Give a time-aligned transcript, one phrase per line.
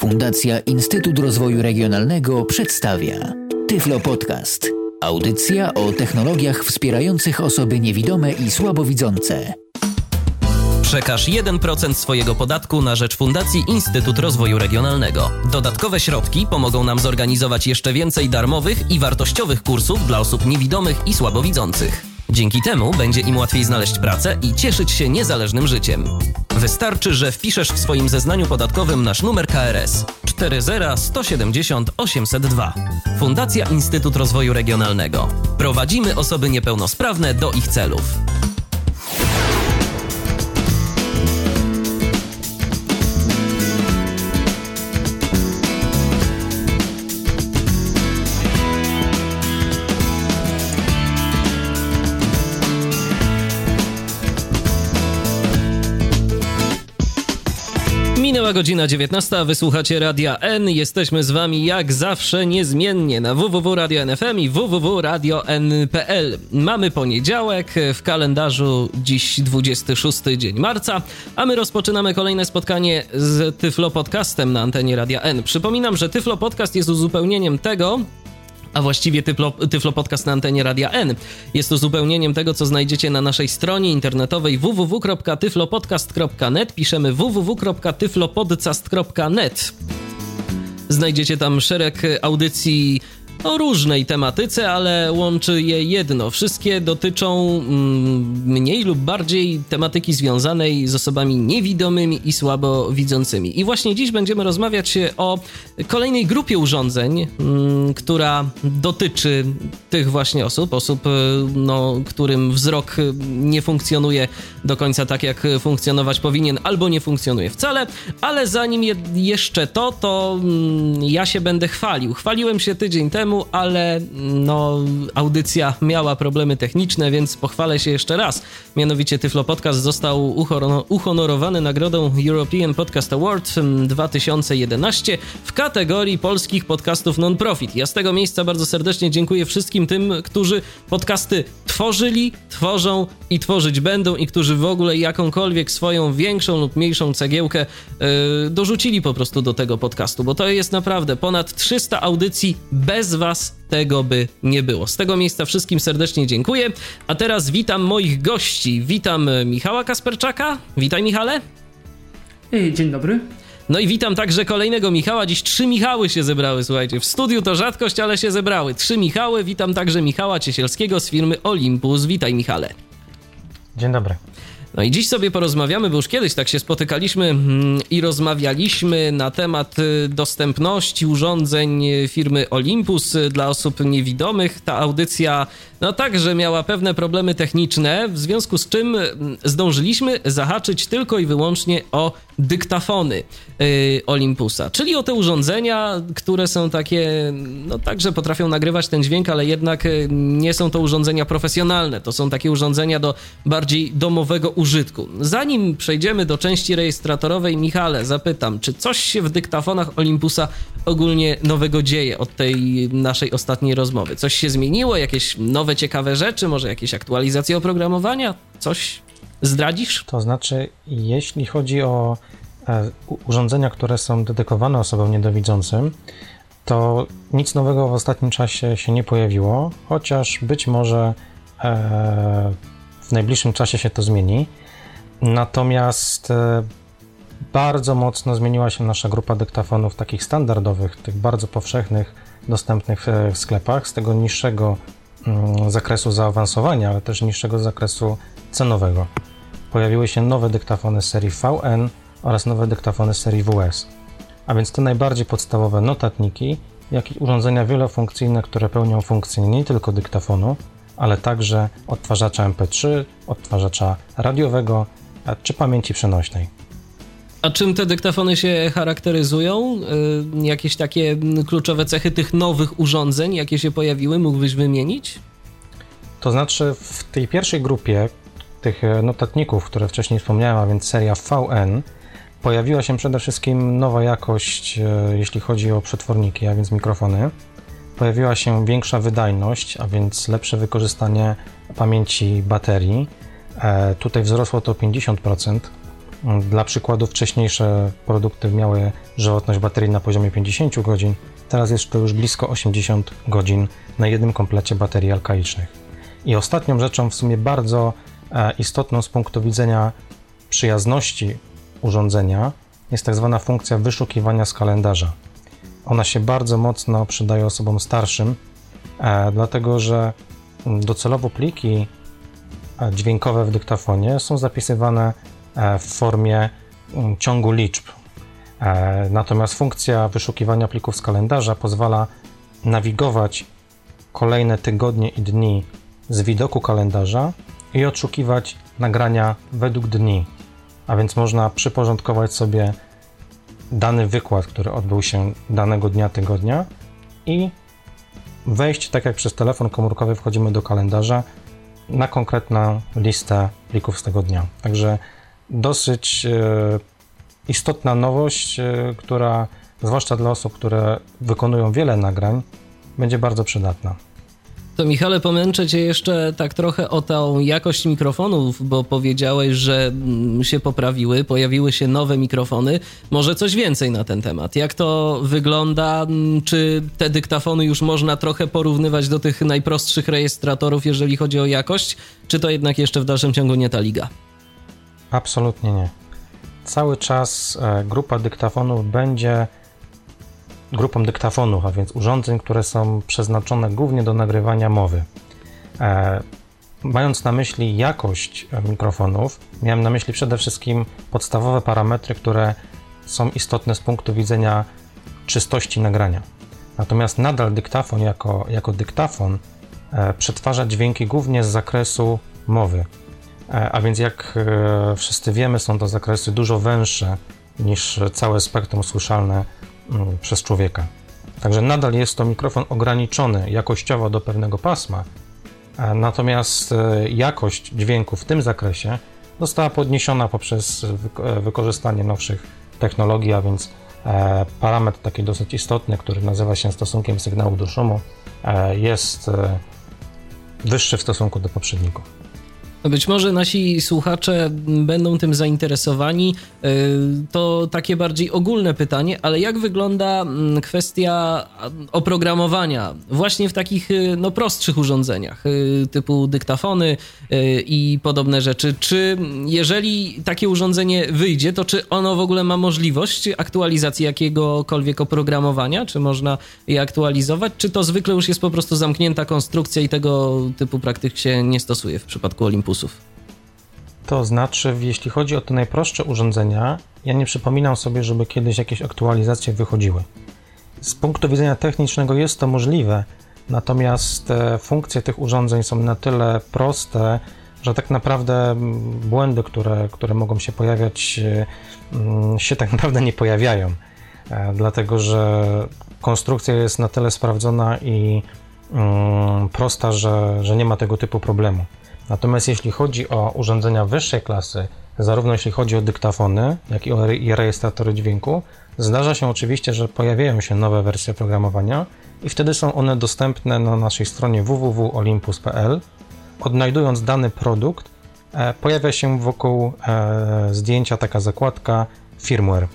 [0.00, 3.32] Fundacja Instytut Rozwoju Regionalnego przedstawia
[3.68, 4.70] Tyflo Podcast.
[5.00, 9.54] Audycja o technologiach wspierających osoby niewidome i słabowidzące.
[10.82, 15.30] Przekaż 1% swojego podatku na rzecz Fundacji Instytut Rozwoju Regionalnego.
[15.52, 21.14] Dodatkowe środki pomogą nam zorganizować jeszcze więcej darmowych i wartościowych kursów dla osób niewidomych i
[21.14, 22.09] słabowidzących.
[22.32, 26.04] Dzięki temu będzie im łatwiej znaleźć pracę i cieszyć się niezależnym życiem.
[26.50, 32.74] Wystarczy, że wpiszesz w swoim zeznaniu podatkowym nasz numer KRS 40170 802.
[33.18, 35.28] Fundacja Instytut Rozwoju Regionalnego.
[35.58, 38.02] Prowadzimy osoby niepełnosprawne do ich celów.
[58.50, 60.68] Minęła godzina 19, wysłuchacie Radia N.
[60.68, 66.38] Jesteśmy z wami jak zawsze niezmiennie na www.radio.nfm i www.radio.n.pl.
[66.52, 71.02] Mamy poniedziałek, w kalendarzu dziś 26 dzień marca,
[71.36, 75.42] a my rozpoczynamy kolejne spotkanie z Tyflo Podcastem na antenie Radia N.
[75.42, 78.00] Przypominam, że Tyflo Podcast jest uzupełnieniem tego,
[78.74, 81.14] a właściwie Tyflo, Tyflo Podcast na antenie Radia N.
[81.54, 86.74] Jest to zupełnieniem tego, co znajdziecie na naszej stronie internetowej www.tyflopodcast.net.
[86.74, 89.72] Piszemy www.tyflopodcast.net.
[90.88, 93.00] Znajdziecie tam szereg audycji
[93.44, 96.30] o różnej tematyce, ale łączy je jedno.
[96.30, 103.60] Wszystkie dotyczą mm, mniej lub bardziej tematyki związanej z osobami niewidomymi i słabowidzącymi.
[103.60, 105.38] I właśnie dziś będziemy rozmawiać o
[105.88, 109.44] kolejnej grupie urządzeń, mm, która dotyczy
[109.90, 111.00] tych właśnie osób, osób,
[111.54, 112.96] no, którym wzrok
[113.28, 114.28] nie funkcjonuje
[114.64, 117.86] do końca tak, jak funkcjonować powinien, albo nie funkcjonuje wcale,
[118.20, 122.14] ale zanim je, jeszcze to, to mm, ja się będę chwalił.
[122.14, 124.78] Chwaliłem się tydzień temu, temu, ale no,
[125.14, 128.42] audycja miała problemy techniczne, więc pochwalę się jeszcze raz.
[128.76, 130.36] Mianowicie Tyflo Podcast został
[130.88, 133.54] uhonorowany nagrodą European Podcast Award
[133.86, 137.76] 2011 w kategorii polskich podcastów non-profit.
[137.76, 143.80] Ja z tego miejsca bardzo serdecznie dziękuję wszystkim tym, którzy podcasty tworzyli, tworzą i tworzyć
[143.80, 147.66] będą i którzy w ogóle jakąkolwiek swoją większą lub mniejszą cegiełkę
[148.00, 148.06] yy,
[148.50, 153.56] dorzucili po prostu do tego podcastu, bo to jest naprawdę ponad 300 audycji bez Was
[153.68, 154.86] tego by nie było.
[154.86, 156.70] Z tego miejsca wszystkim serdecznie dziękuję.
[157.06, 158.82] A teraz witam moich gości.
[158.82, 160.58] Witam Michała Kasperczaka.
[160.76, 161.40] Witaj, Michale.
[162.72, 163.20] Dzień dobry.
[163.68, 165.26] No i witam także kolejnego Michała.
[165.26, 167.00] Dziś trzy Michały się zebrały, słuchajcie.
[167.00, 168.74] W studiu to rzadkość, ale się zebrały.
[168.74, 169.44] Trzy Michały.
[169.44, 172.06] Witam także Michała Ciesielskiego z firmy Olympus.
[172.06, 172.74] Witaj, Michale.
[173.76, 174.14] Dzień dobry.
[174.74, 179.30] No i dziś sobie porozmawiamy, bo już kiedyś tak się spotykaliśmy mm, i rozmawialiśmy na
[179.30, 184.60] temat y, dostępności urządzeń firmy Olympus y, dla osób niewidomych.
[184.60, 185.46] Ta audycja
[185.80, 188.96] no także miała pewne problemy techniczne, w związku z czym
[189.44, 193.22] zdążyliśmy zahaczyć tylko i wyłącznie o dyktafony
[193.60, 197.32] y, Olympusa, czyli o te urządzenia, które są takie,
[197.66, 202.00] no także potrafią nagrywać ten dźwięk, ale jednak nie są to urządzenia profesjonalne.
[202.00, 203.14] To są takie urządzenia do
[203.46, 205.08] bardziej domowego użytku.
[205.20, 210.48] Zanim przejdziemy do części registratorowej, Michale, zapytam, czy coś się w dyktafonach Olympusa
[210.84, 214.16] ogólnie nowego dzieje od tej naszej ostatniej rozmowy?
[214.16, 214.96] Coś się zmieniło?
[214.96, 216.48] Jakieś nowe, ciekawe rzeczy?
[216.48, 218.34] Może jakieś aktualizacje oprogramowania?
[218.58, 219.02] Coś
[219.42, 220.04] zdradzisz?
[220.04, 222.16] To znaczy, jeśli chodzi o
[222.68, 222.90] e,
[223.26, 225.90] urządzenia, które są dedykowane osobom niedowidzącym,
[226.64, 231.14] to nic nowego w ostatnim czasie się nie pojawiło, chociaż być może
[231.64, 232.52] e,
[233.02, 234.46] w najbliższym czasie się to zmieni.
[235.22, 236.62] Natomiast e,
[237.52, 242.14] bardzo mocno zmieniła się nasza grupa dyktafonów takich standardowych, tych bardzo powszechnych,
[242.48, 244.76] dostępnych w sklepach, z tego niższego
[245.68, 248.16] zakresu zaawansowania, ale też niższego zakresu
[248.52, 249.06] cenowego.
[249.72, 251.88] Pojawiły się nowe dyktafony serii VN
[252.22, 253.86] oraz nowe dyktafony serii WS.
[254.46, 256.56] A więc te najbardziej podstawowe notatniki,
[256.90, 260.56] jak i urządzenia wielofunkcyjne, które pełnią funkcję nie tylko dyktafonu,
[260.96, 264.86] ale także odtwarzacza MP3, odtwarzacza radiowego
[265.42, 266.59] czy pamięci przenośnej.
[267.42, 269.80] A czym te dyktafony się charakteryzują?
[270.42, 271.16] Y, jakieś takie
[271.46, 275.18] kluczowe cechy tych nowych urządzeń, jakie się pojawiły, mógłbyś wymienić?
[276.20, 278.08] To znaczy, w tej pierwszej grupie
[278.60, 281.82] tych notatników, które wcześniej wspomniałem, a więc seria VN,
[282.42, 287.30] pojawiła się przede wszystkim nowa jakość, e, jeśli chodzi o przetworniki, a więc mikrofony.
[287.96, 291.36] Pojawiła się większa wydajność, a więc lepsze wykorzystanie
[291.76, 293.08] pamięci baterii.
[293.60, 295.60] E, tutaj wzrosło to 50%.
[296.50, 301.14] Dla przykładu, wcześniejsze produkty miały żywotność baterii na poziomie 50 godzin,
[301.48, 303.68] teraz jest to już blisko 80 godzin
[303.98, 305.68] na jednym komplecie baterii alkalicznych.
[306.24, 307.92] I ostatnią rzeczą, w sumie bardzo
[308.32, 309.92] e, istotną z punktu widzenia
[310.50, 311.36] przyjazności
[311.80, 312.52] urządzenia,
[312.90, 315.12] jest tak zwana funkcja wyszukiwania z kalendarza.
[315.86, 318.36] Ona się bardzo mocno przydaje osobom starszym,
[318.98, 320.12] e, dlatego że
[320.66, 321.86] docelowo pliki
[322.80, 325.12] e, dźwiękowe w dyktafonie są zapisywane
[325.78, 326.50] w formie
[326.94, 327.84] mm, ciągu liczb.
[329.10, 332.06] Natomiast funkcja wyszukiwania plików z kalendarza pozwala
[332.64, 333.46] nawigować
[334.12, 335.64] kolejne tygodnie i dni
[336.08, 337.32] z widoku kalendarza
[337.74, 340.26] i odszukiwać nagrania według dni.
[340.86, 342.72] A więc można przyporządkować sobie
[343.72, 346.64] dany wykład, który odbył się danego dnia, tygodnia
[347.26, 347.50] i
[348.46, 351.22] wejść, tak jak przez telefon komórkowy wchodzimy do kalendarza,
[351.88, 354.46] na konkretną listę plików z tego dnia.
[354.62, 354.98] Także
[355.50, 356.80] dosyć e,
[357.48, 359.46] istotna nowość, e, która
[359.82, 362.42] zwłaszcza dla osób, które wykonują wiele nagrań,
[362.98, 363.94] będzie bardzo przydatna.
[364.80, 370.44] To Michale, pomęczę cię jeszcze tak trochę o tą jakość mikrofonów, bo powiedziałeś, że mm,
[370.44, 372.80] się poprawiły, pojawiły się nowe mikrofony.
[373.10, 374.56] Może coś więcej na ten temat.
[374.56, 376.02] Jak to wygląda?
[376.02, 381.46] Mm, czy te dyktafony już można trochę porównywać do tych najprostszych rejestratorów, jeżeli chodzi o
[381.46, 381.96] jakość?
[382.28, 384.08] Czy to jednak jeszcze w dalszym ciągu nie ta liga?
[385.10, 385.88] Absolutnie nie.
[386.64, 389.46] Cały czas e, grupa dyktafonów będzie
[390.72, 395.04] grupą dyktafonów, a więc urządzeń, które są przeznaczone głównie do nagrywania mowy.
[395.80, 396.20] E,
[396.82, 402.54] mając na myśli jakość mikrofonów, miałem na myśli przede wszystkim podstawowe parametry, które
[403.06, 404.64] są istotne z punktu widzenia
[405.26, 406.22] czystości nagrania.
[406.78, 409.38] Natomiast nadal dyktafon jako, jako dyktafon
[409.92, 412.84] e, przetwarza dźwięki głównie z zakresu mowy.
[413.50, 417.16] E, a więc jak e, wszyscy wiemy, są to zakresy dużo węższe
[417.58, 419.44] niż całe spektrum słyszalne
[419.90, 420.86] Mm, przez człowieka.
[421.40, 425.04] Także nadal jest to mikrofon ograniczony jakościowo do pewnego pasma,
[425.94, 428.98] natomiast e, jakość dźwięku w tym zakresie
[429.40, 430.86] została podniesiona poprzez
[431.40, 432.46] wykorzystanie nowszych
[432.78, 433.70] technologii, a więc
[434.60, 438.00] parametr taki dosyć istotny, który nazywa się stosunkiem sygnału do szumu,
[438.72, 439.30] jest
[440.64, 442.19] wyższy w stosunku do poprzedników.
[442.84, 446.34] Być może nasi słuchacze będą tym zainteresowani.
[446.64, 446.68] Y,
[447.32, 451.46] to takie bardziej ogólne pytanie, ale jak wygląda mm, kwestia
[451.92, 456.96] oprogramowania właśnie w takich y, no, prostszych urządzeniach y, typu dyktafony
[457.66, 458.74] i podobne rzeczy?
[458.80, 459.16] Czy
[459.46, 465.86] jeżeli takie urządzenie wyjdzie, to czy ono w ogóle ma możliwość aktualizacji jakiegokolwiek oprogramowania?
[465.86, 467.52] Czy można je aktualizować?
[467.58, 471.60] Czy to zwykle już jest po prostu zamknięta konstrukcja i tego typu praktyk się nie
[471.60, 472.44] stosuje w przypadku
[474.06, 478.82] To znaczy, jeśli chodzi o te najprostsze urządzenia, ja nie przypominam sobie, żeby kiedyś jakieś
[478.82, 480.02] aktualizacje wychodziły.
[480.80, 483.04] Z punktu widzenia technicznego jest to możliwe,
[483.48, 487.20] natomiast funkcje tych urządzeń są na tyle proste,
[487.62, 488.54] że tak naprawdę
[489.04, 491.20] błędy, które, które mogą się pojawiać,
[491.92, 493.72] mm, się tak naprawdę nie pojawiają,
[494.30, 495.44] e, dlatego że
[496.00, 498.22] konstrukcja jest na tyle sprawdzona i
[498.72, 501.64] mm, prosta, że, że nie ma tego typu problemu.
[502.10, 504.68] Natomiast jeśli chodzi o urządzenia wyższej klasy,
[504.98, 508.42] zarówno jeśli chodzi o dyktafony, jak i o rejestratory dźwięku,
[508.78, 511.86] zdarza się oczywiście, że pojawiają się nowe wersje oprogramowania
[512.22, 515.80] i wtedy są one dostępne na naszej stronie www.olympus.pl.
[516.40, 517.88] Odnajdując dany produkt,
[518.34, 521.86] e, pojawia się wokół e, zdjęcia taka zakładka
[522.18, 522.68] firmware.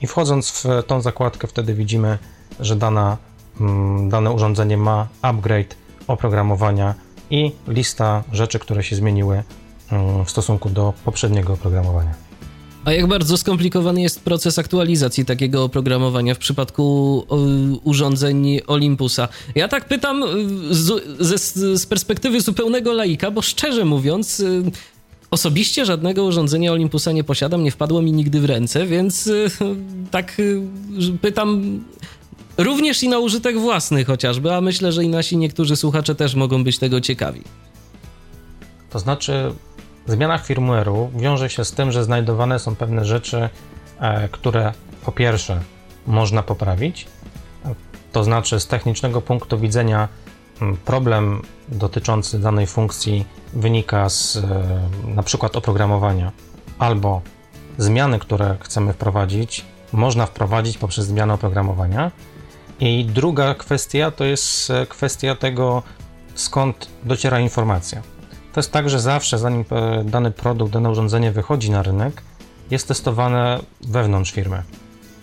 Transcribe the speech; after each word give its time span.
I 0.00 0.06
wchodząc 0.06 0.50
w 0.50 0.64
tą 0.86 1.00
zakładkę, 1.00 1.48
wtedy 1.48 1.74
widzimy, 1.74 2.18
że 2.60 2.76
dana, 2.76 3.16
mm, 3.60 4.08
dane 4.08 4.30
urządzenie 4.30 4.76
ma 4.76 5.08
upgrade 5.22 5.76
oprogramowania 6.06 6.94
i 7.30 7.52
lista 7.68 8.24
rzeczy, 8.32 8.58
które 8.58 8.82
się 8.82 8.96
zmieniły 8.96 9.42
mm, 9.92 10.24
w 10.24 10.30
stosunku 10.30 10.70
do 10.70 10.92
poprzedniego 11.04 11.52
oprogramowania. 11.52 12.14
A 12.84 12.92
jak 12.92 13.06
bardzo 13.06 13.36
skomplikowany 13.36 14.02
jest 14.02 14.20
proces 14.20 14.58
aktualizacji 14.58 15.24
takiego 15.24 15.64
oprogramowania 15.64 16.34
w 16.34 16.38
przypadku 16.38 17.24
urządzeń 17.84 18.60
Olympusa? 18.66 19.28
Ja 19.54 19.68
tak 19.68 19.88
pytam 19.88 20.22
y, 20.22 20.74
z, 20.74 21.04
z, 21.18 21.80
z 21.80 21.86
perspektywy 21.86 22.40
zupełnego 22.40 22.92
laika, 22.92 23.30
bo 23.30 23.42
szczerze 23.42 23.84
mówiąc, 23.84 24.42
osobiście 25.30 25.84
żadnego 25.84 26.24
urządzenia 26.24 26.72
Olympusa 26.72 27.12
nie 27.12 27.24
posiadam, 27.24 27.64
nie 27.64 27.70
wpadło 27.70 28.02
mi 28.02 28.12
nigdy 28.12 28.40
w 28.40 28.44
ręce, 28.44 28.86
więc 28.86 29.30
tak 30.10 30.36
pytam 31.20 31.80
Również 32.58 33.02
i 33.02 33.08
na 33.08 33.18
użytek 33.18 33.58
własny 33.58 34.04
chociażby, 34.04 34.54
a 34.54 34.60
myślę, 34.60 34.92
że 34.92 35.04
i 35.04 35.08
nasi 35.08 35.36
niektórzy 35.36 35.76
słuchacze 35.76 36.14
też 36.14 36.34
mogą 36.34 36.64
być 36.64 36.78
tego 36.78 37.00
ciekawi. 37.00 37.42
To 38.90 38.98
znaczy, 38.98 39.52
zmiana 40.06 40.38
firmware'u 40.38 41.08
wiąże 41.16 41.50
się 41.50 41.64
z 41.64 41.72
tym, 41.72 41.92
że 41.92 42.04
znajdowane 42.04 42.58
są 42.58 42.76
pewne 42.76 43.04
rzeczy, 43.04 43.48
e, 44.00 44.28
które 44.28 44.72
po 45.04 45.12
pierwsze 45.12 45.60
można 46.06 46.42
poprawić, 46.42 47.06
to 48.12 48.24
znaczy 48.24 48.60
z 48.60 48.66
technicznego 48.66 49.20
punktu 49.20 49.58
widzenia 49.58 50.08
problem 50.84 51.42
dotyczący 51.68 52.38
danej 52.38 52.66
funkcji 52.66 53.24
wynika 53.52 54.08
z 54.08 54.36
e, 54.36 54.42
na 55.14 55.22
przykład 55.22 55.56
oprogramowania 55.56 56.32
albo 56.78 57.22
zmiany, 57.78 58.18
które 58.18 58.56
chcemy 58.60 58.92
wprowadzić, 58.92 59.64
można 59.92 60.26
wprowadzić 60.26 60.78
poprzez 60.78 61.06
zmianę 61.06 61.34
oprogramowania, 61.34 62.10
i 62.80 63.04
druga 63.04 63.54
kwestia 63.54 64.10
to 64.10 64.24
jest 64.24 64.70
e, 64.70 64.86
kwestia 64.86 65.34
tego, 65.34 65.82
skąd 66.34 66.88
dociera 67.04 67.40
informacja. 67.40 68.02
To 68.52 68.60
jest 68.60 68.72
tak, 68.72 68.90
że 68.90 69.00
zawsze, 69.00 69.38
zanim 69.38 69.64
e, 69.70 70.04
dany 70.04 70.30
produkt, 70.30 70.72
dane 70.72 70.90
urządzenie 70.90 71.32
wychodzi 71.32 71.70
na 71.70 71.82
rynek, 71.82 72.22
jest 72.70 72.88
testowane 72.88 73.60
wewnątrz 73.80 74.32
firmy. 74.32 74.62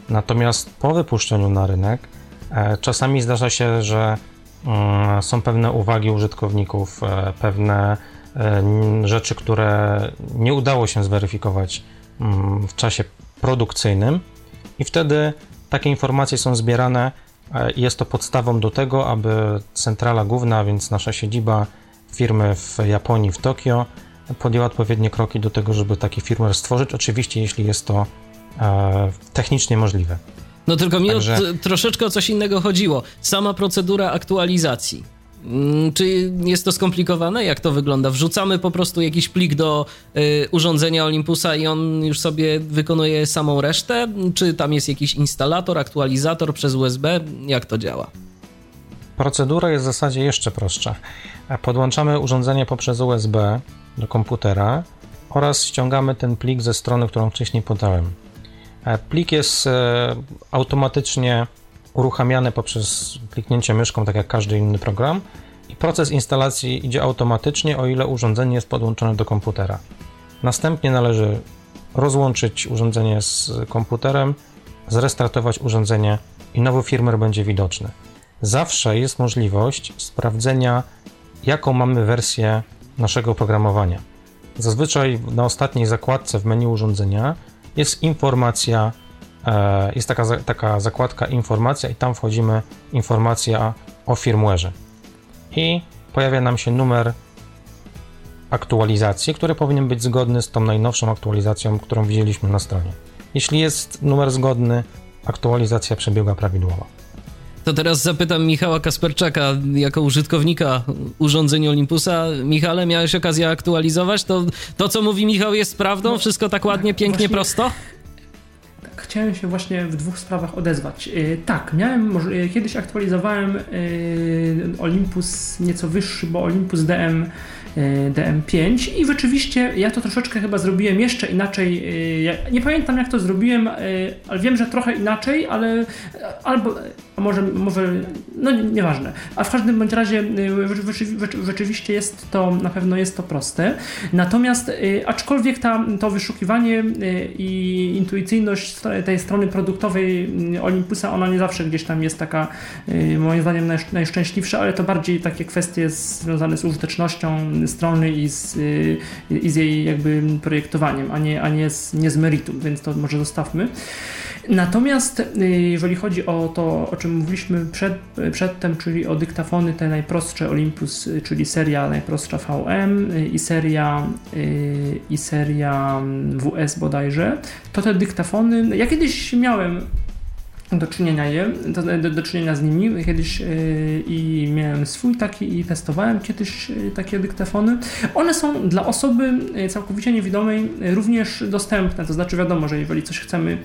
Natomiast 0.09 0.75
po 0.75 0.93
wypuszczeniu 0.93 1.49
na 1.49 1.67
rynek 1.67 2.07
e, 2.51 2.77
czasami 2.77 3.21
zdarza 3.21 3.49
się, 3.49 3.83
że 3.83 4.17
mm, 4.65 5.23
są 5.23 5.41
pewne 5.41 5.71
uwagi 5.71 6.09
użytkowników, 6.09 7.01
pewne 7.39 7.97
rzeczy, 9.03 9.35
które 9.35 10.01
nie 10.35 10.53
udało 10.53 10.87
się 10.87 11.03
zweryfikować 11.03 11.83
mm, 12.21 12.67
w 12.67 12.75
czasie 12.75 13.03
produkcyjnym, 13.41 14.19
i 14.79 14.85
wtedy 14.85 15.33
takie 15.69 15.89
informacje 15.89 16.37
są 16.37 16.55
zbierane. 16.55 17.11
I 17.75 17.81
Jest 17.81 17.97
to 17.97 18.05
podstawą 18.05 18.59
do 18.59 18.71
tego, 18.71 19.07
aby 19.07 19.59
centrala 19.73 20.25
główna, 20.25 20.63
więc 20.63 20.91
nasza 20.91 21.13
siedziba 21.13 21.65
firmy 22.13 22.55
w 22.55 22.77
Japonii, 22.87 23.31
w 23.31 23.37
Tokio, 23.37 23.85
podjęła 24.39 24.65
odpowiednie 24.65 25.09
kroki 25.09 25.39
do 25.39 25.49
tego, 25.49 25.73
żeby 25.73 25.97
taki 25.97 26.21
firmware 26.21 26.55
stworzyć. 26.55 26.93
Oczywiście, 26.93 27.41
jeśli 27.41 27.65
jest 27.65 27.85
to 27.85 28.05
e, 28.59 29.11
technicznie 29.33 29.77
możliwe. 29.77 30.17
No 30.67 30.75
tylko 30.75 30.99
mi 30.99 31.09
Także... 31.09 31.37
o, 31.37 31.39
troszeczkę 31.61 32.05
o 32.05 32.09
coś 32.09 32.29
innego 32.29 32.61
chodziło. 32.61 33.03
Sama 33.21 33.53
procedura 33.53 34.11
aktualizacji. 34.11 35.14
Mm, 35.45 35.93
czy 35.93 36.33
jest 36.45 36.65
to 36.65 36.71
skomplikowane? 36.71 37.45
Jak 37.45 37.59
to 37.59 37.71
wygląda? 37.71 38.09
Wrzucamy 38.09 38.59
po 38.59 38.71
prostu 38.71 39.01
jakiś 39.01 39.29
plik 39.29 39.55
do 39.55 39.85
y, 40.17 40.47
urządzenia 40.51 41.05
Olympusa 41.05 41.55
i 41.55 41.67
on 41.67 42.05
już 42.05 42.19
sobie 42.19 42.59
wykonuje 42.59 43.25
samą 43.25 43.61
resztę? 43.61 44.07
Czy 44.35 44.53
tam 44.53 44.73
jest 44.73 44.89
jakiś 44.89 45.15
instalator, 45.15 45.77
aktualizator 45.77 46.53
przez 46.53 46.75
USB? 46.75 47.19
Jak 47.47 47.65
to 47.65 47.77
działa? 47.77 48.07
Procedura 49.17 49.71
jest 49.71 49.83
w 49.83 49.85
zasadzie 49.85 50.23
jeszcze 50.23 50.51
prostsza. 50.51 50.95
Podłączamy 51.61 52.19
urządzenie 52.19 52.65
poprzez 52.65 52.99
USB 52.99 53.59
do 53.97 54.07
komputera 54.07 54.83
oraz 55.29 55.65
ściągamy 55.65 56.15
ten 56.15 56.35
plik 56.35 56.61
ze 56.61 56.73
strony, 56.73 57.07
którą 57.07 57.29
wcześniej 57.29 57.63
podałem. 57.63 58.11
E, 58.85 58.97
plik 58.97 59.31
jest 59.31 59.67
e, 59.67 60.15
automatycznie 60.51 61.47
uruchamiany 61.95 62.51
poprzez 62.51 63.19
kliknięcie 63.31 63.73
myszką, 63.73 64.05
tak 64.05 64.15
jak 64.15 64.27
każdy 64.27 64.57
inny 64.57 64.79
program, 64.79 65.21
i 65.69 65.75
proces 65.75 66.11
instalacji 66.11 66.85
idzie 66.85 67.01
automatycznie, 67.03 67.77
o 67.77 67.87
ile 67.87 68.07
urządzenie 68.07 68.55
jest 68.55 68.69
podłączone 68.69 69.15
do 69.15 69.25
komputera. 69.25 69.79
Następnie 70.43 70.91
należy 70.91 71.39
rozłączyć 71.95 72.67
urządzenie 72.67 73.21
z 73.21 73.51
komputerem, 73.69 74.33
zrestartować 74.87 75.59
urządzenie 75.59 76.17
i 76.53 76.61
nowy 76.61 76.83
firmware 76.83 77.19
będzie 77.19 77.43
widoczny. 77.43 77.89
Zawsze 78.41 78.99
jest 78.99 79.19
możliwość 79.19 79.93
sprawdzenia, 79.97 80.83
jaką 81.43 81.73
mamy 81.73 82.05
wersję 82.05 82.63
naszego 82.97 83.31
oprogramowania. 83.31 83.99
Zazwyczaj 84.57 85.19
na 85.31 85.45
ostatniej 85.45 85.85
zakładce 85.85 86.39
w 86.39 86.45
menu 86.45 86.67
urządzenia 86.67 87.35
jest 87.77 88.03
informacja, 88.03 88.91
jest 89.95 90.07
taka, 90.07 90.37
taka 90.45 90.79
zakładka 90.79 91.25
informacja 91.25 91.89
i 91.89 91.95
tam 91.95 92.15
wchodzimy 92.15 92.61
informacja 92.93 93.73
o 94.05 94.13
firmware'ze. 94.13 94.69
I 95.55 95.81
pojawia 96.13 96.41
nam 96.41 96.57
się 96.57 96.71
numer 96.71 97.13
aktualizacji, 98.49 99.33
który 99.33 99.55
powinien 99.55 99.87
być 99.87 100.03
zgodny 100.03 100.41
z 100.41 100.51
tą 100.51 100.59
najnowszą 100.59 101.11
aktualizacją, 101.11 101.79
którą 101.79 102.05
widzieliśmy 102.05 102.49
na 102.49 102.59
stronie. 102.59 102.91
Jeśli 103.33 103.59
jest 103.59 104.01
numer 104.01 104.31
zgodny, 104.31 104.83
aktualizacja 105.25 105.95
przebiega 105.95 106.35
prawidłowo. 106.35 106.85
To 107.63 107.73
teraz 107.73 108.01
zapytam 108.01 108.45
Michała 108.45 108.79
Kasperczaka, 108.79 109.53
jako 109.73 110.01
użytkownika 110.01 110.83
urządzeń 111.19 111.67
Olympusa. 111.67 112.25
Michale, 112.43 112.85
miałeś 112.85 113.15
okazję 113.15 113.49
aktualizować? 113.49 114.23
To, 114.23 114.45
to 114.77 114.89
co 114.89 115.01
mówi 115.01 115.25
Michał, 115.25 115.53
jest 115.53 115.77
prawdą? 115.77 116.11
No, 116.11 116.17
Wszystko 116.17 116.49
tak 116.49 116.65
ładnie, 116.65 116.93
pięknie, 116.93 117.27
właśnie, 117.27 117.29
prosto? 117.29 117.71
Chciałem 119.15 119.35
się 119.35 119.47
właśnie 119.47 119.85
w 119.85 119.95
dwóch 119.95 120.19
sprawach 120.19 120.57
odezwać. 120.57 121.07
Yy, 121.07 121.37
tak, 121.45 121.73
miałem, 121.73 122.11
może, 122.11 122.35
yy, 122.35 122.49
kiedyś 122.49 122.75
aktualizowałem 122.75 123.53
yy, 123.53 124.67
Olympus 124.79 125.59
nieco 125.59 125.87
wyższy, 125.87 126.27
bo 126.27 126.43
Olympus 126.43 126.83
DM 126.83 127.25
E, 127.77 128.11
DM5 128.11 128.97
i 128.97 129.05
rzeczywiście 129.05 129.73
ja 129.75 129.91
to 129.91 130.01
troszeczkę 130.01 130.39
chyba 130.39 130.57
zrobiłem 130.57 130.99
jeszcze 130.99 131.27
inaczej. 131.27 131.83
Nie 132.51 132.61
pamiętam 132.61 132.97
jak 132.97 133.11
to 133.11 133.19
zrobiłem, 133.19 133.69
ale 134.27 134.39
wiem, 134.39 134.57
że 134.57 134.65
trochę 134.65 134.95
inaczej, 134.95 135.47
ale 135.47 135.85
albo 136.43 136.75
może, 137.17 137.41
może 137.41 137.93
no 138.35 138.51
nieważne. 138.51 139.13
A 139.35 139.43
w 139.43 139.51
każdym 139.51 139.79
bądź 139.79 139.93
razie 139.93 140.23
rzeczywiście 141.43 141.93
jest 141.93 142.31
to, 142.31 142.55
na 142.55 142.69
pewno 142.69 142.97
jest 142.97 143.17
to 143.17 143.23
proste. 143.23 143.75
Natomiast 144.13 144.71
aczkolwiek 145.05 145.59
ta, 145.59 145.85
to 145.99 146.09
wyszukiwanie 146.09 146.83
i 147.37 147.93
intuicyjność 147.97 148.75
tej 149.05 149.19
strony 149.19 149.47
produktowej 149.47 150.29
Olympusa, 150.61 151.13
ona 151.13 151.27
nie 151.27 151.39
zawsze 151.39 151.63
gdzieś 151.63 151.83
tam 151.83 152.03
jest 152.03 152.19
taka 152.19 152.47
moim 153.19 153.41
zdaniem 153.41 153.71
najszczęśliwsza, 153.93 154.59
ale 154.59 154.73
to 154.73 154.83
bardziej 154.83 155.19
takie 155.19 155.45
kwestie 155.45 155.89
związane 155.89 156.57
z 156.57 156.65
użytecznością, 156.65 157.37
strony 157.67 158.11
i 158.11 158.29
z, 158.29 158.55
y, 158.55 158.97
i 159.31 159.49
z 159.49 159.55
jej 159.55 159.85
jakby 159.85 160.21
projektowaniem, 160.41 161.11
a 161.11 161.19
nie, 161.19 161.41
a 161.41 161.49
nie, 161.49 161.69
z, 161.69 161.93
nie 161.93 162.11
z 162.11 162.17
meritum, 162.17 162.59
więc 162.59 162.81
to 162.81 162.93
może 162.93 163.17
zostawmy. 163.17 163.67
Natomiast 164.49 165.19
y, 165.19 165.49
jeżeli 165.49 165.95
chodzi 165.95 166.25
o 166.25 166.51
to, 166.55 166.89
o 166.91 166.95
czym 166.95 167.15
mówiliśmy 167.15 167.65
przed, 167.65 167.93
przedtem, 168.31 168.77
czyli 168.77 169.07
o 169.07 169.15
dyktafony 169.15 169.73
te 169.73 169.87
najprostsze 169.87 170.49
Olympus, 170.49 171.07
y, 171.07 171.21
czyli 171.21 171.45
seria 171.45 171.89
najprostsza 171.89 172.37
VM 172.37 173.11
i 173.33 173.39
seria, 173.39 174.07
i 175.09 175.17
seria 175.17 175.97
mm, 175.97 176.39
WS 176.39 176.79
bodajże, 176.79 177.37
to 177.73 177.81
te 177.81 177.93
dyktafony, 177.93 178.77
ja 178.77 178.87
kiedyś 178.87 179.33
miałem 179.33 179.81
do 180.71 180.87
czynienia, 180.87 181.25
je, 181.25 181.51
do, 181.67 181.97
do, 181.97 182.09
do 182.09 182.23
czynienia 182.23 182.55
z 182.55 182.61
nimi 182.61 183.05
kiedyś 183.05 183.39
yy, 183.39 183.47
i 184.07 184.51
miałem 184.51 184.85
swój 184.85 185.15
taki 185.15 185.59
i 185.59 185.63
testowałem 185.63 186.19
kiedyś 186.19 186.69
yy, 186.69 186.91
takie 186.91 187.19
dyktafony. 187.19 187.77
One 188.15 188.33
są 188.33 188.69
dla 188.69 188.85
osoby 188.85 189.39
yy, 189.55 189.69
całkowicie 189.69 190.11
niewidomej 190.11 190.71
również 190.81 191.43
dostępne, 191.49 192.05
to 192.05 192.13
znaczy 192.13 192.37
wiadomo, 192.37 192.67
że 192.67 192.79
jeżeli 192.79 193.03
coś 193.03 193.19
chcemy 193.19 193.57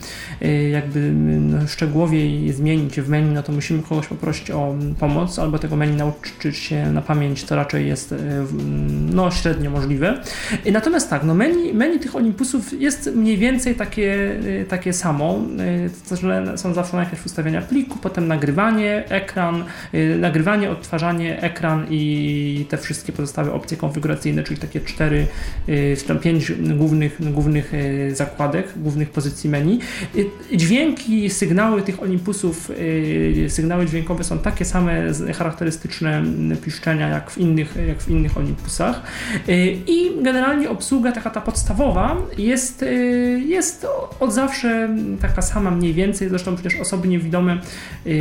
jakby 0.73 1.13
no, 1.13 1.69
szczegółowiej 1.69 2.53
zmienić 2.53 3.01
w 3.01 3.09
menu, 3.09 3.35
no 3.35 3.43
to 3.43 3.53
musimy 3.53 3.83
kogoś 3.83 4.07
poprosić 4.07 4.51
o 4.51 4.75
pomoc 4.99 5.39
albo 5.39 5.59
tego 5.59 5.77
menu 5.77 5.97
nauczyć 5.97 6.57
się 6.57 6.93
na 6.93 7.03
pamięć, 7.03 7.45
to 7.45 7.57
raczej 7.57 7.89
jest 7.89 8.15
no 9.13 9.31
średnio 9.31 9.71
możliwe. 9.71 10.23
Natomiast 10.73 11.11
tak, 11.11 11.25
no 11.25 11.35
menu, 11.35 11.75
menu 11.75 11.99
tych 11.99 12.17
Olympusów 12.17 12.81
jest 12.81 13.11
mniej 13.15 13.39
więcej 13.39 13.75
takie, 13.75 14.41
takie 14.69 14.93
samo, 14.93 15.39
to 16.09 16.17
znaczy 16.17 16.59
są 16.59 16.75
zawsze 16.75 16.90
najpierw 16.97 17.27
ustawienia 17.27 17.63
pliku, 17.63 17.99
potem 17.99 18.29
nagrywanie, 18.29 19.05
ekran, 19.09 19.65
yy, 19.93 20.19
nagrywanie, 20.19 20.71
odtwarzanie, 20.71 21.43
ekran 21.43 21.87
i 21.91 22.67
te 22.69 22.79
wszystkie 22.79 23.13
pozostałe 23.13 23.53
opcje 23.53 23.77
konfiguracyjne, 23.77 24.43
czyli 24.43 24.61
takie 24.61 24.81
cztery, 24.81 25.27
yy, 25.67 25.97
pięć 26.23 26.53
głównych, 26.53 27.33
głównych 27.33 27.73
yy, 27.73 28.15
zakładek, 28.15 28.73
głównych 28.77 29.11
pozycji 29.11 29.51
menu. 29.51 29.79
Yy, 30.15 30.27
dźwięki, 30.57 31.31
sygnały 31.31 31.83
tych 31.83 32.03
Olympusów, 32.03 32.71
sygnały 33.49 33.87
dźwiękowe 33.87 34.25
są 34.25 34.39
takie 34.39 34.65
same 34.65 35.03
charakterystyczne 35.39 36.23
piszczenia 36.65 37.09
jak 37.09 37.31
w 37.31 37.39
innych, 37.39 37.75
jak 37.89 38.03
w 38.03 38.09
innych 38.09 38.37
Olympusach 38.37 39.03
i 39.87 40.11
generalnie 40.23 40.71
obsługa 40.71 41.13
taka 41.13 41.31
ta 41.31 41.41
podstawowa 41.41 42.17
jest, 42.39 42.85
jest 43.47 43.87
od 44.21 44.33
zawsze 44.33 44.89
taka 45.21 45.43
sama 45.43 45.71
mniej 45.71 45.95
więcej, 45.95 46.29
zresztą 46.29 46.57
przecież 46.57 46.80
osoby 46.81 47.09
niewidome. 47.09 47.59
Yy, 48.05 48.15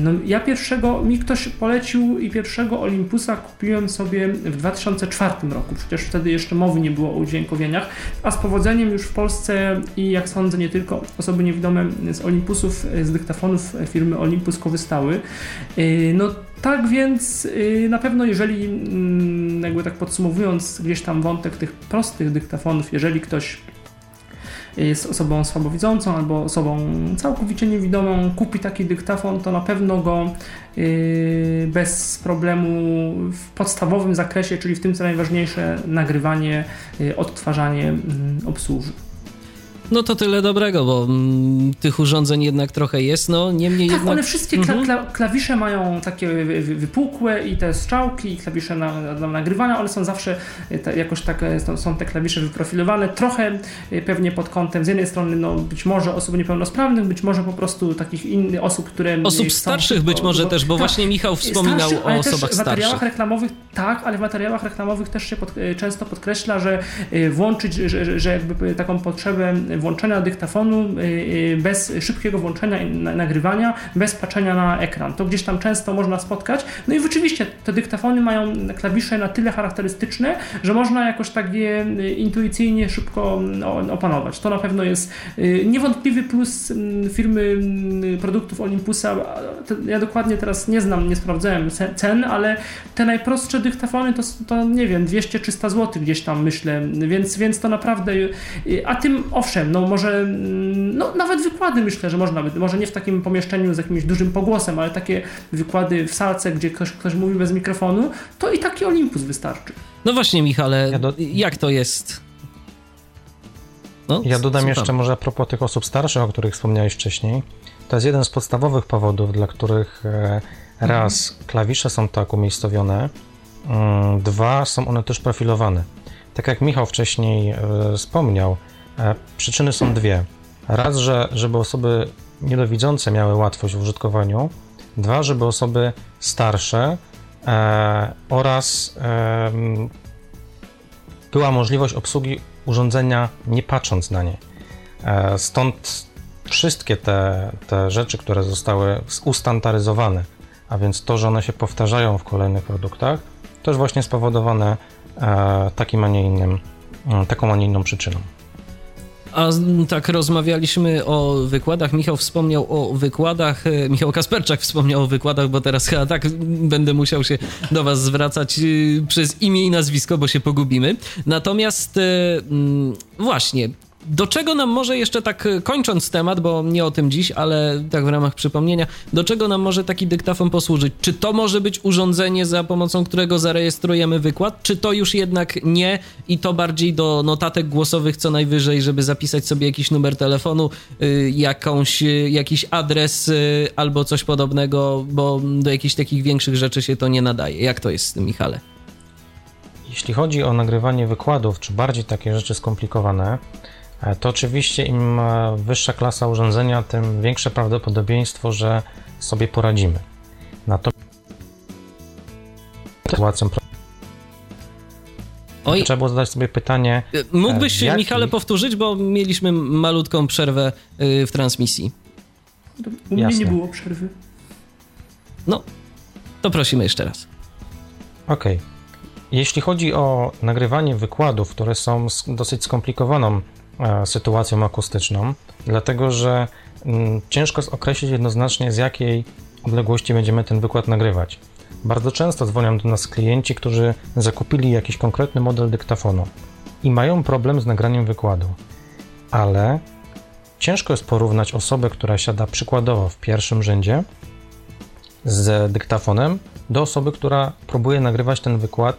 no, 0.00 0.10
ja 0.26 0.40
pierwszego, 0.40 1.02
mi 1.02 1.18
ktoś 1.18 1.48
polecił 1.48 2.18
i 2.18 2.30
pierwszego 2.30 2.80
Olympusa 2.80 3.36
kupiłem 3.36 3.88
sobie 3.88 4.28
w 4.28 4.56
2004 4.56 5.34
roku, 5.50 5.74
przecież 5.74 6.00
wtedy 6.00 6.30
jeszcze 6.30 6.54
mowy 6.54 6.80
nie 6.80 6.90
było 6.90 7.10
o 7.10 7.16
udźwiękowieniach, 7.16 7.88
a 8.22 8.30
z 8.30 8.36
powodzeniem 8.36 8.90
już 8.90 9.02
w 9.02 9.12
Polsce 9.12 9.80
i 9.96 10.10
jak 10.10 10.28
sądzę 10.28 10.58
nie 10.58 10.68
tylko 10.68 11.02
osoby 11.18 11.44
niewidome 11.44 11.86
z 12.12 12.20
Olympusów, 12.20 12.86
z 13.02 13.12
dyktafonów 13.12 13.76
firmy 13.86 14.18
Olympus 14.18 14.58
korzystały. 14.58 15.20
Yy, 15.76 16.14
no 16.14 16.34
tak 16.62 16.88
więc 16.88 17.44
yy, 17.44 17.88
na 17.88 17.98
pewno 17.98 18.24
jeżeli, 18.24 18.64
mm, 18.64 19.62
jakby 19.62 19.82
tak 19.82 19.94
podsumowując 19.94 20.80
gdzieś 20.80 21.02
tam 21.02 21.22
wątek 21.22 21.56
tych 21.56 21.72
prostych 21.72 22.32
dyktafonów, 22.32 22.92
jeżeli 22.92 23.20
ktoś 23.20 23.58
jest 24.76 25.06
osobą 25.06 25.44
słabowidzącą 25.44 26.16
albo 26.16 26.42
osobą 26.42 26.78
całkowicie 27.16 27.66
niewidomą, 27.66 28.30
kupi 28.36 28.58
taki 28.58 28.84
dyktafon, 28.84 29.40
to 29.40 29.52
na 29.52 29.60
pewno 29.60 29.98
go 29.98 30.30
yy, 30.76 31.68
bez 31.72 32.18
problemu 32.18 32.70
w 33.32 33.50
podstawowym 33.50 34.14
zakresie, 34.14 34.58
czyli 34.58 34.74
w 34.74 34.80
tym 34.80 34.94
co 34.94 35.04
najważniejsze, 35.04 35.78
nagrywanie, 35.86 36.64
yy, 37.00 37.16
odtwarzanie 37.16 37.82
yy, 37.82 38.48
obsłuży. 38.48 38.92
No 39.90 40.02
to 40.02 40.16
tyle 40.16 40.42
dobrego, 40.42 40.84
bo 40.84 41.04
mm, 41.04 41.74
tych 41.74 41.98
urządzeń 41.98 42.42
jednak 42.42 42.72
trochę 42.72 43.02
jest, 43.02 43.28
no 43.28 43.52
niemniej 43.52 43.88
tak, 43.88 43.96
jednak... 43.96 44.12
one 44.12 44.22
wszystkie 44.22 44.58
kla 44.58 44.74
kla 44.84 45.06
klawisze 45.12 45.56
mają 45.56 46.00
takie 46.00 46.44
wypukłe 46.62 47.48
i 47.48 47.56
te 47.56 47.74
strzałki 47.74 48.32
i 48.32 48.36
klawisze 48.36 48.76
na, 48.76 49.00
na 49.00 49.26
nagrywania, 49.26 49.78
one 49.78 49.88
są 49.88 50.04
zawsze 50.04 50.36
e, 50.86 50.96
jakoś 50.96 51.22
tak, 51.22 51.42
e, 51.42 51.76
są 51.76 51.96
te 51.96 52.04
klawisze 52.04 52.40
wyprofilowane, 52.40 53.08
trochę 53.08 53.58
e, 53.90 54.02
pewnie 54.02 54.32
pod 54.32 54.48
kątem 54.48 54.84
z 54.84 54.88
jednej 54.88 55.06
strony 55.06 55.36
no 55.36 55.54
być 55.54 55.86
może 55.86 56.14
osób 56.14 56.36
niepełnosprawnych, 56.36 57.04
być 57.04 57.22
może 57.22 57.44
po 57.44 57.52
prostu 57.52 57.94
takich 57.94 58.26
innych 58.26 58.64
osób, 58.64 58.90
które... 58.90 59.18
Osób 59.24 59.52
starszych 59.52 60.02
być 60.02 60.22
może 60.22 60.46
też, 60.46 60.64
bo 60.64 60.74
tak, 60.74 60.78
właśnie 60.78 61.06
Michał 61.06 61.36
wspominał 61.36 61.90
o 62.04 62.04
osobach 62.04 62.24
starszych. 62.24 62.54
W 62.54 62.58
materiałach 62.58 63.02
reklamowych 63.02 63.50
tak, 63.74 64.02
ale 64.04 64.18
w 64.18 64.20
materiałach 64.20 64.62
reklamowych 64.62 65.08
też 65.08 65.22
się 65.22 65.36
pod, 65.36 65.54
często 65.76 66.06
podkreśla, 66.06 66.58
że 66.58 66.82
włączyć, 67.30 67.74
że, 67.74 68.20
że 68.20 68.32
jakby 68.32 68.74
taką 68.74 68.98
potrzebę 68.98 69.54
włączenia 69.80 70.20
dyktafonu 70.20 70.98
y, 70.98 71.02
y, 71.02 71.58
bez 71.62 71.92
szybkiego 72.00 72.38
włączenia 72.38 72.82
i 72.82 72.90
nagrywania, 72.96 73.74
bez 73.96 74.14
patrzenia 74.14 74.54
na 74.54 74.78
ekran. 74.80 75.14
To 75.14 75.24
gdzieś 75.24 75.42
tam 75.42 75.58
często 75.58 75.94
można 75.94 76.18
spotkać. 76.18 76.64
No 76.88 76.94
i 76.94 77.00
rzeczywiście 77.00 77.46
te 77.64 77.72
dyktafony 77.72 78.20
mają 78.20 78.52
klawisze 78.76 79.18
na 79.18 79.28
tyle 79.28 79.52
charakterystyczne, 79.52 80.36
że 80.62 80.74
można 80.74 81.06
jakoś 81.06 81.30
tak 81.30 81.54
je 81.54 81.86
y, 82.00 82.10
intuicyjnie 82.10 82.88
szybko 82.88 83.42
opanować. 83.90 84.40
To 84.40 84.50
na 84.50 84.58
pewno 84.58 84.82
jest 84.82 85.12
niewątpliwy 85.64 86.22
plus 86.22 86.70
mm, 86.70 87.10
firmy 87.10 87.42
mm, 87.42 88.18
produktów 88.18 88.60
Olympusa. 88.60 89.16
Ja 89.86 90.00
dokładnie 90.00 90.36
teraz 90.36 90.68
nie 90.68 90.80
znam, 90.80 91.08
nie 91.08 91.16
sprawdzałem 91.16 91.70
cen, 91.96 92.24
ale 92.24 92.56
te 92.94 93.06
najprostsze 93.06 93.60
dyktafony 93.60 94.12
to, 94.12 94.22
to 94.46 94.64
nie 94.64 94.86
wiem, 94.86 95.06
200-300 95.06 95.70
zł 95.70 96.02
gdzieś 96.02 96.20
tam 96.20 96.42
myślę, 96.42 96.82
więc, 96.92 97.38
więc 97.38 97.60
to 97.60 97.68
naprawdę, 97.68 98.12
a 98.84 98.94
tym 98.94 99.22
owszem, 99.30 99.69
no 99.70 99.86
może, 99.86 100.18
mm, 100.18 100.98
no 100.98 101.14
nawet 101.14 101.42
wykłady 101.42 101.82
myślę, 101.82 102.10
że 102.10 102.16
można, 102.16 102.42
może 102.56 102.78
nie 102.78 102.86
w 102.86 102.92
takim 102.92 103.22
pomieszczeniu 103.22 103.74
z 103.74 103.78
jakimś 103.78 104.04
dużym 104.04 104.32
pogłosem, 104.32 104.78
ale 104.78 104.90
takie 104.90 105.22
wykłady 105.52 106.06
w 106.06 106.14
salce, 106.14 106.52
gdzie 106.52 106.70
ktoś, 106.70 106.92
ktoś 106.92 107.14
mówi 107.14 107.34
bez 107.34 107.52
mikrofonu, 107.52 108.10
to 108.38 108.52
i 108.52 108.58
taki 108.58 108.84
Olympus 108.84 109.22
wystarczy. 109.22 109.72
No 110.04 110.12
właśnie 110.12 110.42
Michale, 110.42 110.88
ja 110.92 110.98
do... 110.98 111.12
jak 111.18 111.56
to 111.56 111.70
jest? 111.70 112.20
No, 114.08 114.22
ja 114.24 114.38
dodam 114.38 114.68
jeszcze 114.68 114.92
może 114.92 115.12
a 115.12 115.16
propos 115.16 115.48
tych 115.48 115.62
osób 115.62 115.84
starszych, 115.84 116.22
o 116.22 116.28
których 116.28 116.54
wspomniałeś 116.54 116.94
wcześniej. 116.94 117.42
To 117.88 117.96
jest 117.96 118.06
jeden 118.06 118.24
z 118.24 118.30
podstawowych 118.30 118.86
powodów, 118.86 119.32
dla 119.32 119.46
których 119.46 120.06
e, 120.06 120.40
raz 120.80 121.30
mhm. 121.30 121.46
klawisze 121.46 121.90
są 121.90 122.08
tak 122.08 122.32
umiejscowione, 122.32 123.08
mm, 123.68 124.20
dwa 124.20 124.64
są 124.64 124.88
one 124.88 125.02
też 125.02 125.20
profilowane. 125.20 125.84
Tak 126.34 126.46
jak 126.46 126.60
Michał 126.60 126.86
wcześniej 126.86 127.50
e, 127.50 127.58
wspomniał, 127.96 128.56
przyczyny 129.36 129.72
są 129.72 129.94
dwie. 129.94 130.24
Raz, 130.68 130.96
że, 130.96 131.28
żeby 131.32 131.58
osoby 131.58 132.08
niedowidzące 132.42 133.10
miały 133.10 133.34
łatwość 133.34 133.76
w 133.76 133.80
użytkowaniu. 133.80 134.50
Dwa, 134.96 135.22
żeby 135.22 135.44
osoby 135.44 135.92
starsze 136.20 136.96
e, 137.46 138.12
oraz 138.28 138.96
e, 139.00 139.52
była 141.32 141.50
możliwość 141.50 141.94
obsługi 141.94 142.40
urządzenia 142.66 143.28
nie 143.46 143.62
patrząc 143.62 144.10
na 144.10 144.22
nie. 144.22 144.36
E, 145.04 145.38
stąd 145.38 146.06
wszystkie 146.44 146.96
te, 146.96 147.50
te 147.66 147.90
rzeczy, 147.90 148.18
które 148.18 148.42
zostały 148.42 149.00
ustandaryzowane, 149.24 150.24
a 150.68 150.78
więc 150.78 151.04
to, 151.04 151.18
że 151.18 151.28
one 151.28 151.42
się 151.42 151.52
powtarzają 151.52 152.18
w 152.18 152.24
kolejnych 152.24 152.64
produktach, 152.64 153.20
to 153.62 153.70
jest 153.70 153.78
właśnie 153.78 154.02
spowodowane 154.02 154.76
e, 155.20 155.70
takim, 155.76 156.04
a 156.04 156.08
nie 156.08 156.22
innym, 156.22 156.58
taką, 157.28 157.52
a 157.52 157.56
nie 157.56 157.66
inną 157.66 157.82
przyczyną. 157.82 158.20
A 159.32 159.50
tak 159.88 160.08
rozmawialiśmy 160.08 161.04
o 161.04 161.34
wykładach. 161.46 161.92
Michał 161.92 162.16
wspomniał 162.16 162.66
o 162.68 162.94
wykładach. 162.94 163.66
E, 163.66 163.88
Michał 163.88 164.12
Kasperczak 164.12 164.60
wspomniał 164.60 165.02
o 165.02 165.06
wykładach, 165.06 165.48
bo 165.48 165.60
teraz 165.60 165.86
chyba 165.86 166.06
tak 166.06 166.28
będę 166.44 166.94
musiał 166.94 167.24
się 167.24 167.38
do 167.70 167.84
Was 167.84 168.02
zwracać 168.02 168.58
y, 168.58 169.04
przez 169.08 169.42
imię 169.42 169.66
i 169.66 169.70
nazwisko, 169.70 170.18
bo 170.18 170.28
się 170.28 170.40
pogubimy. 170.40 170.96
Natomiast 171.26 171.96
e, 171.96 172.00
właśnie, 173.18 173.68
do 174.06 174.26
czego 174.26 174.54
nam 174.54 174.68
może 174.68 174.96
jeszcze 174.96 175.22
tak 175.22 175.46
e, 175.46 175.60
kończąc 175.60 176.10
temat, 176.10 176.40
bo 176.40 176.62
nie 176.62 176.84
o 176.84 176.90
tym 176.90 177.10
dziś, 177.10 177.30
ale 177.30 177.84
tak 177.90 178.04
w 178.04 178.08
ramach 178.08 178.34
przypomnienia, 178.34 178.86
do 179.12 179.24
czego 179.24 179.48
nam 179.48 179.60
może 179.60 179.84
taki 179.84 180.06
dyktafon 180.06 180.50
posłużyć? 180.50 180.94
Czy 181.00 181.12
to 181.12 181.32
może 181.32 181.60
być 181.60 181.80
urządzenie, 181.82 182.46
za 182.46 182.64
pomocą 182.64 183.04
którego 183.04 183.38
zarejestrujemy 183.38 184.18
wykład, 184.18 184.62
czy 184.62 184.76
to 184.76 184.92
już 184.92 185.14
jednak 185.14 185.64
nie 185.64 185.98
i 186.28 186.38
to 186.38 186.52
bardziej 186.52 186.94
do 186.94 187.22
notatek 187.22 187.68
głosowych 187.68 188.16
co 188.16 188.30
najwyżej, 188.30 188.82
żeby 188.82 189.02
zapisać 189.02 189.46
sobie 189.46 189.66
jakiś 189.66 189.90
numer 189.90 190.16
telefonu, 190.16 190.70
y, 191.02 191.32
jakąś, 191.34 192.02
y, 192.02 192.30
jakiś 192.30 192.66
adres 192.70 193.28
y, 193.28 193.68
albo 193.76 194.04
coś 194.04 194.24
podobnego, 194.24 195.06
bo 195.10 195.40
do 195.44 195.70
jakichś 195.70 195.94
takich 195.94 196.22
większych 196.22 196.56
rzeczy 196.56 196.82
się 196.82 196.96
to 196.96 197.08
nie 197.08 197.22
nadaje. 197.22 197.62
Jak 197.62 197.80
to 197.80 197.90
jest 197.90 198.06
z 198.06 198.12
tym, 198.12 198.24
Michale? 198.24 198.60
Jeśli 199.90 200.14
chodzi 200.14 200.42
o 200.42 200.52
nagrywanie 200.52 201.06
wykładów, 201.06 201.60
czy 201.60 201.72
bardziej 201.72 202.04
takie 202.04 202.34
rzeczy 202.34 202.54
skomplikowane, 202.54 203.38
to 204.20 204.28
oczywiście 204.28 204.84
im 204.84 205.20
e, 205.20 205.56
wyższa 205.56 205.92
klasa 205.92 206.26
urządzenia, 206.26 206.82
tym 206.82 207.22
większe 207.22 207.50
prawdopodobieństwo, 207.50 208.52
że 208.52 208.82
sobie 209.18 209.48
poradzimy. 209.48 209.98
Natomiast 210.66 211.10
sytuacją 213.10 213.48
Oj. 215.64 215.84
Trzeba 215.84 215.96
było 215.96 216.08
zadać 216.08 216.28
sobie 216.28 216.48
pytanie. 216.48 217.02
E, 217.14 217.18
mógłbyś, 217.32 217.82
jakich... 217.82 217.98
Michale, 217.98 218.28
powtórzyć, 218.28 218.76
bo 218.76 218.96
mieliśmy 218.96 219.52
malutką 219.52 220.26
przerwę 220.26 220.72
w 220.98 221.28
transmisji. 221.32 221.92
U 223.10 223.14
mnie 223.14 223.26
nie 223.26 223.46
było 223.46 223.68
przerwy. 223.68 224.08
No, 225.46 225.62
to 226.42 226.50
prosimy 226.50 226.84
jeszcze 226.84 227.04
raz. 227.04 227.26
Okej. 228.26 228.56
Okay. 228.56 228.68
Jeśli 229.32 229.62
chodzi 229.62 229.94
o 229.94 230.32
nagrywanie 230.42 230.96
wykładów, 230.96 231.50
które 231.50 231.74
są 231.74 232.06
dosyć 232.26 232.64
skomplikowaną 232.64 233.40
E, 233.40 233.59
sytuacją 234.04 234.64
akustyczną, 234.64 235.34
dlatego 235.66 236.10
że 236.10 236.48
mm, 236.86 237.20
ciężko 237.30 237.60
jest 237.60 237.74
określić 237.74 238.10
jednoznacznie, 238.10 238.72
z 238.72 238.76
jakiej 238.76 239.24
odległości 239.64 240.14
będziemy 240.14 240.44
ten 240.44 240.60
wykład 240.60 240.88
nagrywać. 240.88 241.38
Bardzo 241.84 242.12
często 242.12 242.46
dzwonią 242.46 242.78
do 242.78 242.88
nas 242.88 243.08
klienci, 243.08 243.54
którzy 243.54 243.94
zakupili 244.16 244.70
jakiś 244.70 244.96
konkretny 244.96 245.40
model 245.40 245.70
dyktafonu 245.70 246.26
i 246.82 246.90
mają 246.90 247.22
problem 247.22 247.60
z 247.60 247.66
nagraniem 247.66 248.04
wykładu, 248.04 248.46
ale 249.30 249.78
ciężko 250.58 250.92
jest 250.92 251.04
porównać 251.04 251.54
osobę, 251.54 251.90
która 251.90 252.18
siada 252.18 252.46
przykładowo 252.46 253.08
w 253.08 253.16
pierwszym 253.16 253.62
rzędzie 253.62 254.02
z 255.24 255.72
dyktafonem, 255.72 256.38
do 256.70 256.82
osoby, 256.82 257.12
która 257.12 257.52
próbuje 257.66 258.00
nagrywać 258.00 258.40
ten 258.40 258.58
wykład 258.58 258.96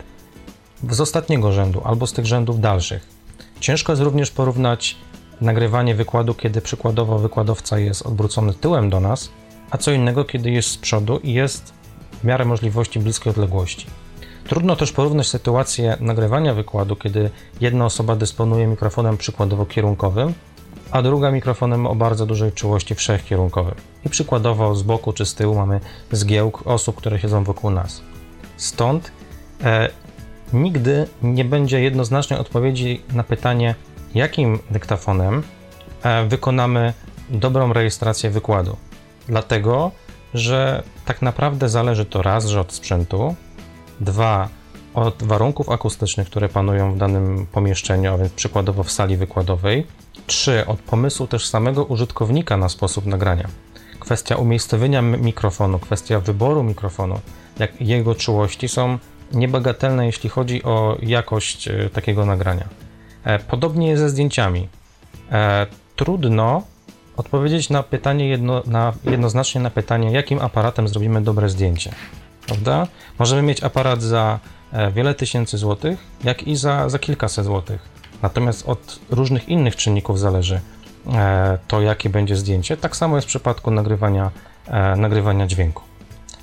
z 0.90 1.02
ostatniego 1.02 1.52
rzędu 1.52 1.82
albo 1.84 2.08
z 2.08 2.14
tych 2.14 2.26
rzędów 2.26 2.60
dalszych. 2.60 3.21
Ciężko 3.62 3.92
jest 3.92 4.02
również 4.02 4.32
porównać 4.32 4.98
nagrywanie 5.42 5.96
wykładu, 5.96 6.34
kiedy 6.34 6.62
przykładowo 6.62 7.20
wykładowca 7.20 7.80
jest 7.80 8.06
odwrócony 8.06 8.54
tyłem 8.54 8.90
do 8.90 9.00
nas, 9.00 9.30
a 9.72 9.78
co 9.78 9.92
innego, 9.92 10.26
kiedy 10.26 10.52
jest 10.52 10.70
z 10.70 10.78
przodu 10.78 11.20
i 11.24 11.34
jest 11.34 11.74
w 12.22 12.24
miarę 12.24 12.46
możliwości 12.46 13.00
bliskiej 13.00 13.30
odległości. 13.30 13.88
Trudno 14.48 14.76
też 14.76 14.92
porównać 14.92 15.28
sytuację 15.28 15.98
nagrywania 16.00 16.54
wykładu, 16.54 16.96
kiedy 16.96 17.30
jedna 17.62 17.86
osoba 17.86 18.16
dysponuje 18.16 18.68
mikrofonem 18.68 19.18
przykładowo 19.18 19.66
kierunkowym, 19.66 20.34
a 20.92 21.02
druga 21.02 21.32
mikrofonem 21.32 21.88
o 21.88 21.96
bardzo 21.96 22.26
dużej 22.26 22.52
czułości 22.52 22.96
wszechkierunkowym. 22.96 23.76
I 24.06 24.10
przykładowo 24.10 24.76
z 24.76 24.84
boku 24.84 25.14
czy 25.14 25.26
z 25.26 25.36
tyłu 25.36 25.56
mamy 25.56 25.80
zgiełk 26.12 26.68
osób, 26.68 26.96
które 26.96 27.20
siedzą 27.20 27.44
wokół 27.44 27.70
nas. 27.70 28.02
Stąd 28.58 29.12
e, 29.64 29.90
nigdy 30.54 31.08
nie 31.22 31.46
będzie 31.46 31.82
jednoznacznej 31.82 32.40
odpowiedzi 32.40 33.02
na 33.14 33.24
pytanie, 33.24 33.76
jakim 34.16 34.60
dyktafonem 34.72 35.44
e, 36.04 36.26
wykonamy 36.26 36.94
dobrą 37.30 37.74
rejestrację 37.74 38.30
wykładu. 38.30 38.78
Dlatego, 39.28 39.92
że 40.34 40.84
tak 41.06 41.22
naprawdę 41.22 41.70
zależy 41.70 42.06
to 42.06 42.22
raz, 42.22 42.46
że 42.46 42.62
od 42.62 42.74
sprzętu, 42.74 43.36
dwa, 44.00 44.50
od 44.94 45.24
warunków 45.24 45.70
akustycznych, 45.70 46.28
które 46.28 46.50
panują 46.50 46.94
w 46.94 46.98
danym 46.98 47.48
pomieszczeniu, 47.52 48.14
a 48.14 48.18
więc 48.18 48.34
przykładowo 48.34 48.84
w 48.84 48.92
sali 48.92 49.18
wykładowej, 49.18 49.88
trzy, 50.28 50.66
od 50.66 50.80
pomysłu 50.80 51.28
też 51.28 51.46
samego 51.46 51.86
użytkownika 51.86 52.58
na 52.58 52.70
sposób 52.70 53.06
nagrania. 53.06 53.48
Kwestia 54.00 54.36
umiejscowienia 54.36 55.02
mikrofonu, 55.02 55.80
kwestia 55.80 56.20
wyboru 56.20 56.64
mikrofonu, 56.64 57.20
jak 57.60 57.82
jego 57.82 58.16
czułości 58.16 58.68
są 58.68 58.98
niebagatelne, 59.34 60.06
jeśli 60.06 60.30
chodzi 60.30 60.64
o 60.64 60.98
jakość 61.02 61.68
e, 61.68 61.90
takiego 61.90 62.26
nagrania. 62.26 62.68
E, 63.24 63.40
podobnie 63.40 63.90
jest 63.90 64.02
ze 64.02 64.10
zdjęciami. 64.10 64.68
E, 65.32 65.68
trudno 65.96 66.64
odpowiedzieć 67.18 67.70
na 67.70 67.84
pytanie 67.84 68.30
jedno, 68.30 68.64
na, 68.66 68.94
jednoznacznie 69.04 69.62
na 69.62 69.70
pytanie, 69.70 70.12
jakim 70.12 70.40
aparatem 70.42 70.88
zrobimy 70.88 71.22
dobre 71.22 71.50
zdjęcie. 71.50 71.92
Prawda? 72.48 72.88
Możemy 73.20 73.42
mieć 73.42 73.64
aparat 73.64 74.02
za 74.02 74.40
wiele 74.94 75.14
tysięcy 75.14 75.58
złotych, 75.58 76.00
jak 76.24 76.44
i 76.48 76.56
za, 76.56 76.90
za 76.90 77.00
kilkaset 77.00 77.46
złotych. 77.46 77.90
Natomiast 78.22 78.70
od 78.70 79.00
różnych 79.10 79.50
innych 79.50 79.76
czynników 79.76 80.20
zależy 80.20 80.60
to, 81.68 81.82
jakie 81.82 82.10
będzie 82.10 82.36
zdjęcie. 82.36 82.78
Tak 82.78 82.96
samo 82.96 83.16
jest 83.16 83.28
w 83.28 83.30
przypadku 83.30 83.72
nagrywania, 83.72 84.32
nagrywania 84.98 85.48
dźwięku. 85.48 85.91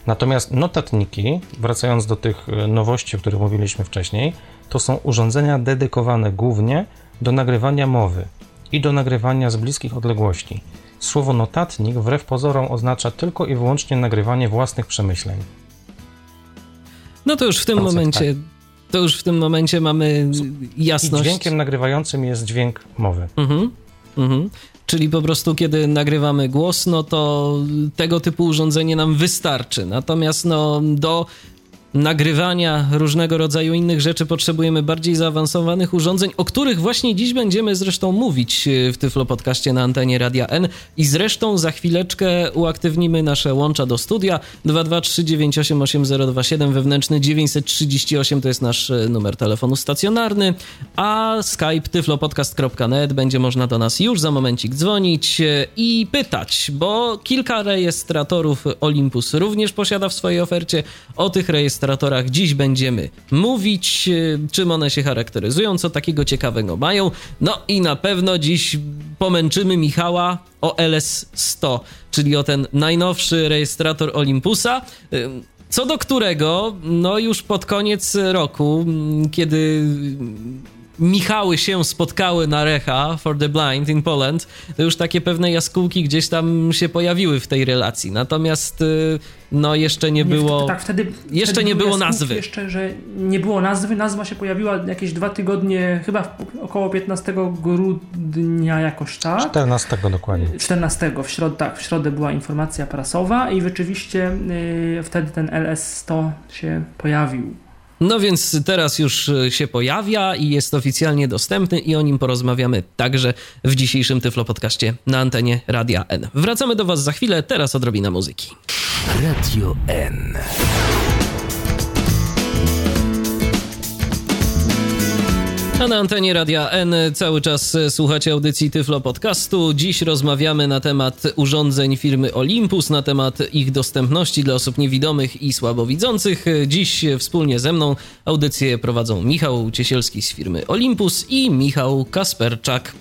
Natomiast 0.08 0.50
notatniki, 0.50 1.40
wracając 1.58 2.06
do 2.06 2.16
tych 2.16 2.46
nowości, 2.68 3.16
o 3.16 3.18
których 3.18 3.40
mówiliśmy 3.40 3.84
wcześniej, 3.84 4.32
to 4.68 4.78
są 4.78 4.96
urządzenia 4.96 5.58
dedykowane 5.58 6.32
głównie 6.32 6.86
do 7.22 7.32
nagrywania 7.32 7.86
mowy 7.86 8.24
i 8.72 8.80
do 8.80 8.92
nagrywania 8.92 9.50
z 9.50 9.56
bliskich 9.56 9.96
odległości. 9.96 10.60
Słowo 10.98 11.32
notatnik 11.32 11.96
wbrew 11.96 12.24
pozorom 12.24 12.72
oznacza 12.72 13.10
tylko 13.10 13.46
i 13.46 13.54
wyłącznie 13.54 13.96
nagrywanie 13.96 14.48
własnych 14.48 14.86
przemyśleń. 14.86 15.38
No 17.26 17.36
to 17.36 17.44
już 17.44 17.58
w 17.58 17.66
tym 17.66 17.82
momencie. 17.82 18.34
Tak. 18.34 18.42
To 18.90 18.98
już 18.98 19.18
w 19.18 19.22
tym 19.22 19.38
momencie 19.38 19.80
mamy 19.80 20.30
jasność. 20.76 21.24
I 21.24 21.28
dźwiękiem 21.28 21.56
nagrywającym 21.56 22.24
jest 22.24 22.44
dźwięk 22.44 22.84
mowy. 22.98 23.28
Mhm. 23.36 23.70
Mhm. 24.16 24.50
Czyli 24.88 25.08
po 25.08 25.22
prostu, 25.22 25.54
kiedy 25.54 25.86
nagrywamy 25.86 26.48
głos, 26.48 26.86
no 26.86 27.02
to 27.02 27.54
tego 27.96 28.20
typu 28.20 28.44
urządzenie 28.44 28.96
nam 28.96 29.14
wystarczy. 29.14 29.86
Natomiast 29.86 30.44
no, 30.44 30.80
do 30.84 31.26
nagrywania 31.94 32.88
różnego 32.92 33.38
rodzaju 33.38 33.74
innych 33.74 34.00
rzeczy 34.00 34.26
potrzebujemy 34.26 34.82
bardziej 34.82 35.16
zaawansowanych 35.16 35.94
urządzeń, 35.94 36.30
o 36.36 36.44
których 36.44 36.80
właśnie 36.80 37.14
dziś 37.14 37.32
będziemy 37.32 37.76
zresztą 37.76 38.12
mówić 38.12 38.68
e, 38.68 38.92
w 38.92 38.98
Tyflo 38.98 39.26
Podcaście 39.26 39.72
na 39.72 39.82
antenie 39.82 40.18
Radia 40.18 40.46
N. 40.46 40.68
I 40.96 41.04
zresztą 41.04 41.58
za 41.58 41.70
chwileczkę 41.70 42.52
uaktywnimy 42.52 43.22
nasze 43.22 43.54
łącza 43.54 43.86
do 43.86 43.98
studia. 43.98 44.40
223988027 44.66 46.72
wewnętrzny 46.72 47.20
938 47.20 48.40
to 48.40 48.48
jest 48.48 48.62
nasz 48.62 48.90
e, 48.90 49.08
numer 49.08 49.36
telefonu 49.36 49.76
stacjonarny, 49.76 50.54
a 50.96 51.36
Skype 51.42 51.88
tyflopodcast.net 51.90 53.12
będzie 53.12 53.38
można 53.38 53.66
do 53.66 53.78
nas 53.78 54.00
już 54.00 54.20
za 54.20 54.30
momencik 54.30 54.74
dzwonić 54.74 55.40
e, 55.40 55.66
i 55.76 56.06
pytać, 56.12 56.70
bo 56.74 57.18
kilka 57.18 57.62
rejestratorów 57.62 58.64
Olympus 58.80 59.34
również 59.34 59.72
posiada 59.72 60.08
w 60.08 60.14
swojej 60.14 60.40
ofercie. 60.40 60.82
O 61.16 61.30
tych 61.30 61.48
rejestratorach 61.48 61.77
rejestratorach 61.78 62.30
dziś 62.30 62.54
będziemy 62.54 63.08
mówić, 63.30 64.08
e, 64.08 64.48
czym 64.52 64.70
one 64.70 64.90
się 64.90 65.02
charakteryzują, 65.02 65.78
co 65.78 65.90
takiego 65.90 66.24
ciekawego 66.24 66.76
mają. 66.76 67.10
No 67.40 67.58
i 67.68 67.80
na 67.80 67.96
pewno 67.96 68.38
dziś 68.38 68.76
pomęczymy 69.18 69.76
Michała 69.76 70.38
o 70.60 70.74
LS100, 70.76 71.80
czyli 72.10 72.36
o 72.36 72.42
ten 72.42 72.66
najnowszy 72.72 73.48
rejestrator 73.48 74.10
Olympusa 74.14 74.82
e, 75.12 75.16
co 75.70 75.86
do 75.86 75.98
którego, 75.98 76.76
no 76.82 77.18
już 77.18 77.42
pod 77.42 77.66
koniec 77.66 78.16
roku, 78.32 78.86
kiedy 79.30 79.84
Michały 80.98 81.58
się 81.58 81.84
spotkały 81.84 82.46
na 82.46 82.64
Recha 82.64 83.16
for 83.16 83.38
the 83.38 83.48
Blind 83.48 83.88
in 83.88 84.02
Poland, 84.02 84.48
to 84.76 84.82
już 84.82 84.96
takie 84.96 85.20
pewne 85.20 85.50
jaskółki 85.50 86.04
gdzieś 86.04 86.28
tam 86.28 86.72
się 86.72 86.88
pojawiły 86.88 87.40
w 87.40 87.46
tej 87.46 87.64
relacji. 87.64 88.10
Natomiast 88.12 88.80
y, 88.80 89.18
no 89.52 89.74
jeszcze 89.74 90.12
nie, 90.12 90.24
nie 90.24 90.24
było. 90.24 90.66
Tak, 90.66 90.82
wtedy. 90.82 91.12
Jeszcze 91.30 91.52
wtedy 91.52 91.66
nie 91.66 91.74
było 91.74 91.96
nazwy. 91.96 92.34
Jeszcze, 92.34 92.70
że 92.70 92.90
nie 93.16 93.40
było 93.40 93.60
nazwy. 93.60 93.96
Nazwa 93.96 94.24
się 94.24 94.34
pojawiła 94.34 94.76
jakieś 94.76 95.12
dwa 95.12 95.30
tygodnie, 95.30 96.00
chyba 96.06 96.36
około 96.62 96.90
15 96.90 97.34
grudnia 97.62 98.80
jakoś 98.80 99.18
tak. 99.18 99.40
14 99.40 99.96
dokładnie. 100.12 100.58
14 100.58 101.12
w 101.24 101.30
środę, 101.30 101.56
tak, 101.56 101.78
w 101.78 101.82
środę 101.82 102.10
była 102.10 102.32
informacja 102.32 102.86
prasowa 102.86 103.50
i 103.50 103.62
rzeczywiście 103.62 104.30
yy, 104.94 105.02
wtedy 105.02 105.30
ten 105.30 105.46
LS100 105.46 106.30
się 106.50 106.84
pojawił. 106.98 107.54
No 108.00 108.20
więc 108.20 108.64
teraz 108.64 108.98
już 108.98 109.28
e, 109.28 109.50
się 109.50 109.68
pojawia 109.68 110.34
i 110.34 110.48
jest 110.48 110.74
oficjalnie 110.74 111.28
dostępny 111.28 111.78
i 111.78 111.96
o 111.96 112.02
nim 112.02 112.18
porozmawiamy 112.18 112.82
także 112.96 113.34
w 113.64 113.74
dzisiejszym 113.74 114.20
Tyflo 114.20 114.44
Podcaście 114.44 114.94
na 115.06 115.18
antenie 115.18 115.60
Radia 115.66 116.04
N. 116.08 116.28
Wracamy 116.34 116.76
do 116.76 116.84
Was 116.84 117.02
za 117.02 117.12
chwilę, 117.12 117.42
teraz 117.42 117.74
odrobina 117.74 118.10
muzyki. 118.10 118.50
Radio 119.22 119.76
N. 119.86 120.38
A 125.80 125.88
na 125.88 125.96
antenie 125.96 126.32
Radia 126.32 126.70
N 126.70 126.94
cały 127.14 127.40
czas 127.40 127.76
słuchacie 127.88 128.32
audycji 128.32 128.70
Tyflo 128.70 129.00
Podcastu. 129.00 129.74
Dziś 129.74 130.02
rozmawiamy 130.02 130.68
na 130.68 130.80
temat 130.80 131.22
urządzeń 131.36 131.96
firmy 131.96 132.34
Olympus, 132.34 132.90
na 132.90 133.02
temat 133.02 133.38
ich 133.52 133.70
dostępności 133.70 134.44
dla 134.44 134.54
osób 134.54 134.78
niewidomych 134.78 135.42
i 135.42 135.52
słabowidzących. 135.52 136.44
Dziś 136.66 137.04
wspólnie 137.18 137.58
ze 137.58 137.72
mną 137.72 137.96
audycję 138.24 138.78
prowadzą 138.78 139.22
Michał 139.22 139.70
Ciesielski 139.70 140.22
z 140.22 140.32
firmy 140.32 140.66
Olympus 140.66 141.26
i 141.28 141.50
Michał 141.50 142.04
Kasperczak. 142.04 142.92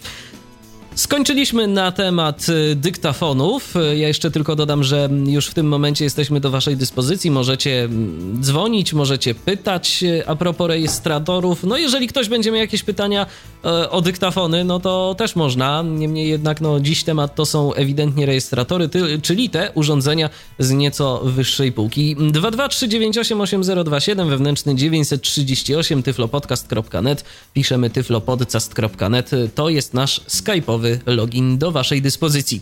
Skończyliśmy 0.98 1.68
na 1.68 1.92
temat 1.92 2.46
y, 2.50 2.76
dyktafonów. 2.76 3.74
Ja 3.96 4.08
jeszcze 4.08 4.32
tylko 4.32 4.56
dodam, 4.56 4.84
że 4.84 5.10
już 5.26 5.48
w 5.48 5.54
tym 5.54 5.68
momencie 5.68 6.04
jesteśmy 6.04 6.40
do 6.40 6.52
Waszej 6.52 6.78
dyspozycji. 6.78 7.32
Możecie 7.32 7.84
mm, 7.84 8.44
dzwonić, 8.44 8.94
możecie 8.94 9.36
pytać 9.36 10.04
y, 10.04 10.28
a 10.28 10.36
propos 10.36 10.68
rejestratorów. 10.68 11.64
No, 11.64 11.78
jeżeli 11.78 12.08
ktoś 12.08 12.30
będzie 12.30 12.52
miał 12.52 12.60
jakieś 12.60 12.84
pytania 12.84 13.26
y, 13.66 13.90
o 13.90 14.02
dyktafony, 14.02 14.64
no 14.64 14.80
to 14.80 15.16
też 15.18 15.36
można. 15.36 15.84
Niemniej 15.84 16.30
jednak, 16.30 16.62
no, 16.62 16.80
dziś 16.80 17.04
temat 17.04 17.36
to 17.36 17.46
są 17.46 17.74
ewidentnie 17.74 18.26
rejestratory, 18.26 18.90
czyli 19.22 19.50
te 19.50 19.72
urządzenia 19.72 20.30
z 20.60 20.72
nieco 20.72 21.22
wyższej 21.24 21.72
półki. 21.72 22.16
223988027 22.16 24.30
wewnętrzny 24.30 24.76
938 24.76 26.04
tyflopodcast.net 26.04 27.24
piszemy 27.54 27.90
tyflopodcast.net 27.90 29.32
to 29.56 29.70
jest 29.70 29.94
nasz 29.94 30.22
skype'owy 30.22 30.87
login 31.06 31.58
do 31.58 31.72
Waszej 31.72 32.02
dyspozycji. 32.02 32.62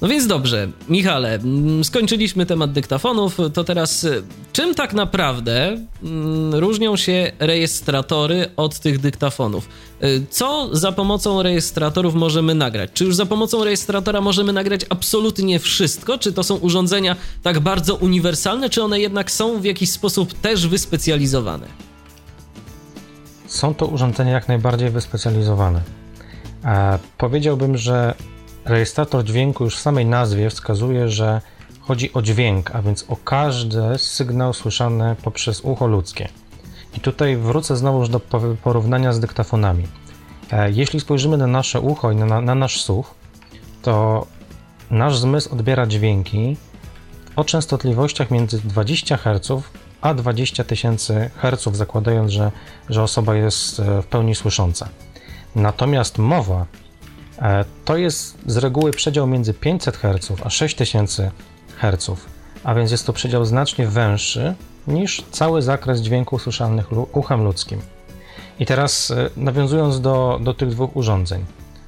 No 0.00 0.08
więc 0.08 0.26
dobrze, 0.26 0.68
Michale, 0.88 1.34
mm, 1.34 1.84
skończyliśmy 1.84 2.46
temat 2.46 2.72
dyktafonów, 2.72 3.38
to 3.54 3.64
teraz 3.64 4.04
y, 4.04 4.22
czym 4.52 4.74
tak 4.74 4.94
naprawdę 4.94 5.78
mm, 6.02 6.54
różnią 6.54 6.96
się 6.96 7.32
rejestratory 7.38 8.50
od 8.56 8.80
tych 8.80 8.98
dyktafonów? 8.98 9.68
Y, 10.04 10.26
co 10.30 10.68
za 10.72 10.92
pomocą 10.92 11.42
rejestratorów 11.42 12.14
możemy 12.14 12.54
nagrać? 12.54 12.90
Czy 12.94 13.04
już 13.04 13.16
za 13.16 13.26
pomocą 13.26 13.64
rejestratora 13.64 14.20
możemy 14.20 14.52
nagrać 14.52 14.80
absolutnie 14.88 15.58
wszystko? 15.58 16.18
Czy 16.18 16.32
to 16.32 16.42
są 16.42 16.56
urządzenia 16.56 17.16
tak 17.42 17.60
bardzo 17.60 17.94
uniwersalne, 17.94 18.70
czy 18.70 18.82
one 18.82 19.00
jednak 19.00 19.30
są 19.30 19.60
w 19.60 19.64
jakiś 19.64 19.90
sposób 19.90 20.34
też 20.34 20.66
wyspecjalizowane? 20.66 21.66
Są 23.46 23.74
to 23.74 23.86
urządzenia 23.86 24.32
jak 24.32 24.48
najbardziej 24.48 24.90
wyspecjalizowane. 24.90 25.80
Powiedziałbym, 27.18 27.76
że 27.76 28.14
rejestrator 28.64 29.24
dźwięku 29.24 29.64
już 29.64 29.76
w 29.76 29.80
samej 29.80 30.06
nazwie 30.06 30.50
wskazuje, 30.50 31.08
że 31.08 31.40
chodzi 31.80 32.12
o 32.12 32.22
dźwięk, 32.22 32.70
a 32.74 32.82
więc 32.82 33.04
o 33.08 33.16
każdy 33.16 33.98
sygnał 33.98 34.52
słyszany 34.52 35.16
poprzez 35.22 35.60
ucho 35.60 35.86
ludzkie. 35.86 36.28
I 36.96 37.00
tutaj 37.00 37.36
wrócę 37.36 37.76
znowu 37.76 38.08
do 38.08 38.20
porównania 38.62 39.12
z 39.12 39.20
dyktafonami. 39.20 39.84
E, 40.52 40.70
jeśli 40.70 41.00
spojrzymy 41.00 41.36
na 41.36 41.46
nasze 41.46 41.80
ucho 41.80 42.10
i 42.10 42.16
na, 42.16 42.40
na 42.40 42.54
nasz 42.54 42.82
słuch, 42.82 43.14
to 43.82 44.26
nasz 44.90 45.18
zmysł 45.18 45.52
odbiera 45.52 45.86
dźwięki 45.86 46.56
o 47.36 47.44
częstotliwościach 47.44 48.30
między 48.30 48.60
20 48.60 49.16
Hz 49.16 49.62
a 50.00 50.14
20 50.14 50.64
tysięcy 50.64 51.30
Hz, 51.36 51.76
zakładając, 51.76 52.32
że, 52.32 52.52
że 52.88 53.02
osoba 53.02 53.34
jest 53.34 53.80
e, 53.80 54.02
w 54.02 54.06
pełni 54.06 54.34
słysząca. 54.34 54.88
Natomiast 55.56 56.18
mowa 56.18 56.66
e, 57.38 57.64
to 57.84 57.96
jest 57.96 58.38
z 58.46 58.56
reguły 58.56 58.90
przedział 58.90 59.26
między 59.26 59.54
500 59.54 59.96
Hz 59.96 60.32
a 60.44 60.50
6000 60.50 61.30
Hz, 61.76 62.10
a 62.64 62.74
więc 62.74 62.90
jest 62.90 63.06
to 63.06 63.12
przedział 63.12 63.44
znacznie 63.44 63.86
węższy 63.86 64.54
niż 64.86 65.24
cały 65.30 65.62
zakres 65.62 66.00
dźwięków 66.00 66.42
słyszalnych 66.42 66.86
uchem 67.16 67.44
ludzkim. 67.44 67.80
I 68.60 68.66
teraz 68.66 69.10
e, 69.10 69.30
nawiązując 69.36 70.00
do, 70.00 70.40
do 70.42 70.54
tych 70.54 70.68
dwóch 70.68 70.96
urządzeń. 70.96 71.44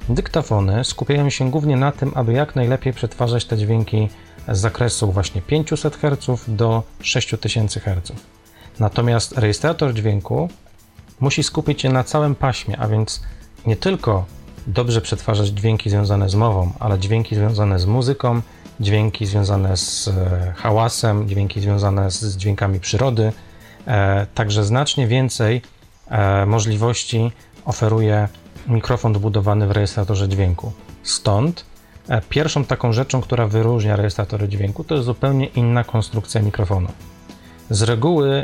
Dyktafony 0.09 0.83
skupiają 0.83 1.29
się 1.29 1.51
głównie 1.51 1.77
na 1.77 1.91
tym, 1.91 2.11
aby 2.15 2.33
jak 2.33 2.55
najlepiej 2.55 2.93
przetwarzać 2.93 3.45
te 3.45 3.57
dźwięki 3.57 4.09
z 4.47 4.59
zakresu 4.59 5.11
właśnie 5.11 5.41
500 5.41 5.97
Hz 5.97 6.39
do 6.47 6.83
6000 7.01 7.79
Hz. 7.79 8.11
Natomiast 8.79 9.37
rejestrator 9.37 9.93
dźwięku 9.93 10.49
musi 11.19 11.43
skupić 11.43 11.81
się 11.81 11.89
na 11.89 12.03
całym 12.03 12.35
paśmie, 12.35 12.79
a 12.79 12.87
więc 12.87 13.21
nie 13.65 13.75
tylko 13.75 14.25
dobrze 14.67 15.01
przetwarzać 15.01 15.47
dźwięki 15.47 15.89
związane 15.89 16.29
z 16.29 16.35
mową, 16.35 16.71
ale 16.79 16.99
dźwięki 16.99 17.35
związane 17.35 17.79
z 17.79 17.85
muzyką, 17.85 18.41
dźwięki 18.79 19.25
związane 19.25 19.77
z 19.77 20.07
e, 20.07 20.53
hałasem, 20.55 21.27
dźwięki 21.29 21.61
związane 21.61 22.11
z 22.11 22.37
dźwiękami 22.37 22.79
przyrody. 22.79 23.31
E, 23.87 24.25
także 24.35 24.63
znacznie 24.63 25.07
więcej 25.07 25.61
e, 26.07 26.45
możliwości 26.45 27.31
oferuje 27.65 28.27
mikrofon 28.67 29.13
wbudowany 29.13 29.67
w 29.67 29.71
rejestratorze 29.71 30.29
dźwięku. 30.29 30.71
Stąd 31.03 31.65
pierwszą 32.29 32.65
taką 32.65 32.93
rzeczą, 32.93 33.21
która 33.21 33.47
wyróżnia 33.47 33.95
rejestratory 33.95 34.47
dźwięku, 34.47 34.83
to 34.83 34.95
jest 34.95 35.05
zupełnie 35.05 35.45
inna 35.45 35.83
konstrukcja 35.83 36.41
mikrofonu. 36.41 36.87
Z 37.69 37.81
reguły 37.81 38.43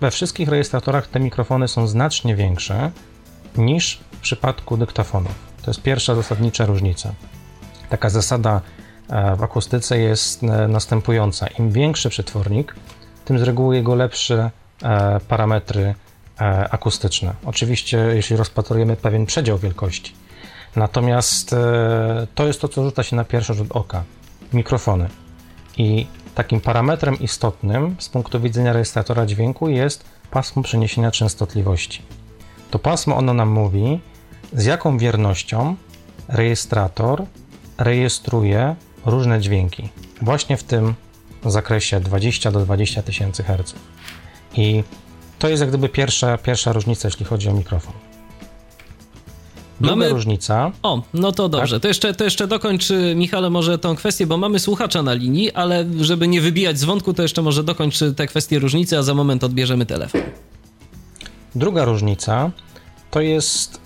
we 0.00 0.10
wszystkich 0.10 0.48
rejestratorach 0.48 1.08
te 1.08 1.20
mikrofony 1.20 1.68
są 1.68 1.86
znacznie 1.86 2.36
większe 2.36 2.90
niż 3.56 4.00
w 4.12 4.20
przypadku 4.20 4.76
dyktafonów. 4.76 5.34
To 5.62 5.70
jest 5.70 5.82
pierwsza 5.82 6.14
zasadnicza 6.14 6.66
różnica. 6.66 7.12
Taka 7.88 8.10
zasada 8.10 8.60
e, 9.08 9.36
w 9.36 9.42
akustyce 9.42 9.98
jest 9.98 10.42
e, 10.42 10.68
następująca. 10.68 11.46
Im 11.46 11.70
większy 11.70 12.10
przetwornik, 12.10 12.74
tym 13.24 13.38
z 13.38 13.42
reguły 13.42 13.76
jego 13.76 13.94
lepsze 13.94 14.50
e, 14.82 15.20
parametry 15.28 15.94
akustyczne. 16.70 17.34
Oczywiście, 17.44 17.98
jeśli 17.98 18.36
rozpatrujemy 18.36 18.96
pewien 18.96 19.26
przedział 19.26 19.58
wielkości. 19.58 20.14
Natomiast 20.76 21.54
to 22.34 22.46
jest 22.46 22.60
to, 22.60 22.68
co 22.68 22.84
rzuca 22.84 23.02
się 23.02 23.16
na 23.16 23.24
pierwszy 23.24 23.54
rzut 23.54 23.72
oka. 23.72 24.04
Mikrofony. 24.52 25.08
I 25.76 26.06
takim 26.34 26.60
parametrem 26.60 27.18
istotnym 27.18 27.96
z 27.98 28.08
punktu 28.08 28.40
widzenia 28.40 28.72
rejestratora 28.72 29.26
dźwięku 29.26 29.68
jest 29.68 30.04
pasmo 30.30 30.62
przeniesienia 30.62 31.10
częstotliwości. 31.10 32.02
To 32.70 32.78
pasmo 32.78 33.16
ono 33.16 33.34
nam 33.34 33.48
mówi, 33.48 34.00
z 34.52 34.64
jaką 34.64 34.98
wiernością 34.98 35.76
rejestrator 36.28 37.24
rejestruje 37.78 38.76
różne 39.06 39.40
dźwięki 39.40 39.88
właśnie 40.22 40.56
w 40.56 40.62
tym 40.62 40.94
zakresie 41.46 42.00
20 42.00 42.50
do 42.50 42.60
20 42.60 43.02
tysięcy 43.02 43.42
Hz. 43.42 43.74
I 44.56 44.84
to 45.38 45.48
jest 45.48 45.60
jak 45.60 45.68
gdyby 45.68 45.88
pierwsza, 45.88 46.38
pierwsza 46.38 46.72
różnica, 46.72 47.08
jeśli 47.08 47.26
chodzi 47.26 47.48
o 47.48 47.52
mikrofon. 47.52 47.94
Druga 49.80 49.96
mamy... 49.96 50.10
różnica. 50.10 50.72
O, 50.82 51.02
no 51.14 51.32
to 51.32 51.48
dobrze. 51.48 51.76
Tak? 51.76 51.82
To, 51.82 51.88
jeszcze, 51.88 52.14
to 52.14 52.24
jeszcze 52.24 52.46
dokończ, 52.46 52.88
Michale, 53.16 53.50
może 53.50 53.78
tą 53.78 53.96
kwestię, 53.96 54.26
bo 54.26 54.36
mamy 54.36 54.58
słuchacza 54.58 55.02
na 55.02 55.14
linii, 55.14 55.52
ale 55.52 55.86
żeby 56.00 56.28
nie 56.28 56.40
wybijać 56.40 56.78
z 56.78 56.84
wątku, 56.84 57.14
to 57.14 57.22
jeszcze 57.22 57.42
może 57.42 57.64
dokończ 57.64 57.98
tę 58.16 58.26
kwestię 58.26 58.58
różnicy, 58.58 58.98
a 58.98 59.02
za 59.02 59.14
moment 59.14 59.44
odbierzemy 59.44 59.86
telefon. 59.86 60.20
Druga 61.54 61.84
różnica 61.84 62.50
to 63.10 63.20
jest 63.20 63.80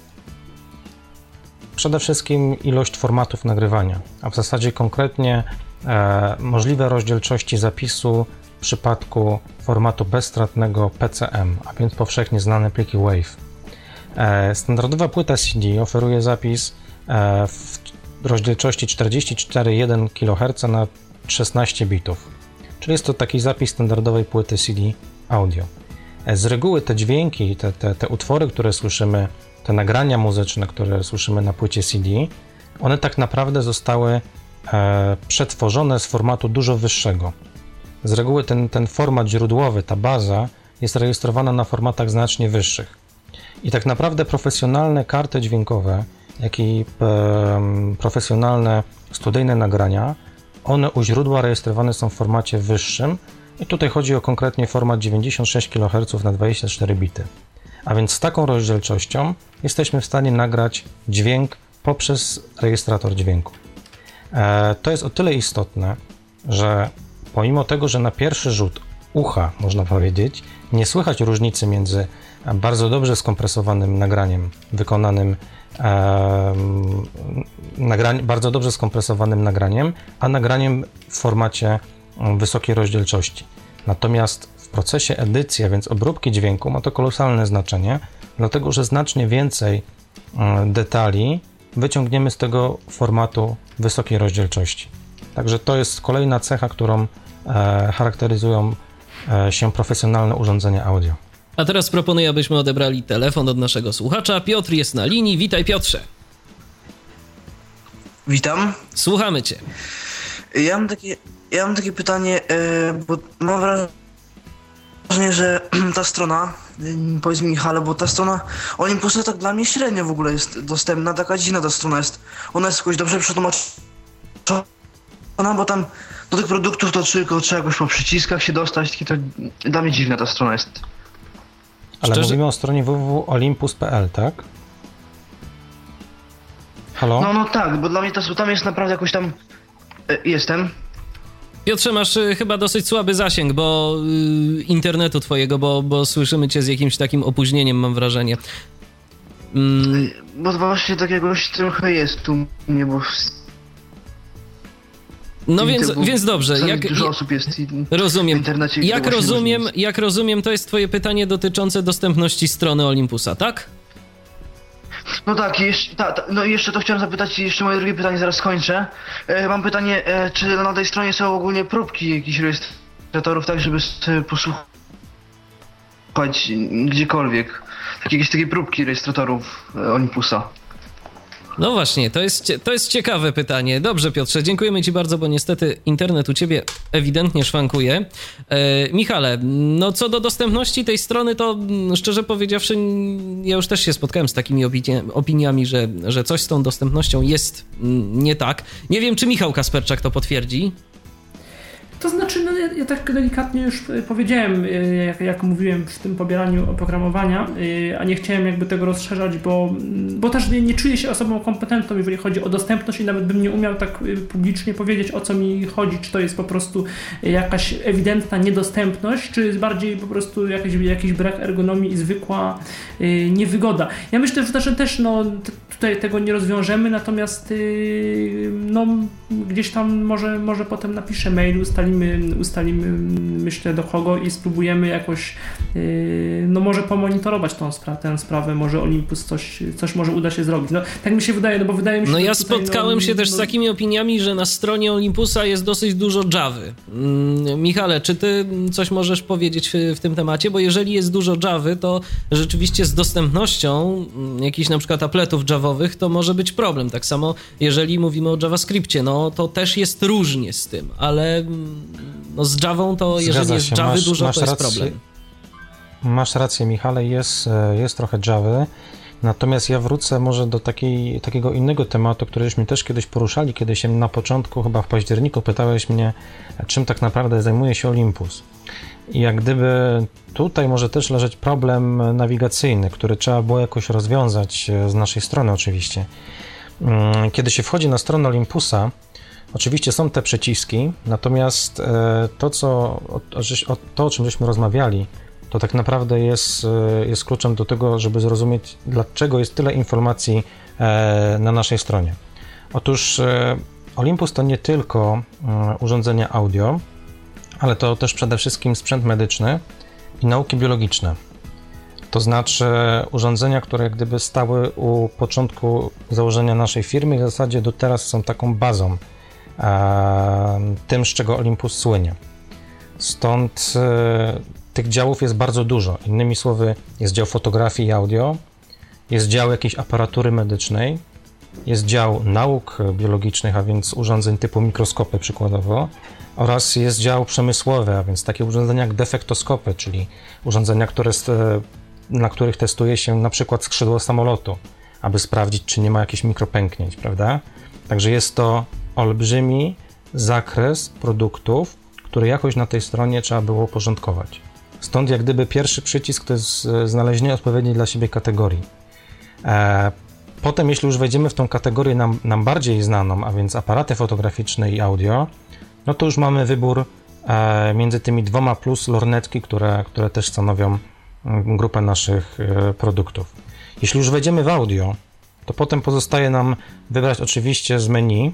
przede 1.77 1.99
wszystkim 1.99 2.59
ilość 2.63 2.97
formatów 2.97 3.45
nagrywania, 3.45 4.01
a 4.23 4.31
w 4.31 4.35
zasadzie 4.35 4.73
konkretnie 4.73 5.45
e, 5.87 6.37
możliwe 6.39 6.89
rozdzielczości 6.89 7.57
zapisu 7.57 8.27
w 8.57 8.61
przypadku 8.61 9.39
formatu 9.63 10.05
bezstratnego 10.05 10.91
PCM, 10.91 11.57
a 11.65 11.73
więc 11.73 11.95
powszechnie 11.95 12.41
znane 12.41 12.71
pliki 12.71 12.99
WAV. 12.99 13.23
E, 14.17 14.55
standardowa 14.55 15.09
płyta 15.09 15.37
CD 15.37 15.83
oferuje 15.83 16.23
zapis 16.23 16.75
e, 17.09 17.47
w 17.47 17.79
rozdzielczości 18.27 18.87
44,1 18.87 20.09
kHz 20.11 20.63
na 20.63 20.87
16 21.27 21.87
bitów, 21.87 22.29
czyli 22.81 22.93
jest 22.93 23.07
to 23.07 23.15
taki 23.15 23.41
zapis 23.41 23.71
standardowej 23.71 24.25
płyty 24.25 24.59
CD 24.59 24.81
audio. 25.29 25.65
Z 26.33 26.45
reguły 26.45 26.81
te 26.81 26.97
dźwięki, 26.97 27.57
te, 27.57 27.73
te, 27.73 27.95
te 27.95 28.09
utwory, 28.09 28.49
które 28.49 28.73
słyszymy 28.73 29.29
te 29.65 29.73
nagrania 29.73 30.19
muzyczne, 30.19 30.67
które 30.67 31.05
słyszymy 31.05 31.43
na 31.43 31.53
płycie 31.53 31.83
CD, 31.83 32.11
one 32.81 32.99
tak 32.99 33.19
naprawdę 33.19 33.63
zostały 33.63 34.21
e, 34.73 35.17
przetworzone 35.29 36.01
z 36.01 36.07
formatu 36.07 36.49
dużo 36.49 36.77
wyższego. 36.77 37.33
Z 38.05 38.13
reguły 38.13 38.45
ten, 38.45 38.69
ten 38.69 38.87
format 38.87 39.27
źródłowy, 39.27 39.83
ta 39.83 39.97
baza 39.97 40.49
jest 40.81 40.97
rejestrowana 40.97 41.53
na 41.53 41.65
formatach 41.65 42.11
znacznie 42.11 42.49
wyższych. 42.49 42.99
I 43.63 43.71
tak 43.71 43.87
naprawdę 43.87 44.25
profesjonalne 44.25 45.05
karty 45.05 45.41
dźwiękowe, 45.41 46.05
jak 46.41 46.59
i 46.59 46.85
e, 47.01 47.95
profesjonalne 47.99 48.83
studyjne 49.13 49.57
nagrania, 49.57 50.15
one 50.65 50.91
u 50.91 51.03
źródła 51.03 51.43
rejestrowane 51.43 51.93
są 51.93 52.09
w 52.09 52.15
formacie 52.15 52.59
wyższym. 52.59 53.19
Tutaj 53.69 53.89
chodzi 53.89 54.15
o 54.15 54.21
konkretnie 54.21 54.67
format 54.67 55.01
96 55.01 55.69
kHz 55.69 56.25
na 56.25 56.33
24 56.33 56.95
bity. 56.95 57.25
A 57.85 57.95
więc 57.95 58.13
z 58.13 58.21
taką 58.21 58.47
rozdzielczością 58.47 59.35
jesteśmy 59.63 60.01
w 60.01 60.05
stanie 60.05 60.31
nagrać 60.31 60.85
dźwięk 61.09 61.57
poprzez 61.83 62.41
rejestrator 62.63 63.15
dźwięku. 63.15 63.53
E, 64.33 64.75
to 64.83 64.91
jest 64.91 65.03
o 65.03 65.11
tyle 65.11 65.35
istotne, 65.35 65.97
że 66.49 66.91
pomimo 67.35 67.65
tego, 67.65 67.89
że 67.89 67.99
na 67.99 68.11
pierwszy 68.11 68.51
rzut 68.51 68.81
ucha, 69.13 69.53
można 69.61 69.85
powiedzieć, 69.85 70.43
nie 70.73 70.87
słychać 70.87 71.21
różnicy 71.21 71.67
między 71.67 72.07
bardzo 72.55 72.91
dobrze 72.91 73.17
skompresowanym 73.17 73.99
nagraniem, 73.99 74.51
wykonanym 74.73 75.37
e, 75.81 76.55
bardzo 78.23 78.51
dobrze 78.51 78.73
skompresowanym 78.73 79.43
nagraniem, 79.43 79.93
a 80.21 80.29
nagraniem 80.29 80.85
w 81.09 81.19
formacie 81.19 81.79
wysokiej 82.39 82.75
rozdzielczości. 82.75 83.45
Natomiast 83.87 84.55
procesie 84.75 85.17
edycji, 85.17 85.65
a 85.65 85.69
więc 85.69 85.89
obróbki 85.89 86.33
dźwięku, 86.33 86.71
ma 86.71 86.81
to 86.81 86.91
kolosalne 86.91 87.47
znaczenie, 87.47 88.01
dlatego 88.39 88.73
że 88.73 88.85
znacznie 88.85 89.29
więcej 89.29 89.83
mm, 90.37 90.73
detali 90.73 91.41
wyciągniemy 91.77 92.31
z 92.31 92.37
tego 92.37 92.79
formatu 92.91 93.57
wysokiej 93.79 94.19
rozdzielczości. 94.19 94.89
Także 95.35 95.59
to 95.59 95.77
jest 95.77 96.01
kolejna 96.01 96.41
cecha, 96.41 96.69
którą 96.69 97.07
e, 97.47 97.93
charakteryzują 97.95 98.75
e, 99.29 99.53
się 99.53 99.73
profesjonalne 99.73 100.35
urządzenia 100.35 100.85
audio. 100.85 101.15
A 101.57 101.65
teraz 101.65 101.91
proponuję, 101.91 102.29
abyśmy 102.29 102.59
odebrali 102.59 103.03
telefon 103.03 103.49
od 103.49 103.59
naszego 103.59 103.93
słuchacza. 103.93 104.41
Piotr 104.41 104.73
jest 104.73 104.95
na 104.95 105.07
linii. 105.07 105.39
Witaj, 105.39 105.65
Piotrze. 105.65 106.01
Witam. 108.27 108.73
Słuchamy 108.95 109.43
Cię. 109.43 109.57
Ja 110.55 110.79
mam 110.79 110.89
takie, 110.89 111.17
ja 111.55 111.67
mam 111.67 111.77
takie 111.77 111.93
pytanie, 111.93 112.41
e, 112.49 112.93
bo 112.93 113.19
mam 113.41 113.61
wrażenie, 113.61 115.33
że 115.33 115.61
ta 115.95 116.05
strona, 116.05 116.53
y, 116.81 117.21
powiedz 117.23 117.41
mi 117.41 117.49
Michale, 117.49 117.81
bo 117.81 117.95
ta 117.95 118.07
strona 118.07 118.41
Olympusa 118.79 119.23
tak 119.23 119.37
dla 119.37 119.53
mnie 119.53 119.67
średnio 119.67 120.05
w 120.05 120.11
ogóle 120.11 120.33
jest 120.33 120.61
dostępna, 120.61 121.15
taka 121.15 121.39
dziwna 121.39 121.61
ta 121.61 121.71
strona 121.71 121.97
jest. 121.97 122.21
Ona 122.55 122.67
jest 122.67 122.79
jakoś 122.79 122.97
dobrze 122.97 123.19
przetłumaczona, 123.19 124.65
bo 125.57 125.65
tam 125.65 125.85
do 126.31 126.37
tych 126.37 126.47
produktów 126.47 126.93
to 126.93 127.03
tylko 127.03 127.41
trzeba 127.41 127.59
jakoś 127.59 127.77
po 127.77 127.87
przyciskach 127.87 128.43
się 128.43 128.53
dostać, 128.53 128.91
takie 128.91 129.05
to 129.05 129.15
dla 129.71 129.83
mnie 129.83 129.93
dziwna 129.93 130.17
ta 130.17 130.27
strona 130.27 130.53
jest. 130.53 130.81
Ale 132.01 132.15
Szczerze? 132.15 132.29
mówimy 132.29 132.47
o 132.47 132.53
stronie 132.53 132.85
www.olympus.pl, 132.85 134.09
tak? 134.11 134.35
Halo? 136.95 137.21
No, 137.21 137.33
no 137.33 137.45
tak, 137.45 137.81
bo 137.81 137.89
dla 137.89 138.01
mnie 138.01 138.13
ta, 138.13 138.21
tam 138.37 138.51
jest 138.51 138.65
naprawdę 138.65 138.93
jakoś 138.93 139.13
tam... 139.13 139.33
Y, 140.11 140.19
jestem. 140.25 140.71
Piotrze, 141.65 141.93
masz 141.93 142.17
y, 142.17 142.35
chyba 142.35 142.59
dosyć 142.59 142.89
słaby 142.89 143.15
zasięg, 143.15 143.53
bo 143.53 143.97
y, 144.59 144.63
internetu 144.63 145.21
twojego, 145.21 145.59
bo, 145.59 145.83
bo 145.83 146.07
słyszymy 146.07 146.49
cię 146.49 146.63
z 146.63 146.67
jakimś 146.67 146.97
takim 146.97 147.23
opóźnieniem, 147.23 147.77
mam 147.77 147.95
wrażenie. 147.95 148.37
Mm. 149.55 150.11
Bo 150.37 150.53
właśnie 150.53 150.97
takiegoś 150.97 151.51
trochę 151.51 151.93
jest 151.93 152.23
tu 152.23 152.47
mnie, 152.69 152.87
bo 152.87 153.01
no 155.49 155.67
więc, 155.67 155.93
więc 156.03 156.25
dobrze. 156.25 156.61
Jak, 156.69 156.89
dużo 156.89 157.09
osób 157.09 157.31
jest 157.31 157.49
rozumiem. 157.91 158.39
w 158.39 158.41
internecie. 158.41 158.81
Jak 158.81 159.07
rozumiem, 159.07 159.69
jak 159.77 159.99
rozumiem, 159.99 160.43
to 160.43 160.51
jest 160.51 160.67
twoje 160.69 160.89
pytanie 160.89 161.27
dotyczące 161.27 161.83
dostępności 161.83 162.49
strony 162.49 162.87
Olympusa, 162.87 163.35
tak? 163.35 163.69
No 165.27 165.35
tak, 165.35 165.61
jeszcze, 165.61 165.97
ta, 165.97 166.13
ta, 166.13 166.23
no 166.29 166.45
jeszcze 166.45 166.73
to 166.73 166.81
chciałem 166.81 167.01
zapytać, 167.01 167.39
jeszcze 167.39 167.65
moje 167.65 167.77
drugie 167.77 167.95
pytanie 167.95 168.19
zaraz 168.19 168.37
skończę. 168.37 168.87
E, 169.27 169.49
mam 169.49 169.63
pytanie, 169.63 170.07
e, 170.07 170.31
czy 170.31 170.57
na 170.57 170.73
tej 170.73 170.87
stronie 170.87 171.13
są 171.13 171.35
ogólnie 171.35 171.65
próbki 171.65 172.15
jakichś 172.15 172.39
rejestratorów, 172.39 173.47
tak 173.47 173.61
żeby 173.61 173.79
posłuchać 174.29 176.53
gdziekolwiek. 176.85 177.63
Tak, 178.03 178.13
jakieś 178.13 178.31
takie 178.31 178.47
próbki 178.47 178.85
rejestratorów 178.85 179.73
e, 179.77 179.93
Olympusa. 179.93 180.49
No 181.59 181.73
właśnie, 181.73 182.11
to 182.11 182.21
jest, 182.21 182.53
to 182.65 182.73
jest 182.73 182.89
ciekawe 182.89 183.33
pytanie. 183.33 183.81
Dobrze, 183.81 184.13
Piotrze, 184.13 184.43
dziękujemy 184.43 184.83
Ci 184.83 184.93
bardzo, 184.93 185.19
bo 185.19 185.27
niestety 185.27 185.77
internet 185.87 186.29
u 186.29 186.35
Ciebie 186.35 186.63
ewidentnie 186.93 187.45
szwankuje. 187.45 188.07
E, 188.49 188.93
Michale, 188.93 189.39
no 189.43 189.93
co 189.93 190.09
do 190.09 190.21
dostępności 190.21 190.85
tej 190.85 190.99
strony, 190.99 191.35
to 191.35 191.53
mm, 191.53 191.97
szczerze 191.97 192.23
powiedziawszy, 192.23 192.77
ja 193.43 193.57
już 193.57 193.67
też 193.67 193.81
się 193.81 193.93
spotkałem 193.93 194.29
z 194.29 194.33
takimi 194.33 194.65
opiniami, 195.13 195.67
że, 195.67 195.89
że 196.07 196.25
coś 196.25 196.41
z 196.41 196.47
tą 196.47 196.63
dostępnością 196.63 197.23
jest 197.23 197.65
mm, 197.81 198.23
nie 198.23 198.37
tak. 198.37 198.65
Nie 198.91 199.01
wiem, 199.01 199.17
czy 199.17 199.27
Michał 199.27 199.53
Kasperczak 199.53 200.01
to 200.01 200.11
potwierdzi. 200.11 200.73
To 202.05 202.11
znaczy, 202.11 202.45
no 202.45 202.59
ja, 202.59 202.73
ja 202.73 202.85
tak 202.85 203.13
delikatnie 203.13 203.63
już 203.63 203.91
e, 203.91 204.03
powiedziałem, 204.03 204.65
e, 204.65 204.95
jak, 204.95 205.21
jak, 205.21 205.43
mówiłem 205.43 205.87
w 205.87 205.99
tym 205.99 206.17
pobieraniu 206.17 206.71
oprogramowania, 206.71 207.47
e, 207.91 207.99
a 207.99 208.05
nie 208.05 208.15
chciałem 208.15 208.47
jakby 208.47 208.67
tego 208.67 208.85
rozszerzać, 208.85 209.39
bo, 209.39 209.69
mm, 209.71 210.21
bo 210.21 210.31
też 210.31 210.51
nie, 210.51 210.63
nie 210.63 210.75
czuję 210.75 210.97
się 210.97 211.11
osobą 211.11 211.41
kompetentną, 211.41 211.97
jeżeli 211.97 212.17
chodzi 212.17 212.43
o 212.43 212.49
dostępność 212.49 213.01
i 213.01 213.05
nawet 213.05 213.27
bym 213.27 213.43
nie 213.43 213.51
umiał 213.51 213.75
tak 213.75 213.99
publicznie 214.29 214.75
powiedzieć, 214.75 215.11
o 215.11 215.21
co 215.21 215.35
mi 215.35 215.65
chodzi, 215.65 215.99
czy 215.99 216.13
to 216.13 216.21
jest 216.21 216.37
po 216.37 216.45
prostu 216.45 216.85
jakaś 217.23 217.75
ewidentna 217.85 218.39
niedostępność, 218.39 219.31
czy 219.31 219.47
jest 219.47 219.59
bardziej 219.59 219.97
po 219.97 220.07
prostu 220.07 220.49
jakiś, 220.49 220.75
jakiś 220.75 221.13
brak 221.13 221.41
ergonomii 221.41 221.93
i 221.93 221.97
zwykła 221.97 222.59
niewygoda. 223.31 223.89
Ja 224.13 224.19
myślę, 224.19 224.47
że 224.61 224.77
też 224.77 224.99
no, 224.99 225.25
tutaj 225.75 226.01
tego 226.01 226.19
nie 226.19 226.33
rozwiążemy, 226.33 226.91
natomiast 226.91 227.55
no, 228.53 228.87
gdzieś 229.49 229.71
tam 229.71 230.05
może, 230.05 230.39
może 230.39 230.65
potem 230.65 230.95
napiszę 230.95 231.31
mail, 231.31 231.61
ustalimy 231.61 232.35
ustalimy, 232.41 232.87
myślę 233.45 233.75
do 233.75 233.83
kogo 233.83 234.19
i 234.19 234.31
spróbujemy 234.31 234.89
jakoś 234.89 235.35
yy, 235.75 236.45
no 236.49 236.61
może 236.61 236.83
pomonitorować 236.83 237.55
tą 237.55 237.73
spra 237.73 237.97
tę 237.97 238.19
sprawę, 238.19 238.55
może 238.55 238.83
Olympus 238.83 239.25
coś, 239.25 239.63
coś 239.77 239.95
może 239.95 240.13
uda 240.13 240.31
się 240.31 240.45
zrobić. 240.45 240.71
No 240.71 240.81
tak 241.05 241.13
mi 241.13 241.23
się 241.23 241.33
wydaje, 241.33 241.59
no 241.59 241.65
bo 241.65 241.73
wydaje 241.73 242.01
mi 242.01 242.07
się, 242.07 242.13
No 242.13 242.19
ja 242.19 242.35
tutaj, 242.35 242.59
spotkałem 242.59 242.95
no, 242.95 243.01
się 243.01 243.15
też 243.15 243.31
no, 243.31 243.37
z 243.37 243.39
takimi 243.39 243.69
opiniami, 243.69 244.21
że 244.21 244.35
na 244.35 244.47
stronie 244.47 244.93
Olympusa 244.93 245.47
jest 245.47 245.65
dosyć 245.65 245.95
dużo 245.95 246.25
Javy. 246.35 246.75
Mm, 246.93 247.63
Michale, 247.63 248.01
czy 248.01 248.15
ty 248.15 248.47
coś 248.73 248.91
możesz 248.91 249.23
powiedzieć 249.23 249.71
w, 249.71 249.97
w 249.97 250.01
tym 250.01 250.15
temacie? 250.15 250.51
Bo 250.51 250.59
jeżeli 250.59 250.93
jest 250.93 251.13
dużo 251.13 251.37
Javy, 251.45 251.77
to 251.77 252.01
rzeczywiście 252.33 252.85
z 252.85 252.95
dostępnością 252.95 254.05
mm, 254.17 254.43
jakichś 254.43 254.69
na 254.69 254.79
przykład 254.79 255.03
apletów 255.03 255.45
javowych 255.65 255.97
to 255.97 256.09
może 256.09 256.35
być 256.35 256.53
problem. 256.53 256.91
Tak 256.91 257.07
samo 257.07 257.35
jeżeli 257.61 257.99
mówimy 257.99 258.31
o 258.31 258.37
JavaScriptie, 258.43 259.03
no 259.03 259.31
to 259.31 259.49
też 259.49 259.77
jest 259.77 260.03
różnie 260.03 260.53
z 260.53 260.67
tym, 260.67 260.91
ale 260.99 261.37
mm, 261.37 261.83
no 262.37 262.45
z 262.45 262.63
Javą 262.63 262.97
to 262.97 263.21
jeżeli 263.21 263.35
Zgadza 263.35 263.55
jest 263.55 263.67
się, 263.67 263.75
Javy 263.79 263.91
masz- 263.91 264.05
dużo, 264.05 264.25
masz 264.25 264.35
to 264.35 264.41
jest 264.41 264.51
rację. 264.63 264.69
problem. 264.81 265.01
Masz 266.03 266.35
rację, 266.35 266.67
Michale, 266.67 267.05
jest, 267.05 267.47
e, 267.47 267.77
jest 267.77 267.97
trochę 267.97 268.19
Java. 268.27 268.67
Natomiast 269.23 269.69
ja 269.71 269.81
wrócę 269.81 270.21
może 270.21 270.47
do 270.47 270.61
takiej, 270.61 271.21
takiego 271.21 271.53
innego 271.53 271.85
tematu, 271.85 272.27
któryśmy 272.27 272.67
też 272.67 272.85
kiedyś 272.85 273.07
poruszali, 273.07 273.55
kiedy 273.55 273.77
się 273.77 273.89
na 273.89 274.09
początku, 274.09 274.63
chyba 274.63 274.83
w 274.83 274.87
październiku, 274.87 275.43
pytałeś 275.43 275.89
mnie, 275.89 276.13
czym 276.67 276.85
tak 276.87 277.03
naprawdę 277.03 277.43
zajmuje 277.43 277.75
się 277.75 277.89
Olympus. 277.89 278.43
I 279.09 279.21
jak 279.21 279.37
gdyby 279.37 280.07
tutaj 280.35 280.69
może 280.69 280.91
też 280.91 281.11
leżeć 281.11 281.37
problem 281.37 282.17
nawigacyjny, 282.17 282.91
który 282.91 283.17
trzeba 283.17 283.43
było 283.43 283.61
jakoś 283.61 283.89
rozwiązać 283.89 284.71
e, 284.71 284.91
z 284.91 284.95
naszej 284.95 285.23
strony 285.23 285.53
oczywiście. 285.53 286.05
Mm, 286.81 287.31
Kiedy 287.31 287.51
się 287.51 287.63
wchodzi 287.63 287.89
na 287.89 287.99
stronę 287.99 288.29
Olympusa, 288.29 288.91
oczywiście 289.55 289.93
są 289.93 290.11
te 290.11 290.23
przyciski, 290.23 290.93
natomiast 291.07 291.81
e, 291.81 292.29
to, 292.39 292.51
co, 292.51 293.01
to 293.95 294.07
o 294.07 294.11
czym 294.11 294.25
żeśmy 294.25 294.47
rozmawiali, 294.47 295.07
to 295.51 295.59
tak 295.59 295.75
naprawdę 295.75 296.21
jest, 296.21 296.65
e, 296.65 297.07
jest 297.07 297.25
kluczem 297.25 297.55
do 297.55 297.65
tego, 297.65 297.99
żeby 297.99 298.21
zrozumieć, 298.21 298.77
dlaczego 298.87 299.39
jest 299.39 299.55
tyle 299.55 299.73
informacji 299.73 300.43
na 301.39 301.53
naszej 301.53 301.79
stronie. 301.79 302.15
Otóż 302.73 303.21
Olympus 303.97 304.33
to 304.33 304.43
nie 304.43 304.59
tylko 304.59 305.23
e, 305.49 305.77
urządzenia 305.81 306.29
audio, 306.31 306.81
ale 307.59 307.77
to 307.77 307.97
też 307.97 308.15
przede 308.15 308.39
wszystkim 308.39 308.77
sprzęt 308.77 309.05
medyczny 309.05 309.61
i 310.23 310.27
nauki 310.27 310.57
biologiczne. 310.57 311.15
To 312.11 312.21
znaczy 312.21 312.65
urządzenia, 313.11 313.61
które 313.61 313.91
gdyby 313.91 314.19
stały 314.19 314.71
u 314.71 315.09
początku 315.09 315.91
założenia 316.11 316.55
naszej 316.55 316.83
firmy 316.83 317.17
w 317.17 317.21
zasadzie 317.21 317.63
do 317.63 317.73
teraz 317.73 318.07
są 318.07 318.23
taką 318.23 318.55
bazą, 318.55 318.97
e, 319.59 320.75
tym 320.87 321.05
z 321.05 321.09
czego 321.09 321.37
Olympus 321.37 321.79
słynie. 321.79 322.15
Stąd 322.99 323.73
e, 323.77 324.41
tych 324.75 324.89
działów 324.89 325.23
jest 325.23 325.35
bardzo 325.35 325.65
dużo. 325.65 325.99
Innymi 326.07 326.37
słowy, 326.37 326.75
jest 327.01 327.15
dział 327.15 327.27
fotografii 327.27 327.89
i 327.89 327.93
audio, 327.93 328.37
jest 329.11 329.29
dział 329.29 329.51
jakiejś 329.51 329.75
aparatury 329.75 330.33
medycznej, 330.33 330.99
jest 331.67 331.85
dział 331.87 332.25
nauk 332.25 332.79
biologicznych, 332.93 333.57
a 333.57 333.63
więc 333.63 333.95
urządzeń 333.95 334.39
typu 334.39 334.61
mikroskopy 334.61 335.19
przykładowo, 335.19 335.89
oraz 336.37 336.77
jest 336.77 336.99
dział 336.99 337.25
przemysłowy, 337.25 337.97
a 337.97 338.05
więc 338.05 338.25
takie 338.25 338.45
urządzenia 338.45 338.83
jak 338.83 338.95
defektoskopy, 338.95 339.75
czyli 339.75 340.07
urządzenia, 340.45 340.87
które, 340.87 341.13
st- 341.13 341.63
na 342.11 342.29
których 342.29 342.57
testuje 342.57 342.97
się 342.97 343.15
na 343.15 343.31
przykład 343.31 343.65
skrzydło 343.65 344.01
samolotu, 344.01 344.57
aby 345.03 345.19
sprawdzić, 345.19 345.65
czy 345.65 345.81
nie 345.81 345.91
ma 345.91 346.01
jakichś 346.01 346.25
mikropęknięć, 346.25 346.97
prawda? 346.97 347.41
Także 347.89 348.11
jest 348.11 348.35
to 348.35 348.65
olbrzymi 348.97 349.77
zakres 350.15 350.89
produktów, 350.89 351.77
które 352.05 352.29
jakoś 352.29 352.57
na 352.57 352.67
tej 352.67 352.81
stronie 352.81 353.23
trzeba 353.23 353.41
było 353.41 353.65
uporządkować. 353.65 354.41
Stąd 354.81 355.11
jak 355.11 355.23
gdyby 355.23 355.47
pierwszy 355.47 355.83
przycisk 355.83 356.25
to 356.25 356.33
jest 356.33 356.67
e, 356.67 356.89
znalezienie 356.89 357.35
odpowiedniej 357.35 357.75
dla 357.75 357.87
siebie 357.87 358.09
kategorii. 358.09 358.63
E, 359.45 359.93
Potem, 360.43 360.71
jeśli 360.71 360.87
już 360.87 360.99
wejdziemy 360.99 361.31
w 361.31 361.35
tą 361.35 361.49
kategorię 361.49 361.95
nam, 361.95 362.19
nam 362.25 362.45
bardziej 362.45 362.83
znaną, 362.83 363.25
a 363.25 363.33
więc 363.33 363.57
aparaty 363.57 363.95
fotograficzne 363.95 364.71
i 364.71 364.81
audio, 364.81 365.27
no 365.87 365.95
to 365.95 366.07
już 366.07 366.17
mamy 366.17 366.47
wybór 366.47 366.85
e, 367.25 367.75
między 367.75 368.01
tymi 368.01 368.23
dwoma 368.23 368.55
plus 368.55 368.89
lornetki, 368.89 369.43
które, 369.43 369.85
które 369.87 370.11
też 370.11 370.29
stanowią 370.29 370.79
mm, 371.27 371.57
grupę 371.57 371.81
naszych 371.81 372.39
e, 372.41 372.75
produktów. 372.75 373.33
Jeśli 373.83 373.99
już 373.99 374.11
wejdziemy 374.11 374.43
w 374.43 374.49
audio, 374.49 374.97
to 375.47 375.55
potem 375.55 375.81
pozostaje 375.83 376.31
nam 376.31 376.57
wybrać 376.91 377.21
oczywiście 377.21 377.81
z 377.81 377.89
menu 377.89 378.33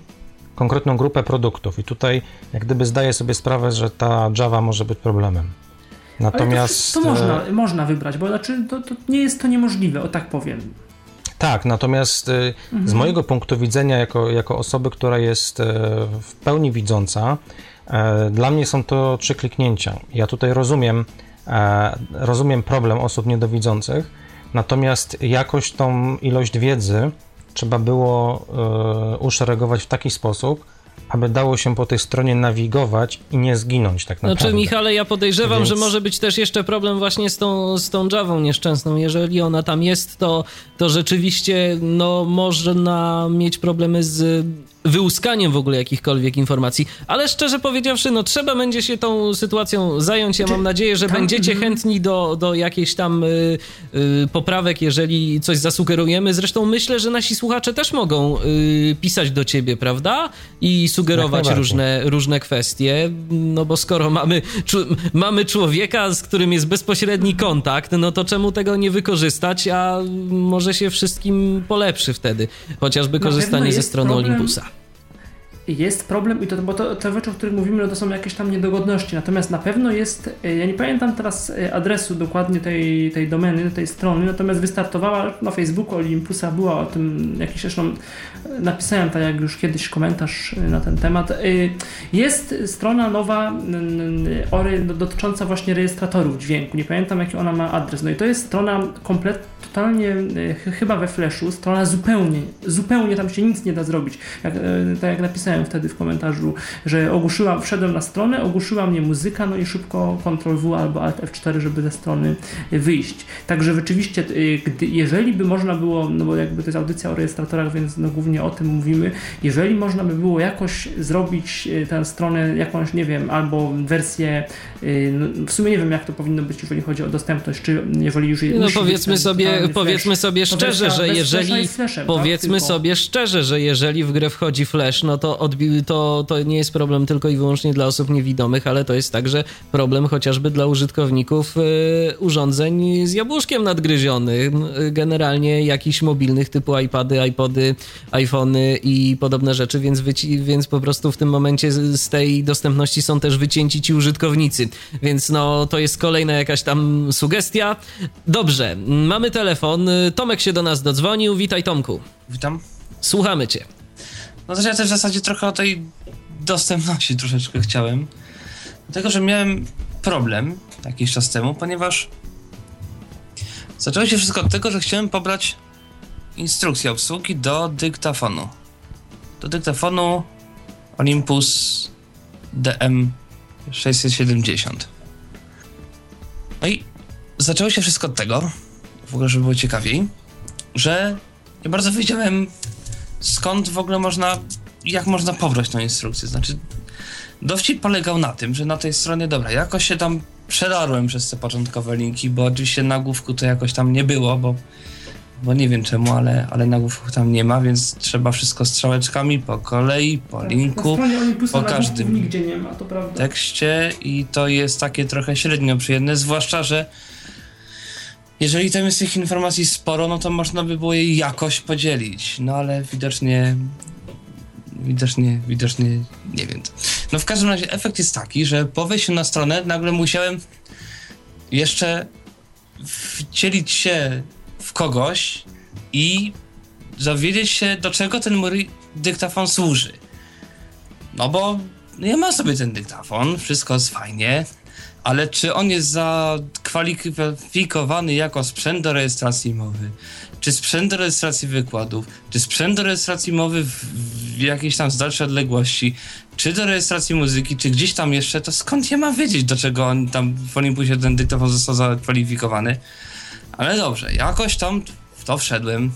konkretną 0.55 0.97
grupę 0.97 1.23
produktów 1.23 1.79
i 1.79 1.85
tutaj 1.85 2.23
jak 2.53 2.65
gdyby 2.65 2.87
zdaję 2.87 3.13
sobie 3.13 3.35
sprawę, 3.35 3.73
że 3.73 3.91
ta 3.91 4.31
Java 4.39 4.61
może 4.61 4.85
być 4.85 4.99
problemem. 4.99 5.47
Ale 6.21 6.31
Natomiast 6.31 6.95
to, 6.95 7.01
to 7.01 7.09
e, 7.09 7.11
można, 7.11 7.41
można 7.53 7.87
wybrać, 7.87 8.19
bo 8.19 8.29
znaczy 8.29 8.65
to, 8.69 8.81
to 8.81 8.95
nie 9.09 9.19
jest 9.19 9.43
to 9.43 9.49
niemożliwe, 9.49 10.03
o 10.03 10.09
tak 10.09 10.29
powiem. 10.29 10.75
Tak, 11.41 11.65
natomiast 11.65 12.29
y, 12.29 12.55
z 12.85 12.95
mojego 12.95 13.23
punktu 13.23 13.59
widzenia, 13.59 13.99
jako, 13.99 14.31
jako 14.31 14.59
osoby, 14.59 14.91
która 14.91 15.19
jest 15.19 15.61
e, 15.61 15.65
w 16.23 16.35
pełni 16.35 16.73
widząca, 16.73 17.37
e, 17.87 18.31
dla 18.31 18.51
mnie 18.51 18.67
są 18.67 18.85
to 18.85 19.19
trzy 19.19 19.35
kliknięcia. 19.35 20.01
Ja 20.15 20.27
tutaj 20.27 20.55
rozumiem, 20.55 21.05
e, 21.47 21.99
rozumiem 22.13 22.63
problem 22.63 22.99
osób 22.99 23.27
niedowidzących, 23.27 24.11
natomiast 24.55 25.23
jakoś 25.23 25.73
tą 25.73 26.17
ilość 26.17 26.59
wiedzy 26.59 27.11
trzeba 27.55 27.79
było 27.79 28.47
uszeregować 29.21 29.83
w 29.83 29.87
taki 29.87 30.11
sposób, 30.11 30.65
aby 31.09 31.29
dało 31.29 31.57
się 31.57 31.75
po 31.75 31.87
tej 31.87 31.99
stronie 31.99 32.35
nawigować 32.35 33.21
i 33.33 33.37
nie 33.37 33.57
zginąć 33.57 34.05
tak 34.05 34.23
naprawdę. 34.23 34.41
Znaczy, 34.41 34.57
Michale, 34.57 34.95
ja 34.95 35.05
podejrzewam, 35.05 35.59
Więc- 35.59 35.69
że 35.69 35.77
może 35.77 36.01
być 36.01 36.19
też 36.19 36.39
jeszcze 36.39 36.65
problem 36.65 36.99
właśnie 36.99 37.31
z 37.31 37.39
tą, 37.39 37.79
z 37.79 37.91
tą 37.91 38.09
Javą 38.13 38.41
nieszczęsną. 38.41 38.97
Jeżeli 38.97 39.41
ona 39.41 39.63
tam 39.63 39.83
jest, 39.83 40.19
to, 40.19 40.45
to 40.79 40.89
rzeczywiście 40.89 41.79
no, 41.83 42.25
można 42.25 43.29
mieć 43.31 43.59
problemy 43.59 44.03
z 44.03 44.47
wyłuskaniem 44.85 45.53
w 45.53 45.57
ogóle 45.57 45.77
jakichkolwiek 45.77 46.37
informacji. 46.37 46.89
Ale 47.07 47.29
szczerze 47.29 47.59
powiedziawszy, 47.59 48.11
no 48.11 48.23
trzeba 48.23 48.55
będzie 48.55 48.83
się 48.83 48.99
tą 48.99 49.35
sytuacją 49.35 50.01
zająć. 50.01 50.39
Ja 50.39 50.47
Znaczy, 50.47 50.59
mam 50.59 50.65
nadzieję, 50.65 50.97
że 50.97 51.09
będziecie 51.09 51.53
mhm. 51.53 51.73
chętni 51.73 52.01
do, 52.01 52.37
do 52.37 52.55
jakichś 52.55 52.95
tam 52.95 53.25
y, 53.25 53.59
y, 53.95 54.29
poprawek, 54.33 54.83
jeżeli 54.83 55.41
coś 55.41 55.59
zasugerujemy. 55.59 56.35
Zresztą 56.35 56.67
myślę, 56.67 57.01
że 57.01 57.11
nasi 57.11 57.35
słuchacze 57.35 57.75
też 57.75 57.93
mogą 57.93 58.39
y, 58.41 58.97
pisać 59.01 59.31
do 59.31 59.45
ciebie, 59.45 59.77
prawda? 59.77 60.31
I 60.61 60.89
sugerować 60.89 61.49
różne, 61.51 62.03
różne 62.05 62.41
kwestie, 62.41 63.11
no 63.31 63.65
bo 63.65 63.77
skoro 63.77 64.11
mamy, 64.11 64.43
mamy 65.13 65.45
człowieka, 65.45 66.15
z 66.15 66.23
którym 66.23 66.53
jest 66.53 66.67
bezpośredni 66.67 67.35
kontakt, 67.35 67.93
no 67.93 68.13
to 68.13 68.25
czemu 68.25 68.53
tego 68.53 68.77
nie 68.77 68.91
wykorzystać, 68.91 69.69
a 69.69 69.99
może 70.31 70.75
się 70.75 70.91
wszystkim 70.91 71.65
polepszy 71.69 72.13
wtedy, 72.15 72.49
chociażby 72.81 73.21
korzystanie 73.21 73.73
ze 73.73 73.83
strony 73.83 74.11
problem- 74.11 74.27
Olympusa. 74.27 74.70
Jest 75.79 76.09
problem, 76.09 76.43
i 76.43 76.47
to, 76.47 76.57
bo 76.57 76.75
to, 76.75 76.97
te 76.97 77.13
rzeczy, 77.13 77.31
o 77.31 77.33
których 77.33 77.55
mówimy, 77.55 77.83
no 77.83 77.89
to 77.89 77.97
są 77.97 78.09
jakieś 78.09 78.35
tam 78.35 78.51
niedogodności. 78.51 79.17
Natomiast 79.17 79.51
na 79.51 79.59
pewno 79.59 79.91
jest, 79.93 80.31
e, 80.45 80.57
ja 80.57 80.67
nie 80.67 80.75
pamiętam 80.75 81.17
teraz 81.17 81.51
e, 81.51 81.75
adresu 81.75 82.15
dokładnie 82.15 82.61
tej, 82.61 83.11
tej 83.11 83.29
domeny, 83.29 83.71
tej 83.71 83.87
strony, 83.87 84.27
natomiast 84.27 84.61
wystartowała 84.61 85.33
na 85.43 85.51
Facebooku 85.51 85.97
Olympusa, 85.97 86.51
była 86.51 86.81
o 86.81 86.87
tym 86.87 87.37
jakiś 87.39 87.63
zresztą 87.63 87.83
e, 88.57 88.61
napisałem 88.61 89.11
tak 89.11 89.23
jak 89.23 89.41
już 89.41 89.57
kiedyś 89.57 89.89
komentarz 89.89 90.57
na 90.71 90.81
ten 90.81 90.97
temat. 90.97 91.33
Jest 92.13 92.55
strona 92.67 93.11
nowa 93.11 93.53
no, 94.87 94.95
dotycząca 94.95 95.45
właśnie 95.45 95.75
rejestratorów 95.75 96.39
dźwięku. 96.39 96.77
Nie 96.77 96.85
pamiętam 96.85 97.19
jaki 97.19 97.37
ona 97.37 97.53
ma 97.53 97.73
adres. 97.73 98.03
No 98.03 98.11
i 98.11 98.15
to 98.15 98.25
jest 98.25 98.47
strona 98.47 98.81
kompletnie, 99.03 99.45
totalnie 99.63 100.15
ch- 100.55 100.75
chyba 100.75 100.97
we 100.97 101.09
Flashu, 101.09 101.53
strona 101.53 101.85
zupełnie, 101.85 102.41
zupełnie 102.67 103.17
tam 103.17 103.29
się 103.29 103.43
nic 103.43 103.65
nie 103.65 103.73
da 103.73 103.85
zrobić. 103.85 104.19
Jak, 104.45 104.55
tak 105.01 105.11
jak 105.11 105.21
napisałem 105.21 105.60
wtedy 105.65 105.89
w 105.89 105.97
komentarzu, 105.97 106.55
że 106.87 107.13
ogłuszyłam, 107.13 107.63
wszedłem 107.63 107.93
na 107.93 108.01
stronę, 108.01 108.43
ogłuszyła 108.43 108.87
mnie 108.87 109.01
muzyka, 109.01 109.47
no 109.47 109.57
i 109.57 109.67
szybko 109.67 110.19
Ctrl 110.25 110.57
W 110.57 110.75
albo 110.75 111.03
Alt 111.03 111.21
F4, 111.21 111.61
żeby 111.61 111.83
ze 111.83 111.91
strony 111.91 112.37
wyjść. 112.73 113.27
Także 113.47 113.75
rzeczywiście, 113.75 114.23
e, 114.23 114.59
gdy, 114.59 114.87
jeżeli 114.87 115.33
by 115.33 115.45
można 115.45 115.75
było, 115.75 116.09
no 116.09 116.25
bo 116.25 116.37
jakby 116.37 116.63
to 116.63 116.69
jest 116.69 116.77
audycja 116.77 117.11
o 117.11 117.15
rejestratorach, 117.15 117.73
więc 117.73 117.97
no 117.97 118.09
głównie 118.09 118.43
o 118.43 118.51
tym 118.51 118.67
mówimy, 118.67 119.11
jeżeli 119.43 119.75
można 119.75 120.05
by 120.05 120.15
było 120.15 120.41
jakoś 120.41 120.89
zrobić 120.99 121.69
e, 121.83 121.87
tę 121.87 122.05
stronę 122.05 122.57
jakąś, 122.57 122.95
nie 122.95 123.05
wiem, 123.05 123.31
albo 123.31 123.73
wersję, 123.85 124.45
e, 124.83 124.87
no, 125.13 125.47
w 125.47 125.53
sumie 125.53 125.71
nie 125.71 125.79
wiem 125.79 125.91
jak 125.91 126.05
to 126.05 126.13
powinno 126.13 126.43
być, 126.43 126.63
jeżeli 126.63 126.83
chodzi 126.83 127.03
o 127.03 127.09
dostępność, 127.09 127.63
czy 127.63 127.83
jeżeli 127.99 128.29
już 128.29 128.41
No 128.59 128.67
powiedzmy 128.75 129.19
sobie, 129.19 129.69
powiedzmy 129.75 130.17
sobie 130.17 130.47
szczerze, 130.47 130.91
że 130.91 131.09
jeżeli 131.09 131.69
tak? 131.69 132.07
powiedzmy 132.07 132.49
Tylko- 132.49 132.67
sobie 132.67 132.97
szczerze, 132.97 133.45
że 133.45 133.61
jeżeli 133.61 134.05
w 134.05 134.13
grę 134.13 134.31
wchodzi 134.31 134.67
flash, 134.67 135.03
no 135.03 135.19
to 135.19 135.39
od 135.39 135.50
to, 135.87 136.25
to 136.29 136.43
nie 136.43 136.57
jest 136.57 136.73
problem 136.73 137.07
tylko 137.07 137.29
i 137.29 137.37
wyłącznie 137.37 137.75
dla 137.75 137.87
osób 137.87 138.11
niewidomych, 138.11 138.67
ale 138.67 138.85
to 138.85 138.95
jest 138.95 139.13
także 139.13 139.45
problem 139.73 140.07
chociażby 140.07 140.51
dla 140.51 140.67
użytkowników 140.67 141.57
y, 141.57 141.61
urządzeń 142.19 143.07
z 143.07 143.13
jabłuszkiem 143.13 143.63
nadgryzionym, 143.63 144.65
y, 144.65 144.91
generalnie 144.91 145.63
jakichś 145.63 146.03
mobilnych 146.03 146.49
typu 146.49 146.79
iPady, 146.79 147.27
iPody, 147.29 147.75
iPhony 148.11 148.77
i 148.83 149.17
podobne 149.21 149.55
rzeczy, 149.55 149.81
więc, 149.81 150.01
wyci- 150.01 150.41
więc 150.43 150.67
po 150.67 150.81
prostu 150.81 151.13
w 151.13 151.17
tym 151.17 151.29
momencie 151.29 151.73
z, 151.73 152.01
z 152.01 152.09
tej 152.09 152.45
dostępności 152.45 153.03
są 153.03 153.21
też 153.21 153.39
wycięci 153.39 153.83
ci 153.83 153.95
użytkownicy. 153.95 154.69
Więc 155.03 155.31
no 155.31 155.67
to 155.67 155.79
jest 155.79 155.99
kolejna 155.99 156.33
jakaś 156.33 156.63
tam 156.63 157.09
sugestia. 157.13 157.77
Dobrze, 158.27 158.77
mamy 158.87 159.31
telefon. 159.31 159.89
Tomek 160.15 160.41
się 160.41 160.53
do 160.53 160.63
nas 160.63 160.83
dodzwonił. 160.83 161.37
Witaj 161.37 161.63
Tomku. 161.63 162.01
Witam. 162.29 162.61
Słuchamy 163.01 163.49
cię. 163.49 163.80
No 164.51 164.57
to 164.57 164.63
ja 164.63 164.75
też 164.75 164.87
w 164.87 164.91
zasadzie 164.91 165.21
trochę 165.21 165.47
o 165.47 165.53
tej 165.53 165.83
dostępności 166.41 167.17
troszeczkę 167.17 167.61
chciałem. 167.61 168.07
Dlatego, 168.89 169.11
że 169.11 169.21
miałem 169.21 169.67
problem 170.03 170.59
jakiś 170.85 171.13
czas 171.13 171.31
temu, 171.31 171.55
ponieważ 171.55 172.09
zaczęło 173.79 174.07
się 174.07 174.17
wszystko 174.17 174.41
od 174.41 174.51
tego, 174.51 174.71
że 174.71 174.81
chciałem 174.81 175.09
pobrać 175.09 175.57
instrukcję 176.37 176.91
obsługi 176.91 177.37
do 177.37 177.69
dyktafonu. 177.69 178.49
Do 179.41 179.49
dyktafonu 179.49 180.23
Olympus 180.99 181.91
DM670. 182.61 184.71
No 186.63 186.69
i 186.69 186.85
zaczęło 187.39 187.71
się 187.71 187.83
wszystko 187.83 188.07
od 188.07 188.15
tego, 188.15 188.51
w 189.07 189.15
ogóle, 189.15 189.29
żeby 189.29 189.43
było 189.43 189.55
ciekawiej, 189.55 190.09
że 190.75 191.17
nie 191.65 191.71
bardzo 191.71 191.93
wiedziałem 191.93 192.47
skąd 193.21 193.69
w 193.69 193.79
ogóle 193.79 193.99
można, 193.99 194.39
jak 194.85 195.07
można 195.07 195.33
pobrać 195.33 195.69
tą 195.69 195.79
instrukcję. 195.79 196.29
Znaczy, 196.29 196.59
dowcip 197.43 197.81
polegał 197.81 198.19
na 198.19 198.33
tym, 198.33 198.55
że 198.55 198.65
na 198.65 198.77
tej 198.77 198.93
stronie, 198.93 199.29
dobra, 199.29 199.53
jakoś 199.53 199.85
się 199.85 199.97
tam 199.97 200.21
przedarłem 200.49 201.07
przez 201.07 201.31
te 201.31 201.37
początkowe 201.37 201.97
linki, 201.97 202.31
bo 202.31 202.45
oczywiście 202.45 202.83
nagłówku 202.83 203.35
to 203.35 203.47
jakoś 203.47 203.73
tam 203.73 203.93
nie 203.93 204.05
było, 204.05 204.37
bo, 204.37 204.55
bo 205.43 205.55
nie 205.55 205.69
wiem 205.69 205.83
czemu, 205.83 206.13
ale, 206.13 206.47
ale 206.51 206.67
nagłówku 206.67 207.11
tam 207.11 207.33
nie 207.33 207.45
ma, 207.45 207.61
więc 207.61 207.95
trzeba 207.95 208.33
wszystko 208.33 208.65
strzałeczkami 208.65 209.39
po 209.39 209.59
kolei, 209.59 210.19
po 210.19 210.47
linku, 210.47 210.95
stronie 210.95 211.19
Olympusa 211.19 211.63
po 211.63 211.69
każdym 211.69 212.15
nigdzie 212.15 212.41
nie 212.41 212.57
ma, 212.57 212.75
to 212.75 212.85
prawda. 212.85 213.17
tekście 213.17 213.93
i 214.01 214.27
to 214.33 214.49
jest 214.49 214.81
takie 214.81 215.05
trochę 215.05 215.37
średnio 215.37 215.77
przyjemne, 215.77 216.17
zwłaszcza, 216.17 216.63
że 216.63 216.87
jeżeli 218.41 218.71
tam 218.71 218.85
jest 218.85 218.99
tych 218.99 219.17
informacji 219.17 219.67
sporo, 219.67 220.09
no 220.09 220.19
to 220.19 220.31
można 220.31 220.65
by 220.65 220.79
było 220.79 220.95
je 220.95 221.15
jakoś 221.15 221.61
podzielić, 221.61 222.37
no 222.39 222.57
ale 222.57 222.83
widocznie 222.83 223.57
widocznie, 224.83 225.41
widocznie 225.49 225.87
nie 226.35 226.47
wiem. 226.47 226.63
No 227.13 227.19
w 227.19 227.25
każdym 227.25 227.49
razie 227.49 227.73
efekt 227.73 227.99
jest 227.99 228.15
taki, 228.15 228.47
że 228.47 228.65
po 228.65 228.87
wejściu 228.87 229.15
na 229.15 229.25
stronę 229.25 229.63
nagle 229.65 229.93
musiałem 229.93 230.41
jeszcze 231.53 232.07
wcielić 232.87 233.71
się 233.71 234.23
w 234.59 234.73
kogoś 234.73 235.43
i 235.93 236.33
dowiedzieć 236.99 237.51
się, 237.51 237.77
do 237.81 237.91
czego 237.91 238.21
ten 238.21 238.37
mój 238.37 238.71
dyktafon 238.97 239.49
służy. 239.49 239.93
No 241.15 241.29
bo 241.29 241.59
ja 241.99 242.17
mam 242.17 242.33
sobie 242.33 242.57
ten 242.57 242.73
dyktafon, 242.73 243.39
wszystko 243.39 243.75
jest 243.75 243.89
fajnie, 243.89 244.45
ale 245.05 245.29
czy 245.29 245.55
on 245.55 245.71
jest 245.71 245.89
zakwalifikowany 245.89 248.15
jako 248.15 248.45
sprzęt 248.45 248.85
do 248.85 248.93
rejestracji 248.93 249.55
mowy? 249.55 249.91
Czy 250.41 250.53
sprzęt 250.53 250.91
do 250.91 250.97
rejestracji 250.97 251.49
wykładów? 251.49 252.07
Czy 252.31 252.41
sprzęt 252.41 252.77
do 252.77 252.83
rejestracji 252.83 253.33
mowy 253.33 253.65
w, 253.65 253.85
w 254.37 254.41
jakiejś 254.41 254.77
tam 254.77 254.91
z 254.91 254.97
dalszej 254.97 255.25
odległości? 255.25 255.95
Czy 256.37 256.53
do 256.53 256.67
rejestracji 256.67 257.15
muzyki? 257.15 257.57
Czy 257.57 257.71
gdzieś 257.71 257.93
tam 257.93 258.15
jeszcze? 258.15 258.41
To 258.41 258.53
skąd 258.53 258.91
ja 258.91 258.97
mam 258.97 259.17
wiedzieć, 259.17 259.45
do 259.45 259.57
czego 259.57 259.87
on 259.87 260.09
tam 260.09 260.35
w 260.35 260.57
Olympusie 260.57 260.97
ten 260.97 261.17
dyktafon 261.17 261.51
został 261.51 261.75
zakwalifikowany? 261.75 262.77
Ale 263.53 263.77
dobrze, 263.77 264.15
jakoś 264.15 264.57
tam 264.57 264.83
w 265.17 265.25
to 265.25 265.39
wszedłem. 265.39 265.93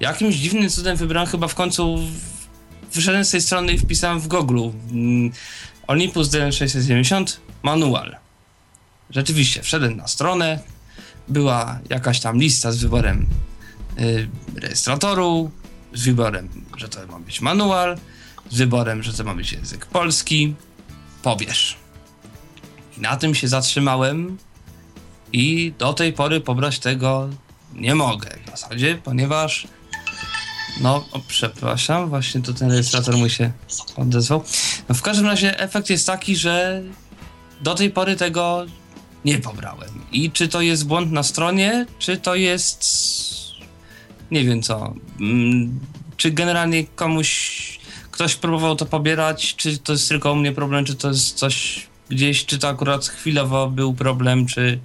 Jakimś 0.00 0.34
dziwnym 0.34 0.70
cudem 0.70 0.96
wybrałem 0.96 1.28
chyba 1.28 1.48
w 1.48 1.54
końcu 1.54 1.98
wyszedłem 2.94 3.24
z 3.24 3.30
tej 3.30 3.40
strony 3.40 3.72
i 3.72 3.78
wpisałem 3.78 4.20
w 4.20 4.28
Google 4.28 4.68
mm, 4.90 5.32
Olympus 5.88 6.28
DM670 6.28 7.36
manual. 7.62 8.16
Rzeczywiście, 9.10 9.62
wszedłem 9.62 9.96
na 9.96 10.08
stronę, 10.08 10.58
była 11.28 11.78
jakaś 11.90 12.20
tam 12.20 12.38
lista 12.38 12.72
z 12.72 12.76
wyborem 12.76 13.26
y, 13.98 14.28
rejestratoru, 14.54 15.50
z 15.94 16.04
wyborem, 16.04 16.48
że 16.76 16.88
to 16.88 17.06
ma 17.06 17.18
być 17.18 17.40
manual, 17.40 17.98
z 18.50 18.58
wyborem, 18.58 19.02
że 19.02 19.12
to 19.12 19.24
ma 19.24 19.34
być 19.34 19.52
język 19.52 19.86
polski, 19.86 20.54
pobierz. 21.22 21.76
I 22.98 23.00
na 23.00 23.16
tym 23.16 23.34
się 23.34 23.48
zatrzymałem 23.48 24.38
i 25.32 25.72
do 25.78 25.92
tej 25.92 26.12
pory 26.12 26.40
pobrać 26.40 26.78
tego 26.78 27.28
nie 27.74 27.94
mogę 27.94 28.30
w 28.46 28.50
zasadzie, 28.50 28.98
ponieważ 29.04 29.66
no, 30.80 31.04
o, 31.12 31.20
przepraszam, 31.28 32.08
właśnie 32.08 32.42
to 32.42 32.52
ten 32.54 32.70
rejestrator 32.70 33.16
mój 33.16 33.30
się 33.30 33.52
odezwał. 33.96 34.44
No, 34.88 34.94
w 34.94 35.02
każdym 35.02 35.26
razie 35.26 35.60
efekt 35.60 35.90
jest 35.90 36.06
taki, 36.06 36.36
że 36.36 36.82
do 37.60 37.74
tej 37.74 37.90
pory 37.90 38.16
tego 38.16 38.66
nie 39.24 39.38
pobrałem. 39.38 39.88
I 40.12 40.30
czy 40.30 40.48
to 40.48 40.60
jest 40.60 40.86
błąd 40.86 41.12
na 41.12 41.22
stronie, 41.22 41.86
czy 41.98 42.16
to 42.16 42.34
jest. 42.34 42.84
Nie 44.30 44.44
wiem 44.44 44.62
co. 44.62 44.94
Mm, 45.20 45.80
Czy 46.16 46.30
generalnie 46.30 46.86
komuś. 46.86 47.78
Ktoś 48.10 48.34
próbował 48.34 48.76
to 48.76 48.86
pobierać, 48.86 49.56
czy 49.56 49.78
to 49.78 49.92
jest 49.92 50.08
tylko 50.08 50.32
u 50.32 50.36
mnie 50.36 50.52
problem, 50.52 50.84
czy 50.84 50.94
to 50.94 51.08
jest 51.08 51.34
coś 51.34 51.86
gdzieś, 52.08 52.46
czy 52.46 52.58
to 52.58 52.68
akurat 52.68 53.06
chwilowo 53.06 53.70
był 53.70 53.94
problem, 53.94 54.46
czy. 54.46 54.78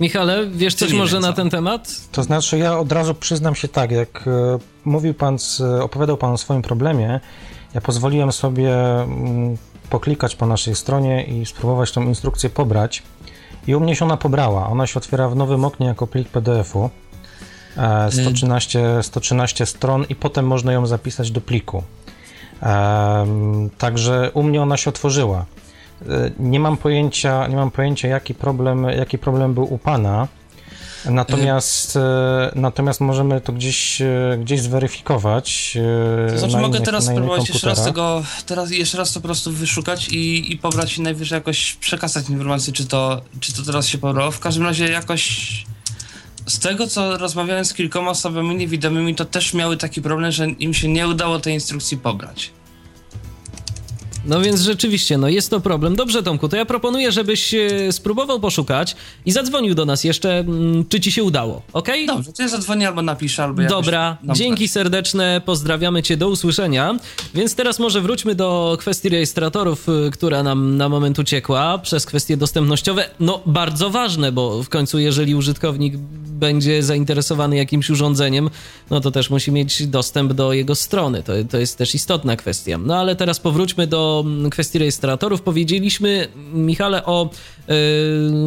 Michale, 0.00 0.46
wiesz 0.46 0.74
coś 0.74 0.92
nie 0.92 0.98
może 0.98 1.20
na 1.20 1.32
ten 1.32 1.50
temat? 1.50 2.00
To 2.12 2.22
znaczy, 2.22 2.58
ja 2.58 2.78
od 2.78 2.92
razu 2.92 3.14
przyznam 3.14 3.54
się 3.54 3.68
tak, 3.68 3.90
jak 3.90 4.24
e, 4.26 4.58
mówił 4.84 5.14
pan, 5.14 5.38
z, 5.38 5.60
opowiadał 5.60 6.16
pan 6.16 6.32
o 6.32 6.38
swoim 6.38 6.62
problemie, 6.62 7.20
ja 7.74 7.80
pozwoliłem 7.80 8.32
sobie 8.32 8.74
mm, 9.02 9.56
poklikać 9.90 10.36
po 10.36 10.46
naszej 10.46 10.74
stronie 10.74 11.24
i 11.24 11.46
spróbować 11.46 11.92
tą 11.92 12.02
instrukcję 12.02 12.50
pobrać. 12.50 13.02
I 13.66 13.74
u 13.74 13.80
mnie 13.80 13.96
się 13.96 14.04
ona 14.04 14.16
pobrała. 14.16 14.68
Ona 14.68 14.86
się 14.86 14.98
otwiera 14.98 15.28
w 15.28 15.36
nowym 15.36 15.64
oknie 15.64 15.86
jako 15.86 16.06
plik 16.06 16.28
PDF-u. 16.28 16.90
E, 17.76 18.12
113, 18.12 19.02
113 19.02 19.66
stron 19.66 20.04
i 20.08 20.14
potem 20.14 20.46
można 20.46 20.72
ją 20.72 20.86
zapisać 20.86 21.30
do 21.30 21.40
pliku. 21.40 21.82
Em, 22.60 23.70
Także 23.78 24.30
u 24.34 24.42
mnie 24.42 24.62
ona 24.62 24.76
się 24.76 24.90
otworzyła. 24.90 25.44
E, 26.02 26.30
Nie 26.38 26.60
mam 26.60 26.76
pojęcia, 26.76 27.46
nie 27.46 27.56
mam 27.56 27.70
pojęcia 27.70 28.08
jaki 28.08 28.34
problem, 28.34 28.84
jaki 28.84 29.18
problem 29.18 29.54
był 29.54 29.74
u 29.74 29.78
pana. 29.78 30.28
Natomiast, 31.10 31.96
e, 31.96 32.50
natomiast 32.54 33.00
możemy 33.00 33.40
to 33.40 33.52
gdzieś, 33.52 34.00
e, 34.02 34.38
gdzieś 34.40 34.60
zweryfikować. 34.60 35.78
To 36.32 36.38
znaczy 36.38 36.54
na 36.54 36.60
mogę 36.60 36.78
innych- 36.78 36.84
teraz 36.84 37.04
spróbować 37.04 37.48
jeszcze 37.48 37.68
raz 37.68 37.84
tego, 37.84 38.22
teraz 38.46 38.70
jeszcze 38.70 38.98
raz 38.98 39.12
to 39.12 39.20
po 39.20 39.24
prostu 39.28 39.52
wyszukać 39.52 40.08
i, 40.08 40.52
i 40.52 40.58
pobrać 40.58 40.98
i 40.98 41.02
najwyżej 41.02 41.36
jakoś 41.36 41.72
przekazać 41.72 42.28
informację, 42.28 42.72
czy 42.72 42.86
to, 42.86 43.20
czy 43.40 43.52
to 43.54 43.62
teraz 43.62 43.86
się 43.86 43.98
pobrało. 43.98 44.30
W 44.30 44.40
każdym 44.40 44.64
razie 44.64 44.88
jakoś 44.88 45.64
z 46.46 46.58
tego, 46.58 46.86
co 46.86 47.18
rozmawiałem 47.18 47.64
z 47.64 47.74
kilkoma 47.74 48.10
osobami 48.10 48.56
niewidomymi, 48.56 49.14
to 49.14 49.24
też 49.24 49.54
miały 49.54 49.76
taki 49.76 50.02
problem, 50.02 50.32
że 50.32 50.46
im 50.46 50.74
się 50.74 50.88
nie 50.88 51.08
udało 51.08 51.38
tej 51.40 51.54
instrukcji 51.54 51.98
pobrać. 51.98 52.50
No 54.26 54.40
więc 54.40 54.60
rzeczywiście, 54.60 55.18
no 55.18 55.28
jest 55.28 55.50
to 55.50 55.60
problem. 55.60 55.96
Dobrze, 55.96 56.22
Tomku, 56.22 56.48
to 56.48 56.56
ja 56.56 56.64
proponuję, 56.64 57.12
żebyś 57.12 57.54
e, 57.54 57.92
spróbował 57.92 58.40
poszukać 58.40 58.96
i 59.26 59.32
zadzwonił 59.32 59.74
do 59.74 59.84
nas 59.84 60.04
jeszcze, 60.04 60.38
mm, 60.38 60.84
czy 60.88 61.00
ci 61.00 61.12
się 61.12 61.24
udało, 61.24 61.62
okej? 61.72 62.06
Dobrze, 62.06 62.32
to 62.32 62.42
ja 62.42 62.48
zadzwonię 62.48 62.88
albo 62.88 63.02
napiszę, 63.02 63.44
albo 63.44 63.62
Dobra, 63.62 64.16
dzięki 64.34 64.68
serdeczne, 64.68 65.40
pozdrawiamy 65.44 66.02
Cię, 66.02 66.16
do 66.16 66.28
usłyszenia. 66.28 66.96
Więc 67.34 67.54
teraz 67.54 67.78
może 67.78 68.00
wróćmy 68.00 68.34
do 68.34 68.76
kwestii 68.80 69.08
rejestratorów, 69.08 69.88
y, 69.88 70.10
która 70.10 70.42
nam 70.42 70.76
na 70.76 70.88
moment 70.88 71.18
uciekła, 71.18 71.78
przez 71.78 72.06
kwestie 72.06 72.36
dostępnościowe. 72.36 73.10
No, 73.20 73.42
bardzo 73.46 73.90
ważne, 73.90 74.32
bo 74.32 74.62
w 74.62 74.68
końcu, 74.68 74.98
jeżeli 74.98 75.34
użytkownik 75.34 75.96
będzie 76.36 76.82
zainteresowany 76.82 77.56
jakimś 77.56 77.90
urządzeniem, 77.90 78.50
no 78.90 79.00
to 79.00 79.10
też 79.10 79.30
musi 79.30 79.52
mieć 79.52 79.86
dostęp 79.86 80.32
do 80.32 80.52
jego 80.52 80.74
strony. 80.74 81.22
To, 81.22 81.32
to 81.50 81.58
jest 81.58 81.78
też 81.78 81.94
istotna 81.94 82.36
kwestia. 82.36 82.78
No 82.78 82.96
ale 82.96 83.16
teraz 83.16 83.40
powróćmy 83.40 83.86
do 83.86 84.15
mm, 84.20 84.50
kwestii 84.50 84.78
rejestratorów. 84.78 85.42
Powiedzieliśmy, 85.42 86.28
Michale, 86.54 87.04
o 87.04 87.30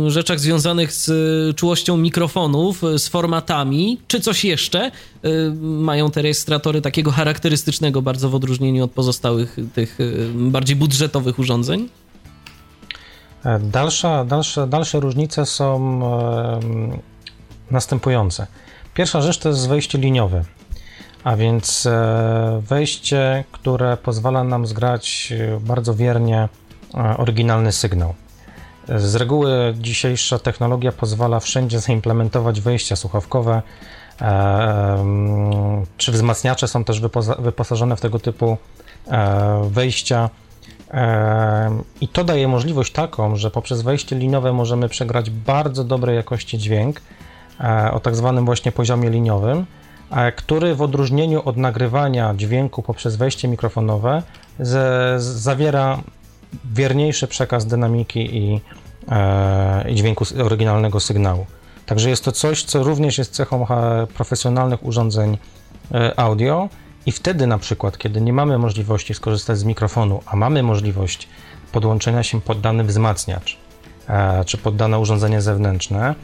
y, 0.08 0.10
rzeczach 0.12 0.40
związanych 0.40 0.94
z 0.94 1.10
y, 1.10 1.54
czułością 1.54 1.98
mikrofonów, 1.98 2.82
z 2.98 3.08
formatami. 3.08 4.00
Czy 4.08 4.20
coś 4.20 4.46
jeszcze 4.46 4.92
y, 5.26 5.52
mają 5.62 6.12
te 6.12 6.22
rejestratory 6.22 6.82
takiego 6.82 7.12
charakterystycznego 7.12 8.02
bardzo 8.02 8.30
w 8.30 8.36
odróżnieniu 8.36 8.84
od 8.84 8.92
pozostałych 8.92 9.58
tych 9.74 10.00
y, 10.00 10.30
bardziej 10.36 10.76
budżetowych 10.76 11.40
urządzeń? 11.40 11.90
E, 13.46 13.60
Dalsza, 13.60 14.26
dalsze, 14.26 14.68
dalsze 14.68 15.00
różnice 15.00 15.46
są 15.46 16.00
następujące. 17.72 18.48
Pierwsza 18.94 19.22
rzecz 19.22 19.38
to 19.38 19.50
jest 19.50 19.68
wejście 19.68 19.98
liniowe. 19.98 20.44
A 21.24 21.36
więc 21.36 21.86
e, 21.86 22.62
wejście, 22.64 23.44
które 23.52 23.98
pozwala 23.98 24.44
nam 24.44 24.68
zgrać 24.68 25.34
e, 25.40 25.60
bardzo 25.60 25.96
wiernie 25.96 26.50
e, 26.94 27.18
oryginalny 27.18 27.72
sygnał. 27.72 28.14
Z 28.96 29.16
reguły 29.16 29.74
dzisiejsza 29.78 30.40
technologia 30.40 30.92
pozwala 30.92 31.40
wszędzie 31.40 31.80
zaimplementować 31.80 32.62
wejścia 32.62 32.96
słuchawkowe, 32.96 33.62
czy 35.98 36.12
wzmacniacze 36.12 36.68
są 36.68 36.84
też 36.84 37.02
wyposażone 37.40 37.96
w 37.96 38.02
tego 38.02 38.20
typu 38.20 38.58
wejścia. 39.64 40.30
I 42.02 42.08
to 42.08 42.24
daje 42.24 42.48
możliwość 42.48 42.94
taką, 42.94 43.36
że 43.36 43.52
poprzez 43.52 43.82
wejście 43.82 44.16
linowe 44.16 44.54
możemy 44.54 44.90
przegrać 44.90 45.30
bardzo 45.30 45.84
dobrej 45.84 46.16
jakości 46.16 46.58
dźwięk 46.58 47.02
o 47.92 48.00
tak 48.00 48.16
zwanym 48.16 48.46
właśnie 48.46 48.72
poziomie 48.72 49.10
liniowym 49.10 49.66
który 50.36 50.76
w 50.76 50.82
odróżnieniu 50.82 51.42
od 51.46 51.58
nagrywania 51.58 52.34
dźwięku 52.36 52.84
poprzez 52.84 53.16
wejście 53.16 53.48
mikrofonowe 53.48 54.24
z, 54.60 55.22
zawiera 55.24 56.00
wierniejszy 56.74 57.28
przekaz 57.28 57.66
dynamiki 57.66 58.38
i, 58.38 58.62
e, 59.12 59.92
i 59.92 59.96
dźwięku 59.96 60.26
oryginalnego 60.44 61.00
sygnału. 61.00 61.46
Także 61.86 62.10
jest 62.10 62.24
to 62.24 62.32
coś, 62.32 62.64
co 62.64 62.84
również 62.84 63.18
jest 63.18 63.34
cechą 63.34 63.66
profesjonalnych 64.14 64.86
urządzeń 64.86 65.38
e, 65.92 66.20
audio 66.20 66.70
i 67.06 67.12
wtedy 67.12 67.48
na 67.48 67.58
przykład, 67.58 67.98
kiedy 67.98 68.22
nie 68.22 68.34
mamy 68.34 68.58
możliwości 68.58 69.14
skorzystać 69.14 69.58
z 69.58 69.64
mikrofonu, 69.64 70.22
a 70.26 70.36
mamy 70.36 70.64
możliwość 70.64 71.28
podłączenia 71.72 72.24
się 72.24 72.42
pod 72.42 72.62
dany 72.62 72.84
wzmacniacz 72.84 73.58
e, 74.08 74.46
czy 74.46 74.58
pod 74.58 74.76
dane 74.76 75.00
urządzenie 75.00 75.42
zewnętrzne, 75.42 76.16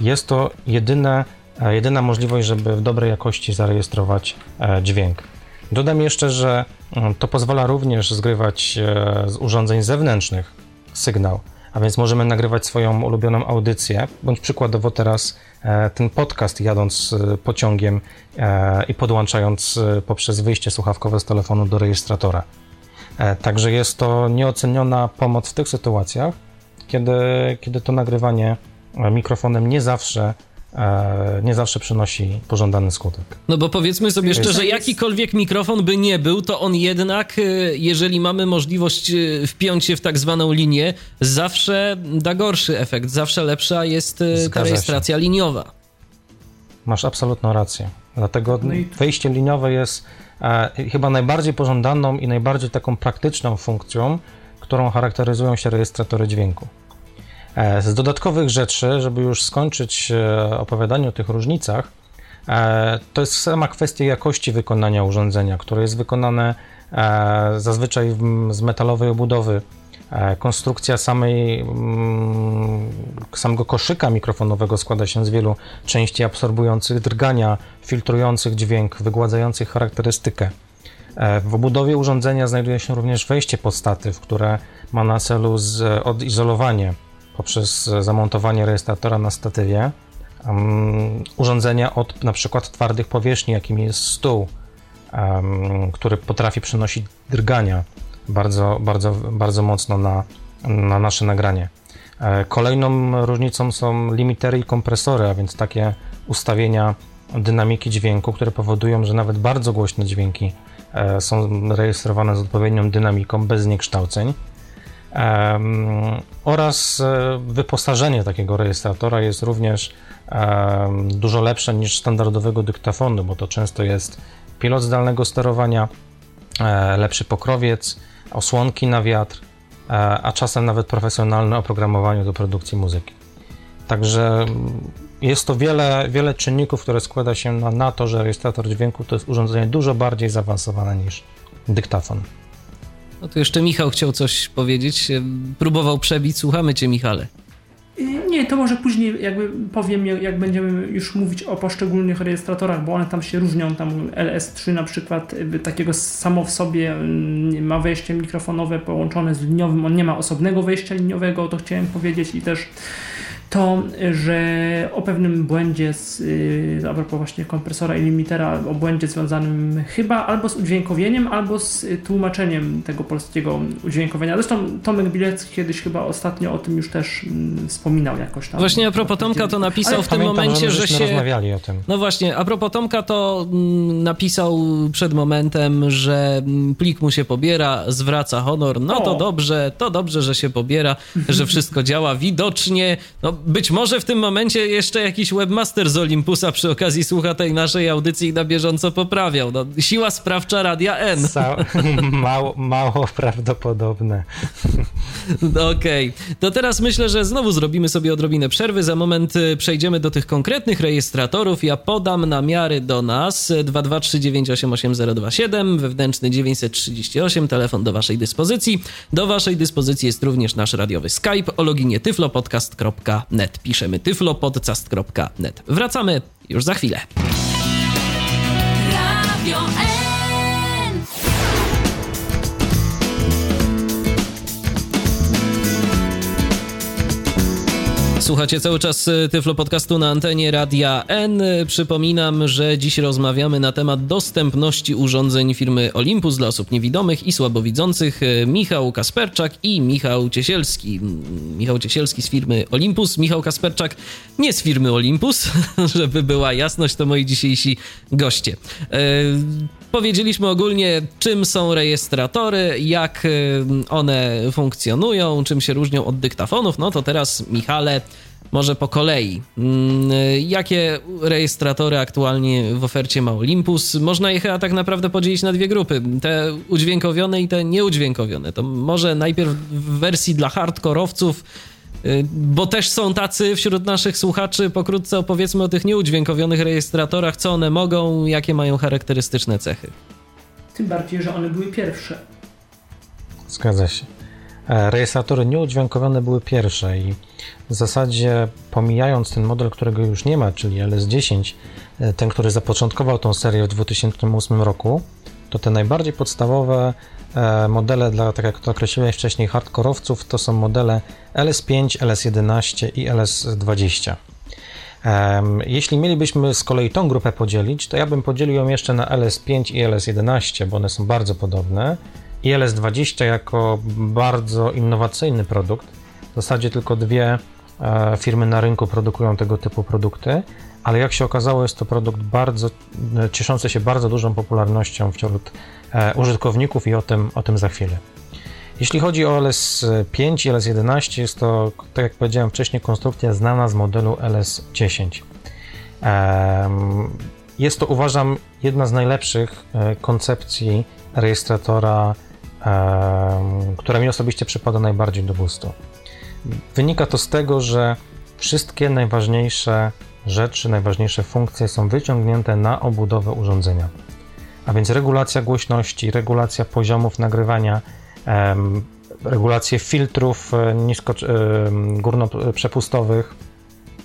jest 0.00 0.26
to 0.26 0.50
jedyne 0.66 1.24
E, 1.37 1.37
jedyna 1.60 2.02
możliwość, 2.02 2.46
żeby 2.46 2.76
w 2.76 2.80
dobrej 2.80 3.10
jakości 3.10 3.52
zarejestrować 3.52 4.36
e, 4.60 4.82
dźwięk. 4.82 5.22
Dodam 5.72 6.00
jeszcze, 6.00 6.30
że 6.30 6.64
mm, 6.96 7.14
to 7.14 7.28
pozwala 7.28 7.66
również 7.66 8.10
zgrywać 8.10 8.78
e, 8.78 9.24
z 9.26 9.36
urządzeń 9.36 9.82
zewnętrznych 9.82 10.52
sygnał, 10.92 11.40
a 11.72 11.80
więc 11.80 11.98
możemy 11.98 12.24
nagrywać 12.24 12.66
swoją 12.66 13.02
ulubioną 13.02 13.46
audycję, 13.46 14.08
bądź 14.22 14.40
przykładowo 14.40 14.90
teraz 14.90 15.38
ten 15.94 16.10
podcast 16.10 16.60
jadąc 16.60 17.14
pociągiem 17.44 18.00
i 18.88 18.94
podłączając 18.94 19.80
poprzez 20.06 20.40
wyjście 20.40 20.70
słuchawkowe 20.70 21.20
z 21.20 21.24
telefonu 21.24 21.66
do 21.66 21.78
rejestratora. 21.78 22.42
Także 23.42 23.72
jest 23.72 23.98
to 23.98 24.28
nieoceniona 24.28 25.08
pomoc 25.08 25.50
w 25.50 25.54
tych 25.54 25.68
sytuacjach, 25.68 26.34
kiedy, 26.86 27.12
kiedy 27.60 27.80
to 27.80 27.92
nagrywanie 27.92 28.56
mikrofonem 28.94 29.68
nie 29.68 29.80
zawsze 29.80 30.34
E, 30.47 30.47
nie 31.42 31.54
zawsze 31.54 31.80
przynosi 31.80 32.40
pożądany 32.48 32.90
skutek. 32.90 33.24
No 33.48 33.58
bo 33.58 33.68
powiedzmy 33.68 34.10
sobie 34.10 34.34
szczerze, 34.34 34.66
jakikolwiek 34.66 35.32
mikrofon 35.32 35.84
by 35.84 35.96
nie 35.96 36.18
był, 36.18 36.42
to 36.42 36.60
on 36.60 36.74
jednak, 36.74 37.38
e, 37.38 37.42
jeżeli 37.76 38.20
mamy 38.20 38.46
możliwość 38.46 39.10
e, 39.10 39.46
wpiąć 39.46 39.84
się 39.84 39.96
w 39.96 40.00
tak 40.00 40.18
zwaną 40.18 40.52
linię, 40.52 40.94
zawsze 41.20 41.96
da 42.04 42.34
gorszy 42.34 42.78
efekt, 42.78 43.10
zawsze 43.10 43.44
lepsza 43.44 43.84
jest 43.84 44.24
ta 44.54 44.62
rejestracja 44.62 45.16
się. 45.16 45.20
liniowa. 45.20 45.72
Masz 46.86 47.04
absolutną 47.04 47.52
rację. 47.52 47.90
Dlatego 48.16 48.60
no 48.62 48.74
wejście 48.98 49.28
liniowe 49.28 49.72
jest 49.72 50.04
e, 50.40 50.70
chyba 50.92 51.10
najbardziej 51.10 51.54
pożądaną 51.54 52.18
i 52.18 52.28
najbardziej 52.28 52.70
taką 52.70 52.96
praktyczną 52.96 53.56
funkcją, 53.56 54.18
którą 54.60 54.90
charakteryzują 54.90 55.56
się 55.56 55.70
rejestratory 55.70 56.28
dźwięku. 56.28 56.66
E, 57.56 57.82
z 57.82 57.94
dodatkowych 57.94 58.50
rzeczy, 58.50 59.00
żeby 59.00 59.22
już 59.22 59.42
skończyć 59.42 60.10
e, 60.10 60.58
opowiadanie 60.58 61.08
o 61.08 61.12
tych 61.12 61.28
różnicach, 61.28 61.88
e, 62.48 62.98
to 63.14 63.20
jest 63.20 63.40
sama 63.40 63.68
kwestia 63.68 64.04
jakości 64.04 64.52
wykonania 64.52 65.04
urządzenia, 65.04 65.58
które 65.58 65.82
jest 65.82 65.96
wykonane 65.96 66.54
zazwyczaj 67.56 68.16
z 68.50 68.62
metalowej 68.62 69.08
obudowy. 69.08 69.62
Konstrukcja 70.38 70.96
samej, 70.96 71.60
mm, 71.60 72.90
samego 73.34 73.64
koszyka 73.64 74.10
mikrofonowego 74.10 74.76
składa 74.76 75.06
się 75.06 75.24
z 75.24 75.30
wielu 75.30 75.56
części 75.86 76.24
absorbujących 76.24 77.00
drgania, 77.00 77.58
filtrujących 77.82 78.54
dźwięk, 78.54 79.02
wygładzających 79.02 79.68
charakterystykę. 79.68 80.50
W 81.44 81.54
obudowie 81.54 81.96
urządzenia 81.96 82.46
znajduje 82.46 82.80
się 82.80 82.94
również 82.94 83.26
wejście 83.26 83.58
pod 83.58 83.74
statyw, 83.74 84.20
które 84.20 84.58
ma 84.92 85.04
na 85.04 85.20
celu 85.20 85.56
odizolowanie 86.04 86.94
poprzez 87.38 87.90
zamontowanie 88.00 88.66
rejestratora 88.66 89.18
na 89.18 89.30
statywie 89.30 89.90
um, 90.46 91.24
urządzenia 91.36 91.94
od 91.94 92.24
na 92.24 92.32
przykład 92.32 92.70
twardych 92.70 93.08
powierzchni, 93.08 93.54
jakim 93.54 93.78
jest 93.78 94.04
stół, 94.04 94.48
um, 95.12 95.92
który 95.92 96.16
potrafi 96.16 96.60
przynosić 96.60 97.06
drgania 97.30 97.84
bardzo, 98.28 98.78
bardzo, 98.80 99.12
bardzo 99.12 99.62
mocno 99.62 99.98
na, 99.98 100.24
na 100.64 100.98
nasze 100.98 101.24
nagranie. 101.24 101.68
E, 102.20 102.44
kolejną 102.44 103.26
różnicą 103.26 103.72
są 103.72 104.14
limitery 104.14 104.58
i 104.58 104.64
kompresory, 104.64 105.28
a 105.28 105.34
więc 105.34 105.56
takie 105.56 105.94
ustawienia 106.26 106.94
dynamiki 107.34 107.90
dźwięku, 107.90 108.32
które 108.32 108.50
powodują, 108.50 109.04
że 109.04 109.14
nawet 109.14 109.38
bardzo 109.38 109.72
głośne 109.72 110.04
dźwięki 110.04 110.52
e, 110.94 111.20
są 111.20 111.48
rejestrowane 111.74 112.36
z 112.36 112.40
odpowiednią 112.40 112.90
dynamiką 112.90 113.46
bez 113.46 113.62
zniekształceń 113.62 114.34
oraz 116.44 117.00
e, 117.00 117.38
wyposażenie 117.46 118.24
takiego 118.24 118.56
rejestratora 118.56 119.20
jest 119.20 119.42
również 119.42 119.94
dużo 121.04 121.40
lepsze 121.40 121.74
niż 121.74 121.98
standardowego 121.98 122.62
dyktafonu, 122.62 123.24
bo 123.24 123.36
to 123.36 123.48
często 123.48 123.82
jest 123.82 124.20
pilot 124.58 124.82
zdalnego 124.82 125.24
sterowania, 125.24 125.88
e, 126.60 126.96
lepszy 126.96 127.24
pokrowiec, 127.24 128.00
osłonki 128.30 128.86
na 128.86 129.02
wiatr, 129.02 129.40
e, 129.90 129.92
a 130.22 130.32
czasem 130.32 130.64
nawet 130.64 130.86
profesjonalne 130.86 131.58
oprogramowanie 131.58 132.24
do 132.24 132.32
produkcji 132.32 132.78
muzyki. 132.78 133.14
Także 133.86 134.46
jest 135.22 135.46
to 135.46 135.56
wiele, 135.56 136.06
wiele 136.08 136.34
czynników, 136.34 136.82
które 136.82 137.00
składa 137.00 137.34
się 137.34 137.52
na, 137.52 137.70
na 137.70 137.92
to, 137.92 138.06
że 138.06 138.22
rejestrator 138.22 138.68
dźwięku 138.68 139.04
to 139.04 139.14
jest 139.14 139.28
urządzenie 139.28 139.66
dużo 139.66 139.94
bardziej 139.94 140.30
zaawansowane 140.30 140.96
niż 140.96 141.24
dyktafon. 141.68 142.22
No 143.22 143.28
to 143.28 143.38
jeszcze 143.38 143.62
Michał 143.62 143.90
chciał 143.90 144.12
coś 144.12 144.48
powiedzieć, 144.48 145.08
próbował 145.58 145.98
przebić, 145.98 146.36
słuchamy 146.36 146.74
cię 146.74 146.88
Michale. 146.88 147.26
Y, 147.98 148.30
nie, 148.30 148.46
to 148.46 148.56
może 148.56 148.76
później 148.76 149.22
jakby 149.22 149.50
powiem, 149.72 150.06
jak 150.06 150.38
będziemy 150.38 150.86
już 150.86 151.14
mówić 151.14 151.42
o 151.42 151.56
poszczególnych 151.56 152.20
rejestratorach, 152.20 152.84
bo 152.84 152.94
one 152.94 153.06
tam 153.06 153.22
się 153.22 153.38
różnią. 153.38 153.74
Tam 153.74 154.10
LS3 154.10 154.72
na 154.72 154.84
przykład 154.84 155.34
takiego 155.62 155.92
samo 155.92 156.44
w 156.44 156.50
sobie 156.50 156.92
mm, 156.92 157.66
ma 157.66 157.78
wejście 157.78 158.14
mikrofonowe 158.14 158.78
połączone 158.78 159.34
z 159.34 159.42
liniowym, 159.42 159.84
on 159.84 159.96
nie 159.96 160.04
ma 160.04 160.18
osobnego 160.18 160.62
wejścia 160.62 160.94
liniowego, 160.94 161.48
to 161.48 161.56
chciałem 161.56 161.86
powiedzieć 161.86 162.34
i 162.34 162.42
też 162.42 162.68
to, 163.50 163.82
że 164.12 164.38
o 164.94 165.02
pewnym 165.02 165.44
błędzie 165.44 165.92
z, 165.92 166.20
yy, 166.20 166.90
a 166.90 166.94
propos 166.94 167.16
właśnie 167.18 167.44
kompresora 167.44 167.96
i 167.96 168.02
limitera, 168.02 168.60
o 168.70 168.74
błędzie 168.74 169.06
związanym 169.06 169.84
chyba 169.86 170.26
albo 170.26 170.48
z 170.48 170.56
udźwiękowieniem, 170.56 171.28
albo 171.28 171.58
z 171.58 171.86
tłumaczeniem 172.04 172.82
tego 172.82 173.04
polskiego 173.04 173.60
udźwiękowienia. 173.84 174.34
Zresztą 174.34 174.80
Tomek 174.82 175.08
Bilecki 175.08 175.54
kiedyś 175.54 175.80
chyba 175.80 176.00
ostatnio 176.00 176.52
o 176.52 176.58
tym 176.58 176.76
już 176.76 176.90
też 176.90 177.24
mm, 177.24 177.68
wspominał 177.68 178.18
jakoś 178.18 178.48
tam. 178.48 178.60
Właśnie 178.60 178.86
a 178.86 178.90
propos 178.90 179.18
Tomka 179.18 179.48
to 179.48 179.58
napisał 179.58 179.94
Ale 179.94 180.02
w 180.02 180.08
tym 180.08 180.22
momencie, 180.22 180.70
że 180.70 180.88
się... 180.88 180.98
rozmawiali 180.98 181.52
o 181.52 181.58
tym. 181.58 181.76
No 181.88 181.98
właśnie, 181.98 182.36
a 182.36 182.44
propos 182.44 182.72
Tomka 182.72 183.02
to 183.02 183.46
mm, 183.52 184.02
napisał 184.02 184.58
przed 184.92 185.14
momentem, 185.14 185.90
że 185.90 186.42
mm, 186.46 186.74
plik 186.74 187.00
mu 187.02 187.10
się 187.10 187.24
pobiera, 187.24 187.84
zwraca 187.88 188.40
honor. 188.40 188.80
No 188.80 189.02
o. 189.02 189.04
to 189.04 189.14
dobrze, 189.14 189.72
to 189.78 189.90
dobrze, 189.90 190.22
że 190.22 190.34
się 190.34 190.50
pobiera, 190.50 190.96
że 191.28 191.46
wszystko 191.46 191.82
działa 191.82 192.14
widocznie. 192.14 192.96
No 193.22 193.37
być 193.46 193.70
może 193.70 194.00
w 194.00 194.04
tym 194.04 194.18
momencie 194.18 194.66
jeszcze 194.66 195.00
jakiś 195.00 195.34
webmaster 195.34 195.90
z 195.90 195.96
Olympusa 195.96 196.52
przy 196.52 196.70
okazji 196.70 197.04
słucha 197.04 197.34
tej 197.34 197.52
naszej 197.52 197.88
audycji 197.88 198.28
i 198.28 198.32
na 198.32 198.44
bieżąco 198.44 198.92
poprawiał. 198.92 199.52
No, 199.52 199.66
siła 199.78 200.10
sprawcza 200.10 200.62
Radia 200.62 200.96
N. 200.96 201.28
mało, 202.12 202.54
mało 202.56 203.08
prawdopodobne. 203.16 204.24
Okej. 205.72 206.08
Okay. 206.08 206.12
To 206.40 206.50
teraz 206.50 206.80
myślę, 206.80 207.08
że 207.08 207.24
znowu 207.24 207.52
zrobimy 207.52 207.88
sobie 207.88 208.12
odrobinę 208.12 208.48
przerwy. 208.48 208.82
Za 208.82 208.96
moment 208.96 209.36
y, 209.36 209.56
przejdziemy 209.56 210.00
do 210.00 210.10
tych 210.10 210.26
konkretnych 210.26 210.80
rejestratorów. 210.80 211.64
Ja 211.64 211.76
podam 211.76 212.26
namiary 212.26 212.80
do 212.80 213.02
nas 213.02 213.50
223988027, 213.50 215.78
wewnętrzny 215.78 216.30
938, 216.30 217.48
telefon 217.48 217.84
do 217.84 217.92
waszej 217.92 218.18
dyspozycji. 218.18 218.82
Do 219.12 219.26
waszej 219.26 219.56
dyspozycji 219.56 220.06
jest 220.06 220.22
również 220.22 220.56
nasz 220.56 220.72
radiowy 220.72 221.08
Skype 221.08 221.56
o 221.56 221.62
loginie 221.62 222.00
tyflopodcast.net 222.00 223.27
tyflopodcast.net. 223.30 223.58
Piszemy 223.58 223.98
tyflopodcast.net. 223.98 225.62
Wracamy 225.66 226.22
już 226.48 226.64
za 226.64 226.74
chwilę. 226.74 227.00
Radio 229.24 229.87
Słuchacie 238.28 238.60
cały 238.60 238.78
czas 238.78 239.08
e, 239.08 239.28
Tyflo 239.28 239.54
Podcastu 239.54 239.98
na 239.98 240.10
antenie 240.10 240.50
Radia 240.50 241.04
N. 241.08 241.42
Przypominam, 241.66 242.48
że 242.48 242.78
dziś 242.78 242.98
rozmawiamy 242.98 243.60
na 243.60 243.72
temat 243.72 244.06
dostępności 244.06 244.94
urządzeń 244.94 245.54
firmy 245.54 245.90
Olympus 245.94 246.36
dla 246.36 246.48
osób 246.48 246.70
niewidomych 246.70 247.26
i 247.26 247.32
słabowidzących. 247.32 248.20
E, 248.22 248.46
Michał 248.46 248.92
Kasperczak 248.92 249.52
i 249.62 249.80
Michał 249.80 250.30
Ciesielski. 250.30 251.00
Michał 251.58 251.78
Ciesielski 251.78 252.22
z 252.22 252.28
firmy 252.28 252.64
Olympus, 252.70 253.18
Michał 253.18 253.42
Kasperczak 253.42 253.96
nie 254.38 254.52
z 254.52 254.62
firmy 254.62 254.92
Olympus, 254.92 255.48
żeby 255.96 256.22
była 256.22 256.52
jasność, 256.52 256.94
to 256.94 257.06
moi 257.06 257.26
dzisiejsi 257.26 257.76
goście. 258.12 258.56
Powiedzieliśmy 259.92 260.48
ogólnie, 260.48 261.02
czym 261.18 261.44
są 261.44 261.74
rejestratory, 261.74 262.76
jak 262.80 263.26
one 263.88 264.42
funkcjonują, 264.52 265.44
czym 265.44 265.60
się 265.60 265.72
różnią 265.72 266.04
od 266.04 266.18
dyktafonów. 266.18 266.78
No 266.78 266.90
to 266.90 267.02
teraz, 267.02 267.44
Michale, 267.50 268.00
może 268.52 268.76
po 268.76 268.88
kolei. 268.88 269.42
Mm, 269.58 270.10
jakie 270.40 270.98
rejestratory 271.20 271.98
aktualnie 271.98 272.74
w 272.74 272.84
ofercie 272.84 273.22
ma 273.22 273.32
Olympus? 273.32 273.94
Można 273.94 274.32
je 274.32 274.40
chyba 274.40 274.58
tak 274.58 274.72
naprawdę 274.72 275.10
podzielić 275.10 275.42
na 275.42 275.52
dwie 275.52 275.68
grupy. 275.68 276.02
Te 276.22 276.54
udźwiękowione 276.68 277.40
i 277.40 277.48
te 277.48 277.64
nieudźwiękowione. 277.64 278.52
To 278.52 278.62
może 278.62 279.14
najpierw 279.14 279.50
w 279.70 279.98
wersji 279.98 280.34
dla 280.34 280.48
hardkorowców, 280.48 281.44
bo 282.32 282.66
też 282.66 282.90
są 282.90 283.14
tacy 283.14 283.56
wśród 283.56 283.86
naszych 283.86 284.18
słuchaczy. 284.18 284.70
Pokrótce 284.70 285.18
opowiedzmy 285.18 285.62
o 285.62 285.68
tych 285.68 285.84
nieudźwiękowionych 285.84 286.60
rejestratorach, 286.60 287.36
co 287.36 287.50
one 287.50 287.70
mogą, 287.70 288.26
jakie 288.26 288.54
mają 288.54 288.76
charakterystyczne 288.76 289.58
cechy. 289.58 289.90
Tym 290.74 290.86
bardziej, 290.86 291.22
że 291.22 291.34
one 291.34 291.50
były 291.50 291.66
pierwsze. 291.66 292.18
Zgadza 293.48 293.88
się. 293.88 294.06
E, 294.68 294.90
rejestratory 294.90 295.46
nieudźwiękowione 295.46 296.22
były 296.22 296.40
pierwsze 296.40 296.98
i 296.98 297.14
w 297.70 297.74
zasadzie 297.74 298.48
pomijając 298.70 299.30
ten 299.30 299.44
model, 299.44 299.70
którego 299.70 300.06
już 300.06 300.24
nie 300.24 300.36
ma, 300.36 300.52
czyli 300.52 300.76
LS10, 300.76 301.54
e, 302.00 302.12
ten, 302.12 302.28
który 302.28 302.50
zapoczątkował 302.50 303.18
tą 303.18 303.34
serię 303.34 303.64
w 303.64 303.68
2008 303.68 304.62
roku, 304.62 305.02
to 305.50 305.58
te 305.58 305.70
najbardziej 305.70 306.12
podstawowe 306.12 306.94
modele 307.68 308.10
dla, 308.10 308.32
tak 308.32 308.44
jak 308.44 308.58
to 308.58 308.70
określiłem 308.70 309.12
wcześniej, 309.12 309.48
hardkorowców, 309.48 310.24
to 310.24 310.38
są 310.38 310.52
modele 310.52 311.00
LS5, 311.34 311.98
LS11 311.98 312.90
i 312.94 313.10
LS20. 313.10 314.14
Jeśli 315.66 315.98
mielibyśmy 315.98 316.54
z 316.54 316.64
kolei 316.64 316.90
tą 316.90 317.08
grupę 317.08 317.32
podzielić, 317.32 317.88
to 317.88 317.96
ja 317.96 318.06
bym 318.06 318.22
podzielił 318.22 318.54
ją 318.54 318.68
jeszcze 318.68 318.94
na 318.94 319.06
LS5 319.06 319.74
i 319.74 319.84
LS11, 319.84 320.66
bo 320.66 320.76
one 320.76 320.88
są 320.88 321.06
bardzo 321.06 321.34
podobne 321.34 321.96
i 322.42 322.52
LS20 322.54 323.24
jako 323.24 323.78
bardzo 323.96 324.72
innowacyjny 324.72 325.44
produkt. 325.44 325.86
W 326.32 326.34
zasadzie 326.34 326.70
tylko 326.70 326.96
dwie 326.96 327.38
e, 327.80 328.16
firmy 328.16 328.46
na 328.46 328.60
rynku 328.60 328.86
produkują 328.86 329.36
tego 329.36 329.58
typu 329.58 329.82
produkty, 329.82 330.42
ale 330.88 330.98
jak 330.98 331.12
się 331.12 331.24
okazało, 331.24 331.62
jest 331.62 331.76
to 331.76 331.84
produkt 331.84 332.22
bardzo 332.22 332.70
e, 333.16 333.30
cieszący 333.30 333.68
się 333.68 333.80
bardzo 333.80 334.08
dużą 334.08 334.34
popularnością 334.34 335.12
wśród 335.12 335.50
e, 335.92 336.14
użytkowników 336.14 336.86
i 336.86 336.94
o 336.94 337.02
tym, 337.02 337.30
o 337.34 337.42
tym 337.42 337.58
za 337.58 337.68
chwilę. 337.68 337.98
Jeśli 338.80 339.00
chodzi 339.00 339.24
o 339.24 339.40
LS5 339.40 340.48
i 340.48 340.52
LS11, 340.52 341.20
jest 341.20 341.38
to, 341.38 341.72
tak 341.94 342.02
jak 342.02 342.14
powiedziałem 342.14 342.50
wcześniej, 342.50 342.80
konstrukcja 342.80 343.32
znana 343.32 343.68
z 343.68 343.74
modelu 343.74 344.14
LS10. 344.14 345.22
Jest 347.58 347.80
to, 347.80 347.86
uważam, 347.86 348.36
jedna 348.62 348.86
z 348.86 348.92
najlepszych 348.92 349.64
koncepcji 350.00 350.84
rejestratora 351.14 352.14
która 353.76 354.00
mi 354.00 354.08
osobiście 354.08 354.44
przypada 354.44 354.80
najbardziej 354.80 355.24
do 355.24 355.34
gustu. 355.34 355.72
Wynika 356.74 357.06
to 357.06 357.18
z 357.18 357.28
tego, 357.28 357.60
że 357.60 357.96
wszystkie 358.38 358.90
najważniejsze 358.90 359.92
rzeczy, 360.26 360.68
najważniejsze 360.68 361.22
funkcje 361.22 361.68
są 361.68 361.88
wyciągnięte 361.88 362.56
na 362.56 362.80
obudowę 362.80 363.32
urządzenia. 363.32 363.88
A 364.66 364.72
więc 364.72 364.90
regulacja 364.90 365.42
głośności, 365.42 366.10
regulacja 366.10 366.64
poziomów 366.64 367.18
nagrywania, 367.18 367.80
regulacje 369.24 369.78
filtrów 369.78 370.54
e, 370.54 370.74
nisko, 370.74 371.14
górnoprzepustowych, 371.96 373.34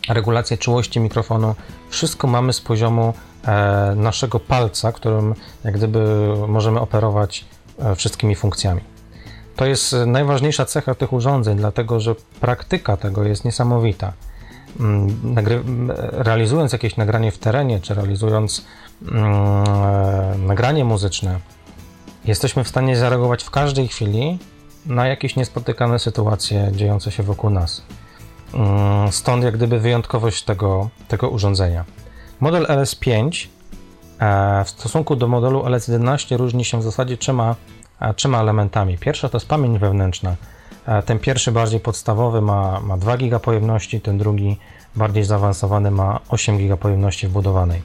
regulację 0.09 0.57
czułości 0.57 0.99
mikrofonu. 0.99 1.55
Wszystko 1.89 2.27
mamy 2.27 2.53
z 2.53 2.61
poziomu 2.61 3.13
e, 3.45 3.93
naszego 3.95 4.39
palca, 4.39 4.91
którym 4.91 5.35
jak 5.63 5.73
gdyby 5.73 6.33
możemy 6.47 6.79
operować 6.79 7.45
E, 7.79 7.95
wszystkimi 7.95 8.35
funkcjami. 8.35 8.81
To 9.55 9.65
jest 9.65 9.95
najważniejsza 10.07 10.65
cecha 10.65 10.95
tych 10.95 11.13
urządzeń, 11.13 11.57
dlatego 11.57 11.99
że 11.99 12.15
praktyka 12.39 12.97
tego 12.97 13.23
jest 13.23 13.45
niesamowita. 13.45 14.13
Mm, 14.79 15.33
nagry 15.33 15.63
realizując 16.11 16.73
jakieś 16.73 16.97
nagranie 16.97 17.31
w 17.31 17.37
terenie, 17.37 17.79
czy 17.79 17.93
realizując 17.93 18.65
mm, 19.01 19.23
e, 19.23 20.37
nagranie 20.37 20.85
muzyczne, 20.85 21.39
jesteśmy 22.25 22.63
w 22.63 22.67
stanie 22.67 22.97
zareagować 22.97 23.43
w 23.43 23.49
każdej 23.49 23.87
chwili 23.87 24.39
na 24.85 25.07
jakieś 25.07 25.35
niespotykane 25.35 25.99
sytuacje 25.99 26.71
dziejące 26.75 27.11
się 27.11 27.23
wokół 27.23 27.49
nas. 27.49 27.81
Mm, 28.53 29.11
stąd 29.11 29.43
jak 29.43 29.57
gdyby 29.57 29.79
wyjątkowość 29.79 30.43
tego, 30.43 30.89
tego 31.07 31.29
urządzenia. 31.29 31.85
Model 32.39 32.65
LS5 32.65 33.47
E, 34.23 34.63
w 34.63 34.69
stosunku 34.69 35.15
do 35.15 35.27
modelu 35.27 35.63
LS11 35.63 36.37
różni 36.37 36.65
się 36.65 36.79
w 36.79 36.83
zasadzie 36.83 37.17
trzema, 37.17 37.51
e, 37.51 37.55
trzema 38.15 38.39
elementami. 38.39 38.97
Pierwsza 38.97 39.29
to 39.29 39.37
jest 39.37 39.47
pamięć 39.47 39.79
wewnętrzna. 39.79 40.35
E, 40.85 41.03
ten 41.03 41.19
pierwszy, 41.19 41.51
bardziej 41.51 41.79
podstawowy, 41.79 42.41
ma, 42.41 42.79
ma 42.79 42.97
2 42.97 43.17
GB 43.17 43.39
pojemności, 43.39 44.01
ten 44.01 44.17
drugi, 44.17 44.57
bardziej 44.95 45.23
zaawansowany, 45.23 45.91
ma 45.91 46.19
8 46.29 46.57
GB 46.57 46.77
pojemności 46.77 47.27
wbudowanej. 47.27 47.81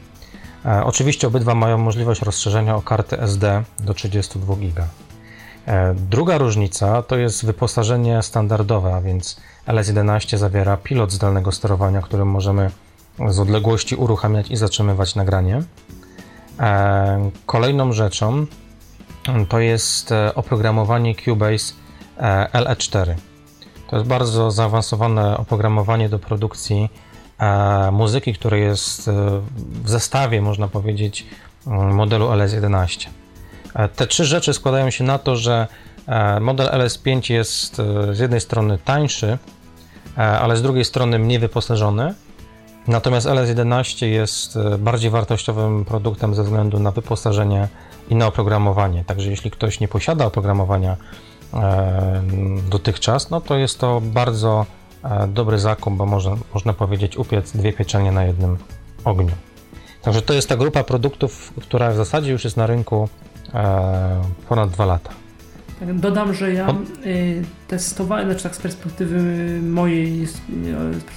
Oczywiście 0.85 1.27
obydwa 1.29 1.55
mają 1.55 1.79
możliwość 1.79 2.23
rozszerzenia 2.23 2.77
o 2.77 2.83
kartę 2.83 3.23
SD 3.23 3.63
do 3.81 3.95
32 3.95 4.57
GB. 4.57 4.87
Druga 5.95 6.39
różnica 6.39 7.03
to 7.03 7.17
jest 7.17 7.47
wyposażenie 7.47 8.23
standardowe, 8.23 8.95
a 8.95 9.01
więc 9.01 9.41
LS11 9.67 10.37
zawiera 10.37 10.77
pilot 10.77 11.13
zdalnego 11.13 11.53
sterowania, 11.53 12.03
którym 12.03 12.29
możemy 12.29 12.71
z 13.29 13.39
odległości 13.39 13.95
uruchamiać 13.97 14.51
i 14.51 14.57
zatrzymywać 14.57 15.15
nagranie. 15.15 15.63
E, 16.61 17.31
kolejną 17.47 17.93
rzeczą 17.93 18.47
to 19.49 19.59
jest 19.59 20.13
e, 20.13 20.35
oprogramowanie 20.35 21.15
Cubase 21.15 21.75
e, 22.19 22.49
LE4. 22.53 23.15
To 23.91 23.97
jest 23.97 24.09
bardzo 24.09 24.51
zaawansowane 24.51 25.37
oprogramowanie 25.37 26.09
do 26.09 26.19
produkcji 26.19 26.89
muzyki, 27.93 28.35
które 28.35 28.59
jest 28.59 29.11
w 29.85 29.91
zestawie, 29.91 30.43
można 30.43 30.69
powiedzieć, 30.69 31.27
modelu 31.67 32.27
LS11. 32.29 33.09
Te 33.97 34.07
trzy 34.07 34.25
rzeczy 34.25 34.55
składają 34.55 34.91
się 34.91 35.05
na 35.05 35.19
to, 35.19 35.37
że 35.37 35.67
model 36.41 36.67
LS5 36.67 37.33
jest 37.33 37.77
z 38.13 38.19
jednej 38.19 38.41
strony 38.41 38.79
tańszy, 38.85 39.39
ale 40.17 40.57
z 40.57 40.63
drugiej 40.63 40.85
strony 40.85 41.19
mniej 41.19 41.39
wyposażony 41.39 42.15
Natomiast 42.89 43.27
LS11 43.27 44.07
jest 44.07 44.57
e, 44.57 44.79
bardziej 44.79 45.11
wartościowym 45.11 45.85
produktem 45.85 46.35
ze 46.35 46.45
względu 46.45 46.79
na 46.79 46.91
wyposażenie 46.91 47.69
i 48.11 48.15
na 48.15 48.27
oprogramowanie. 48.27 49.05
Także 49.05 49.31
jeśli 49.31 49.51
ktoś 49.51 49.81
nie 49.81 49.89
posiada 49.89 50.27
oprogramowania 50.27 50.97
e, 51.55 52.23
dotychczas, 52.71 53.31
no 53.31 53.41
to 53.41 53.57
jest 53.57 53.79
to 53.79 54.01
bardzo 54.01 54.67
e, 55.05 55.29
dobry 55.29 55.59
zakup, 55.59 55.95
bo 55.95 56.07
można, 56.07 56.37
można 56.55 56.73
powiedzieć 56.73 57.17
upiec 57.17 57.53
dwie 57.53 57.73
pieczenie 57.73 58.13
na 58.13 58.25
jednym 58.25 58.57
ogniu. 59.05 59.35
Także 60.03 60.23
to 60.23 60.33
jest 60.33 60.49
ta 60.49 60.57
grupa 60.57 60.85
produktów, 60.85 61.53
która 61.63 61.91
w 61.91 61.97
zasadzie 61.97 62.33
już 62.33 62.45
jest 62.45 62.57
na 62.57 62.67
rynku 62.67 63.09
e, 63.55 64.23
ponad 64.49 64.71
dwa 64.71 64.87
lata. 64.87 65.11
Dodam, 65.81 66.35
że 66.35 66.53
ja 66.53 66.69
y, 67.07 67.45
testowałem, 67.69 68.27
znaczy 68.27 68.43
tak 68.43 68.55
z 68.57 68.59
perspektywy 68.59 69.21
mojej, 69.63 70.27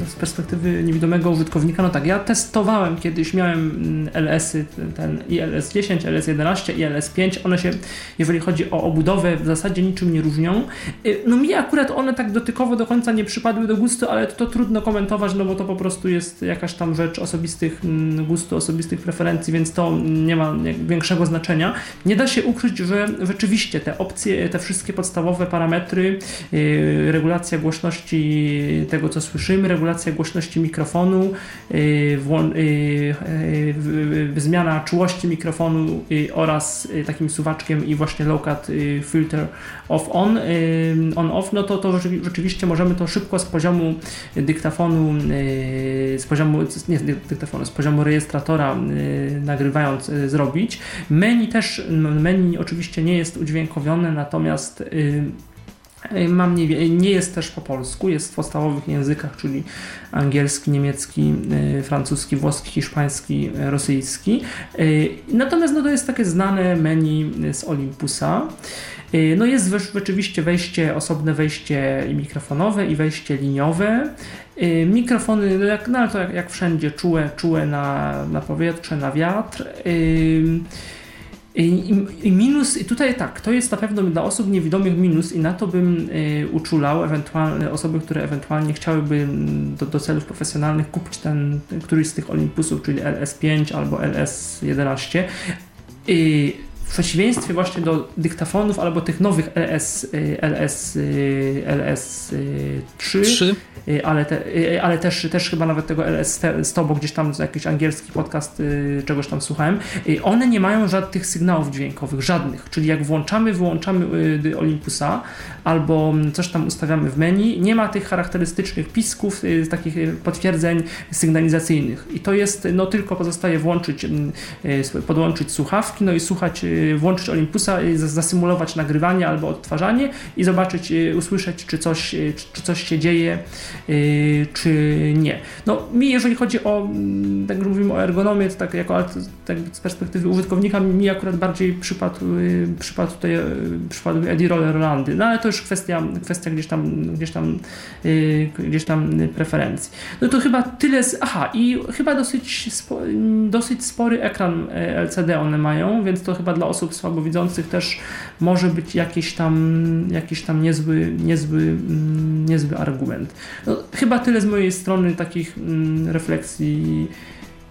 z 0.07 0.15
perspektywy 0.19 0.83
niewidomego 0.83 1.29
użytkownika, 1.29 1.83
no 1.83 1.89
tak, 1.89 2.05
ja 2.05 2.19
testowałem 2.19 2.97
kiedyś, 2.97 3.33
miałem 3.33 3.59
mm, 3.69 4.09
LS-y, 4.13 4.65
ten 4.95 5.23
i 5.29 5.39
LS10, 5.39 5.97
LS11 5.97 6.77
i 6.77 6.81
LS5, 6.81 7.37
one 7.43 7.57
się, 7.57 7.71
jeżeli 8.19 8.39
chodzi 8.39 8.71
o 8.71 8.83
obudowę, 8.83 9.37
w 9.37 9.45
zasadzie 9.45 9.81
niczym 9.81 10.13
nie 10.13 10.21
różnią. 10.21 10.63
Y, 11.05 11.21
no 11.27 11.37
mi 11.37 11.53
akurat 11.53 11.91
one 11.91 12.13
tak 12.13 12.31
dotykowo 12.31 12.75
do 12.75 12.85
końca 12.85 13.11
nie 13.11 13.25
przypadły 13.25 13.67
do 13.67 13.77
gustu, 13.77 14.09
ale 14.09 14.27
to, 14.27 14.33
to 14.35 14.45
trudno 14.45 14.81
komentować, 14.81 15.33
no 15.35 15.45
bo 15.45 15.55
to 15.55 15.65
po 15.65 15.75
prostu 15.75 16.09
jest 16.09 16.41
jakaś 16.41 16.73
tam 16.73 16.95
rzecz 16.95 17.19
osobistych 17.19 17.85
mm, 17.85 18.25
gustu, 18.25 18.55
osobistych 18.55 19.01
preferencji, 19.01 19.53
więc 19.53 19.73
to 19.73 19.97
nie 20.03 20.35
ma 20.35 20.55
większego 20.87 21.25
znaczenia. 21.25 21.73
Nie 22.05 22.15
da 22.15 22.27
się 22.27 22.43
ukryć, 22.43 22.77
że 22.77 23.07
rzeczywiście 23.21 23.79
te 23.79 23.97
opcje, 23.97 24.49
te 24.49 24.59
wszystkie 24.59 24.93
podstawowe 24.93 25.45
parametry 25.45 26.19
regulacja 27.11 27.57
głośności 27.57 28.61
tego, 28.89 29.09
co 29.09 29.21
słyszymy, 29.21 29.67
regulacja 29.67 30.11
głośności 30.11 30.59
mikrofonu, 30.59 31.33
zmiana 34.35 34.79
czułości 34.79 35.27
mikrofonu 35.27 36.03
oraz 36.33 36.87
takim 37.05 37.29
suwaczkiem 37.29 37.85
i 37.85 37.95
właśnie 37.95 38.25
low-cut 38.25 38.71
filter 39.03 39.47
off-on, 39.89 40.39
on-off, 41.15 41.53
no 41.53 41.63
to, 41.63 41.77
to 41.77 41.99
rzeczywiście 42.23 42.67
możemy 42.67 42.95
to 42.95 43.07
szybko 43.07 43.39
z 43.39 43.45
poziomu 43.45 43.93
dyktafonu, 44.35 45.21
z 46.17 46.25
poziomu, 46.29 46.59
nie 46.89 46.99
z 46.99 47.03
dyktafonu, 47.03 47.65
z 47.65 47.69
poziomu 47.69 48.03
rejestratora 48.03 48.75
nagrywając 49.45 50.11
zrobić. 50.27 50.79
Menu 51.09 51.47
też, 51.47 51.87
menu 52.19 52.57
oczywiście 52.57 53.03
nie 53.03 53.17
jest 53.17 53.37
udźwiękowione, 53.37 54.11
natomiast 54.11 54.83
Mam 56.29 56.55
nie, 56.55 56.89
nie 56.89 57.09
jest 57.09 57.35
też 57.35 57.51
po 57.51 57.61
polsku, 57.61 58.09
jest 58.09 58.31
w 58.31 58.35
podstawowych 58.35 58.87
językach, 58.87 59.37
czyli 59.37 59.63
angielski, 60.11 60.71
niemiecki, 60.71 61.33
francuski, 61.83 62.35
włoski, 62.35 62.71
hiszpański, 62.71 63.51
rosyjski. 63.55 64.41
Natomiast 65.27 65.73
no, 65.73 65.81
to 65.81 65.89
jest 65.89 66.07
takie 66.07 66.25
znane 66.25 66.75
menu 66.75 67.31
z 67.53 67.63
Olympusa. 67.63 68.47
No 69.37 69.45
jest 69.45 69.75
rzeczywiście 69.93 70.41
wejście, 70.41 70.95
osobne 70.95 71.33
wejście 71.33 72.05
mikrofonowe 72.15 72.87
i 72.87 72.95
wejście 72.95 73.37
liniowe. 73.37 74.09
Mikrofony, 74.85 75.57
no, 75.57 75.65
jak, 75.65 75.87
no 75.87 76.07
to 76.07 76.19
jak, 76.19 76.33
jak 76.33 76.51
wszędzie, 76.51 76.91
czułe, 76.91 77.29
czułe 77.35 77.65
na, 77.65 78.15
na 78.25 78.41
powietrze, 78.41 78.97
na 78.97 79.11
wiatr. 79.11 79.65
I, 81.55 81.93
I, 82.23 82.31
minus, 82.31 82.77
i 82.77 82.85
tutaj 82.85 83.15
tak, 83.15 83.41
to 83.41 83.51
jest 83.51 83.71
na 83.71 83.77
pewno 83.77 84.03
dla 84.03 84.23
osób 84.23 84.51
niewidomych 84.51 84.97
minus 84.97 85.33
i 85.33 85.39
na 85.39 85.53
to 85.53 85.67
bym 85.67 86.09
y, 86.09 86.47
uczulał 86.51 87.03
ewentualne 87.03 87.71
osoby, 87.71 87.99
które 87.99 88.23
ewentualnie 88.23 88.73
chciałyby 88.73 89.27
do, 89.79 89.85
do 89.85 89.99
celów 89.99 90.25
profesjonalnych 90.25 90.91
kupić 90.91 91.17
ten, 91.17 91.59
któryś 91.83 92.07
z 92.07 92.13
tych 92.13 92.29
Olympusów, 92.29 92.81
czyli 92.81 93.01
LS5 93.01 93.75
albo 93.75 93.97
LS11. 93.97 95.23
Y, 96.09 96.53
w 96.91 96.93
przeciwieństwie 96.93 97.53
właśnie 97.53 97.81
do 97.81 98.07
dyktafonów 98.17 98.79
albo 98.79 99.01
tych 99.01 99.19
nowych 99.19 99.49
LS, 99.55 100.07
LS, 100.41 100.97
LS 101.65 102.35
3, 102.97 103.21
3. 103.21 103.55
Ale, 104.03 104.25
te, 104.25 104.41
ale 104.81 104.97
też, 104.97 105.27
też 105.31 105.49
chyba 105.49 105.65
nawet 105.65 105.87
tego 105.87 106.07
LS 106.07 106.41
100, 106.63 106.85
bo 106.85 106.95
gdzieś 106.95 107.11
tam 107.11 107.33
jakiś 107.39 107.67
angielski 107.67 108.11
podcast 108.11 108.59
y, 108.59 109.03
czegoś 109.05 109.27
tam 109.27 109.41
słuchałem, 109.41 109.79
y, 110.09 110.23
one 110.23 110.47
nie 110.47 110.59
mają 110.59 110.87
żadnych 110.87 111.25
sygnałów 111.25 111.71
dźwiękowych, 111.71 112.21
żadnych, 112.21 112.69
czyli 112.69 112.87
jak 112.87 113.03
włączamy, 113.03 113.53
wyłączamy 113.53 114.05
y, 114.45 114.57
Olympusa 114.57 115.21
albo 115.63 116.13
coś 116.33 116.47
tam 116.47 116.67
ustawiamy 116.67 117.09
w 117.09 117.17
menu, 117.17 117.59
nie 117.59 117.75
ma 117.75 117.87
tych 117.87 118.07
charakterystycznych 118.07 118.89
pisków, 118.89 119.41
takich 119.69 119.95
potwierdzeń 120.23 120.83
sygnalizacyjnych. 121.11 122.07
I 122.13 122.19
to 122.19 122.33
jest, 122.33 122.67
no 122.73 122.85
tylko 122.85 123.15
pozostaje 123.15 123.59
włączyć, 123.59 124.05
podłączyć 125.07 125.51
słuchawki, 125.51 126.03
no 126.03 126.13
i 126.13 126.19
słuchać 126.19 126.65
włączyć 126.97 127.29
Olympusa, 127.29 127.79
zasymulować 127.95 128.75
nagrywanie 128.75 129.27
albo 129.27 129.47
odtwarzanie 129.47 130.09
i 130.37 130.43
zobaczyć, 130.43 130.91
y, 130.91 131.17
usłyszeć, 131.17 131.65
czy 131.65 131.77
coś, 131.77 132.13
y, 132.13 132.33
czy 132.53 132.61
coś 132.61 132.83
się 132.83 132.99
dzieje, 132.99 133.37
y, 133.89 134.47
czy 134.53 134.97
nie. 135.17 135.39
No 135.65 135.87
mi, 135.93 136.09
jeżeli 136.09 136.35
chodzi 136.35 136.63
o, 136.63 136.81
mm, 136.81 137.47
tak 137.47 137.65
mówimy 137.65 137.93
o 137.93 138.03
ergonomię, 138.03 138.49
to 138.49 138.55
tak 138.55 138.73
jako 138.73 139.03
tak 139.45 139.57
z 139.71 139.79
perspektywy 139.79 140.27
użytkownika, 140.27 140.79
mi 140.79 141.09
akurat 141.09 141.35
bardziej 141.35 141.73
przypadł, 141.73 142.19
przypadł 142.79 143.11
tutaj 143.11 143.31
przypadł 143.89 144.27
Eddie 144.27 144.47
Roller 144.47 144.73
Rolandy, 144.73 145.15
no 145.15 145.25
ale 145.25 145.39
to 145.39 145.47
już 145.47 145.61
kwestia, 145.61 146.03
kwestia 146.23 146.51
gdzieś 146.51 146.67
tam, 146.67 147.13
gdzieś 147.13 147.31
tam, 147.31 147.59
gdzieś 148.59 148.85
tam 148.85 149.29
preferencji. 149.35 149.91
No 150.21 150.27
to 150.27 150.39
chyba 150.39 150.63
tyle 150.63 151.03
z, 151.03 151.17
aha 151.21 151.49
i 151.53 151.79
chyba 151.93 152.15
dosyć, 152.15 152.73
spo, 152.73 152.99
dosyć 153.49 153.85
spory 153.85 154.21
ekran 154.21 154.67
LCD 155.03 155.39
one 155.39 155.57
mają, 155.57 156.03
więc 156.03 156.21
to 156.21 156.35
chyba 156.35 156.53
dla 156.53 156.67
osób 156.71 156.95
słabowidzących 156.95 157.67
też 157.67 157.99
może 158.39 158.67
być 158.67 158.95
jakiś 158.95 159.33
tam, 159.33 160.07
jakiś 160.11 160.41
tam 160.41 160.61
niezły, 160.61 161.11
niezły, 161.23 161.61
mm, 161.61 162.45
niezły 162.45 162.77
argument. 162.77 163.33
No, 163.67 163.77
chyba 163.93 164.19
tyle 164.19 164.41
z 164.41 164.45
mojej 164.45 164.71
strony 164.71 165.15
takich 165.15 165.57
mm, 165.57 166.09
refleksji 166.09 167.07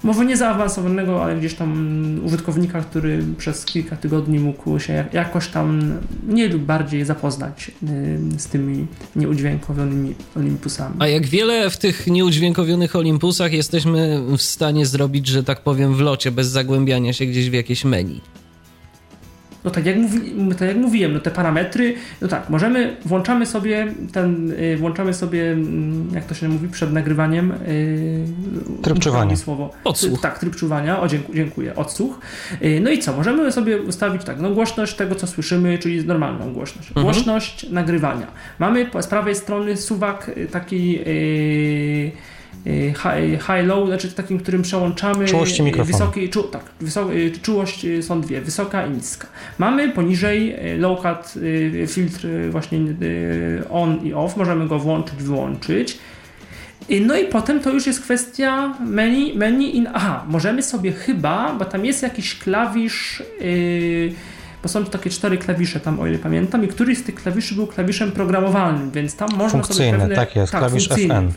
może 0.02 0.26
nie 0.26 0.36
zaawansowanego, 0.36 1.24
ale 1.24 1.36
gdzieś 1.36 1.54
tam 1.54 2.20
użytkownika, 2.24 2.80
który 2.80 3.24
przez 3.38 3.64
kilka 3.64 3.96
tygodni 3.96 4.38
mógł 4.38 4.78
się 4.78 5.04
jakoś 5.12 5.48
tam 5.48 5.98
mniej 6.26 6.48
lub 6.48 6.62
bardziej 6.62 7.04
zapoznać 7.04 7.70
z 8.38 8.46
tymi 8.46 8.86
nieudźwiękowionymi 9.16 10.14
Olympusami. 10.36 10.94
A 10.98 11.08
jak 11.08 11.26
wiele 11.26 11.70
w 11.70 11.76
tych 11.76 12.06
nieudźwiękowionych 12.06 12.96
Olympusach 12.96 13.52
jesteśmy 13.52 14.22
w 14.36 14.42
stanie 14.42 14.86
zrobić, 14.86 15.26
że 15.26 15.44
tak 15.44 15.62
powiem, 15.62 15.94
w 15.94 16.00
locie, 16.00 16.30
bez 16.30 16.48
zagłębiania 16.48 17.12
się 17.12 17.26
gdzieś 17.26 17.50
w 17.50 17.52
jakieś 17.52 17.84
menu? 17.84 18.20
No 19.64 19.70
tak 19.70 19.86
jak, 19.86 19.96
mówi, 19.96 20.20
tak 20.58 20.68
jak 20.68 20.76
mówiłem, 20.76 21.12
no 21.12 21.20
te 21.20 21.30
parametry, 21.30 21.94
no 22.20 22.28
tak, 22.28 22.50
możemy, 22.50 22.96
włączamy 23.04 23.46
sobie 23.46 23.86
ten, 24.12 24.50
y, 24.50 24.76
włączamy 24.76 25.14
sobie, 25.14 25.50
mm, 25.52 26.08
jak 26.14 26.24
to 26.24 26.34
się 26.34 26.48
mówi, 26.48 26.68
przed 26.68 26.92
nagrywaniem 26.92 27.52
yy, 27.66 28.82
tryb 28.82 28.98
czuwania. 28.98 29.36
słowo. 29.36 29.72
Odsłuch. 29.84 30.20
Tak, 30.20 30.38
tryb 30.38 30.56
czuwania, 30.56 31.00
o 31.00 31.08
dziękuję, 31.08 31.44
dziękuję 31.44 31.76
odsłuch. 31.76 32.20
Yy, 32.60 32.80
no 32.80 32.90
i 32.90 32.98
co, 32.98 33.16
możemy 33.16 33.52
sobie 33.52 33.82
ustawić 33.82 34.24
tak, 34.24 34.40
no 34.40 34.50
głośność 34.50 34.94
tego, 34.94 35.14
co 35.14 35.26
słyszymy, 35.26 35.78
czyli 35.78 36.04
normalną 36.04 36.52
głośność. 36.52 36.88
Mhm. 36.88 37.04
Głośność 37.04 37.70
nagrywania. 37.70 38.26
Mamy 38.58 38.90
z 39.00 39.06
prawej 39.06 39.34
strony 39.34 39.76
suwak 39.76 40.30
y, 40.36 40.46
taki 40.46 40.92
yy, 40.92 41.10
Y, 42.00 42.12
high-low, 43.46 43.86
znaczy 43.86 44.12
takim, 44.12 44.38
którym 44.38 44.62
przełączamy 44.62 45.26
czułości 45.26 45.62
mikrofonu. 45.62 45.98
Wysoki, 45.98 46.28
czu, 46.28 46.42
tak, 46.42 46.62
wysok, 46.80 47.10
y, 47.10 47.32
czułość 47.42 47.84
y, 47.84 48.02
są 48.02 48.20
dwie, 48.20 48.40
wysoka 48.40 48.86
i 48.86 48.90
niska. 48.90 49.26
Mamy 49.58 49.88
poniżej 49.88 50.56
low-cut 50.78 51.38
filtr 51.86 52.26
właśnie 52.50 52.78
on 53.70 54.06
i 54.06 54.14
off, 54.14 54.36
możemy 54.36 54.68
go 54.68 54.78
włączyć, 54.78 55.22
wyłączyć. 55.22 55.98
No 57.00 57.16
i 57.16 57.24
potem 57.24 57.60
to 57.60 57.70
już 57.70 57.86
jest 57.86 58.00
kwestia 58.00 58.74
menu, 58.86 59.34
menu 59.36 59.76
in, 59.76 59.88
aha, 59.94 60.24
możemy 60.28 60.62
sobie 60.62 60.92
chyba, 60.92 61.54
bo 61.58 61.64
tam 61.64 61.84
jest 61.84 62.02
jakiś 62.02 62.38
klawisz 62.38 63.22
yy, 63.40 64.12
bo 64.62 64.68
są 64.68 64.84
takie 64.84 65.10
cztery 65.10 65.38
klawisze 65.38 65.80
tam, 65.80 66.00
o 66.00 66.06
ile 66.06 66.18
pamiętam, 66.18 66.64
i 66.64 66.68
któryś 66.68 66.98
z 66.98 67.02
tych 67.02 67.14
klawiszy 67.14 67.54
był 67.54 67.66
klawiszem 67.66 68.12
programowalnym, 68.12 68.90
więc 68.90 69.16
tam 69.16 69.28
można 69.36 69.64
sobie 69.64 69.90
pewne... 69.90 70.16
tak 70.16 70.36
jest, 70.36 70.52
tak, 70.52 70.60
klawisz 70.60 70.88
FN. 70.88 71.32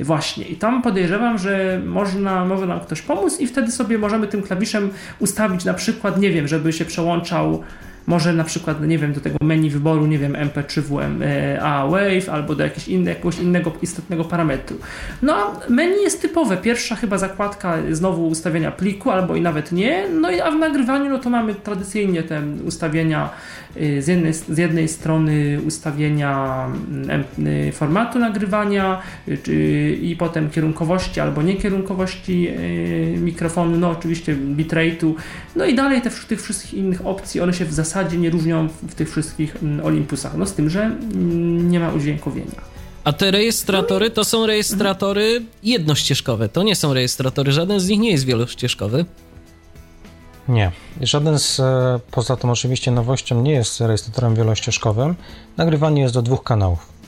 Właśnie. 0.00 0.44
I 0.44 0.56
tam 0.56 0.82
podejrzewam, 0.82 1.38
że 1.38 1.80
można, 1.86 2.44
może 2.44 2.66
nam 2.66 2.80
ktoś 2.80 3.02
pomóc 3.02 3.40
i 3.40 3.46
wtedy 3.46 3.72
sobie 3.72 3.98
możemy 3.98 4.26
tym 4.26 4.42
klawiszem 4.42 4.90
ustawić 5.18 5.64
na 5.64 5.74
przykład, 5.74 6.20
nie 6.20 6.30
wiem, 6.30 6.48
żeby 6.48 6.72
się 6.72 6.84
przełączał 6.84 7.62
może 8.06 8.32
na 8.32 8.44
przykład, 8.44 8.86
nie 8.86 8.98
wiem, 8.98 9.12
do 9.12 9.20
tego 9.20 9.36
menu 9.42 9.70
wyboru, 9.70 10.06
nie 10.06 10.18
wiem, 10.18 10.32
MP3 10.32 10.80
WM, 10.80 11.22
a 11.62 11.86
Wave 11.86 12.28
albo 12.28 12.54
do 12.54 12.64
jakiegoś, 12.64 12.88
inne, 12.88 13.10
jakiegoś 13.10 13.38
innego 13.38 13.72
istotnego 13.82 14.24
parametru. 14.24 14.76
No 15.22 15.34
a 15.34 15.70
menu 15.70 16.02
jest 16.02 16.22
typowe. 16.22 16.56
Pierwsza 16.56 16.96
chyba 16.96 17.18
zakładka 17.18 17.76
znowu 17.90 18.28
ustawienia 18.28 18.72
pliku 18.72 19.10
albo 19.10 19.36
i 19.36 19.40
nawet 19.40 19.72
nie. 19.72 20.08
No 20.20 20.30
i 20.30 20.40
a 20.40 20.50
w 20.50 20.56
nagrywaniu 20.56 21.10
no 21.10 21.18
to 21.18 21.30
mamy 21.30 21.54
tradycyjnie 21.54 22.22
te 22.22 22.42
ustawienia 22.66 23.30
z 23.74 24.08
jednej, 24.08 24.34
z 24.34 24.58
jednej 24.58 24.88
strony 24.88 25.60
ustawienia 25.66 26.66
mm, 26.66 27.24
y, 27.68 27.72
formatu 27.72 28.18
nagrywania 28.18 29.02
y, 29.28 29.98
i 30.02 30.16
potem 30.16 30.50
kierunkowości 30.50 31.20
albo 31.20 31.42
niekierunkowości 31.42 32.48
mikrofonu, 33.16 33.78
no 33.78 33.90
oczywiście 33.90 34.36
bitrate'u, 34.36 35.14
no 35.56 35.64
i 35.64 35.74
dalej 35.74 36.02
te, 36.02 36.10
tych 36.10 36.42
wszystkich 36.42 36.74
innych 36.74 37.06
opcji, 37.06 37.40
one 37.40 37.54
się 37.54 37.64
w 37.64 37.72
zasadzie 37.72 38.16
nie 38.18 38.30
różnią 38.30 38.68
w 38.68 38.94
tych 38.94 39.10
wszystkich 39.10 39.56
mm, 39.62 39.86
Olympusach. 39.86 40.36
No 40.36 40.46
z 40.46 40.54
tym, 40.54 40.70
że 40.70 40.82
mm, 40.82 41.70
nie 41.70 41.80
ma 41.80 41.92
udźwiękowienia. 41.92 42.60
A 43.04 43.12
te 43.12 43.30
rejestratory 43.30 44.10
to 44.10 44.24
są 44.24 44.46
rejestratory 44.46 45.42
jednościeżkowe, 45.62 46.48
to 46.48 46.62
nie 46.62 46.76
są 46.76 46.94
rejestratory, 46.94 47.52
żaden 47.52 47.80
z 47.80 47.88
nich 47.88 48.00
nie 48.00 48.10
jest 48.10 48.24
wielościeżkowy. 48.24 49.04
Nie. 50.48 50.70
Żaden 51.00 51.38
z, 51.38 51.60
e, 51.60 52.00
poza 52.10 52.36
tą 52.36 52.50
oczywiście 52.50 52.90
nowością, 52.90 53.42
nie 53.42 53.52
jest 53.52 53.80
rejestratorem 53.80 54.34
wielościeżkowym. 54.34 55.14
Nagrywanie 55.56 56.02
jest 56.02 56.14
do 56.14 56.22
dwóch 56.22 56.42
kanałów. 56.42 57.00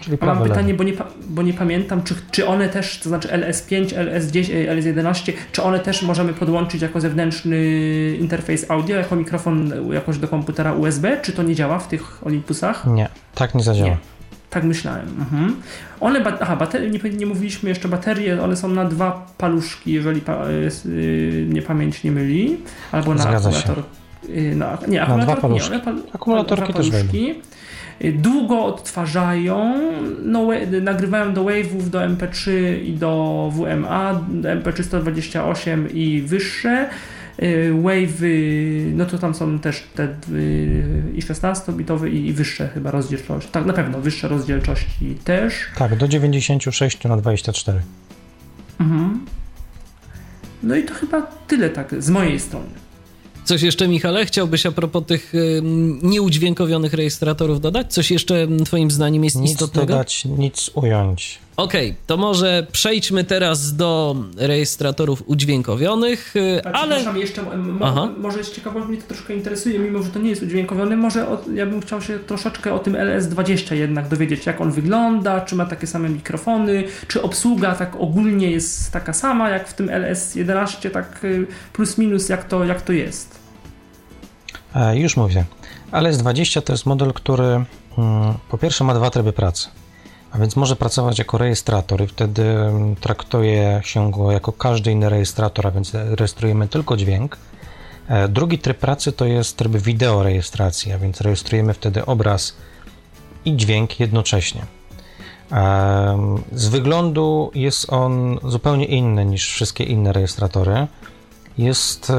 Czyli 0.00 0.18
mam 0.20 0.42
pytanie, 0.42 0.74
bo 0.74 0.84
nie, 0.84 0.92
bo 1.28 1.42
nie 1.42 1.54
pamiętam, 1.54 2.02
czy, 2.02 2.14
czy 2.30 2.46
one 2.46 2.68
też, 2.68 2.98
to 2.98 3.08
znaczy 3.08 3.28
LS5, 3.28 3.86
LS10, 3.86 4.68
LS11, 4.68 5.32
czy 5.52 5.62
one 5.62 5.78
też 5.78 6.02
możemy 6.02 6.34
podłączyć 6.34 6.82
jako 6.82 7.00
zewnętrzny 7.00 7.56
interfejs 8.20 8.70
audio, 8.70 8.96
jako 8.96 9.16
mikrofon 9.16 9.72
jakoś 9.92 10.18
do 10.18 10.28
komputera 10.28 10.72
USB, 10.72 11.20
czy 11.22 11.32
to 11.32 11.42
nie 11.42 11.54
działa 11.54 11.78
w 11.78 11.88
tych 11.88 12.26
Olympusach? 12.26 12.86
Nie, 12.86 13.08
tak 13.34 13.54
nie 13.54 13.62
zadziała. 13.62 13.90
Nie. 13.90 14.13
Tak 14.54 14.64
myślałem. 14.64 15.08
Mhm. 15.18 15.56
One, 16.00 16.38
aha, 16.40 16.56
baterie, 16.56 16.90
nie, 16.90 17.10
nie, 17.10 17.26
mówiliśmy 17.26 17.68
jeszcze 17.68 17.88
baterie, 17.88 18.42
one 18.42 18.56
są 18.56 18.68
na 18.68 18.84
dwa 18.84 19.26
paluszki, 19.38 19.92
jeżeli 19.92 20.20
pa, 20.20 20.50
yy, 20.50 21.46
nie 21.48 21.62
pamięć 21.62 22.04
nie 22.04 22.12
myli, 22.12 22.56
albo 22.92 23.14
na 23.14 23.22
Zgadza 23.22 23.48
akumulator. 23.48 23.84
Yy, 24.28 24.56
na, 24.56 24.78
nie, 24.88 25.02
akumulator, 25.02 25.18
na 25.18 25.24
dwa 25.24 25.36
paluszki. 25.36 25.72
Nie, 25.72 25.82
one, 25.82 26.00
Akumulatorki 26.12 26.72
też 26.72 26.90
paluszki. 26.90 27.34
y, 28.04 28.12
długo 28.12 28.64
odtwarzają, 28.64 29.74
no, 30.22 30.48
nagrywają 30.82 31.32
do 31.32 31.44
wave'ów, 31.44 31.88
do 31.90 31.98
MP3 31.98 32.50
i 32.84 32.92
do 32.92 33.52
WMA, 33.54 34.14
do 34.28 34.48
MP3 34.48 34.82
128 34.82 35.88
i 35.92 36.22
wyższe. 36.22 36.88
Wave'y, 37.82 38.92
no 38.94 39.06
to 39.06 39.18
tam 39.18 39.34
są 39.34 39.58
też 39.58 39.82
te 39.94 40.08
i 41.14 41.22
16-bitowe 41.22 42.12
i 42.12 42.32
wyższe 42.32 42.68
chyba 42.68 42.90
rozdzielczości. 42.90 43.50
Tak, 43.52 43.66
na 43.66 43.72
pewno 43.72 44.00
wyższe 44.00 44.28
rozdzielczości 44.28 45.16
też. 45.24 45.54
Tak, 45.76 45.96
do 45.96 46.08
96 46.08 47.04
na 47.04 47.16
24. 47.16 47.80
Mhm. 48.80 49.24
No 50.62 50.76
i 50.76 50.82
to 50.82 50.94
chyba 50.94 51.22
tyle 51.22 51.70
tak 51.70 52.02
z 52.02 52.10
mojej 52.10 52.40
strony. 52.40 52.66
Coś 53.44 53.62
jeszcze, 53.62 53.88
Michale, 53.88 54.26
chciałbyś 54.26 54.66
a 54.66 54.72
propos 54.72 55.04
tych 55.06 55.34
y, 55.34 55.62
nieudźwiękowionych 56.02 56.94
rejestratorów 56.94 57.60
dodać? 57.60 57.92
Coś 57.92 58.10
jeszcze 58.10 58.46
twoim 58.64 58.90
zdaniem 58.90 59.24
jest 59.24 59.36
nic 59.36 59.50
istotnego? 59.50 59.82
Nic 59.82 59.90
dodać, 59.90 60.24
nic 60.24 60.70
ująć. 60.74 61.38
Okej, 61.56 61.90
okay, 61.90 62.02
to 62.06 62.16
może 62.16 62.66
przejdźmy 62.72 63.24
teraz 63.24 63.76
do 63.76 64.16
rejestratorów 64.36 65.22
udźwiękowionych, 65.26 66.34
A, 66.64 66.68
ale... 66.72 66.96
Przepraszam, 66.96 67.20
jeszcze, 67.20 67.42
mo, 67.42 68.08
może 68.18 68.38
jest 68.38 68.54
ciekawe, 68.54 68.84
mnie 68.84 68.98
to 68.98 69.08
troszkę 69.08 69.34
interesuje, 69.34 69.78
mimo 69.78 70.02
że 70.02 70.10
to 70.10 70.18
nie 70.18 70.30
jest 70.30 70.42
udźwiękowiony, 70.42 70.96
może 70.96 71.28
o, 71.28 71.38
ja 71.54 71.66
bym 71.66 71.80
chciał 71.80 72.02
się 72.02 72.18
troszeczkę 72.18 72.74
o 72.74 72.78
tym 72.78 72.94
LS20 72.94 73.74
jednak 73.74 74.08
dowiedzieć, 74.08 74.46
jak 74.46 74.60
on 74.60 74.72
wygląda, 74.72 75.40
czy 75.40 75.56
ma 75.56 75.66
takie 75.66 75.86
same 75.86 76.08
mikrofony, 76.08 76.84
czy 77.08 77.22
obsługa 77.22 77.74
tak 77.74 77.96
ogólnie 77.96 78.50
jest 78.50 78.92
taka 78.92 79.12
sama, 79.12 79.50
jak 79.50 79.68
w 79.68 79.74
tym 79.74 79.86
LS11, 79.86 80.90
tak 80.90 81.24
y, 81.24 81.46
plus 81.72 81.98
minus, 81.98 82.28
jak 82.28 82.44
to, 82.44 82.64
jak 82.64 82.82
to 82.82 82.92
jest. 82.92 83.38
E, 84.74 84.98
już 84.98 85.16
mówię. 85.16 85.44
LS20 85.92 86.62
to 86.62 86.72
jest 86.72 86.86
model, 86.86 87.12
który 87.12 87.44
mm, 87.44 87.64
po 88.48 88.58
pierwsze 88.58 88.84
ma 88.84 88.94
dwa 88.94 89.10
tryby 89.10 89.32
pracy. 89.32 89.68
A 90.34 90.38
więc 90.38 90.56
może 90.56 90.76
pracować 90.76 91.18
jako 91.18 91.38
rejestrator 91.38 92.02
i 92.02 92.06
wtedy 92.06 92.42
mm, 92.42 92.96
traktuje 92.96 93.80
się 93.84 94.10
go 94.10 94.32
jako 94.32 94.52
każdy 94.52 94.92
inny 94.92 95.08
rejestrator, 95.08 95.66
a 95.66 95.70
więc 95.70 95.94
rejestrujemy 95.94 96.68
tylko 96.68 96.96
dźwięk. 96.96 97.36
E, 98.08 98.28
drugi 98.28 98.58
tryb 98.58 98.78
pracy 98.78 99.12
to 99.12 99.24
jest 99.24 99.56
tryb 99.56 99.76
wideo 99.76 100.22
rejestracji, 100.22 100.92
a 100.92 100.98
więc 100.98 101.20
rejestrujemy 101.20 101.74
wtedy 101.74 102.06
obraz 102.06 102.56
i 103.44 103.56
dźwięk 103.56 104.00
jednocześnie. 104.00 104.66
Z 106.52 106.68
wyglądu 106.68 107.50
jest 107.54 107.92
on 107.92 108.38
zupełnie 108.44 108.84
inny 108.84 109.24
niż 109.24 109.50
wszystkie 109.50 109.84
inne 109.84 110.12
rejestratory. 110.12 110.86
Jest 111.58 112.12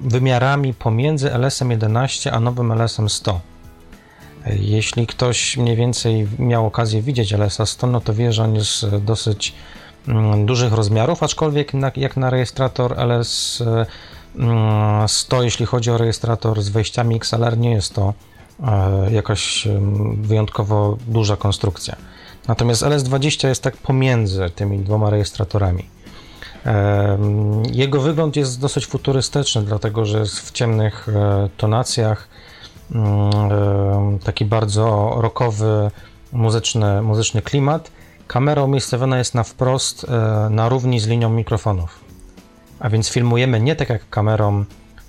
wymiarami 0.00 0.74
pomiędzy 0.74 1.30
LS-11 1.30 2.30
a 2.32 2.40
nowym 2.40 2.68
LS-100. 2.68 3.38
Jeśli 4.46 5.06
ktoś 5.06 5.56
mniej 5.56 5.76
więcej 5.76 6.28
miał 6.38 6.66
okazję 6.66 7.02
widzieć 7.02 7.32
LSA 7.32 7.66
100, 7.66 7.86
no 7.86 8.00
to 8.00 8.14
wie, 8.14 8.32
że 8.32 8.44
on 8.44 8.54
jest 8.54 8.96
dosyć 8.96 9.54
mm, 10.08 10.46
dużych 10.46 10.72
rozmiarów, 10.72 11.22
aczkolwiek 11.22 11.74
na, 11.74 11.90
jak 11.96 12.16
na 12.16 12.30
rejestrator 12.30 12.98
LS 12.98 13.62
100, 15.06 15.36
mm, 15.36 15.44
jeśli 15.44 15.66
chodzi 15.66 15.90
o 15.90 15.98
rejestrator 15.98 16.62
z 16.62 16.68
wejściami 16.68 17.16
XLR, 17.16 17.58
nie 17.58 17.70
jest 17.70 17.94
to 17.94 18.14
e, 18.62 19.12
jakaś 19.12 19.68
wyjątkowo 20.16 20.96
duża 21.06 21.36
konstrukcja. 21.36 21.96
Natomiast 22.48 22.82
LS20 22.82 23.48
jest 23.48 23.62
tak 23.62 23.76
pomiędzy 23.76 24.50
tymi 24.54 24.78
dwoma 24.78 25.10
rejestratorami. 25.10 25.86
Jego 27.72 28.00
wygląd 28.00 28.36
jest 28.36 28.60
dosyć 28.60 28.86
futurystyczny, 28.86 29.62
dlatego 29.62 30.04
że 30.04 30.18
jest 30.18 30.40
w 30.40 30.52
ciemnych 30.52 31.08
e, 31.08 31.48
tonacjach, 31.56 32.28
Mm, 32.28 32.41
taki 34.24 34.44
bardzo 34.44 35.14
rockowy, 35.16 35.90
muzyczny, 36.32 37.02
muzyczny 37.02 37.42
klimat. 37.42 37.90
Kamera 38.26 38.62
umiejscowiona 38.62 39.18
jest 39.18 39.34
na 39.34 39.42
wprost 39.42 40.04
e, 40.04 40.50
na 40.50 40.68
równi 40.68 41.00
z 41.00 41.06
linią 41.06 41.30
mikrofonów. 41.30 42.04
A 42.80 42.90
więc 42.90 43.08
filmujemy 43.08 43.60
nie 43.60 43.76
tak 43.76 43.88
jak 43.88 44.10
kamerą 44.10 44.64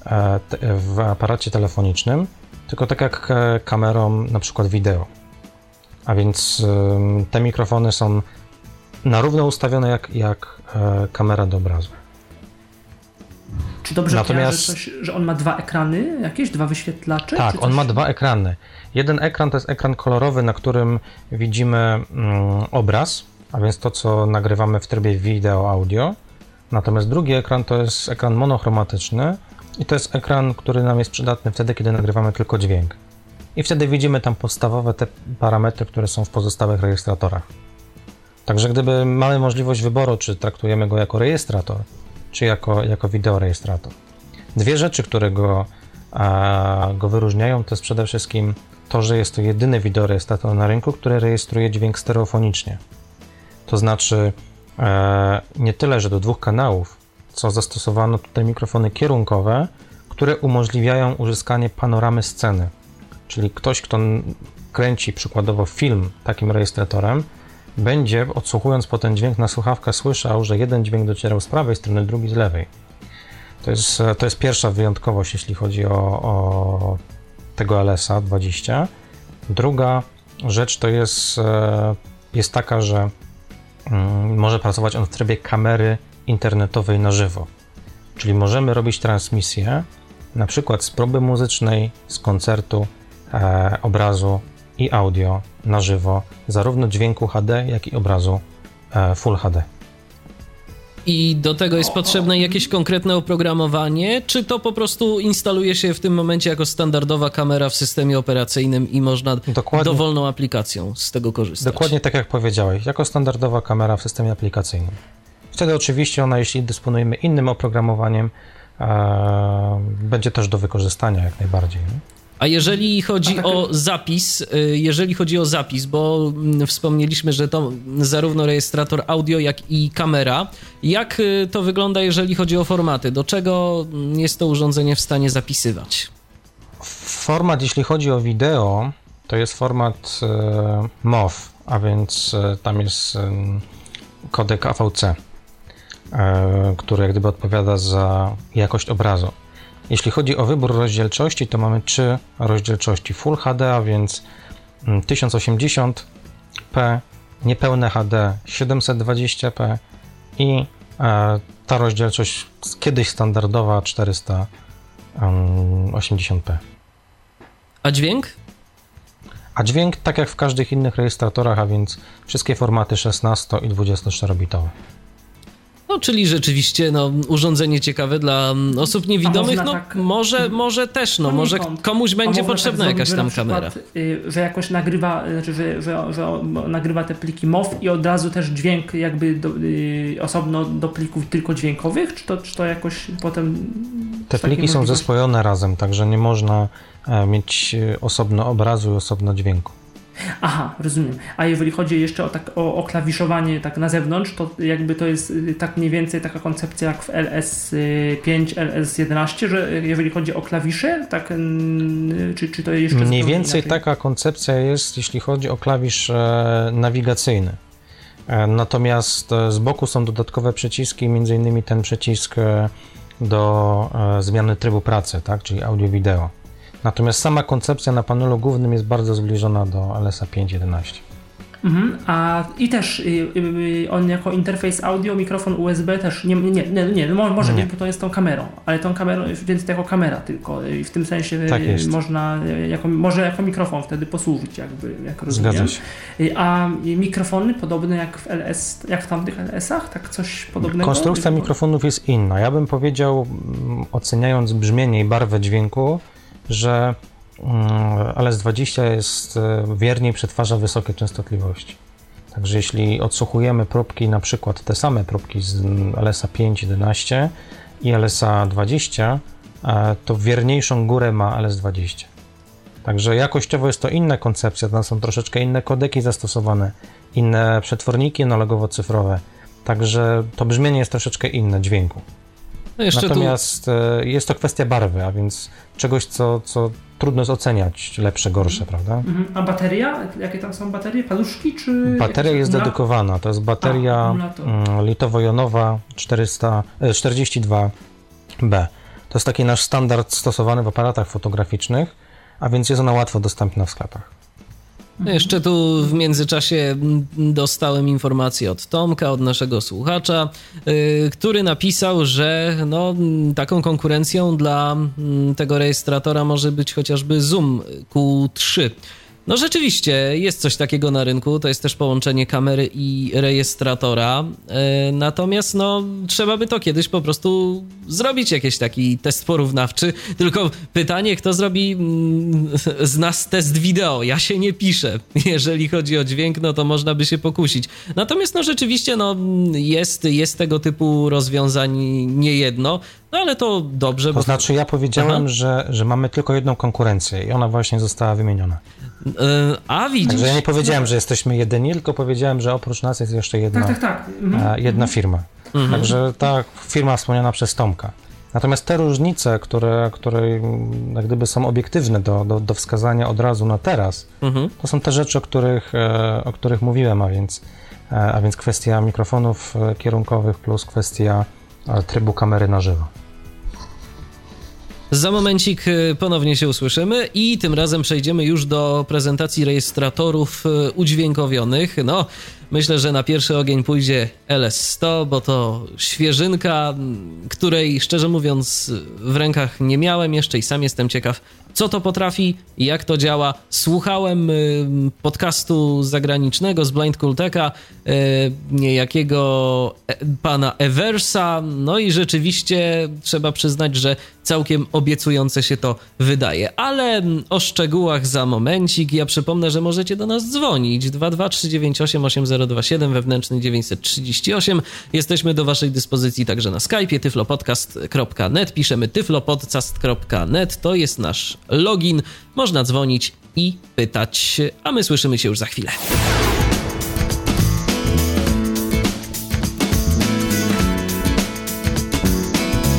e, 0.06 0.40
w 0.78 1.00
aparacie 1.00 1.52
telefonicznym, 1.52 2.28
tylko 2.68 2.88
tak 2.88 3.02
jak 3.02 3.32
e, 3.32 3.60
kamerą 3.60 4.10
na 4.10 4.40
przykład 4.40 4.68
wideo. 4.68 5.06
A 6.06 6.16
więc 6.16 6.66
te 7.32 7.42
mikrofony 7.42 7.92
są 7.92 8.22
na 9.06 9.22
równo 9.22 9.46
ustawione 9.46 9.90
jak, 9.90 10.16
jak 10.16 10.62
kamera 11.12 11.46
do 11.46 11.58
obrazu. 11.58 11.90
Czy 13.84 13.96
dobrze 13.96 14.16
Natomiast... 14.16 14.66
coś, 14.66 14.90
że 15.02 15.14
on 15.14 15.24
ma 15.24 15.34
dwa 15.34 15.58
ekrany, 15.58 16.20
jakieś 16.22 16.50
dwa 16.50 16.68
wyświetlacze? 16.68 17.38
Tak, 17.38 17.64
on 17.64 17.74
ma 17.74 17.86
dwa 17.86 18.08
ekrany. 18.08 18.56
Jeden 18.96 19.20
ekran 19.24 19.50
to 19.50 19.58
jest 19.58 19.70
ekran 19.70 19.96
kolorowy, 19.96 20.44
na 20.44 20.54
którym 20.54 21.00
widzimy 21.32 21.78
mm, 21.78 22.64
obraz, 22.72 23.24
a 23.52 23.60
więc 23.60 23.78
to, 23.78 23.92
co 23.92 24.26
nagrywamy 24.26 24.80
w 24.80 24.88
trybie 24.88 25.18
wideo, 25.18 25.70
audio. 25.70 26.16
Natomiast 26.72 27.10
drugi 27.10 27.34
ekran 27.34 27.64
to 27.64 27.82
jest 27.82 28.10
ekran 28.10 28.34
monochromatyczny 28.34 29.38
i 29.80 29.86
to 29.86 29.96
jest 29.96 30.16
ekran, 30.16 30.54
który 30.54 30.84
nam 30.84 31.00
jest 31.00 31.12
przydatny 31.12 31.52
wtedy, 31.52 31.76
kiedy 31.76 31.92
nagrywamy 31.92 32.32
tylko 32.32 32.58
dźwięk. 32.58 32.96
I 33.56 33.64
wtedy 33.64 33.88
widzimy 33.88 34.22
tam 34.22 34.36
podstawowe 34.36 34.94
te 34.94 35.08
parametry, 35.40 35.86
które 35.86 36.08
są 36.08 36.26
w 36.26 36.30
pozostałych 36.30 36.82
rejestratorach. 36.82 37.44
Także 38.46 38.70
gdyby 38.70 39.06
mamy 39.06 39.40
możliwość 39.40 39.82
wyboru, 39.82 40.18
czy 40.18 40.36
traktujemy 40.36 40.88
go 40.88 40.98
jako 40.98 41.20
rejestrator, 41.20 41.78
czy 42.34 42.46
jako, 42.46 42.84
jako 42.84 43.10
wideorejestrator. 43.10 43.94
Dwie 44.56 44.78
rzeczy, 44.78 45.04
które 45.04 45.32
go, 45.32 45.66
a, 46.12 46.90
go 46.98 47.10
wyróżniają, 47.10 47.64
to 47.64 47.76
jest 47.76 47.84
przede 47.84 48.06
wszystkim 48.06 48.54
to, 48.90 49.02
że 49.02 49.18
jest 49.18 49.36
to 49.36 49.42
jedyny 49.42 49.80
wideorejestrator 49.80 50.56
na 50.56 50.68
rynku, 50.68 50.92
który 50.92 51.20
rejestruje 51.20 51.72
dźwięk 51.72 52.00
stereofonicznie. 52.00 52.78
To 53.66 53.78
znaczy 53.78 54.34
e, 54.80 55.42
nie 55.56 55.74
tyle, 55.74 56.00
że 56.00 56.10
do 56.10 56.20
dwóch 56.20 56.40
kanałów, 56.40 56.98
co 57.34 57.52
zastosowano 57.52 58.18
tutaj 58.18 58.46
mikrofony 58.46 58.92
kierunkowe, 58.92 59.68
które 60.10 60.38
umożliwiają 60.38 61.14
uzyskanie 61.14 61.70
panoramy 61.70 62.24
sceny. 62.24 62.70
Czyli 63.28 63.50
ktoś, 63.50 63.82
kto 63.82 64.00
kręci 64.72 65.14
przykładowo 65.14 65.66
film 65.66 66.10
takim 66.24 66.52
rejestratorem, 66.52 67.24
będzie, 67.78 68.28
odsłuchując 68.36 68.88
po 68.88 68.98
ten 68.98 69.18
dźwięk 69.18 69.38
na 69.38 69.48
słuchawkę, 69.48 69.94
słyszał, 69.94 70.44
że 70.44 70.58
jeden 70.58 70.86
dźwięk 70.86 71.08
docierał 71.08 71.42
z 71.42 71.48
prawej 71.48 71.76
strony, 71.76 72.06
drugi 72.06 72.30
z 72.30 72.34
lewej. 72.34 72.66
To 73.66 73.72
jest, 73.72 74.04
to 74.18 74.26
jest 74.26 74.40
pierwsza 74.40 74.72
wyjątkowość, 74.72 75.34
jeśli 75.34 75.56
chodzi 75.56 75.86
o, 75.86 76.22
o 76.22 76.98
tego 77.56 77.82
LS-a 77.82 78.22
20. 78.22 78.88
Druga 79.50 80.04
rzecz 80.48 80.78
to 80.78 80.88
jest, 80.88 81.38
e, 81.38 81.96
jest 82.34 82.54
taka, 82.54 82.82
że 82.82 83.10
mm, 83.92 84.38
może 84.38 84.60
pracować 84.60 84.96
on 84.96 85.06
w 85.06 85.10
trybie 85.10 85.38
kamery 85.38 85.98
internetowej 86.28 87.00
na 87.00 87.12
żywo. 87.12 87.48
Czyli 88.18 88.34
możemy 88.34 88.74
robić 88.74 89.00
transmisję, 89.00 89.84
na 90.36 90.48
przykład 90.48 90.84
z 90.84 90.92
próby 90.92 91.22
muzycznej, 91.22 91.92
z 92.08 92.20
koncertu, 92.20 92.88
e, 93.34 93.78
obrazu 93.82 94.40
i 94.78 94.92
audio 94.92 95.42
na 95.66 95.82
żywo, 95.82 96.22
zarówno 96.48 96.88
dźwięku 96.88 97.28
HD, 97.28 97.66
jak 97.68 97.88
i 97.88 97.96
obrazu 97.96 98.40
e, 98.96 99.16
Full 99.16 99.36
HD. 99.36 99.64
I 101.06 101.36
do 101.36 101.54
tego 101.54 101.78
jest 101.78 101.92
potrzebne 101.92 102.40
jakieś 102.40 102.68
konkretne 102.68 103.16
oprogramowanie, 103.16 104.22
czy 104.28 104.44
to 104.44 104.60
po 104.60 104.72
prostu 104.72 105.20
instaluje 105.20 105.76
się 105.76 105.94
w 105.94 106.00
tym 106.00 106.14
momencie 106.14 106.50
jako 106.50 106.66
standardowa 106.66 107.30
kamera 107.30 107.70
w 107.70 107.76
systemie 107.76 108.20
operacyjnym 108.20 108.92
i 108.92 109.02
można 109.02 109.36
dokładnie, 109.48 109.86
dowolną 109.86 110.28
aplikacją 110.28 110.96
z 110.96 111.12
tego 111.12 111.34
korzystać? 111.34 111.74
Dokładnie 111.74 112.00
tak 112.00 112.14
jak 112.14 112.28
powiedziałeś, 112.28 112.86
jako 112.86 113.06
standardowa 113.06 113.62
kamera 113.62 113.98
w 113.98 114.02
systemie 114.02 114.32
aplikacyjnym. 114.32 114.92
Wtedy 115.52 115.76
oczywiście 115.76 116.24
ona, 116.24 116.40
jeśli 116.40 116.64
dysponujemy 116.64 117.16
innym 117.16 117.50
oprogramowaniem, 117.50 118.30
e, 118.80 119.82
będzie 120.02 120.32
też 120.32 120.48
do 120.48 120.58
wykorzystania 120.58 121.24
jak 121.24 121.40
najbardziej. 121.40 121.82
Nie? 121.82 122.13
A 122.44 122.48
jeżeli 122.48 123.02
chodzi 123.02 123.36
tak, 123.36 123.46
o 123.46 123.68
zapis, 123.72 124.42
y, 124.42 124.78
jeżeli 124.78 125.14
chodzi 125.14 125.38
o 125.38 125.46
zapis, 125.46 125.86
bo 125.86 126.32
mm, 126.36 126.68
wspomnieliśmy, 126.68 127.34
że 127.34 127.48
to 127.48 127.72
zarówno 127.98 128.46
rejestrator 128.46 129.04
audio, 129.08 129.40
jak 129.40 129.72
i 129.72 129.90
kamera, 129.90 130.48
jak 130.84 131.20
y, 131.20 131.48
to 131.52 131.62
wygląda, 131.62 132.02
jeżeli 132.02 132.36
chodzi 132.36 132.58
o 132.58 132.64
formaty? 132.64 133.12
Do 133.12 133.24
czego 133.24 133.86
mm, 133.94 134.20
jest 134.20 134.40
to 134.40 134.48
urządzenie 134.48 134.96
w 134.96 135.00
stanie 135.00 135.30
zapisywać? 135.30 136.08
Format, 137.06 137.62
jeśli 137.62 137.84
chodzi 137.84 138.12
o 138.12 138.22
wideo, 138.22 138.92
to 139.28 139.36
jest 139.36 139.54
format 139.54 140.20
e, 140.24 140.88
MOV, 141.04 141.50
a 141.66 141.80
więc 141.80 142.36
tam 142.64 142.82
jest 142.82 143.18
kodek 144.32 144.66
AVC, 144.66 145.16
który 146.78 147.04
jak 147.04 147.12
gdyby 147.12 147.28
odpowiada 147.28 147.78
za 147.78 148.36
jakość 148.56 148.90
obrazu. 148.90 149.32
Jeśli 149.90 150.12
chodzi 150.12 150.38
o 150.38 150.46
wybór 150.46 150.76
rozdzielczości, 150.76 151.48
to 151.48 151.58
mamy 151.58 151.82
trzy 151.82 152.18
rozdzielczości 152.40 153.14
Full 153.14 153.36
HD, 153.36 153.76
a 153.76 153.82
więc 153.82 154.24
1080p, 155.08 156.04
mm, 156.76 157.00
niepełne 157.46 157.90
HD 157.90 158.38
720p 158.46 159.78
i 160.40 160.66
e, 161.00 161.40
ta 161.68 161.78
rozdzielczość 161.78 162.48
kiedyś 162.80 163.10
standardowa 163.10 163.80
480p. 163.80 166.58
A 167.84 167.92
dźwięk? 167.92 168.28
A 169.56 169.64
dźwięk, 169.64 169.98
tak 169.98 170.18
jak 170.18 170.30
w 170.30 170.36
każdych 170.36 170.72
innych 170.72 170.96
rejestratorach, 170.96 171.60
a 171.60 171.66
więc 171.66 171.98
wszystkie 172.26 172.56
formaty 172.56 172.98
16 172.98 173.58
i 173.58 173.70
24-bitowe. 173.70 174.68
No, 175.94 176.00
czyli 176.00 176.28
rzeczywiście 176.28 176.92
no, 176.92 177.12
urządzenie 177.28 177.80
ciekawe 177.80 178.20
dla 178.20 178.52
mm, 178.52 178.80
osób 178.80 179.08
niewidomych, 179.08 179.64
no 179.66 179.72
tak... 179.72 179.96
może, 179.96 180.50
może 180.50 180.88
też, 180.88 181.20
no, 181.20 181.32
może 181.32 181.58
komuś 181.82 182.16
będzie 182.16 182.44
potrzebna 182.44 182.86
tak 182.86 182.98
jakaś 182.98 183.16
tam 183.16 183.30
kamera. 183.30 183.72
Y, 183.96 184.22
że 184.28 184.40
jakoś 184.40 184.70
nagrywa, 184.70 185.24
znaczy, 185.32 185.54
że, 185.54 185.82
że, 185.82 186.14
że 186.14 186.28
nagrywa 186.68 187.04
te 187.04 187.16
pliki 187.16 187.48
MOW 187.48 187.76
i 187.82 187.90
od 187.90 188.06
razu 188.06 188.30
też 188.30 188.46
dźwięk 188.48 188.94
jakby 188.94 189.36
do, 189.36 189.50
y, 189.50 190.18
osobno 190.22 190.66
do 190.66 190.90
plików 190.90 191.26
tylko 191.30 191.54
dźwiękowych, 191.54 192.16
czy 192.16 192.26
to, 192.26 192.38
czy 192.38 192.56
to 192.56 192.66
jakoś 192.66 193.08
potem... 193.22 193.74
Te 194.30 194.40
pliki 194.40 194.68
są 194.68 194.86
zespojone 194.86 195.44
razem, 195.44 195.76
także 195.76 196.08
nie 196.08 196.18
można 196.18 196.68
e, 197.08 197.26
mieć 197.28 197.76
osobno 198.02 198.50
obrazu 198.50 198.94
i 198.94 198.96
osobno 198.96 199.34
dźwięku. 199.34 199.83
Aha, 200.42 200.76
rozumiem. 200.80 201.18
A 201.38 201.46
jeżeli 201.46 201.72
chodzi 201.72 202.02
jeszcze 202.02 202.24
o, 202.24 202.30
tak, 202.30 202.52
o, 202.56 202.76
o, 202.76 202.84
klawiszowanie 202.84 203.60
tak 203.60 203.78
na 203.78 203.90
zewnątrz, 203.90 204.36
to 204.36 204.50
jakby 204.60 204.96
to 204.96 205.06
jest 205.08 205.30
y, 205.30 205.56
tak 205.56 205.78
mniej 205.78 205.90
więcej 205.90 206.22
taka 206.22 206.40
koncepcja 206.40 206.88
jak 206.88 207.04
w 207.04 207.10
LS5, 207.10 208.46
LS11, 208.46 209.48
że 209.48 209.82
jeżeli 209.84 210.10
chodzi 210.10 210.34
o 210.34 210.42
klawisze, 210.42 211.08
tak, 211.10 211.34
czy, 212.36 212.50
czy 212.50 212.64
to 212.64 212.72
jeszcze... 212.72 213.06
Mniej 213.06 213.24
więcej 213.24 213.62
inaczej? 213.62 213.70
taka 213.70 213.96
koncepcja 213.96 214.56
jest, 214.56 214.98
jeśli 214.98 215.20
chodzi 215.20 215.50
o 215.50 215.58
klawisz 215.58 216.10
e, 216.10 216.70
nawigacyjny. 216.74 217.52
E, 218.28 218.48
natomiast 218.48 219.32
e, 219.32 219.52
z 219.52 219.60
boku 219.60 219.88
są 219.88 220.06
dodatkowe 220.06 220.54
przyciski, 220.54 221.10
między 221.10 221.36
innymi 221.36 221.64
ten 221.64 221.82
przycisk 221.82 222.36
do 223.22 223.90
zmiany 224.20 224.56
trybu 224.56 224.82
pracy, 224.82 225.22
tak, 225.24 225.44
czyli 225.44 225.64
audio-wideo. 225.64 226.43
Natomiast 226.84 227.20
sama 227.20 227.44
koncepcja 227.44 227.92
na 227.92 228.04
panelu 228.04 228.38
głównym 228.38 228.74
jest 228.74 228.86
bardzo 228.86 229.16
zbliżona 229.16 229.66
do 229.66 229.98
LSA 230.02 230.26
5.11. 230.26 231.14
Mhm, 231.64 231.98
a 232.08 232.44
i 232.58 232.70
też 232.70 233.00
y, 233.00 233.04
y, 233.84 233.92
on 233.92 234.10
jako 234.10 234.32
interfejs 234.32 234.84
audio, 234.84 235.16
mikrofon 235.16 235.54
USB 235.54 235.98
też 235.98 236.24
nie, 236.24 236.36
nie, 236.36 236.64
nie, 236.64 236.86
nie 236.86 237.08
może 237.14 237.54
nie, 237.54 237.66
bo 237.66 237.78
to 237.78 237.86
jest 237.86 238.02
tą 238.02 238.10
kamerą, 238.10 238.46
ale 238.66 238.80
tą 238.80 238.94
kamerą, 238.94 239.24
więc 239.46 239.68
jako 239.68 239.84
kamera 239.84 240.18
tylko 240.18 240.64
i 240.64 240.84
w 240.84 240.92
tym 240.92 241.06
sensie 241.06 241.46
tak 241.50 241.62
można, 241.90 242.40
jako, 242.70 242.88
może 242.88 243.22
jako 243.22 243.44
mikrofon 243.44 243.84
wtedy 243.84 244.06
posłużyć 244.06 244.58
jakby, 244.58 244.96
jak 245.06 245.24
rozumiem. 245.24 245.52
Zgadza 245.54 245.68
się. 245.68 245.82
A 246.36 246.70
mikrofony 246.84 247.54
podobne 247.54 247.96
jak 247.96 248.18
w 248.18 248.28
LS, 248.28 248.80
jak 248.90 249.04
w 249.04 249.08
tamtych 249.08 249.40
LS-ach, 249.40 249.90
tak 249.90 250.10
coś 250.10 250.46
podobnego? 250.46 250.86
Konstrukcja 250.86 251.32
mikrofonów 251.32 251.84
jest 251.84 252.10
inna. 252.10 252.40
Ja 252.40 252.52
bym 252.52 252.68
powiedział, 252.68 253.28
oceniając 253.92 254.54
brzmienie 254.54 255.00
i 255.00 255.06
barwę 255.06 255.40
dźwięku, 255.40 256.00
że 256.50 256.96
mm, 257.40 257.98
LS20 257.98 258.84
jest 258.92 259.38
e, 259.38 259.66
wierniej 259.78 260.14
przetwarza 260.14 260.58
wysokie 260.58 260.94
częstotliwości. 260.94 261.76
Także 262.36 262.58
jeśli 262.58 263.02
odsłuchujemy 263.02 263.66
próbki, 263.66 264.10
na 264.10 264.20
przykład 264.20 264.64
te 264.64 264.76
same 264.76 265.04
próbki 265.04 265.42
z 265.42 265.62
LSA 265.98 266.28
5, 266.28 266.62
11 266.62 267.30
i 267.82 267.92
LSA 267.94 268.46
20, 268.46 269.20
e, 269.64 269.96
to 270.06 270.18
wierniejszą 270.18 270.88
górę 270.88 271.12
ma 271.12 271.42
LS20. 271.42 272.06
Także 272.84 273.16
jakościowo 273.16 273.68
jest 273.68 273.82
to 273.82 273.90
inna 273.90 274.18
koncepcja, 274.18 274.70
tam 274.70 274.84
są 274.84 275.00
troszeczkę 275.00 275.40
inne 275.40 275.62
kodeki 275.62 276.02
zastosowane, 276.02 276.72
inne 277.16 277.62
przetworniki 277.62 278.24
analogowo-cyfrowe. 278.24 279.20
Także 279.66 280.24
to 280.36 280.46
brzmienie 280.46 280.80
jest 280.80 280.92
troszeczkę 280.92 281.28
inne 281.28 281.62
dźwięku. 281.62 282.02
No 282.78 282.86
Natomiast 283.02 283.66
tu... 283.66 283.72
E, 283.72 284.06
jest 284.06 284.28
to 284.28 284.36
kwestia 284.36 284.66
barwy, 284.66 285.06
a 285.06 285.12
więc 285.12 285.50
czegoś, 285.78 286.06
co, 286.06 286.40
co 286.40 286.72
trudno 287.00 287.22
jest 287.22 287.32
oceniać, 287.32 287.98
lepsze, 287.98 288.32
gorsze, 288.32 288.66
prawda? 288.66 288.96
Mhm. 288.96 289.26
A 289.34 289.42
bateria? 289.42 290.08
Jakie 290.20 290.40
tam 290.40 290.54
są 290.54 290.72
baterie? 290.72 291.04
Paluszki 291.04 291.56
czy... 291.56 291.96
Bateria 292.00 292.32
jest 292.32 292.52
dedykowana, 292.52 293.20
to 293.20 293.30
jest 293.30 293.42
bateria 293.42 294.16
mm, 294.40 294.86
litowo-jonowa 294.86 295.78
400, 295.96 296.64
42B. 296.82 297.70
To 299.10 299.18
jest 299.18 299.26
taki 299.26 299.46
nasz 299.46 299.62
standard 299.62 300.14
stosowany 300.14 300.64
w 300.64 300.68
aparatach 300.68 301.08
fotograficznych, 301.08 301.96
a 302.40 302.50
więc 302.50 302.70
jest 302.70 302.80
ona 302.80 302.92
łatwo 302.92 303.20
dostępna 303.20 303.66
w 303.66 303.70
sklepach. 303.70 304.23
No 305.00 305.12
jeszcze 305.12 305.42
tu 305.42 305.84
w 305.84 305.94
międzyczasie 305.94 306.76
dostałem 307.18 307.90
informację 307.90 308.52
od 308.52 308.66
Tomka, 308.66 309.12
od 309.12 309.22
naszego 309.22 309.62
słuchacza, 309.62 310.30
yy, 310.66 311.10
który 311.12 311.44
napisał, 311.44 312.06
że 312.06 312.58
no, 312.66 312.96
taką 313.36 313.62
konkurencją 313.62 314.38
dla 314.38 314.78
mm, 314.98 315.36
tego 315.36 315.58
rejestratora 315.58 316.24
może 316.24 316.52
być 316.52 316.74
chociażby 316.74 317.22
Zoom 317.22 317.62
Q3. 317.94 318.70
No 319.28 319.38
rzeczywiście, 319.38 320.18
jest 320.18 320.42
coś 320.42 320.56
takiego 320.56 320.92
na 320.92 321.04
rynku, 321.04 321.40
to 321.40 321.48
jest 321.48 321.62
też 321.62 321.76
połączenie 321.76 322.26
kamery 322.26 322.70
i 322.74 323.12
rejestratora, 323.14 324.26
e, 324.48 324.92
natomiast 324.92 325.56
no 325.56 325.84
trzeba 326.08 326.38
by 326.38 326.48
to 326.48 326.60
kiedyś 326.60 326.88
po 326.88 327.02
prostu 327.02 327.64
zrobić 327.88 328.32
jakiś 328.32 328.58
taki 328.58 328.98
test 328.98 329.26
porównawczy, 329.26 329.94
tylko 330.18 330.52
pytanie, 330.74 331.16
kto 331.16 331.34
zrobi 331.34 331.72
mm, 331.72 332.50
z 332.82 332.98
nas 332.98 333.30
test 333.30 333.58
wideo, 333.58 334.04
ja 334.04 334.20
się 334.20 334.40
nie 334.40 334.54
piszę, 334.54 335.00
jeżeli 335.26 335.68
chodzi 335.68 335.98
o 335.98 336.04
dźwięk, 336.04 336.42
no 336.42 336.54
to 336.54 336.64
można 336.64 336.96
by 336.96 337.06
się 337.06 337.18
pokusić. 337.18 337.70
Natomiast 337.96 338.36
no 338.36 338.44
rzeczywiście, 338.44 338.98
no 338.98 339.16
jest, 339.54 340.04
jest 340.04 340.38
tego 340.38 340.60
typu 340.60 341.10
rozwiązań 341.10 341.78
niejedno, 342.08 342.80
no 343.12 343.20
ale 343.20 343.36
to 343.36 343.62
dobrze. 343.62 344.10
To 344.10 344.14
bo... 344.14 344.22
znaczy 344.22 344.54
ja 344.54 344.66
powiedziałem, 344.66 345.30
że, 345.30 345.68
że 345.70 345.86
mamy 345.86 346.10
tylko 346.10 346.36
jedną 346.36 346.56
konkurencję 346.56 347.24
i 347.24 347.32
ona 347.32 347.48
właśnie 347.48 347.80
została 347.80 348.16
wymieniona. 348.16 348.60
E, 349.06 349.12
a 349.68 349.90
widzisz. 349.90 350.10
Także 350.10 350.28
ja 350.28 350.34
nie 350.34 350.42
powiedziałem, 350.42 350.86
że 350.86 350.96
jesteśmy 350.96 351.38
jedyni, 351.38 351.74
tylko 351.74 351.94
powiedziałem, 351.94 352.42
że 352.42 352.54
oprócz 352.54 352.84
nas 352.84 353.00
jest 353.00 353.14
jeszcze 353.14 353.40
jedna, 353.40 353.62
tak, 353.62 353.80
tak, 353.80 353.82
tak. 353.82 354.10
Mhm. 354.22 354.64
jedna 354.64 354.88
firma. 354.88 355.24
Mhm. 355.54 355.72
Także 355.72 356.14
ta 356.18 356.44
firma 356.68 356.98
wspomniana 356.98 357.32
przez 357.32 357.56
Tomka. 357.56 357.92
Natomiast 358.34 358.66
te 358.66 358.78
różnice, 358.78 359.40
które, 359.40 359.90
które 359.94 360.30
jak 360.94 361.06
gdyby 361.06 361.28
są 361.28 361.48
obiektywne 361.48 362.00
do, 362.00 362.26
do, 362.26 362.40
do 362.40 362.54
wskazania 362.54 363.10
od 363.10 363.20
razu 363.20 363.46
na 363.46 363.58
teraz, 363.58 364.08
mhm. 364.22 364.50
to 364.62 364.68
są 364.68 364.80
te 364.80 364.92
rzeczy, 364.92 365.18
o 365.18 365.22
których, 365.22 365.76
e, 365.76 366.24
o 366.24 366.34
których 366.34 366.62
mówiłem, 366.62 367.02
a 367.02 367.10
więc, 367.10 367.42
e, 367.92 367.96
a 367.96 368.22
więc 368.22 368.38
kwestia 368.38 368.82
mikrofonów 368.82 369.54
kierunkowych 369.78 370.38
plus 370.38 370.66
kwestia 370.66 371.26
trybu 371.88 372.14
kamery 372.14 372.48
na 372.48 372.62
żywo. 372.62 372.88
Za 374.94 375.12
momencik 375.12 375.68
y, 375.68 375.96
ponownie 376.00 376.36
się 376.36 376.50
usłyszymy 376.50 377.10
i 377.14 377.38
tym 377.38 377.54
razem 377.54 377.82
przejdziemy 377.82 378.26
już 378.26 378.46
do 378.46 378.86
prezentacji 378.88 379.46
rejestratorów 379.46 380.46
y, 380.46 380.72
udźwiękowionych. 380.72 381.78
No, 381.86 382.06
myślę, 382.52 382.80
że 382.80 382.92
na 382.92 383.04
pierwszy 383.04 383.38
ogień 383.38 383.64
pójdzie 383.64 384.10
LS100, 384.30 385.08
bo 385.08 385.22
to 385.22 385.66
świeżynka, 385.78 386.76
której 387.30 387.80
szczerze 387.80 388.10
mówiąc 388.10 388.72
w 389.00 389.16
rękach 389.16 389.60
nie 389.60 389.78
miałem 389.78 390.14
jeszcze 390.14 390.38
i 390.38 390.42
sam 390.42 390.64
jestem 390.64 390.90
ciekaw, 390.90 391.22
co 391.54 391.70
to 391.70 391.82
potrafi 391.82 392.38
jak 392.58 392.84
to 392.84 392.98
działa. 392.98 393.34
Słuchałem 393.50 394.30
y, 394.30 394.92
podcastu 395.02 395.84
zagranicznego 395.84 396.66
z 396.66 396.72
Blind 396.72 396.98
Kulteka, 396.98 397.52
niejakiego 398.52 399.76
e, 399.88 399.96
pana 400.22 400.54
Eversa, 400.58 401.42
no 401.42 401.80
i 401.80 401.92
rzeczywiście 401.92 402.90
trzeba 403.02 403.32
przyznać, 403.32 403.76
że 403.76 403.96
całkiem 404.24 404.66
obiecujące 404.72 405.44
się 405.44 405.58
to 405.58 405.76
wydaje. 406.00 406.60
Ale 406.60 407.02
o 407.30 407.40
szczegółach 407.40 408.08
za 408.08 408.26
momencik. 408.26 408.94
Ja 408.94 409.06
przypomnę, 409.06 409.52
że 409.52 409.62
możecie 409.62 409.96
do 409.96 410.08
nas 410.08 410.32
dzwonić 410.32 410.86
223988027 410.86 412.94
wewnętrzny 412.94 413.42
938. 413.42 414.62
Jesteśmy 414.94 415.34
do 415.34 415.46
waszej 415.46 415.72
dyspozycji 415.72 416.26
także 416.26 416.52
na 416.52 416.58
Skype'ie 416.58 417.00
tyflopodcast.net. 417.00 418.54
Piszemy 418.54 418.88
tyflopodcast.net. 418.88 420.62
To 420.62 420.76
jest 420.76 421.00
nasz 421.00 421.38
login. 421.54 422.02
Można 422.36 422.64
dzwonić 422.64 423.12
i 423.36 423.54
pytać, 423.76 424.42
a 424.64 424.72
my 424.72 424.84
słyszymy 424.84 425.18
się 425.18 425.30
już 425.30 425.38
za 425.38 425.46
chwilę. 425.46 425.72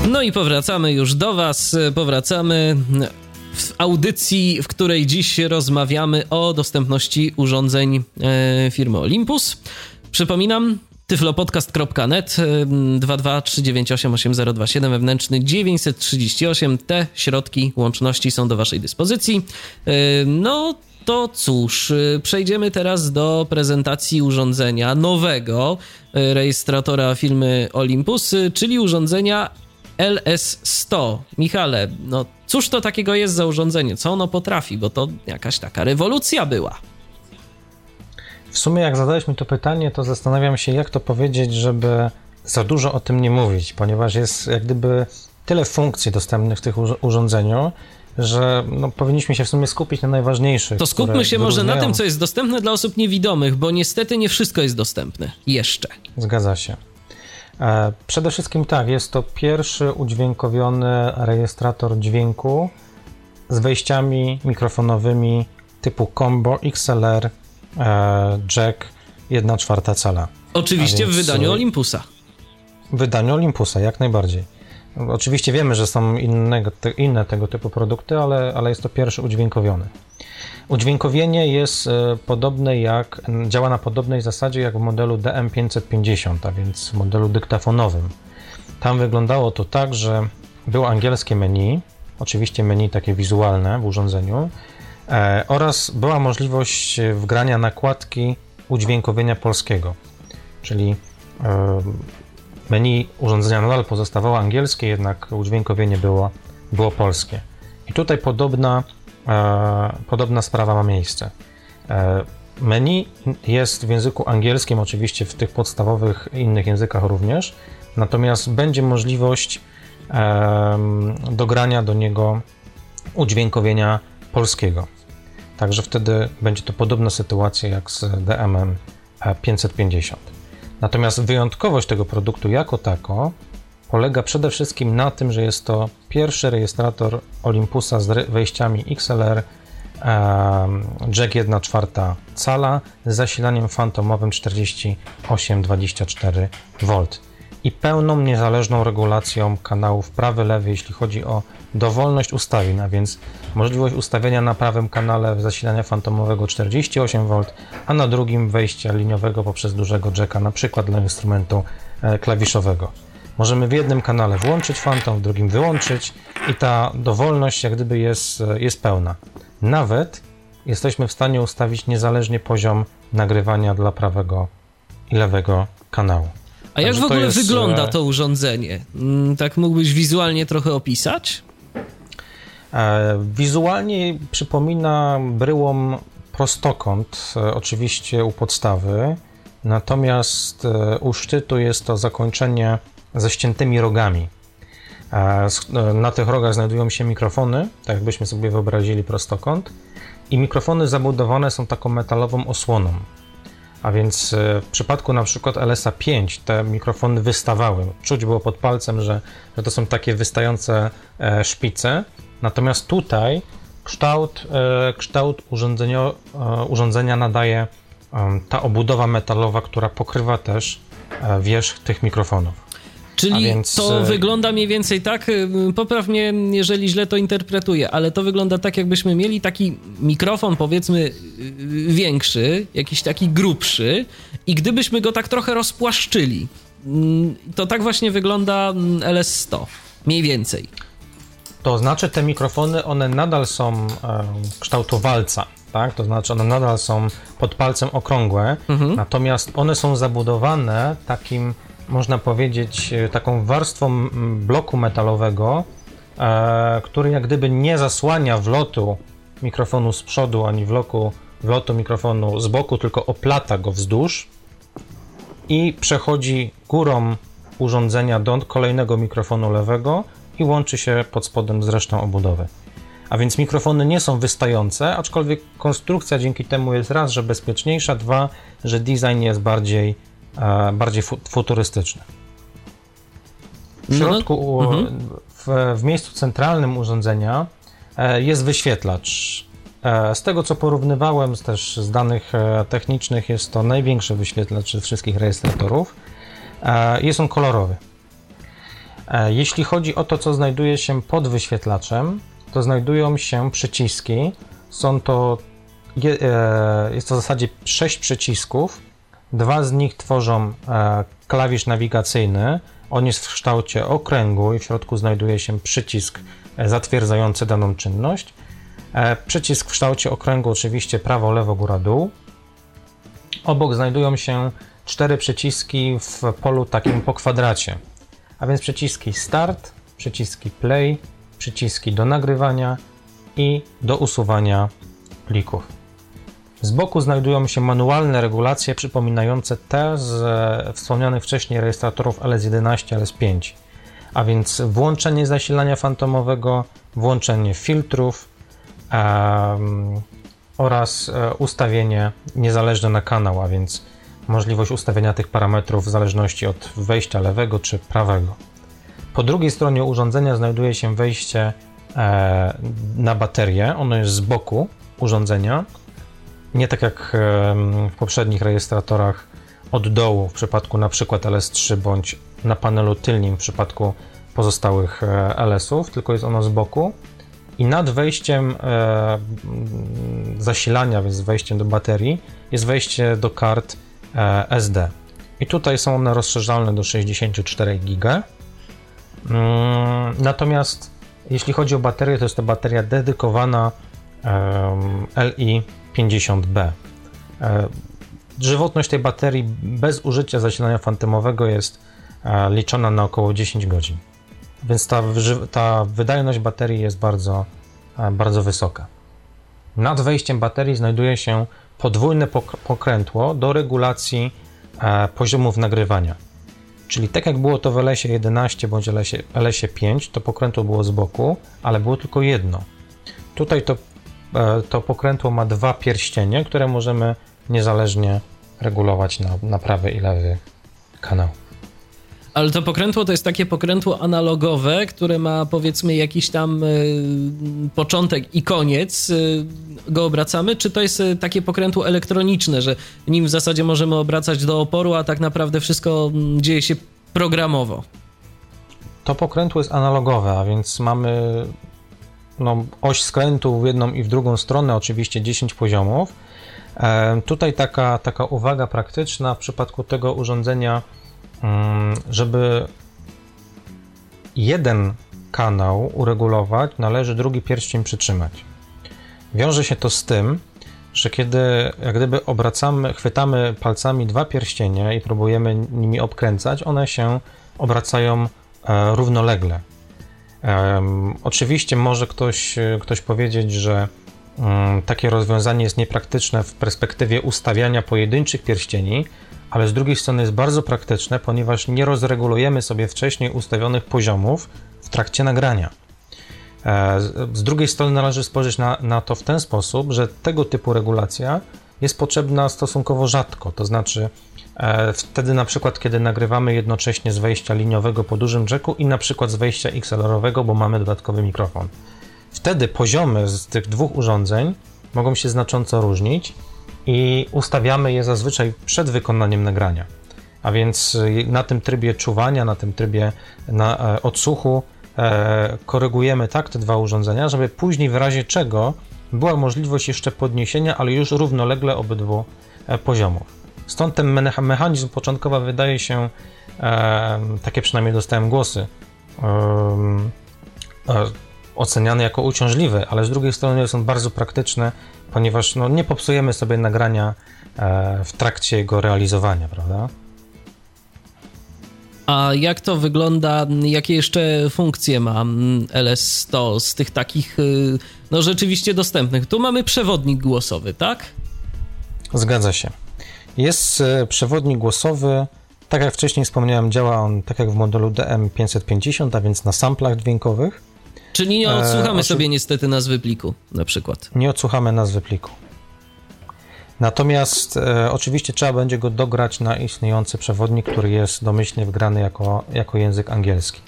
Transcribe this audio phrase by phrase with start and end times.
[0.09, 1.77] No i powracamy już do Was.
[1.95, 2.77] Powracamy
[3.55, 9.57] w audycji, w której dziś rozmawiamy o dostępności urządzeń e, firmy Olympus.
[10.11, 12.37] Przypominam, tyflopodcast.net
[13.01, 16.79] 223988027 wewnętrzny 938.
[16.79, 19.47] Te środki łączności są do Waszej dyspozycji.
[19.87, 19.93] E,
[20.27, 20.75] no
[21.05, 25.79] to cóż, e, przejdziemy teraz do prezentacji urządzenia nowego
[26.13, 29.51] rejestratora firmy Olympus, czyli urządzenia
[29.99, 31.19] LS100.
[31.39, 33.97] Michale, no cóż to takiego jest za urządzenie?
[33.97, 34.79] Co ono potrafi?
[34.79, 36.81] Bo to jakaś taka rewolucja była.
[38.55, 42.11] W sumie, jak zadałeś mi to pytanie, to zastanawiam się, jak to powiedzieć, żeby
[42.45, 45.07] za dużo o tym nie mówić, ponieważ jest jak gdyby
[45.47, 46.75] tyle funkcji dostępnych w tych
[47.05, 47.73] urządzeniu,
[48.19, 50.79] że no, powinniśmy się w sumie skupić na najważniejszych.
[50.79, 54.29] To skupmy się może na tym, co jest dostępne dla osób niewidomych, bo niestety nie
[54.29, 55.31] wszystko jest dostępne.
[55.47, 55.89] Jeszcze.
[56.17, 56.77] Zgadza się.
[57.61, 62.71] E, przede wszystkim tak, jest to pierwszy udźwiękowiony rejestrator dźwięku
[63.49, 65.47] z wejściami mikrofonowymi
[65.83, 67.31] typu combo XLR
[68.57, 68.87] jack
[69.31, 70.29] 1 czwarta cala.
[70.55, 72.03] Oczywiście w wydaniu e, Olympusa.
[72.93, 74.45] W wydaniu Olympusa, jak najbardziej.
[75.09, 79.23] Oczywiście wiemy, że są innego, te, inne tego typu produkty, ale, ale jest to pierwszy
[79.23, 79.85] udźwiękowiony.
[80.69, 86.91] Udźwiękowienie jest e, podobne jak, działa na podobnej zasadzie jak w modelu DM550, a więc
[86.91, 88.09] w modelu dyktafonowym.
[88.81, 90.29] Tam wyglądało to tak, że
[90.67, 91.81] było angielskie menu,
[92.19, 94.51] oczywiście menu takie wizualne w urządzeniu,
[95.09, 98.37] e, oraz była możliwość wgrania nakładki
[98.69, 99.95] udźwiękowienia polskiego,
[100.63, 100.97] czyli
[101.45, 101.81] e,
[102.71, 106.31] Menu urządzenia nadal pozostawało angielskie, jednak udźwiękowienie było,
[106.73, 107.41] było polskie.
[107.89, 108.83] I tutaj podobna,
[109.29, 111.31] e, podobna sprawa ma miejsce.
[111.91, 112.25] E,
[112.61, 113.09] menu
[113.47, 117.55] jest w języku angielskim, oczywiście w tych podstawowych innych językach również,
[117.97, 119.61] natomiast będzie możliwość
[120.11, 120.79] e,
[121.31, 122.41] dogrania do niego
[123.15, 124.01] udźwiękowienia
[124.33, 124.87] polskiego.
[125.65, 128.77] Także wtedy będzie to podobna sytuacja jak z DMM
[129.43, 130.23] 550.
[130.81, 133.33] Natomiast wyjątkowość tego produktu jako tako
[133.91, 139.43] polega przede wszystkim na tym, że jest to pierwszy rejestrator Olympusa z wejściami XLR,
[141.17, 147.07] jack 1,4 cala z zasilaniem fantomowym 48-24V
[147.65, 151.43] i pełną niezależną regulacją kanałów prawy-lewy, jeśli chodzi o
[151.75, 153.19] dowolność ustawień, a więc
[153.55, 157.45] możliwość ustawienia na prawym kanale zasilania fantomowego 48V,
[157.87, 161.65] a na drugim wejścia liniowego poprzez dużego jacka, na przykład dla instrumentu
[162.03, 162.93] e, klawiszowego.
[163.39, 166.15] Możemy w jednym kanale włączyć fantom, w drugim wyłączyć
[166.51, 169.15] i ta dowolność jak gdyby jest, e, jest pełna.
[169.63, 170.21] Nawet
[170.67, 174.49] jesteśmy w stanie ustawić niezależnie poziom nagrywania dla prawego
[175.11, 176.29] i lewego kanału.
[176.75, 177.37] A jak w ogóle jest...
[177.37, 178.81] wygląda e, to urządzenie?
[178.95, 181.43] Mm, tak mógłbyś wizualnie trochę opisać?
[182.75, 185.99] E, wizualnie przypomina bryłom
[186.33, 189.17] prostokąt, e, oczywiście u podstawy,
[189.65, 190.67] natomiast
[191.01, 192.79] u szczytu jest to zakończenie
[193.15, 194.29] ze ściętymi rogami.
[195.95, 199.71] Na tych rogach znajdują się mikrofony, tak jakbyśmy sobie wyobrazili prostokąt,
[200.31, 202.93] i mikrofony zabudowane są taką metalową osłoną.
[203.83, 207.87] A więc e, w przypadku na przykład LSA 5 te mikrofony wystawały.
[208.03, 209.21] Czuć było pod palcem, że,
[209.57, 212.05] że to są takie wystające e, szpice.
[212.45, 213.43] Natomiast tutaj
[213.85, 216.11] kształt, e, kształt urządzenia,
[216.69, 217.67] urządzenia nadaje
[218.49, 220.81] ta obudowa metalowa, która pokrywa też
[221.41, 222.55] wierzch tych mikrofonów.
[223.17, 223.75] Czyli więc...
[223.75, 225.31] to e, wygląda mniej więcej tak,
[225.75, 231.13] popraw mnie, jeżeli źle to interpretuję, ale to wygląda tak, jakbyśmy mieli taki mikrofon, powiedzmy,
[231.89, 234.07] większy, jakiś taki grubszy,
[234.47, 236.47] i gdybyśmy go tak trochę rozpłaszczyli,
[236.87, 239.67] mm, to tak właśnie wygląda mm, LS100,
[240.07, 240.69] mniej więcej.
[241.65, 244.25] To znaczy, te mikrofony, one nadal są e,
[244.61, 245.95] kształtu walca, tak?
[245.95, 247.07] To znaczy, one nadal są
[247.39, 248.95] pod palcem okrągłe, mhm.
[248.95, 251.55] natomiast one są zabudowane takim
[251.89, 255.65] można powiedzieć, e, taką warstwą bloku metalowego,
[256.19, 258.97] e, który jak gdyby nie zasłania wlotu
[259.43, 264.29] mikrofonu z przodu, ani wloku, wlotu mikrofonu z boku, tylko oplata go wzdłuż
[265.49, 267.17] i przechodzi górą
[267.59, 270.05] urządzenia do kolejnego mikrofonu lewego
[270.39, 272.47] i łączy się pod spodem z resztą obudowy.
[273.11, 278.29] A więc mikrofony nie są wystające, aczkolwiek konstrukcja dzięki temu jest raz, że bezpieczniejsza, dwa,
[278.65, 279.95] że design jest bardziej
[280.37, 282.03] E, bardziej futurystyczny.
[283.89, 284.91] W no, środku, no,
[285.29, 287.47] w, w, miejscu centralnym urządzenia
[287.97, 289.45] e, jest wyświetlacz.
[289.83, 292.33] E, z tego co porównywałem, też z danych
[292.69, 295.95] technicznych, jest to największy wyświetlacz wszystkich rejestratorów.
[297.01, 297.77] Jest on kolorowy.
[299.29, 302.21] Jeśli chodzi o to, co znajduje się pod wyświetlaczem,
[302.53, 304.33] to znajdują się przyciski.
[304.71, 305.39] Są to,
[306.93, 308.81] jest to w zasadzie 6 przycisków,
[309.35, 312.61] Dwa z nich tworzą e, klawisz nawigacyjny.
[312.91, 316.21] On jest w kształcie okręgu i w środku znajduje się przycisk
[316.57, 318.35] e, zatwierdzający daną czynność.
[318.93, 322.11] E, przycisk w kształcie okręgu, oczywiście prawo, lewo, góra, dół.
[323.45, 324.51] Obok znajdują się
[324.85, 327.79] cztery przyciski w polu takim po kwadracie,
[328.39, 330.99] a więc przyciski Start, przyciski play,
[331.39, 332.77] przyciski do nagrywania
[333.37, 334.69] i do usuwania
[335.27, 335.67] plików.
[336.61, 343.53] Z boku znajdują się manualne regulacje przypominające te z e, wspomnianych wcześniej rejestratorów LS11, LS5,
[344.15, 346.65] a więc włączenie zasilania fantomowego,
[346.97, 348.29] włączenie filtrów
[348.93, 350.01] um,
[350.59, 353.83] oraz e, ustawienie niezależne na kanał, a więc
[354.29, 358.35] możliwość ustawienia tych parametrów w zależności od wejścia lewego czy prawego.
[359.15, 361.53] Po drugiej stronie urządzenia znajduje się wejście
[361.97, 362.59] e,
[362.97, 363.77] na baterię.
[363.77, 364.69] Ono jest z boku
[365.01, 365.65] urządzenia.
[366.55, 367.17] Nie tak jak
[367.91, 369.27] w poprzednich rejestratorach
[369.73, 373.95] od dołu w przypadku na przykład LS3 bądź na panelu tylnym w przypadku
[374.35, 376.93] pozostałych e, LS-ów, tylko jest ono z boku.
[377.59, 379.19] I nad wejściem e,
[380.39, 382.23] zasilania, więc wejściem do baterii,
[382.53, 383.77] jest wejście do kart e,
[384.51, 384.89] SD.
[385.41, 388.23] I tutaj są one rozszerzalne do 64 GB.
[389.31, 390.91] Mm, natomiast
[391.31, 393.73] jeśli chodzi o baterię, to jest to bateria dedykowana
[395.17, 396.71] LI50B.
[397.41, 397.69] E,
[398.41, 401.79] żywotność tej baterii bez użycia zasilania fantomowego jest
[402.25, 403.97] e, liczona na około 10 godzin.
[404.65, 405.03] Więc ta,
[405.51, 407.45] ta wydajność baterii jest bardzo,
[407.99, 408.87] e, bardzo wysoka.
[409.77, 411.47] Nad wejściem baterii znajduje się
[411.85, 412.27] podwójne
[412.65, 414.31] pokrętło do regulacji
[415.15, 416.15] poziomów nagrywania.
[416.89, 418.89] Czyli tak jak było to w LS 11 bądź
[419.35, 422.61] LS 5, to pokrętło było z boku, ale było tylko jedno.
[423.35, 423.77] Tutaj to,
[424.35, 427.17] e, to pokrętło ma dwa pierścienie, które możemy
[427.51, 428.21] niezależnie
[428.61, 430.37] regulować na, na prawy i lewy
[431.01, 431.29] kanał.
[432.35, 437.03] Ale to pokrętło to jest takie pokrętło analogowe, które ma powiedzmy jakiś tam y,
[437.75, 439.47] początek i koniec, y,
[439.89, 442.77] go obracamy, czy to jest y, takie pokrętło elektroniczne, że
[443.09, 446.77] nim w zasadzie możemy obracać do oporu, a tak naprawdę wszystko dzieje się
[447.13, 447.83] programowo?
[449.05, 451.33] To pokrętło jest analogowe, a więc mamy
[452.39, 456.13] no, oś skrętu w jedną i w drugą stronę, oczywiście 10 poziomów.
[456.77, 460.83] E, tutaj taka, taka uwaga praktyczna w przypadku tego urządzenia
[462.11, 462.69] żeby
[464.37, 464.95] jeden
[465.33, 468.45] kanał uregulować, należy drugi pierścień przytrzymać.
[469.35, 470.39] Wiąże się to z tym,
[470.95, 471.39] że kiedy
[471.85, 477.21] jak gdyby obracamy, chwytamy palcami dwa pierścienie i próbujemy nimi obkręcać, one się
[477.59, 478.29] obracają
[478.65, 479.61] e, równolegle.
[481.25, 483.89] oczywiście może ktoś, ktoś powiedzieć, że
[484.39, 489.05] mm, takie rozwiązanie jest niepraktyczne w perspektywie ustawiania pojedynczych pierścieni,
[489.55, 494.49] ale z drugiej strony jest bardzo praktyczne, ponieważ nie rozregulujemy sobie wcześniej ustawionych poziomów
[494.83, 495.71] w trakcie nagrania.
[496.67, 497.01] E,
[497.33, 501.41] z drugiej strony należy spojrzeć na, na to w ten sposób, że tego typu regulacja
[501.81, 504.09] jest potrzebna stosunkowo rzadko, to znaczy
[504.57, 508.99] e, wtedy na przykład, kiedy nagrywamy jednocześnie z wejścia liniowego po dużym jacku i na
[508.99, 511.69] przykład z wejścia XLR-owego, bo mamy dodatkowy mikrofon.
[512.31, 514.55] Wtedy poziomy z tych dwóch urządzeń
[514.95, 516.35] mogą się znacząco różnić
[516.87, 519.85] i ustawiamy je zazwyczaj przed wykonaniem nagrania.
[520.43, 523.13] A więc y, na tym trybie czuwania, na tym trybie
[523.49, 524.63] na e, odsłuchu
[524.99, 528.75] e, korygujemy tak te dwa urządzenia, żeby później w razie czego
[529.13, 532.25] była możliwość jeszcze podniesienia, ale już równolegle obydwu
[532.67, 533.23] e, poziomów.
[533.67, 536.09] Stąd ten mechanizm początkowo wydaje się,
[537.43, 538.67] takie przynajmniej dostałem głosy,
[541.57, 544.73] oceniany jako uciążliwy, ale z drugiej strony jest on bardzo praktyczny
[545.15, 547.15] ponieważ no, nie popsujemy sobie nagrania
[547.59, 549.89] e, w trakcie jego realizowania, prawda?
[552.07, 555.25] A jak to wygląda, jakie jeszcze funkcje ma
[555.73, 557.79] LS100 z tych takich, y,
[558.11, 559.27] no rzeczywiście dostępnych?
[559.27, 561.05] Tu mamy przewodnik głosowy, tak?
[562.15, 562.71] Zgadza się.
[563.37, 565.27] Jest e, przewodnik głosowy,
[565.69, 569.97] tak jak wcześniej wspomniałem, działa on tak jak w modelu DM550, a więc na samplach
[569.97, 570.74] dźwiękowych.
[571.15, 574.11] Czyli nie odsłuchamy e, sobie niestety nazwy pliku na przykład.
[574.15, 575.31] Nie odsłuchamy nazwy pliku.
[576.81, 582.45] Natomiast e, oczywiście trzeba będzie go dograć na istniejący przewodnik, który jest domyślnie wgrany jako,
[582.53, 583.61] jako język angielski.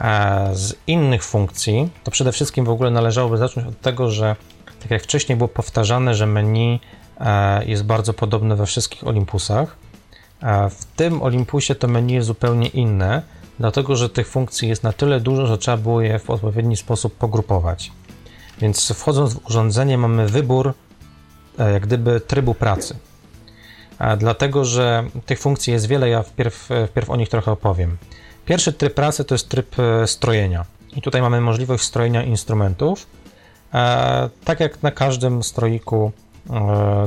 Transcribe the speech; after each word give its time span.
E, 0.00 0.50
z 0.52 0.74
innych 0.86 1.24
funkcji, 1.24 1.90
to 2.04 2.10
przede 2.10 2.32
wszystkim 2.32 2.64
w 2.64 2.70
ogóle 2.70 2.90
należałoby 2.90 3.36
zacząć 3.36 3.66
od 3.66 3.80
tego, 3.80 4.10
że 4.10 4.36
tak 4.82 4.90
jak 4.90 5.02
wcześniej 5.02 5.36
było 5.36 5.48
powtarzane, 5.48 6.14
że 6.14 6.26
menu 6.26 6.80
e, 7.20 7.64
jest 7.64 7.84
bardzo 7.84 8.14
podobne 8.14 8.56
we 8.56 8.66
wszystkich 8.66 9.06
Olympusach. 9.06 9.76
E, 10.42 10.70
w 10.70 10.84
tym 10.84 11.22
Olympusie 11.22 11.74
to 11.74 11.88
menu 11.88 12.14
jest 12.14 12.26
zupełnie 12.26 12.68
inne, 12.68 13.22
dlatego 13.58 13.96
że 13.96 14.08
tych 14.08 14.28
funkcji 14.28 14.68
jest 14.68 14.82
na 14.82 14.92
tyle 14.92 15.20
dużo, 15.20 15.46
że 15.46 15.58
trzeba 15.58 15.76
było 15.76 16.00
je 16.00 16.18
w 16.18 16.30
odpowiedni 16.30 16.76
sposób 16.76 17.14
pogrupować. 17.14 17.92
Więc 18.58 18.92
wchodząc 18.92 19.34
w 19.34 19.46
urządzenie 19.46 19.98
mamy 19.98 20.26
wybór 20.26 20.72
e, 21.58 21.72
jak 21.72 21.86
gdyby 21.86 22.20
trybu 22.20 22.54
pracy. 22.54 22.96
Dlatego, 24.18 24.64
że 24.64 25.04
tych 25.26 25.40
funkcji 25.40 25.72
jest 25.72 25.86
wiele, 25.86 26.08
ja 26.08 26.22
wpierw, 26.22 26.68
wpierw 26.88 27.10
o 27.10 27.16
nich 27.16 27.28
trochę 27.28 27.52
opowiem. 27.52 27.96
Pierwszy 28.44 28.72
tryb 28.72 28.94
pracy 28.94 29.24
to 29.24 29.34
jest 29.34 29.48
tryb 29.48 29.76
e, 29.78 30.06
strojenia. 30.06 30.64
I 30.96 31.02
tutaj 31.02 31.22
mamy 31.22 31.40
możliwość 31.40 31.84
strojenia 31.84 32.22
instrumentów. 32.22 33.06
E, 33.74 34.30
tak 34.44 34.60
jak 34.60 34.82
na 34.82 34.90
każdym 34.90 35.42
stroiku 35.42 36.12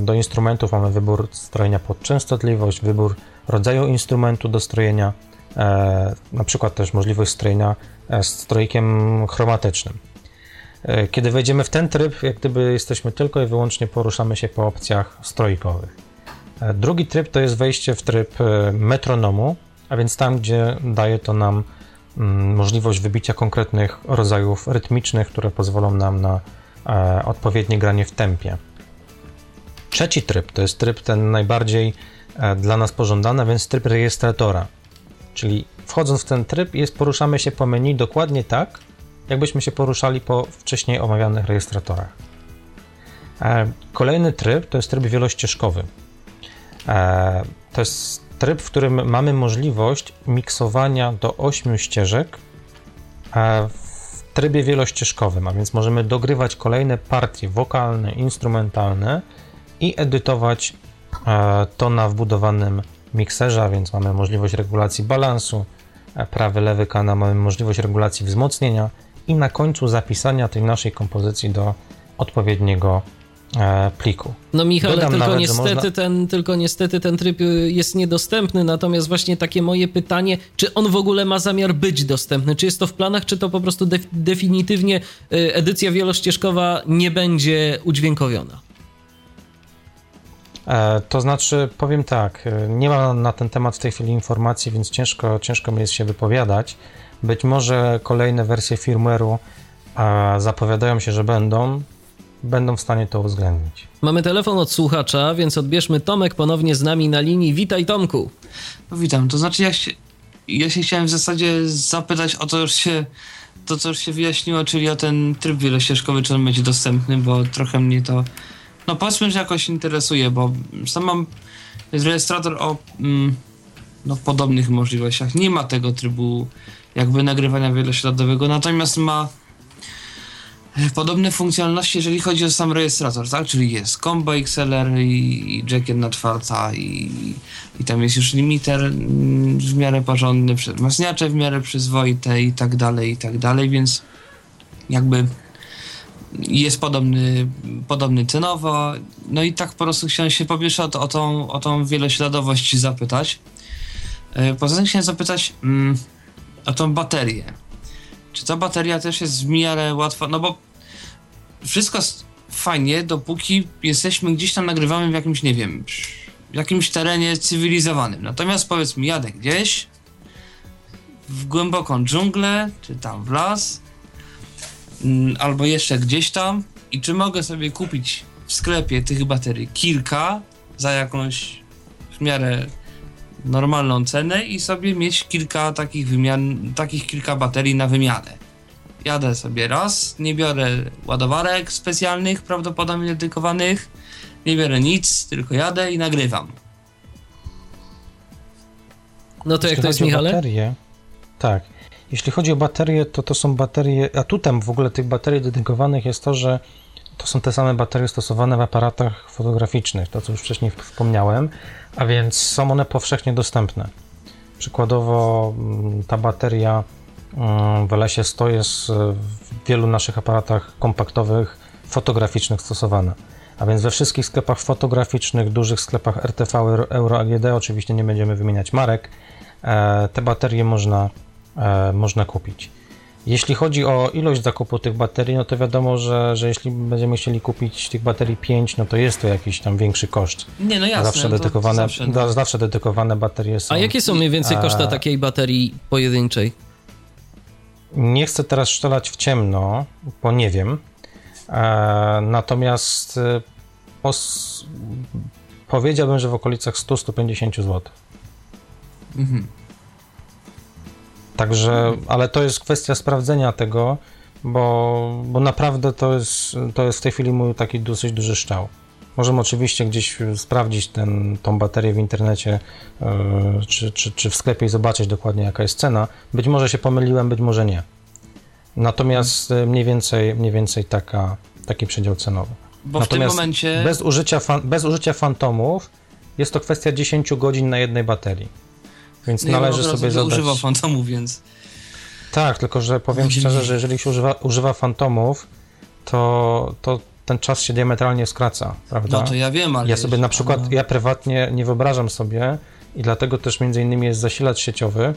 do 0.02 0.14
instrumentów 0.14 0.72
mamy 0.72 0.91
wybór 0.91 1.28
strojenia 1.32 1.80
pod 1.80 2.02
częstotliwość, 2.02 2.82
wybór 2.82 3.15
rodzaju 3.48 3.88
instrumentu 3.88 4.48
do 4.48 4.60
strojenia, 4.60 5.07
e, 5.07 5.36
na 6.34 6.44
przykład 6.45 6.76
też 6.76 6.94
możliwość 6.94 7.32
strojenia 7.32 7.76
e, 8.10 8.24
strojkiem 8.24 9.28
chromatycznym. 9.28 9.98
E, 10.84 11.07
kiedy 11.07 11.32
wejdziemy 11.32 11.64
w 11.64 11.69
ten 11.69 11.90
tryb, 11.90 12.24
jak 12.24 12.36
gdyby 12.36 12.74
jesteśmy 12.74 13.11
tylko 13.11 13.41
i 13.41 13.45
wyłącznie 13.45 13.88
poruszamy 13.88 14.36
się 14.36 14.48
po 14.48 14.68
opcjach 14.68 15.18
strojkowych. 15.22 15.95
E, 16.61 16.74
drugi 16.74 17.06
tryb 17.06 17.28
to 17.28 17.40
jest 17.40 17.57
wejście 17.57 17.95
w 17.95 18.02
tryb 18.02 18.41
e, 18.41 18.72
metronomu, 18.72 19.56
a 19.90 19.98
więc 19.98 20.18
tam, 20.18 20.38
gdzie 20.38 20.78
daje 20.84 21.19
to 21.19 21.34
nam 21.34 21.64
mm, 22.18 22.56
możliwość 22.56 22.99
wybicia 22.99 23.34
konkretnych 23.34 23.99
rodzajów 24.06 24.68
rytmicznych, 24.68 25.28
które 25.28 25.52
pozwolą 25.52 25.94
nam 25.94 26.22
na 26.22 26.40
e, 26.86 27.26
odpowiednie 27.26 27.80
granie 27.80 28.06
w 28.06 28.11
tempie. 28.11 28.57
Trzeci 29.90 30.22
tryb 30.22 30.52
to 30.52 30.61
jest 30.61 30.78
tryb 30.78 31.02
ten 31.02 31.32
najbardziej 31.32 31.94
e, 32.36 32.56
dla 32.56 32.78
nas 32.78 32.91
pożądany, 32.91 33.41
a 33.41 33.45
więc 33.45 33.68
tryb 33.68 33.86
rejestratora. 33.86 34.68
Czyli 35.38 35.65
wchodząc 35.85 36.22
w 36.22 36.26
ten 36.26 36.45
tryb, 36.45 36.76
jest, 36.76 36.97
poruszamy 36.97 37.39
się 37.39 37.51
po 37.51 37.65
menu 37.65 37.95
dokładnie 37.95 38.43
tak, 38.43 38.80
jakbyśmy 39.30 39.61
się 39.61 39.72
poruszali 39.72 40.22
po 40.22 40.45
wcześniej 40.45 40.99
omawianych 40.99 41.45
rejestratorach. 41.45 42.14
E, 43.41 43.72
kolejny 43.93 44.34
tryb 44.34 44.69
to 44.69 44.77
jest 44.77 44.89
tryb 44.89 45.03
wielościeżkowy. 45.03 45.84
E, 46.88 47.43
to 47.73 47.81
jest 47.81 48.22
tryb, 48.39 48.61
w 48.61 48.65
którym 48.65 49.09
mamy 49.09 49.34
możliwość 49.34 50.14
miksowania 50.27 51.14
do 51.14 51.38
8 51.38 51.77
ścieżek 51.77 52.38
e, 53.35 53.69
w 53.69 54.23
trybie 54.34 54.64
wielościeżkowym, 54.64 55.47
a 55.47 55.53
więc 55.53 55.73
możemy 55.73 56.03
dogrywać 56.03 56.55
kolejne 56.55 56.97
partie 56.97 57.49
wokalne, 57.49 58.11
instrumentalne 58.11 59.22
i 59.80 59.93
edytować 59.97 60.73
to 61.77 61.89
na 61.89 62.09
wbudowanym 62.09 62.81
mikserze, 63.14 63.64
a 63.64 63.70
więc 63.70 63.94
mamy 63.94 64.14
możliwość 64.14 64.54
regulacji 64.54 65.04
balansu, 65.04 65.66
e, 66.16 66.26
prawy, 66.26 66.62
lewy 66.62 66.86
kanał, 66.88 67.16
mamy 67.16 67.36
możliwość 67.36 67.80
regulacji 67.80 68.26
wzmocnienia 68.26 68.90
i 69.28 69.36
na 69.36 69.50
końcu 69.50 69.88
zapisania 69.88 70.48
tej 70.48 70.62
naszej 70.62 70.92
kompozycji 70.92 71.50
do 71.50 71.74
odpowiedniego 72.18 73.02
e, 73.58 73.92
pliku. 73.98 74.34
No 74.54 74.66
Michał, 74.66 74.92
tylko, 74.94 75.18
nawet, 75.18 75.40
niestety 75.40 75.76
można- 75.76 75.92
ten, 75.92 76.28
tylko 76.28 76.56
niestety 76.56 77.00
ten 77.00 77.18
tryb 77.18 77.42
y, 77.42 77.72
jest 77.72 77.96
niedostępny, 77.96 78.64
natomiast 78.64 79.08
właśnie 79.08 79.38
takie 79.38 79.62
moje 79.62 79.88
pytanie, 79.88 80.38
czy 80.56 80.74
on 80.74 80.92
w 80.92 80.96
ogóle 80.96 81.26
ma 81.26 81.40
zamiar 81.40 81.74
być 81.74 82.06
dostępny? 82.06 82.56
Czy 82.56 82.66
jest 82.66 82.80
to 82.80 82.88
w 82.88 82.94
planach, 82.94 83.26
czy 83.26 83.38
to 83.38 83.50
po 83.50 83.62
prostu 83.62 83.86
def- 83.86 84.08
definitywnie 84.12 85.02
y, 85.34 85.54
edycja 85.54 85.92
wielościeżkowa 85.92 86.82
nie 86.88 87.12
będzie 87.12 87.80
udźwiękowiona? 87.84 88.60
E, 90.68 91.02
To 91.10 91.22
znaczy, 91.22 91.69
powiem 91.77 92.03
tak, 92.03 92.48
e, 92.48 92.68
nie 92.68 92.89
ma 92.89 93.14
na 93.14 93.34
ten 93.34 93.49
temat 93.49 93.76
w 93.76 93.80
tej 93.80 93.91
chwili 93.91 94.11
informacji, 94.11 94.72
więc 94.72 94.89
ciężko, 94.89 95.39
ciężko 95.39 95.72
mi 95.72 95.80
jest 95.80 95.94
się 95.94 96.06
wypowiadać. 96.06 96.77
Być 97.23 97.44
może 97.44 97.99
kolejne 98.03 98.45
wersje 98.45 98.77
firmware'u 98.77 99.38
zapowiadają 100.38 100.99
się, 100.99 101.11
że 101.11 101.23
będą, 101.23 101.81
będą 102.44 102.76
w 102.77 102.81
stanie 102.81 103.07
to 103.07 103.19
uwzględnić. 103.19 103.88
Mamy 104.02 104.23
telefon 104.23 104.57
od 104.57 104.72
słuchacza, 104.72 105.35
więc 105.35 105.57
odbierzmy 105.57 105.99
Tomek 105.99 106.35
ponownie 106.35 106.76
z 106.76 106.81
nami 106.84 107.10
na 107.10 107.19
linii. 107.19 107.53
Witaj 107.53 107.85
Tomku. 107.85 108.30
No 108.91 108.98
witam, 108.98 109.27
to 109.30 109.38
znaczy 109.38 109.64
ja 109.64 109.73
się, 109.73 109.91
ja 110.48 110.69
się 110.69 110.81
chciałem 110.81 111.06
w 111.06 111.10
zasadzie 111.10 111.69
zapytać 111.69 112.35
o 112.35 112.48
to, 112.48 112.57
już 112.60 112.73
się, 112.73 113.06
to 113.65 113.77
co 113.77 113.89
już 113.89 113.99
się 113.99 114.11
wyjaśniło, 114.11 114.65
czyli 114.65 114.89
o 114.89 114.95
ten 114.95 115.35
tryb 115.35 115.57
wielościeżkowy, 115.57 116.22
czy 116.22 116.35
on 116.35 116.45
będzie 116.45 116.64
dostępny, 116.64 117.18
bo 117.18 117.44
trochę 117.44 117.80
mnie 117.80 118.02
to, 118.02 118.23
no 118.88 118.95
powiedzmy, 118.95 119.31
że 119.31 119.39
jakoś 119.39 119.69
interesuje, 119.69 120.31
bo 120.31 120.51
sam 120.85 121.03
mam 121.03 121.26
jest 121.91 122.05
rejestrator 122.05 122.57
o 122.59 122.77
mm, 122.99 123.35
no, 124.05 124.15
podobnych 124.15 124.69
możliwościach. 124.69 125.35
Nie 125.35 125.49
ma 125.49 125.64
tego 125.64 125.91
trybu 125.91 126.47
jakby 126.95 127.23
nagrywania 127.23 127.73
wielośladowego, 127.73 128.47
natomiast 128.47 128.97
ma 128.97 129.30
e, 130.77 130.89
podobne 130.89 131.31
funkcjonalności, 131.31 131.97
jeżeli 131.97 132.19
chodzi 132.19 132.45
o 132.45 132.51
sam 132.51 132.72
rejestrator, 132.72 133.30
tak? 133.30 133.47
Czyli 133.47 133.72
jest 133.72 133.97
combo 133.97 134.35
XLR 134.35 134.97
i, 134.99 135.55
i 135.55 135.64
jack 135.72 135.85
1.4 135.85 136.76
i, 136.76 137.11
i 137.80 137.84
tam 137.84 138.03
jest 138.03 138.15
już 138.15 138.34
limiter 138.34 138.84
mm, 138.84 139.57
w 139.57 139.76
miarę 139.76 140.01
porządny, 140.01 140.55
wzmacniacze 140.55 141.30
w 141.30 141.34
miarę 141.34 141.61
przyzwoite 141.61 142.41
i 142.41 142.53
tak 142.53 142.76
dalej, 142.76 143.11
i 143.11 143.18
tak 143.18 143.38
dalej, 143.38 143.69
więc 143.69 144.01
jakby 144.89 145.27
jest 146.40 146.82
podobny, 146.82 147.48
podobny 147.88 148.26
cenowo. 148.26 148.94
No 149.30 149.44
i 149.44 149.54
tak 149.54 149.74
po 149.74 149.84
prostu 149.84 150.08
chciałem 150.08 150.32
się 150.32 150.45
po 150.45 150.58
pierwsze 150.58 150.84
o, 150.84 150.99
o, 150.99 151.08
tą, 151.08 151.52
o 151.52 151.60
tą 151.60 151.86
wielośladowość 151.86 152.76
zapytać. 152.76 153.40
E, 154.34 154.54
Poza 154.54 154.76
tym 154.76 154.86
chciałem 154.86 155.04
zapytać 155.04 155.54
mm, 155.64 155.98
o 156.66 156.74
tą 156.74 156.94
baterię. 156.94 157.54
Czy 158.34 158.45
ta 158.45 158.58
bateria 158.58 158.99
też 158.99 159.22
jest 159.22 159.45
w 159.45 159.49
miarę 159.49 159.95
łatwa? 159.95 160.28
No 160.28 160.40
bo 160.40 160.58
wszystko 161.66 161.99
fajnie, 162.52 163.04
dopóki 163.04 163.68
jesteśmy 163.84 164.36
gdzieś 164.36 164.54
tam 164.54 164.66
nagrywamy 164.66 165.10
w 165.12 165.14
jakimś, 165.14 165.44
nie 165.44 165.54
wiem, 165.54 165.84
w 166.52 166.56
jakimś 166.56 166.90
terenie 166.90 167.38
cywilizowanym. 167.38 168.24
Natomiast 168.24 168.70
powiedzmy, 168.70 169.06
jadę 169.06 169.32
gdzieś 169.32 169.88
w 171.30 171.45
głęboką 171.45 172.06
dżunglę, 172.06 172.70
czy 172.82 172.95
tam 172.95 173.24
w 173.24 173.32
las, 173.32 173.82
albo 175.40 175.65
jeszcze 175.65 175.99
gdzieś 175.99 176.32
tam 176.32 176.64
i 176.91 177.02
czy 177.02 177.14
mogę 177.14 177.44
sobie 177.44 177.72
kupić 177.72 178.24
w 178.48 178.53
sklepie 178.53 179.02
tych 179.02 179.26
baterii 179.26 179.68
kilka 179.68 180.41
za 180.78 180.91
jakąś 180.91 181.60
w 182.18 182.22
miarę 182.22 182.65
normalną 183.45 184.06
cenę 184.06 184.44
i 184.44 184.60
sobie 184.60 184.95
mieć 184.95 185.28
kilka 185.28 185.74
takich 185.74 186.07
wymian, 186.07 186.74
takich 186.76 187.07
kilka 187.07 187.36
baterii 187.36 187.76
na 187.76 187.88
wymianę. 187.88 188.38
Jadę 189.06 189.36
sobie 189.36 189.68
raz, 189.68 190.15
nie 190.19 190.36
biorę 190.36 190.69
ładowarek 191.06 191.72
specjalnych, 191.72 192.41
prawdopodobnie 192.41 193.07
dedykowanych, 193.07 193.90
nie 194.45 194.57
biorę 194.57 194.80
nic, 194.80 195.28
tylko 195.28 195.53
jadę 195.53 195.91
i 195.91 195.98
nagrywam. 195.98 196.52
No 199.45 199.57
to 199.57 199.68
jak 199.68 199.80
to 199.80 199.88
jest, 199.88 200.02
Michale? 200.02 200.32
Baterie, 200.32 200.74
tak. 201.40 201.64
Jeśli 202.12 202.32
chodzi 202.32 202.52
o 202.52 202.56
baterie, 202.56 203.06
to 203.06 203.24
to 203.24 203.34
są 203.34 203.56
baterie. 203.56 204.10
Atutem 204.16 204.62
w 204.62 204.70
ogóle 204.70 204.90
tych 204.90 205.06
baterii 205.06 205.42
dedykowanych 205.42 206.06
jest 206.06 206.24
to, 206.24 206.34
że 206.34 206.60
to 207.18 207.28
są 207.28 207.42
te 207.42 207.52
same 207.52 207.74
baterie 207.74 208.08
stosowane 208.08 208.58
w 208.58 208.62
aparatach 208.62 209.30
fotograficznych, 209.30 210.10
to 210.10 210.22
co 210.22 210.32
już 210.32 210.42
wcześniej 210.42 210.72
wspomniałem, 210.72 211.50
a 211.96 212.06
więc 212.06 212.36
są 212.36 212.72
one 212.72 212.86
powszechnie 212.86 213.34
dostępne. 213.34 213.90
Przykładowo 214.58 215.54
mm, 215.58 216.04
ta 216.04 216.18
bateria 216.18 216.84
mm, 217.38 217.88
w 217.88 217.92
LS100 217.92 218.48
jest 218.48 218.90
e, 218.90 218.94
w 218.94 219.68
wielu 219.68 219.88
naszych 219.88 220.18
aparatach 220.18 220.72
kompaktowych, 220.80 221.58
fotograficznych 221.88 222.62
stosowana. 222.62 223.14
A 223.60 223.66
więc 223.66 223.82
we 223.82 223.92
wszystkich 223.92 224.26
sklepach 224.26 224.60
fotograficznych, 224.60 225.50
dużych 225.50 225.82
sklepach 225.82 226.26
RTV, 226.26 226.58
Euro- 226.90 227.20
AGD, 227.20 227.46
oczywiście 227.46 227.94
nie 227.94 228.04
będziemy 228.04 228.36
wymieniać 228.36 228.74
marek, 228.74 229.10
e, 229.64 230.10
te 230.14 230.22
baterie 230.22 230.64
można, 230.64 231.10
można 231.94 232.26
kupić. 232.26 232.70
Jeśli 233.28 233.56
chodzi 233.56 233.86
o 233.86 234.10
ilość 234.14 234.44
zakupu 234.44 234.80
tych 234.80 234.94
baterii, 234.94 235.36
no 235.36 235.46
to 235.46 235.58
wiadomo, 235.58 235.98
że, 235.98 236.36
że 236.36 236.48
jeśli 236.48 236.72
będziemy 236.72 237.18
chcieli 237.18 237.42
kupić 237.42 237.90
tych 237.90 238.02
baterii 238.02 238.38
5, 238.38 238.78
no 238.78 238.86
to 238.86 238.98
jest 238.98 239.22
to 239.22 239.28
jakiś 239.28 239.60
tam 239.60 239.78
większy 239.78 240.08
koszt. 240.08 240.46
Nie, 240.60 240.80
no 240.80 240.88
jasne. 240.88 241.06
zawsze, 241.06 241.30
dedykowane, 241.30 241.76
zawsze, 241.76 242.08
da, 242.08 242.34
zawsze 242.34 242.58
dedykowane 242.58 243.16
baterie 243.16 243.60
są. 243.60 243.76
A 243.76 243.78
jakie 243.78 244.02
są 244.02 244.16
mniej 244.16 244.30
więcej 244.30 244.58
koszta 244.58 244.84
A- 244.84 244.88
takiej 244.88 245.18
baterii 245.18 245.74
pojedynczej? 245.90 246.52
Nie 247.94 248.26
chcę 248.26 248.44
teraz 248.44 248.70
strzelać 248.70 249.10
w 249.10 249.16
ciemno, 249.16 249.86
bo 250.24 250.32
nie 250.32 250.50
wiem. 250.50 250.78
E, 251.50 252.20
natomiast 252.22 253.18
e, 253.18 253.42
pos, 254.02 254.66
powiedziałbym, 255.68 256.20
że 256.20 256.30
w 256.30 256.34
okolicach 256.34 256.76
100-150 256.76 257.56
zł. 257.56 257.82
Mhm. 259.18 259.48
Także, 261.38 261.93
ale 262.07 262.30
to 262.30 262.43
jest 262.43 262.59
kwestia 262.59 262.95
sprawdzenia 262.95 263.51
tego, 263.51 263.97
bo, 264.43 265.23
bo 265.26 265.39
naprawdę 265.39 265.93
to 265.93 266.14
jest, 266.14 266.55
to 266.73 266.84
jest 266.84 266.99
w 266.99 267.01
tej 267.01 267.11
chwili 267.11 267.31
mój 267.31 267.55
taki 267.55 267.80
dosyć 267.80 268.11
duży 268.11 268.35
szczał. 268.35 268.68
Możemy 269.18 269.41
oczywiście 269.41 269.85
gdzieś 269.85 270.18
sprawdzić 270.35 270.88
ten, 270.88 271.38
tą 271.43 271.59
baterię 271.59 271.93
w 271.93 271.97
internecie 271.97 272.59
e, 273.01 273.61
czy, 273.68 273.91
czy, 273.91 274.11
czy 274.11 274.30
w 274.30 274.35
sklepie 274.35 274.65
i 274.65 274.69
zobaczyć 274.69 275.07
dokładnie 275.07 275.43
jaka 275.43 275.64
jest 275.64 275.80
cena. 275.80 276.07
Być 276.34 276.47
może 276.47 276.69
się 276.69 276.77
pomyliłem, 276.77 277.30
być 277.30 277.39
może 277.39 277.65
nie. 277.65 277.84
Natomiast 278.76 279.51
e, 279.51 279.65
mniej 279.65 279.84
więcej, 279.84 280.35
mniej 280.35 280.51
więcej 280.51 280.85
taka, 280.85 281.38
taki 281.65 281.88
przedział 281.88 282.15
cenowy. 282.15 282.51
Bo 282.85 282.99
w 282.99 283.07
tym 283.07 283.19
Natomiast 283.19 283.35
momencie... 283.35 283.81
Bez 283.84 284.01
użycia, 284.01 284.39
fan, 284.39 284.61
bez 284.64 284.85
użycia 284.85 285.14
fantomów 285.14 285.89
jest 286.38 286.53
to 286.53 286.59
kwestia 286.59 286.91
10 286.91 287.34
godzin 287.34 287.69
na 287.69 287.77
jednej 287.77 288.03
baterii. 288.03 288.66
Więc 289.28 289.44
no 289.44 289.52
ja 289.52 289.60
należy 289.60 289.84
razu 289.84 289.98
sobie 289.98 290.12
zadać... 290.12 290.34
używał 290.34 290.56
fantomu, 290.56 291.04
więc... 291.04 291.41
Tak, 292.32 292.58
tylko 292.58 292.82
że 292.82 292.99
powiem 292.99 293.24
Będzie 293.24 293.40
szczerze, 293.40 293.64
że 293.64 293.74
jeżeli 293.74 293.98
się 293.98 294.10
używa, 294.10 294.32
używa 294.32 294.74
fantomów, 294.74 295.48
to, 296.06 296.76
to 296.82 296.99
ten 297.26 297.40
czas 297.40 297.62
się 297.62 297.74
diametralnie 297.74 298.26
skraca, 298.26 298.76
prawda? 298.90 299.20
No 299.20 299.28
to 299.28 299.36
ja 299.36 299.52
wiem, 299.52 299.76
ale... 299.76 299.90
ja 299.90 299.98
sobie 299.98 300.18
na 300.18 300.30
przykład, 300.30 300.64
no. 300.64 300.68
ja 300.72 300.84
prywatnie 300.84 301.49
nie 301.52 301.66
wyobrażam 301.66 302.10
sobie 302.10 302.58
i 302.95 303.02
dlatego 303.02 303.38
też 303.38 303.60
między 303.60 303.82
innymi 303.82 304.08
jest 304.08 304.20
zasilacz 304.20 304.60
sieciowy, 304.60 305.14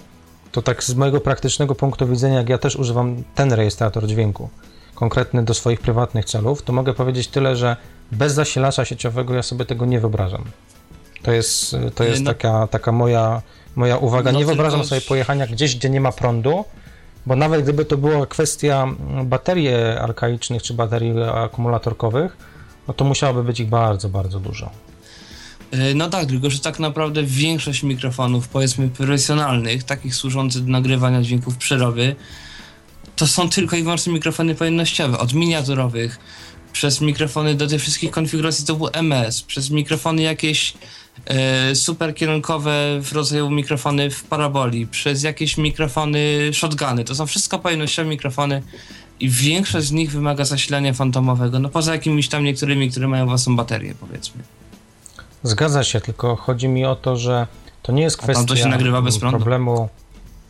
to 0.52 0.62
tak 0.62 0.84
z 0.84 0.94
mojego 0.94 1.20
praktycznego 1.20 1.74
punktu 1.74 2.06
widzenia, 2.06 2.36
jak 2.36 2.48
ja 2.48 2.58
też 2.58 2.76
używam 2.76 3.22
ten 3.34 3.52
rejestrator 3.52 4.06
dźwięku, 4.06 4.48
konkretny 4.94 5.44
do 5.44 5.54
swoich 5.54 5.80
prywatnych 5.80 6.24
celów, 6.24 6.62
to 6.62 6.72
mogę 6.72 6.94
powiedzieć 6.94 7.28
tyle, 7.28 7.56
że 7.56 7.76
bez 8.12 8.32
zasilacza 8.32 8.84
sieciowego 8.84 9.34
ja 9.34 9.42
sobie 9.42 9.64
tego 9.64 9.86
nie 9.86 10.00
wyobrażam. 10.00 10.44
To 11.22 11.32
jest, 11.32 11.76
to 11.94 12.04
jest 12.04 12.22
no, 12.22 12.30
taka, 12.30 12.66
taka 12.66 12.92
moja, 12.92 13.42
moja 13.76 13.96
uwaga. 13.96 14.32
No 14.32 14.38
nie 14.38 14.46
wyobrażam 14.46 14.84
sobie 14.84 15.00
pojechania 15.00 15.46
gdzieś, 15.46 15.76
gdzie 15.76 15.90
nie 15.90 16.00
ma 16.00 16.12
prądu, 16.12 16.64
bo 17.26 17.36
nawet 17.36 17.62
gdyby 17.62 17.84
to 17.84 17.96
była 17.96 18.26
kwestia 18.26 18.86
baterii 19.24 19.68
arkaicznych 20.00 20.62
czy 20.62 20.74
baterii 20.74 21.12
akumulatorkowych, 21.22 22.36
no 22.88 22.94
to 22.94 23.04
musiałoby 23.04 23.44
być 23.44 23.60
ich 23.60 23.68
bardzo, 23.68 24.08
bardzo 24.08 24.40
dużo. 24.40 24.70
E, 25.70 25.94
no 25.94 26.10
tak, 26.10 26.26
tylko 26.26 26.50
że 26.50 26.58
tak 26.58 26.78
naprawdę 26.78 27.22
większość 27.22 27.82
mikrofonów, 27.82 28.48
powiedzmy 28.48 28.88
profesjonalnych, 28.88 29.84
takich 29.84 30.14
służących 30.14 30.64
do 30.64 30.70
nagrywania 30.70 31.22
dźwięków 31.22 31.56
przeroby, 31.56 32.16
to 33.16 33.26
są 33.26 33.50
tylko 33.50 33.76
i 33.76 33.82
wyłącznie 33.82 34.12
mikrofony 34.12 34.54
pojemnościowe, 34.54 35.18
od 35.18 35.32
miniaturowych, 35.32 36.18
przez 36.72 37.00
mikrofony 37.00 37.54
do 37.54 37.66
tych 37.66 37.80
wszystkich 37.80 38.10
konfiguracji 38.10 38.66
typu 38.66 38.88
MS, 38.92 39.42
przez 39.42 39.70
mikrofony 39.70 40.22
jakieś 40.22 40.74
super 41.74 42.14
kierunkowe 42.14 43.00
w 43.02 43.12
rodzaju 43.12 43.50
mikrofony 43.50 44.10
w 44.10 44.24
paraboli, 44.24 44.86
przez 44.86 45.22
jakieś 45.22 45.56
mikrofony 45.56 46.50
shotguny. 46.52 47.04
To 47.04 47.14
są 47.14 47.26
wszystko 47.26 47.58
pojemnościowe 47.58 48.08
mikrofony 48.08 48.62
i 49.20 49.28
większość 49.28 49.86
z 49.86 49.92
nich 49.92 50.10
wymaga 50.10 50.44
zasilania 50.44 50.92
fantomowego, 50.92 51.58
no 51.58 51.68
poza 51.68 51.92
jakimiś 51.92 52.28
tam 52.28 52.44
niektórymi, 52.44 52.90
które 52.90 53.08
mają 53.08 53.26
własną 53.26 53.56
baterię, 53.56 53.94
powiedzmy. 54.00 54.42
Zgadza 55.42 55.84
się, 55.84 56.00
tylko 56.00 56.36
chodzi 56.36 56.68
mi 56.68 56.84
o 56.84 56.96
to, 56.96 57.16
że 57.16 57.46
to 57.82 57.92
nie 57.92 58.02
jest 58.02 58.16
kwestia 58.16 58.44
to 58.44 58.56
się 58.56 58.68
nagrywa 58.68 59.02
bez 59.02 59.18
prądu. 59.18 59.38
problemu. 59.38 59.88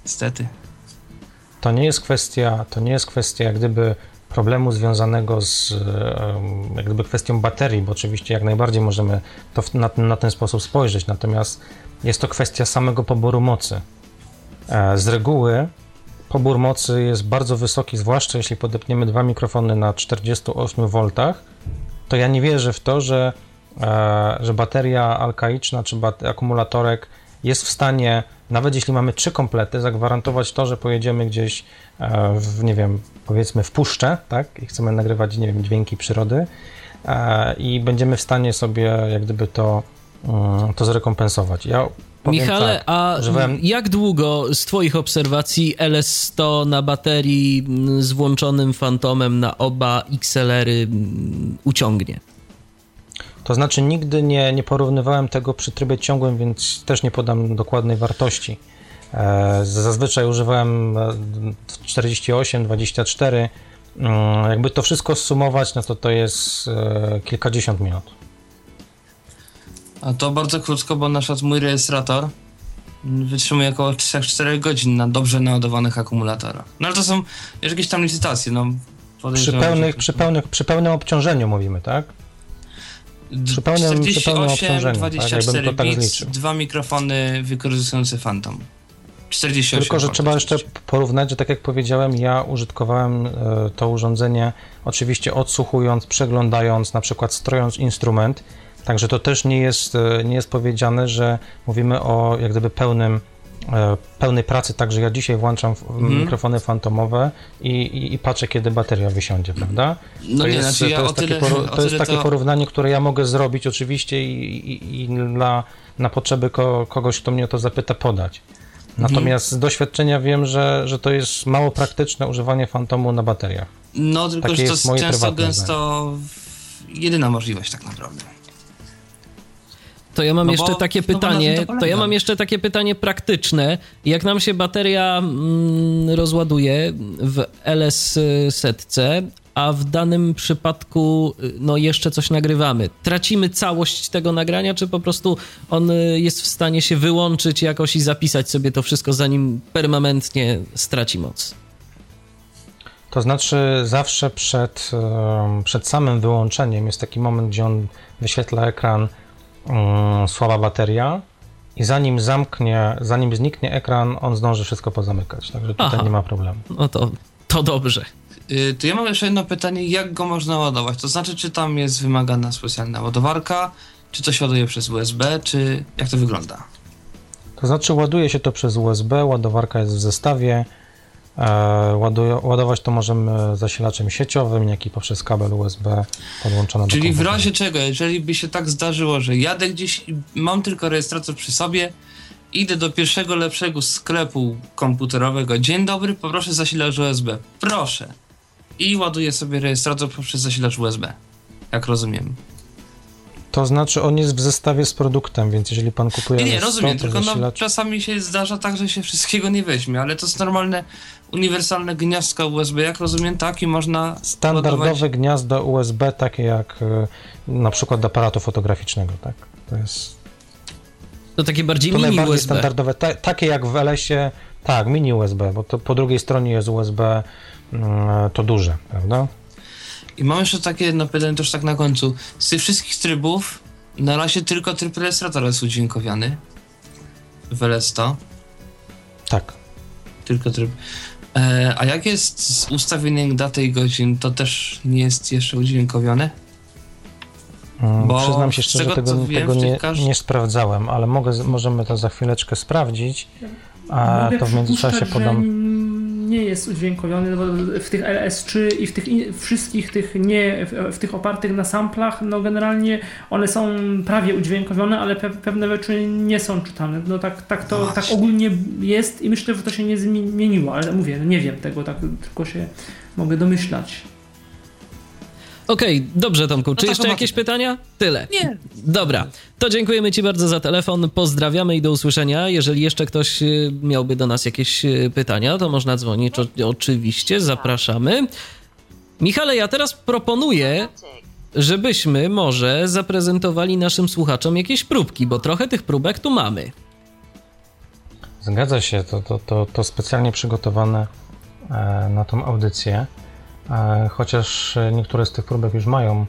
Niestety. 0.05 0.47
To 1.61 1.73
nie 1.73 1.85
jest 1.85 2.01
kwestia, 2.01 2.65
to 2.70 2.81
nie 2.81 2.93
jest 2.93 3.07
kwestia 3.07 3.53
gdyby 3.53 3.95
problemu 4.31 4.73
związanego 4.73 5.40
z 5.40 5.74
jak 6.77 6.85
gdyby 6.85 7.05
kwestią 7.05 7.40
baterii, 7.40 7.82
bo 7.82 7.93
oczywiście 7.93 8.35
jak 8.35 8.43
najbardziej 8.43 8.82
możemy 8.82 9.20
to 9.55 9.62
na, 9.74 9.90
na 9.97 10.16
ten 10.16 10.31
sposób 10.31 10.62
spojrzeć, 10.62 11.07
natomiast 11.07 11.61
jest 12.05 12.20
to 12.20 12.28
kwestia 12.28 12.66
samego 12.66 13.05
poboru 13.05 13.40
mocy. 13.40 13.81
E, 14.69 14.98
z 14.98 15.09
reguły 15.09 15.69
pobór 16.28 16.59
mocy 16.59 17.02
jest 17.02 17.28
bardzo 17.28 17.57
wysoki, 17.57 17.97
zwłaszcza 17.97 18.39
jeśli 18.39 18.57
podepniemy 18.57 19.07
dwa 19.07 19.23
mikrofony 19.23 19.77
na 19.77 19.94
48 19.94 20.89
V, 20.89 21.11
to 22.09 22.16
ja 22.16 22.28
nie 22.28 22.40
wierzę 22.40 22.73
w 22.73 22.81
to, 22.81 23.01
że 23.01 23.32
E, 23.81 24.39
że 24.40 24.55
bateria 24.55 25.19
alkaiczna 25.19 25.82
czy 25.82 25.97
akumulatorek 26.28 27.07
jest 27.44 27.65
w 27.65 27.69
stanie, 27.69 28.23
nawet 28.51 28.74
jeśli 28.74 28.93
mamy 28.93 29.12
trzy 29.12 29.32
komplety, 29.32 29.81
zagwarantować 29.81 30.52
to, 30.52 30.66
że 30.66 30.77
pojedziemy 30.77 31.27
gdzieś 31.27 31.65
e, 32.01 32.35
w, 32.39 32.65
nie 32.65 32.74
wiem, 32.74 33.01
powiedzmy 33.31 33.62
w 33.62 33.70
puszczę, 33.70 34.19
tak, 34.28 34.47
i 34.62 34.66
chcemy 34.66 34.93
nagrywać, 34.93 35.36
nie 35.36 35.47
wiem, 35.47 35.65
dźwięki 35.65 35.97
przyrody 35.97 36.47
i 37.59 37.81
będziemy 37.81 38.16
w 38.16 38.20
stanie 38.20 38.52
sobie 38.52 38.82
jak 39.12 39.23
gdyby 39.23 39.47
to, 39.47 39.82
mm, 40.24 40.74
to 40.74 40.85
zrekompensować. 40.85 41.66
Ja 41.66 41.89
Michale, 42.27 42.74
tak, 42.77 42.85
a 42.86 43.16
używałem... 43.20 43.59
jak 43.62 43.89
długo 43.89 44.55
z 44.55 44.65
Twoich 44.65 44.97
obserwacji 44.97 45.77
LS100 45.78 46.66
na 46.66 46.82
baterii 46.82 47.65
mm, 47.69 48.02
z 48.02 48.12
włączonym 48.12 48.73
fantomem 48.73 49.40
na 49.40 49.59
oba 49.59 50.05
XLR-y 50.12 50.82
mm, 50.82 51.59
uciągnie? 51.65 52.20
To 53.44 53.55
znaczy 53.55 53.82
nigdy 53.82 54.23
nie, 54.23 54.52
nie 54.52 54.62
porównywałem 54.62 55.28
tego 55.28 55.55
przy 55.55 55.70
trybie 55.70 55.98
ciągłym, 55.98 56.39
więc 56.39 56.85
też 56.85 57.02
nie 57.02 57.11
podam 57.11 57.57
dokładnej 57.57 57.97
wartości. 57.97 58.59
E, 59.15 59.61
zazwyczaj 59.65 60.27
używałem 60.27 60.97
48, 61.85 62.65
24. 62.65 63.49
Mm, 63.97 64.51
jakby 64.51 64.70
to 64.70 64.82
wszystko 64.82 65.15
sumować, 65.15 65.74
no 65.74 65.82
to 65.82 65.95
to 65.95 66.11
jest 66.11 66.69
e, 66.69 67.20
kilkadziesiąt 67.24 67.81
minut. 67.81 68.05
A 70.01 70.12
to 70.12 70.31
bardzo 70.31 70.61
krótko, 70.61 70.97
bo 70.97 71.09
na 71.09 71.20
przykład 71.20 71.43
mój 71.43 71.61
rejestrator 71.61 72.28
wytrzymuje 73.05 73.69
około 73.69 73.93
3-4 73.93 74.59
godzin 74.61 74.97
na 74.97 75.09
dobrze 75.09 75.41
naładowanych 75.41 75.99
akumulatorach. 75.99 76.65
No 76.81 76.89
ale 76.89 76.97
to 76.97 77.03
są 77.03 77.23
jakieś 77.62 77.89
tam 77.89 78.03
licytacje, 78.03 78.53
no. 78.53 78.66
Przy, 79.35 79.53
pełnych, 79.53 79.97
przy, 79.97 80.12
pełnych, 80.12 80.49
przy 80.49 80.65
pełnym 80.65 80.93
obciążeniu 80.93 81.49
mówimy, 81.49 81.81
tak? 81.81 82.05
Przy 83.45 83.62
pełnym, 83.62 84.03
48, 84.03 84.95
24 84.95 85.69
tak, 85.69 85.77
tak 85.77 85.87
bits, 85.87 86.24
dwa 86.24 86.55
mikrofony 86.55 87.43
wykorzystujące 87.43 88.19
Phantom. 88.19 88.59
48 89.31 89.81
Tylko, 89.81 90.01
że 90.01 90.09
trzeba 90.09 90.35
jeszcze 90.35 90.57
porównać, 90.86 91.31
że 91.31 91.36
tak 91.36 91.48
jak 91.48 91.61
powiedziałem, 91.61 92.16
ja 92.16 92.43
użytkowałem 92.43 93.27
e, 93.27 93.31
to 93.77 93.89
urządzenie 93.89 94.52
oczywiście 94.85 95.35
odsłuchując, 95.35 96.07
przeglądając, 96.07 96.94
na 96.94 97.01
przykład 97.01 97.35
strojąc 97.35 97.78
instrument, 97.78 98.44
także 98.85 99.09
to 99.09 99.19
też 99.19 99.44
nie 99.44 99.61
jest, 99.61 99.94
e, 99.94 100.24
nie 100.24 100.35
jest 100.35 100.51
powiedziane, 100.51 101.09
że 101.09 101.39
mówimy 101.66 102.01
o 102.01 102.39
jak 102.40 102.51
gdyby 102.51 102.70
pełnym 102.70 103.20
E, 103.73 103.97
pełnej 104.19 104.44
pracy, 104.44 104.74
także 104.74 105.01
ja 105.01 105.11
dzisiaj 105.11 105.36
włączam 105.36 105.74
mm. 105.90 106.20
mikrofony 106.20 106.61
fantomowe 106.61 107.31
i, 107.61 107.70
i, 107.70 108.15
i, 108.15 108.19
patrzę, 108.19 108.48
kiedy 108.48 108.70
bateria 108.70 109.11
wysiądzie, 109.11 109.55
prawda? 109.55 109.97
No 110.28 110.39
to 110.39 110.48
nie, 110.48 110.55
jest, 110.55 110.69
znaczy 110.69 110.90
ja 110.90 110.97
to 110.97 111.02
jest, 111.02 111.15
tyle, 111.16 111.40
takie, 111.40 111.69
to 111.77 111.82
jest 111.82 111.98
takie 111.98 112.16
to... 112.16 112.23
porównanie, 112.23 112.66
które 112.66 112.90
ja 112.90 113.01
mogę 113.01 113.24
zrobić 113.24 113.66
oczywiście 113.66 114.24
i, 114.24 114.73
i, 114.73 115.02
i 115.02 115.09
dla, 115.35 115.65
na 115.98 116.11
potrzeby 116.11 116.51
ko, 116.51 116.86
kogoś, 116.86 117.20
kto 117.20 117.31
mnie 117.31 117.44
o 117.44 117.48
to 117.48 117.59
zapyta, 117.59 117.94
podać. 117.94 118.43
Natomiast 118.99 119.53
mm. 119.53 119.59
z 119.59 119.62
doświadczenia 119.62 120.21
wiem, 120.21 120.47
że, 120.47 120.83
że 120.89 120.99
to 120.99 121.11
jest 121.11 121.47
mało 121.47 121.71
praktyczne 121.71 122.27
używanie 122.27 122.67
fantomu 122.67 123.12
na 123.12 123.23
bateriach. 123.23 123.67
No, 123.95 124.29
tylko 124.29 124.49
Takie 124.49 124.57
że 124.57 124.77
to 124.85 124.95
jest 124.95 125.05
często 125.05 125.33
gęsto 125.33 126.12
jedyna 126.95 127.31
możliwość 127.31 127.71
tak 127.71 127.85
naprawdę. 127.85 128.25
To 130.15 130.23
ja 130.23 130.35
mam 130.35 130.47
no 130.47 130.53
jeszcze 130.53 130.75
takie 130.75 131.03
pytanie, 131.03 131.67
to, 131.67 131.77
to, 131.81 131.87
ja 131.87 131.97
mam 131.97 132.12
jeszcze 132.12 132.37
takie 132.37 132.59
pytanie 132.59 132.95
praktyczne. 132.95 133.79
Jak 134.05 134.25
nam 134.25 134.41
się 134.41 134.55
bateria 134.55 135.19
mm, 135.19 136.11
rozładuje 136.11 136.93
w 137.21 137.45
LS 137.65 138.19
setce, 138.51 139.23
a 139.61 139.73
w 139.73 139.85
danym 139.85 140.35
przypadku 140.35 141.35
no 141.59 141.77
jeszcze 141.77 142.11
coś 142.11 142.31
nagrywamy. 142.31 142.91
Tracimy 143.03 143.49
całość 143.49 144.09
tego 144.09 144.32
nagrania, 144.32 144.74
czy 144.74 144.89
po 144.89 145.01
prostu 145.01 145.37
on 145.70 145.91
jest 146.15 146.43
w 146.43 146.47
stanie 146.47 146.82
się 146.82 146.97
wyłączyć 146.97 147.62
jakoś 147.62 147.97
i 147.97 148.01
zapisać 148.01 148.51
sobie 148.51 148.73
to 148.73 148.82
wszystko, 148.82 149.12
zanim 149.12 149.61
permanentnie 149.73 150.61
straci 150.74 151.19
moc? 151.19 151.55
To 153.11 153.23
znaczy 153.23 153.57
zawsze 153.85 154.31
przed, 154.31 154.91
przed 155.65 155.89
samym 155.89 156.20
wyłączeniem 156.20 156.87
jest 156.87 157.01
taki 157.01 157.20
moment, 157.20 157.49
gdzie 157.49 157.65
on 157.65 157.87
wyświetla 158.20 158.66
ekran 158.66 159.09
Mm, 159.69 160.28
słaba 160.28 160.59
bateria 160.59 161.20
i 161.77 161.85
zanim 161.85 162.20
zamknie, 162.20 162.97
zanim 163.01 163.37
zniknie 163.37 163.73
ekran, 163.73 164.16
on 164.20 164.37
zdąży 164.37 164.65
wszystko 164.65 164.91
pozamykać, 164.91 165.51
także 165.51 165.69
tutaj 165.69 165.91
Aha. 165.93 166.03
nie 166.03 166.11
ma 166.11 166.23
problemu. 166.23 166.61
No 166.70 166.89
to, 166.89 167.11
to 167.49 167.62
dobrze. 167.62 168.05
Yy, 168.51 168.74
to 168.74 168.86
ja 168.86 168.94
mam 168.94 169.06
jeszcze 169.06 169.27
jedno 169.27 169.44
pytanie, 169.44 169.86
jak 169.86 170.12
go 170.12 170.27
można 170.27 170.59
ładować? 170.59 171.01
To 171.01 171.09
znaczy, 171.09 171.36
czy 171.36 171.51
tam 171.51 171.78
jest 171.78 172.02
wymagana 172.02 172.52
specjalna 172.52 173.02
ładowarka, 173.02 173.70
czy 174.12 174.22
to 174.22 174.32
się 174.32 174.44
ładuje 174.44 174.66
przez 174.66 174.90
USB, 174.90 175.40
czy 175.44 175.85
jak 175.97 176.09
to 176.09 176.16
wygląda? 176.16 176.64
To 177.56 177.66
znaczy, 177.66 177.93
ładuje 177.93 178.28
się 178.28 178.40
to 178.40 178.52
przez 178.52 178.77
USB, 178.77 179.24
ładowarka 179.24 179.78
jest 179.81 179.94
w 179.94 180.01
zestawie, 180.01 180.64
E, 181.40 181.97
ładować 182.43 182.81
to 182.81 182.90
możemy 182.90 183.56
zasilaczem 183.56 184.10
sieciowym, 184.10 184.68
jak 184.68 184.86
i 184.86 184.90
poprzez 184.90 185.22
kabel 185.22 185.52
USB 185.52 186.05
podłączony 186.43 186.89
Czyli 186.89 187.01
do 187.01 187.09
Czyli 187.09 187.14
w 187.14 187.20
razie 187.20 187.52
czego, 187.52 187.78
jeżeli 187.78 188.20
by 188.20 188.35
się 188.35 188.48
tak 188.48 188.70
zdarzyło, 188.70 189.20
że 189.20 189.36
jadę 189.36 189.70
gdzieś 189.70 190.09
i 190.09 190.14
mam 190.35 190.62
tylko 190.62 190.89
rejestrator 190.89 191.35
przy 191.35 191.52
sobie, 191.52 191.93
idę 192.52 192.77
do 192.77 192.90
pierwszego 192.90 193.36
lepszego 193.36 193.82
sklepu 193.82 194.56
komputerowego. 194.74 195.59
Dzień 195.59 195.86
dobry, 195.86 196.14
poproszę 196.14 196.55
zasilacz 196.55 196.98
USB. 196.98 197.39
Proszę. 197.60 198.12
I 198.81 198.97
ładuję 198.97 199.32
sobie 199.32 199.61
rejestrator 199.61 200.11
poprzez 200.11 200.40
zasilacz 200.40 200.78
USB. 200.78 201.12
Jak 201.73 201.86
rozumiem. 201.86 202.35
To 203.52 203.66
znaczy 203.66 204.02
on 204.02 204.19
jest 204.19 204.36
w 204.36 204.40
zestawie 204.40 204.86
z 204.86 204.94
produktem, 204.94 205.51
więc 205.51 205.70
jeżeli 205.70 205.93
pan 205.93 206.11
kupuje... 206.11 206.44
Nie, 206.44 206.51
nie, 206.51 206.61
rozumiem, 206.61 206.98
tylko 206.98 207.20
no, 207.20 207.52
czasami 207.52 208.02
się 208.02 208.20
zdarza 208.20 208.59
tak, 208.59 208.77
że 208.77 208.89
się 208.89 209.02
wszystkiego 209.02 209.48
nie 209.48 209.62
weźmie, 209.62 210.01
ale 210.01 210.16
to 210.16 210.27
jest 210.27 210.39
normalne, 210.39 210.85
uniwersalne 211.32 211.97
gniazdko 211.97 212.47
USB, 212.47 212.82
jak 212.82 212.98
rozumiem, 212.98 213.36
tak 213.36 213.62
i 213.62 213.66
można... 213.66 214.16
Standardowe 214.23 214.85
ładować... 214.85 215.11
gniazdo 215.11 215.65
USB, 215.65 216.12
takie 216.12 216.43
jak 216.43 216.77
e, 216.82 217.07
na 217.48 217.70
przykład 217.70 218.01
do 218.01 218.07
aparatu 218.07 218.40
fotograficznego, 218.40 219.12
tak? 219.20 219.35
To 219.70 219.77
jest... 219.77 220.16
To 221.36 221.44
takie 221.44 221.65
bardziej 221.65 221.93
to 221.93 221.98
mini 221.98 222.09
najbardziej 222.09 222.35
USB. 222.35 222.44
standardowe, 222.44 222.94
ta, 222.94 223.15
takie 223.15 223.47
jak 223.47 223.66
w 223.66 223.77
LS-ie, 223.77 224.31
tak, 224.65 224.86
mini 224.86 225.12
USB, 225.12 225.52
bo 225.52 225.65
to 225.65 225.78
po 225.78 225.94
drugiej 225.94 226.19
stronie 226.19 226.51
jest 226.51 226.69
USB 226.69 227.23
to 228.32 228.42
duże, 228.42 228.76
prawda? 228.90 229.26
I 230.16 230.24
mam 230.24 230.38
jeszcze 230.40 230.60
takie 230.60 230.84
jedno 230.84 231.06
pytanie 231.06 231.34
też 231.34 231.51
tak 231.51 231.62
na 231.62 231.74
końcu. 231.74 232.14
Z 232.38 232.48
tych 232.48 232.60
wszystkich 232.60 232.97
trybów 232.97 233.59
na 233.98 234.16
razie 234.16 234.42
tylko 234.42 234.74
tryb 234.74 234.97
rejestratora 234.97 235.47
jest 235.47 235.62
udźwiękowiany 235.62 236.36
w 237.51 237.59
LS100. 237.60 238.14
Tak. 239.28 239.52
tylko 240.24 240.51
tryb. 240.51 240.70
E, 241.36 241.74
a 241.78 241.84
jak 241.84 242.06
jest 242.06 242.56
z 242.56 242.70
ustawieniem 242.70 243.36
daty 243.36 243.64
i 243.64 243.72
godzin, 243.72 244.18
to 244.18 244.30
też 244.30 244.80
nie 244.84 245.02
jest 245.02 245.32
jeszcze 245.32 245.56
udźwiękowione? 245.59 246.30
Mm, 247.80 248.09
Bo 248.09 248.20
Przyznam 248.20 248.52
się 248.52 248.62
szczerze, 248.62 248.84
tego, 248.84 249.02
tego, 249.12 249.26
wiem, 249.26 249.40
tego 249.40 249.55
nie, 249.55 249.76
każ- 249.78 250.01
nie 250.06 250.14
sprawdzałem, 250.14 250.88
ale 250.88 251.06
mogę, 251.06 251.44
możemy 251.44 251.84
to 251.86 251.97
za 251.97 252.09
chwileczkę 252.09 252.56
sprawdzić. 252.56 253.28
A 253.88 254.24
Mogę 254.24 254.38
to 254.38 254.47
w 254.47 254.55
międzyczasie 254.55 255.06
podam. 255.06 255.44
Nie 256.31 256.44
jest 256.44 256.69
udźwiękowiony, 256.69 257.36
w 257.81 257.90
tych 257.90 258.02
LS3 258.02 258.59
i 258.78 258.86
w 258.86 258.93
tych 258.93 259.09
in, 259.09 259.32
wszystkich 259.32 259.93
tych 259.93 260.15
nie, 260.15 260.66
w, 260.66 260.94
w 260.94 260.98
tych 260.98 261.15
opartych 261.15 261.52
na 261.52 261.65
samplach, 261.65 262.23
no 262.23 262.40
generalnie 262.40 262.98
one 263.31 263.48
są 263.48 263.77
prawie 264.07 264.35
udźwiękowione, 264.35 264.98
ale 264.98 265.16
pe, 265.16 265.31
pewne 265.31 265.69
rzeczy 265.69 266.07
nie 266.07 266.40
są 266.40 266.61
czytane. 266.61 267.01
No 267.07 267.19
tak, 267.19 267.43
tak 267.43 267.65
to 267.65 267.86
tak 267.86 268.05
ogólnie 268.12 268.51
jest 268.81 269.23
i 269.23 269.31
myślę, 269.31 269.55
że 269.55 269.62
to 269.62 269.70
się 269.70 269.85
nie 269.85 269.98
zmieniło, 269.98 270.74
ale 270.74 270.93
mówię, 270.93 271.19
no 271.19 271.24
nie 271.24 271.40
wiem 271.40 271.57
tego, 271.57 271.85
tak 271.85 271.97
tylko 272.23 272.44
się 272.44 272.66
mogę 273.16 273.36
domyślać. 273.36 274.02
Okej, 275.70 276.06
dobrze 276.14 276.48
Tomku. 276.48 276.74
Czy 276.74 276.86
to 276.86 276.90
jeszcze 276.90 277.02
chyba 277.02 277.12
jakieś 277.12 277.32
pytania? 277.32 277.78
Tyle. 277.98 278.26
Nie. 278.32 278.56
Dobra, 278.74 279.26
to 279.59 279.68
dziękujemy 279.68 280.12
Ci 280.12 280.22
bardzo 280.22 280.48
za 280.48 280.60
telefon, 280.60 281.10
pozdrawiamy 281.10 281.76
i 281.76 281.82
do 281.82 281.90
usłyszenia. 281.90 282.48
Jeżeli 282.48 282.82
jeszcze 282.82 283.06
ktoś 283.06 283.42
y, 283.42 283.72
miałby 283.82 284.16
do 284.16 284.26
nas 284.26 284.44
jakieś 284.44 284.84
y, 284.84 285.10
pytania, 285.14 285.59
to 285.59 285.68
można 285.68 285.97
dzwonić, 285.97 286.34
o, 286.38 286.68
oczywiście, 286.68 287.40
zapraszamy. 287.40 288.26
Michale, 289.20 289.56
ja 289.56 289.68
teraz 289.68 289.94
proponuję, 289.94 290.88
żebyśmy 291.55 292.28
może 292.28 292.88
zaprezentowali 292.88 293.76
naszym 293.76 294.09
słuchaczom 294.09 294.56
jakieś 294.56 294.84
próbki, 294.84 295.26
bo 295.26 295.38
trochę 295.38 295.68
tych 295.68 295.82
próbek 295.82 296.18
tu 296.18 296.30
mamy. 296.30 296.72
Zgadza 298.40 298.80
się, 298.80 299.05
to, 299.05 299.22
to, 299.22 299.40
to, 299.47 299.66
to 299.72 299.84
specjalnie 299.84 300.32
przygotowane 300.32 301.06
e, 301.70 302.09
na 302.14 302.24
tą 302.24 302.44
audycję, 302.44 303.06
chociaż 304.10 304.76
e, 304.76 304.92
niektóre 304.92 305.26
z 305.26 305.32
tych 305.32 305.44
próbek 305.44 305.74
już 305.74 305.86
mają 305.86 306.26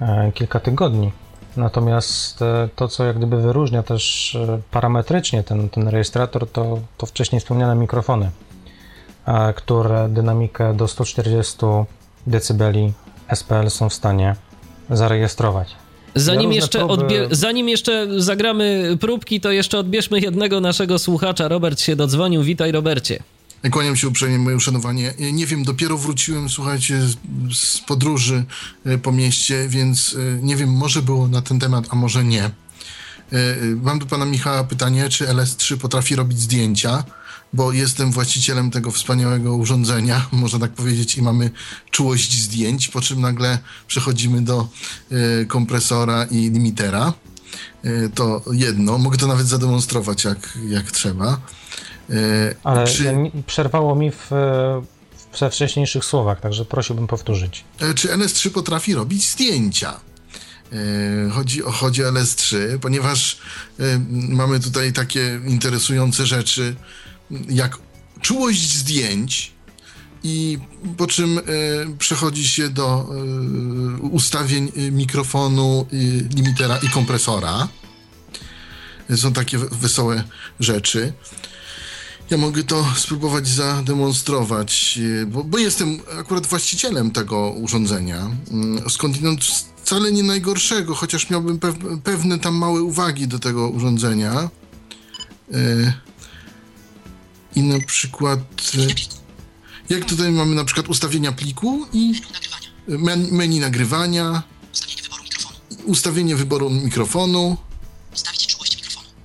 e, 0.00 0.32
kilka 0.34 0.60
tygodni. 0.60 1.12
Natomiast 1.56 2.42
e, 2.42 2.68
to, 2.76 2.88
co 2.88 3.04
jak 3.04 3.16
gdyby 3.16 3.42
wyróżnia 3.42 3.82
też 3.82 4.36
parametrycznie 4.70 5.42
ten, 5.42 5.68
ten 5.68 5.88
rejestrator, 5.88 6.48
to, 6.48 6.78
to 6.96 7.06
wcześniej 7.06 7.40
wspomniane 7.40 7.74
mikrofony, 7.74 8.30
które 9.56 10.08
dynamikę 10.08 10.74
do 10.74 10.88
140 10.88 11.56
dB 12.26 12.92
SPL 13.34 13.68
są 13.68 13.88
w 13.88 13.94
stanie 13.94 14.36
zarejestrować. 14.90 15.76
Zanim 16.14 16.52
jeszcze, 16.52 16.78
próby- 16.78 17.28
zanim 17.30 17.68
jeszcze 17.68 18.06
zagramy 18.16 18.96
próbki, 19.00 19.40
to 19.40 19.50
jeszcze 19.50 19.78
odbierzmy 19.78 20.20
jednego 20.20 20.60
naszego 20.60 20.98
słuchacza. 20.98 21.48
Robert 21.48 21.80
się 21.80 21.96
dodzwonił. 21.96 22.42
Witaj, 22.42 22.72
Robercie. 22.72 23.22
Kłaniam 23.68 23.96
się 23.96 24.08
uprzejmie, 24.08 24.38
moje 24.38 24.56
uszanowanie. 24.56 25.14
Nie 25.32 25.46
wiem, 25.46 25.64
dopiero 25.64 25.98
wróciłem, 25.98 26.48
słuchajcie, 26.48 27.00
z, 27.54 27.80
podróży 27.86 28.44
e, 28.84 28.98
po 28.98 29.12
mieście, 29.12 29.68
więc 29.68 30.16
e, 30.38 30.42
nie 30.42 30.56
wiem, 30.56 30.72
może 30.72 31.02
było 31.02 31.28
na 31.28 31.42
ten 31.42 31.60
temat, 31.60 31.86
a 31.90 31.96
może 31.96 32.24
nie. 32.24 32.44
E, 32.44 32.50
e, 33.32 33.56
Mam 33.82 33.98
do 33.98 34.06
pana 34.06 34.24
Michała 34.24 34.64
pytanie, 34.64 35.08
czy 35.08 35.26
LS3 35.26 35.76
potrafi 35.76 36.16
robić 36.16 36.40
zdjęcia, 36.40 37.04
bo 37.52 37.72
jestem 37.72 38.12
właścicielem 38.12 38.70
tego 38.70 38.90
wspaniałego 38.90 39.56
urządzenia, 39.56 40.26
można 40.32 40.58
tak 40.58 40.72
powiedzieć, 40.72 41.16
i 41.16 41.22
mamy 41.22 41.50
czułość 41.90 42.42
zdjęć, 42.42 42.88
po 42.88 43.00
czym 43.00 43.20
nagle 43.20 43.58
przechodzimy 43.86 44.42
do 44.42 44.68
e, 45.10 45.44
kompresora 45.44 46.24
i 46.24 46.50
limitera. 46.50 47.12
E, 47.84 48.08
To 48.08 48.42
jedno, 48.52 48.98
mogę 48.98 49.18
to 49.18 49.26
nawet 49.26 49.46
zademonstrować, 49.46 50.24
jak, 50.24 50.58
jak 50.68 50.90
trzeba. 50.90 51.40
E, 52.10 52.14
Ale 52.64 52.86
czy- 52.86 53.14
przerwało 53.46 53.94
mi 53.94 54.10
w, 54.10 54.32
e, 54.32 54.82
we 55.40 55.50
wcześniejszych 55.50 56.04
słowach, 56.04 56.40
także 56.40 56.64
prosiłbym 56.64 57.06
powtórzyć. 57.06 57.64
E, 57.80 57.94
czy 57.94 58.08
LS3 58.08 58.50
potrafi 58.50 58.94
robić 58.94 59.28
zdjęcia. 59.30 60.00
Chodzi 61.32 61.64
o, 61.64 61.70
chodzi 61.70 62.04
o 62.04 62.08
LS3, 62.12 62.56
ponieważ 62.80 63.38
mamy 64.28 64.60
tutaj 64.60 64.92
takie 64.92 65.40
interesujące 65.46 66.26
rzeczy, 66.26 66.74
jak 67.48 67.78
czułość 68.20 68.76
zdjęć 68.76 69.52
i 70.22 70.58
po 70.96 71.06
czym 71.06 71.40
przechodzi 71.98 72.48
się 72.48 72.68
do 72.68 73.06
ustawień 74.10 74.72
mikrofonu, 74.92 75.86
limitera 76.36 76.76
i 76.78 76.88
kompresora. 76.88 77.68
Są 79.16 79.32
takie 79.32 79.58
we- 79.58 79.68
wesołe 79.68 80.24
rzeczy. 80.60 81.12
Ja 82.30 82.36
mogę 82.36 82.62
to 82.64 82.86
spróbować 82.96 83.48
zademonstrować, 83.48 84.98
e, 85.22 85.26
bo, 85.26 85.44
bo 85.44 85.58
jestem 85.58 86.00
akurat 86.18 86.46
właścicielem 86.46 87.10
tego 87.10 87.50
urządzenia. 87.50 88.30
Mm, 88.50 88.90
Skądinąd 88.90 89.44
wcale 89.82 90.12
nie 90.12 90.22
najgorszego, 90.22 90.94
chociaż 90.94 91.30
miałbym 91.30 91.58
pew- 91.58 92.00
pewne 92.04 92.38
tam 92.38 92.54
małe 92.54 92.82
uwagi 92.82 93.28
do 93.28 93.38
tego 93.38 93.68
urządzenia. 93.68 94.48
E, 95.52 95.92
I 97.56 97.62
na 97.62 97.80
przykład. 97.86 98.40
e, 98.78 99.10
Jak 99.94 100.04
tutaj 100.04 100.30
mamy 100.32 100.54
na 100.54 100.64
przykład 100.64 100.88
ustawienia 100.88 101.32
pliku 101.32 101.86
i 101.92 102.20
men- 102.88 103.28
menu 103.32 103.60
nagrywania, 103.60 104.42
ustawienie 105.84 106.36
wyboru 106.36 106.70
mikrofonu, 106.70 107.56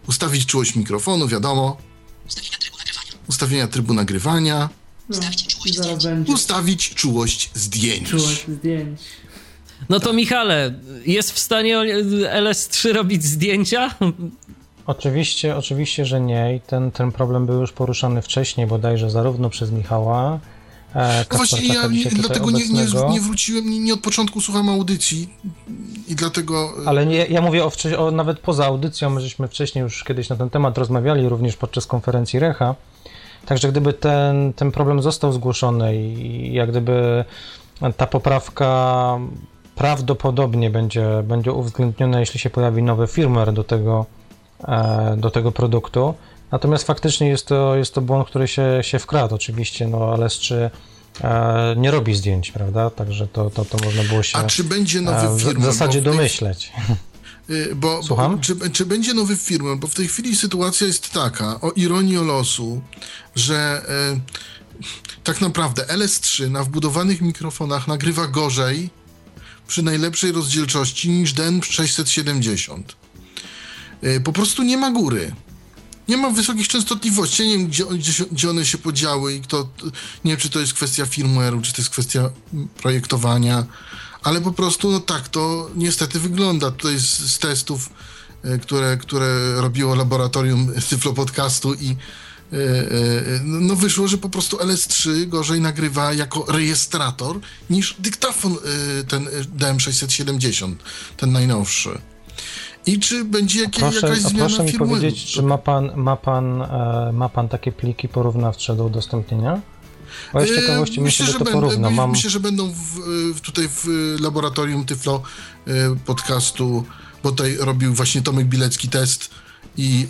ustawić 0.07 0.45
czułość 0.45 0.76
mikrofonu, 0.76 1.27
wiadomo, 1.27 1.77
ustawienia 2.27 2.57
trybu 3.72 3.94
nagrywania, 3.94 4.70
No, 5.10 5.18
ustawić 6.28 6.90
czułość 6.96 7.50
zdjęć. 7.54 8.10
czułość 8.10 8.46
zdjęć. 8.48 9.00
No 9.90 10.00
to 10.00 10.14
Michale, 10.14 10.74
jest 11.06 11.32
w 11.32 11.40
stanie 11.40 11.78
LS3 12.42 12.94
robić 12.94 13.24
zdjęcia? 13.24 13.96
Oczywiście, 14.88 15.56
oczywiście, 15.56 16.06
że 16.06 16.22
nie 16.22 16.56
i 16.56 16.60
ten, 16.62 16.92
ten 16.92 17.12
problem 17.12 17.46
był 17.46 17.62
już 17.62 17.72
poruszany 17.72 18.22
wcześniej, 18.22 18.68
bodajże 18.68 19.10
zarówno 19.10 19.50
przez 19.50 19.72
Michała, 19.72 20.40
No 21.32 21.38
właśnie 21.38 21.74
ja 21.74 21.88
nie, 21.88 22.06
dlatego 22.06 22.52
nie, 22.52 22.70
nie, 22.70 22.86
nie 23.10 23.22
wróciłem, 23.22 23.70
nie, 23.70 23.80
nie 23.80 23.94
od 23.94 24.00
początku 24.00 24.42
słucham 24.42 24.70
audycji 24.70 25.30
i 26.08 26.16
dlatego... 26.16 26.74
e, 26.86 26.88
ale 26.88 27.06
nie, 27.06 27.26
ja 27.26 27.42
mówię 27.42 27.66
o, 27.66 27.72
o 27.98 28.12
nawet 28.12 28.40
poza 28.40 28.66
audycją, 28.66 29.10
my 29.10 29.22
żeśmy 29.22 29.48
wcześniej 29.48 29.82
już 29.84 30.04
kiedyś 30.04 30.30
na 30.30 30.36
ten 30.36 30.50
temat 30.50 30.78
rozmawiali, 30.78 31.30
również 31.30 31.56
podczas 31.56 31.88
konferencji 31.88 32.40
Recha, 32.40 32.76
także 33.46 33.72
gdyby 33.72 33.94
ten, 33.94 34.54
ten 34.54 34.72
problem 34.72 35.02
został 35.02 35.34
zgłoszony 35.34 35.96
i 35.96 36.54
jak 36.54 36.70
gdyby 36.72 37.26
ta 37.98 38.08
poprawka 38.08 39.20
prawdopodobnie 39.76 40.70
będzie, 40.70 41.24
będzie 41.24 41.52
uwzględniona, 41.52 42.20
jeśli 42.20 42.40
się 42.40 42.50
pojawi 42.50 42.84
nowy 42.84 43.08
firmware 43.08 43.54
do 43.54 43.64
tego, 43.64 44.06
e, 44.68 45.16
do 45.18 45.32
tego 45.32 45.52
produktu. 45.52 46.14
Natomiast 46.56 46.88
faktycznie 46.88 47.27
jest 47.27 47.45
to, 47.45 47.76
jest 47.76 47.94
to 47.94 48.02
błąd, 48.02 48.27
który 48.27 48.48
się, 48.48 48.80
się 48.82 48.99
wkradł. 48.99 49.36
Oczywiście, 49.36 49.88
no 49.88 49.98
LS3 50.18 50.69
e, 51.23 51.76
nie 51.77 51.91
robi 51.91 52.15
zdjęć, 52.15 52.52
prawda? 52.52 52.90
Także 52.90 53.27
to, 53.27 53.49
to, 53.49 53.65
to 53.65 53.77
można 53.86 54.03
było 54.03 54.23
się 54.23 54.38
A 54.38 54.44
czy 54.44 54.64
będzie 54.64 54.99
e, 54.99 55.02
nowy 55.02 55.27
w, 55.27 55.60
w 55.60 55.64
zasadzie 55.64 56.02
domyśleć. 56.02 56.72
Y, 57.49 57.76
Bo, 57.76 58.03
Słucham? 58.03 58.36
bo 58.36 58.41
czy, 58.41 58.69
czy 58.69 58.86
będzie 58.86 59.14
nowy 59.14 59.36
firmware? 59.36 59.77
Bo 59.77 59.88
w 59.88 59.94
tej 59.94 60.07
chwili 60.07 60.36
sytuacja 60.36 60.88
jest 60.88 61.11
taka, 61.11 61.61
o 61.61 61.72
ironii 61.72 62.18
o 62.18 62.23
losu, 62.23 62.82
że 63.36 63.82
e, 63.90 64.19
tak 65.23 65.41
naprawdę 65.41 65.84
LS3 65.84 66.49
na 66.49 66.64
wbudowanych 66.64 67.22
mikrofonach 67.22 67.88
nagrywa 67.88 68.27
gorzej 68.27 68.90
przy 69.68 69.84
najlepszej 69.84 70.32
rozdzielczości 70.32 71.10
niż 71.10 71.34
DN670. 71.34 72.82
E, 74.02 74.19
po 74.19 74.34
prostu 74.34 74.64
nie 74.64 74.77
ma 74.77 74.91
góry. 74.91 75.32
Nie 76.07 76.18
ma 76.18 76.30
wysokich 76.30 76.68
częstotliwości. 76.68 77.44
Ja 77.44 77.49
nie 77.49 77.57
wiem, 77.57 77.68
gdzie, 77.68 77.86
gdzie, 77.86 78.26
gdzie 78.32 78.49
one 78.49 78.65
się 78.65 78.77
podziały 78.77 79.34
i 79.34 79.41
kto. 79.41 79.69
Nie 80.26 80.32
wiem, 80.32 80.40
czy 80.40 80.49
to 80.49 80.60
jest 80.60 80.73
kwestia 80.73 81.06
firmware'u, 81.06 81.61
czy 81.61 81.73
to 81.73 81.82
jest 81.82 81.90
kwestia 81.90 82.30
projektowania, 82.77 83.65
ale 84.23 84.41
po 84.41 84.52
prostu, 84.52 84.91
no 84.91 84.99
tak, 84.99 85.30
to 85.30 85.69
niestety 85.76 86.19
wygląda. 86.19 86.72
Tutaj 86.72 86.99
z, 86.99 87.19
z 87.19 87.40
testów, 87.40 87.90
e, 88.44 88.57
które, 88.57 88.98
które 88.98 89.61
robiło 89.61 89.95
laboratorium 89.95 90.73
Tyflo 90.90 91.14
Podcastu 91.14 91.73
i 91.73 91.90
e, 91.90 92.57
e, 92.57 93.40
no 93.44 93.76
wyszło, 93.76 94.07
że 94.07 94.18
po 94.18 94.30
prostu 94.30 94.57
LS3 94.57 95.27
gorzej 95.27 95.61
nagrywa 95.61 96.14
jako 96.14 96.45
rejestrator 96.48 97.40
niż 97.69 97.95
dyktafon 97.99 98.57
ten 99.07 99.27
e, 99.27 99.32
DM670, 99.57 100.76
ten 101.18 101.32
najnowszy. 101.32 102.02
I 102.86 102.99
czy 102.99 103.26
będzie 103.26 103.62
jakie, 103.62 103.80
Proszę, 103.80 104.07
jakaś 104.07 104.20
zmiana 104.22 104.45
proszę 104.48 104.64
mi 104.64 104.74
powiedzieć, 104.74 105.26
czy 105.26 105.41
ma 105.41 105.57
pan, 105.57 105.91
ma, 105.95 106.16
pan, 106.16 106.62
e, 106.62 107.12
ma 107.14 107.30
pan 107.30 107.49
takie 107.49 107.72
pliki 107.72 108.07
porównawcze 108.07 108.76
do 108.76 108.86
udostępnienia? 108.86 109.62
Bo 110.34 110.40
ja 110.40 110.48
z 110.48 110.49
E, 110.52 110.56
ciekawości 110.56 111.02
bym 111.02 111.12
sobie 111.12 111.32
że 111.32 111.40
to 111.40 111.62
my- 111.62 111.90
Mam, 111.90 112.12
Myślę, 112.12 112.30
że 112.30 112.40
będą 112.40 112.72
w, 113.36 113.41
tutaj 113.41 113.68
w 113.70 113.86
e, 113.88 114.24
laboratorium 114.24 114.86
Tyflo 114.86 115.22
e, 115.68 115.72
podcastu, 116.06 116.84
bo 117.24 117.30
tutaj 117.32 117.57
robił 117.60 117.94
właśnie 117.94 118.22
Tomek 118.22 118.48
Bilecki 118.48 118.90
test 118.90 119.30
i 119.78 120.07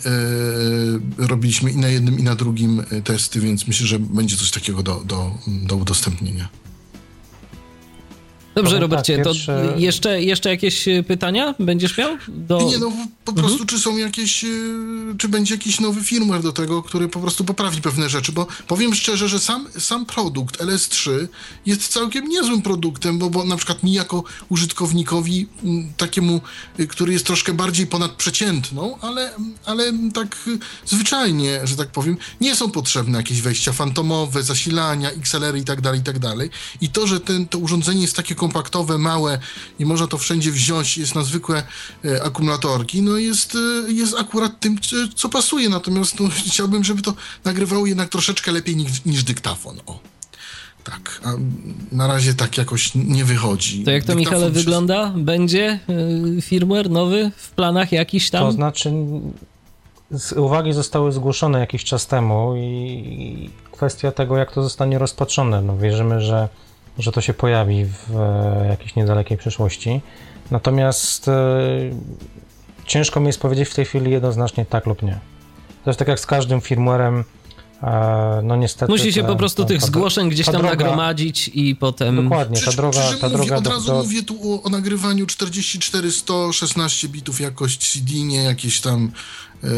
e, 1.18 1.26
robiliśmy 1.26 1.70
i 1.70 1.76
na 1.76 1.88
jednym, 1.88 2.18
i 2.18 2.22
na 2.22 2.34
drugim 2.34 2.82
e, 2.90 3.02
testy, 3.02 3.40
więc 3.40 3.66
myślę, 3.66 3.86
że 3.86 3.98
będzie 3.98 4.36
coś 4.36 4.50
takiego 4.50 4.82
do, 4.82 5.02
do, 5.04 5.30
do 5.46 5.76
udostępnienia. 5.76 6.48
Dobrze, 8.56 8.70
Powiem 8.70 8.82
Robercie, 8.82 9.16
tak, 9.16 9.24
to 9.24 9.32
jeszcze, 9.76 10.22
jeszcze 10.22 10.50
jakieś 10.50 10.88
e, 10.88 11.02
pytania 11.02 11.54
będziesz 11.60 11.98
miał? 11.98 12.16
Do... 12.28 12.62
Nie, 12.70 12.78
no 12.78 12.92
po 13.24 13.32
prostu, 13.32 13.66
czy 13.66 13.78
są 13.78 13.96
jakieś, 13.96 14.44
e, 14.44 14.48
czy 15.18 15.28
będzie 15.28 15.54
jakiś 15.54 15.80
nowy 15.80 16.00
firmware 16.00 16.42
do 16.42 16.52
tego, 16.52 16.82
który 16.82 17.08
po 17.08 17.20
prostu 17.20 17.44
poprawi 17.44 17.82
pewne 17.82 18.08
rzeczy, 18.08 18.32
bo 18.32 18.46
powiem 18.66 18.94
szczerze, 18.94 19.28
że 19.28 19.38
sam, 19.38 19.66
sam 19.78 20.06
produkt 20.06 20.60
LS3 20.60 21.10
jest 21.66 21.88
całkiem 21.88 22.28
niezłym 22.28 22.62
produktem, 22.62 23.18
bo, 23.18 23.30
bo 23.30 23.44
na 23.44 23.56
przykład 23.56 23.82
mi 23.82 23.92
jako 23.92 24.24
użytkownikowi 24.48 25.46
takiemu, 25.96 26.40
y, 26.80 26.86
który 26.86 27.12
jest 27.12 27.26
troszkę 27.26 27.52
bardziej 27.52 27.86
ponadprzeciętną, 27.86 28.98
ale, 29.00 29.32
ale 29.64 29.92
tak 30.14 30.36
zwyczajnie, 30.86 31.60
że 31.64 31.76
tak 31.76 31.88
powiem, 31.88 32.16
nie 32.40 32.56
są 32.56 32.70
potrzebne 32.70 33.18
jakieś 33.18 33.42
wejścia 33.42 33.72
fantomowe, 33.72 34.42
zasilania, 34.42 35.10
XLR 35.10 35.56
i 35.56 35.64
tak 35.64 35.80
dalej, 35.80 36.00
i 36.00 36.04
tak 36.04 36.18
dalej. 36.18 36.50
I 36.80 36.88
to, 36.88 37.06
że 37.06 37.20
ten, 37.20 37.48
to 37.48 37.58
urządzenie 37.58 38.02
jest 38.02 38.16
takie 38.16 38.34
kompaktowe, 38.50 38.98
małe 38.98 39.38
i 39.78 39.86
można 39.86 40.06
to 40.06 40.18
wszędzie 40.18 40.52
wziąć, 40.52 40.98
jest 40.98 41.14
na 41.14 41.22
zwykłe 41.22 41.62
e, 42.04 42.22
akumulatorki, 42.22 43.02
no 43.02 43.16
jest, 43.16 43.54
e, 43.88 43.92
jest 43.92 44.14
akurat 44.18 44.60
tym, 44.60 44.78
co- 45.14 45.28
pasuje. 45.28 45.68
Natomiast 45.68 46.20
no, 46.20 46.28
chciałbym, 46.50 46.84
żeby 46.84 47.02
to 47.02 47.14
nagrywało 47.44 47.86
jednak 47.86 48.08
troszeczkę 48.08 48.52
lepiej 48.52 48.76
niż, 48.76 49.04
niż 49.04 49.24
dyktafon. 49.24 49.80
O. 49.86 49.98
Tak, 50.84 51.20
a 51.24 51.32
na 51.92 52.06
razie 52.06 52.34
tak 52.34 52.58
jakoś 52.58 52.94
nie 52.94 53.24
wychodzi. 53.24 53.84
To 53.84 53.90
jak 53.90 54.04
to, 54.04 54.06
Dyktafon 54.14 54.18
Michale, 54.18 54.50
przez- 54.52 54.64
wygląda? 54.64 55.12
Będzie 55.16 55.78
y, 56.38 56.42
firmware 56.42 56.90
nowy 56.90 57.30
w 57.36 57.50
planach 57.50 57.92
jakiś 57.92 58.30
tam? 58.30 58.42
To 58.42 58.52
znaczy, 58.52 58.92
z 60.10 60.32
uwagi 60.32 60.72
zostały 60.72 61.12
zgłoszone 61.12 61.58
jakiś 61.60 61.84
czas 61.84 62.06
temu 62.06 62.54
i 62.56 63.50
kwestia 63.72 64.12
tego, 64.12 64.36
jak 64.36 64.52
to 64.52 64.62
zostanie 64.62 64.98
rozpatrzone. 64.98 65.62
No, 65.62 65.76
wierzymy, 65.78 66.20
że, 66.20 66.48
że 66.98 67.12
to 67.12 67.20
się 67.20 67.34
pojawi 67.34 67.84
w 67.84 68.16
e, 68.16 68.66
jakiejś 68.68 68.96
niedalekiej 68.96 69.38
przyszłości. 69.38 70.00
Natomiast 70.50 71.28
e, 71.28 71.58
ciężko 72.84 73.20
mi 73.20 73.26
jest 73.26 73.40
powiedzieć 73.40 73.68
w 73.68 73.74
tej 73.74 73.84
chwili 73.84 74.10
jednoznacznie 74.10 74.66
tak 74.66 74.86
lub 74.86 75.02
nie. 75.02 75.18
To 75.84 75.90
jest 75.90 75.98
tak 75.98 76.08
jak 76.08 76.20
z 76.20 76.26
każdym 76.26 76.60
firmwarem. 76.60 77.24
E, 77.82 78.40
no 78.44 78.56
niestety. 78.56 78.92
Musi 78.92 79.12
się 79.12 79.22
ta- 79.22 79.28
po 79.28 79.36
prostu 79.36 79.62
ta- 79.62 79.68
tych 79.68 79.80
ta- 79.80 79.86
zgłoszeń 79.86 80.28
gdzieś 80.30 80.46
ta 80.46 80.52
tam 80.52 80.60
droga- 80.62 80.70
nagromadzić 80.70 81.50
i 81.54 81.76
potem... 81.76 82.22
Dokładnie, 82.22 82.60
ta 82.60 82.72
droga, 82.72 83.00
przecież 83.00 83.20
ta 83.20 83.26
mówię, 83.28 83.38
droga 83.38 83.56
od 83.56 83.66
razu 83.66 83.86
do, 83.86 83.94
mówię 84.02 84.22
tu 84.22 84.54
o, 84.54 84.62
o 84.62 84.68
nagrywaniu 84.68 85.26
44, 85.26 86.12
100, 86.12 86.52
16 86.52 87.08
bitów 87.08 87.40
jakość 87.40 87.92
CD, 87.92 88.14
nie 88.20 88.42
jakieś 88.44 88.80
tam 88.80 89.10
e, 89.64 89.68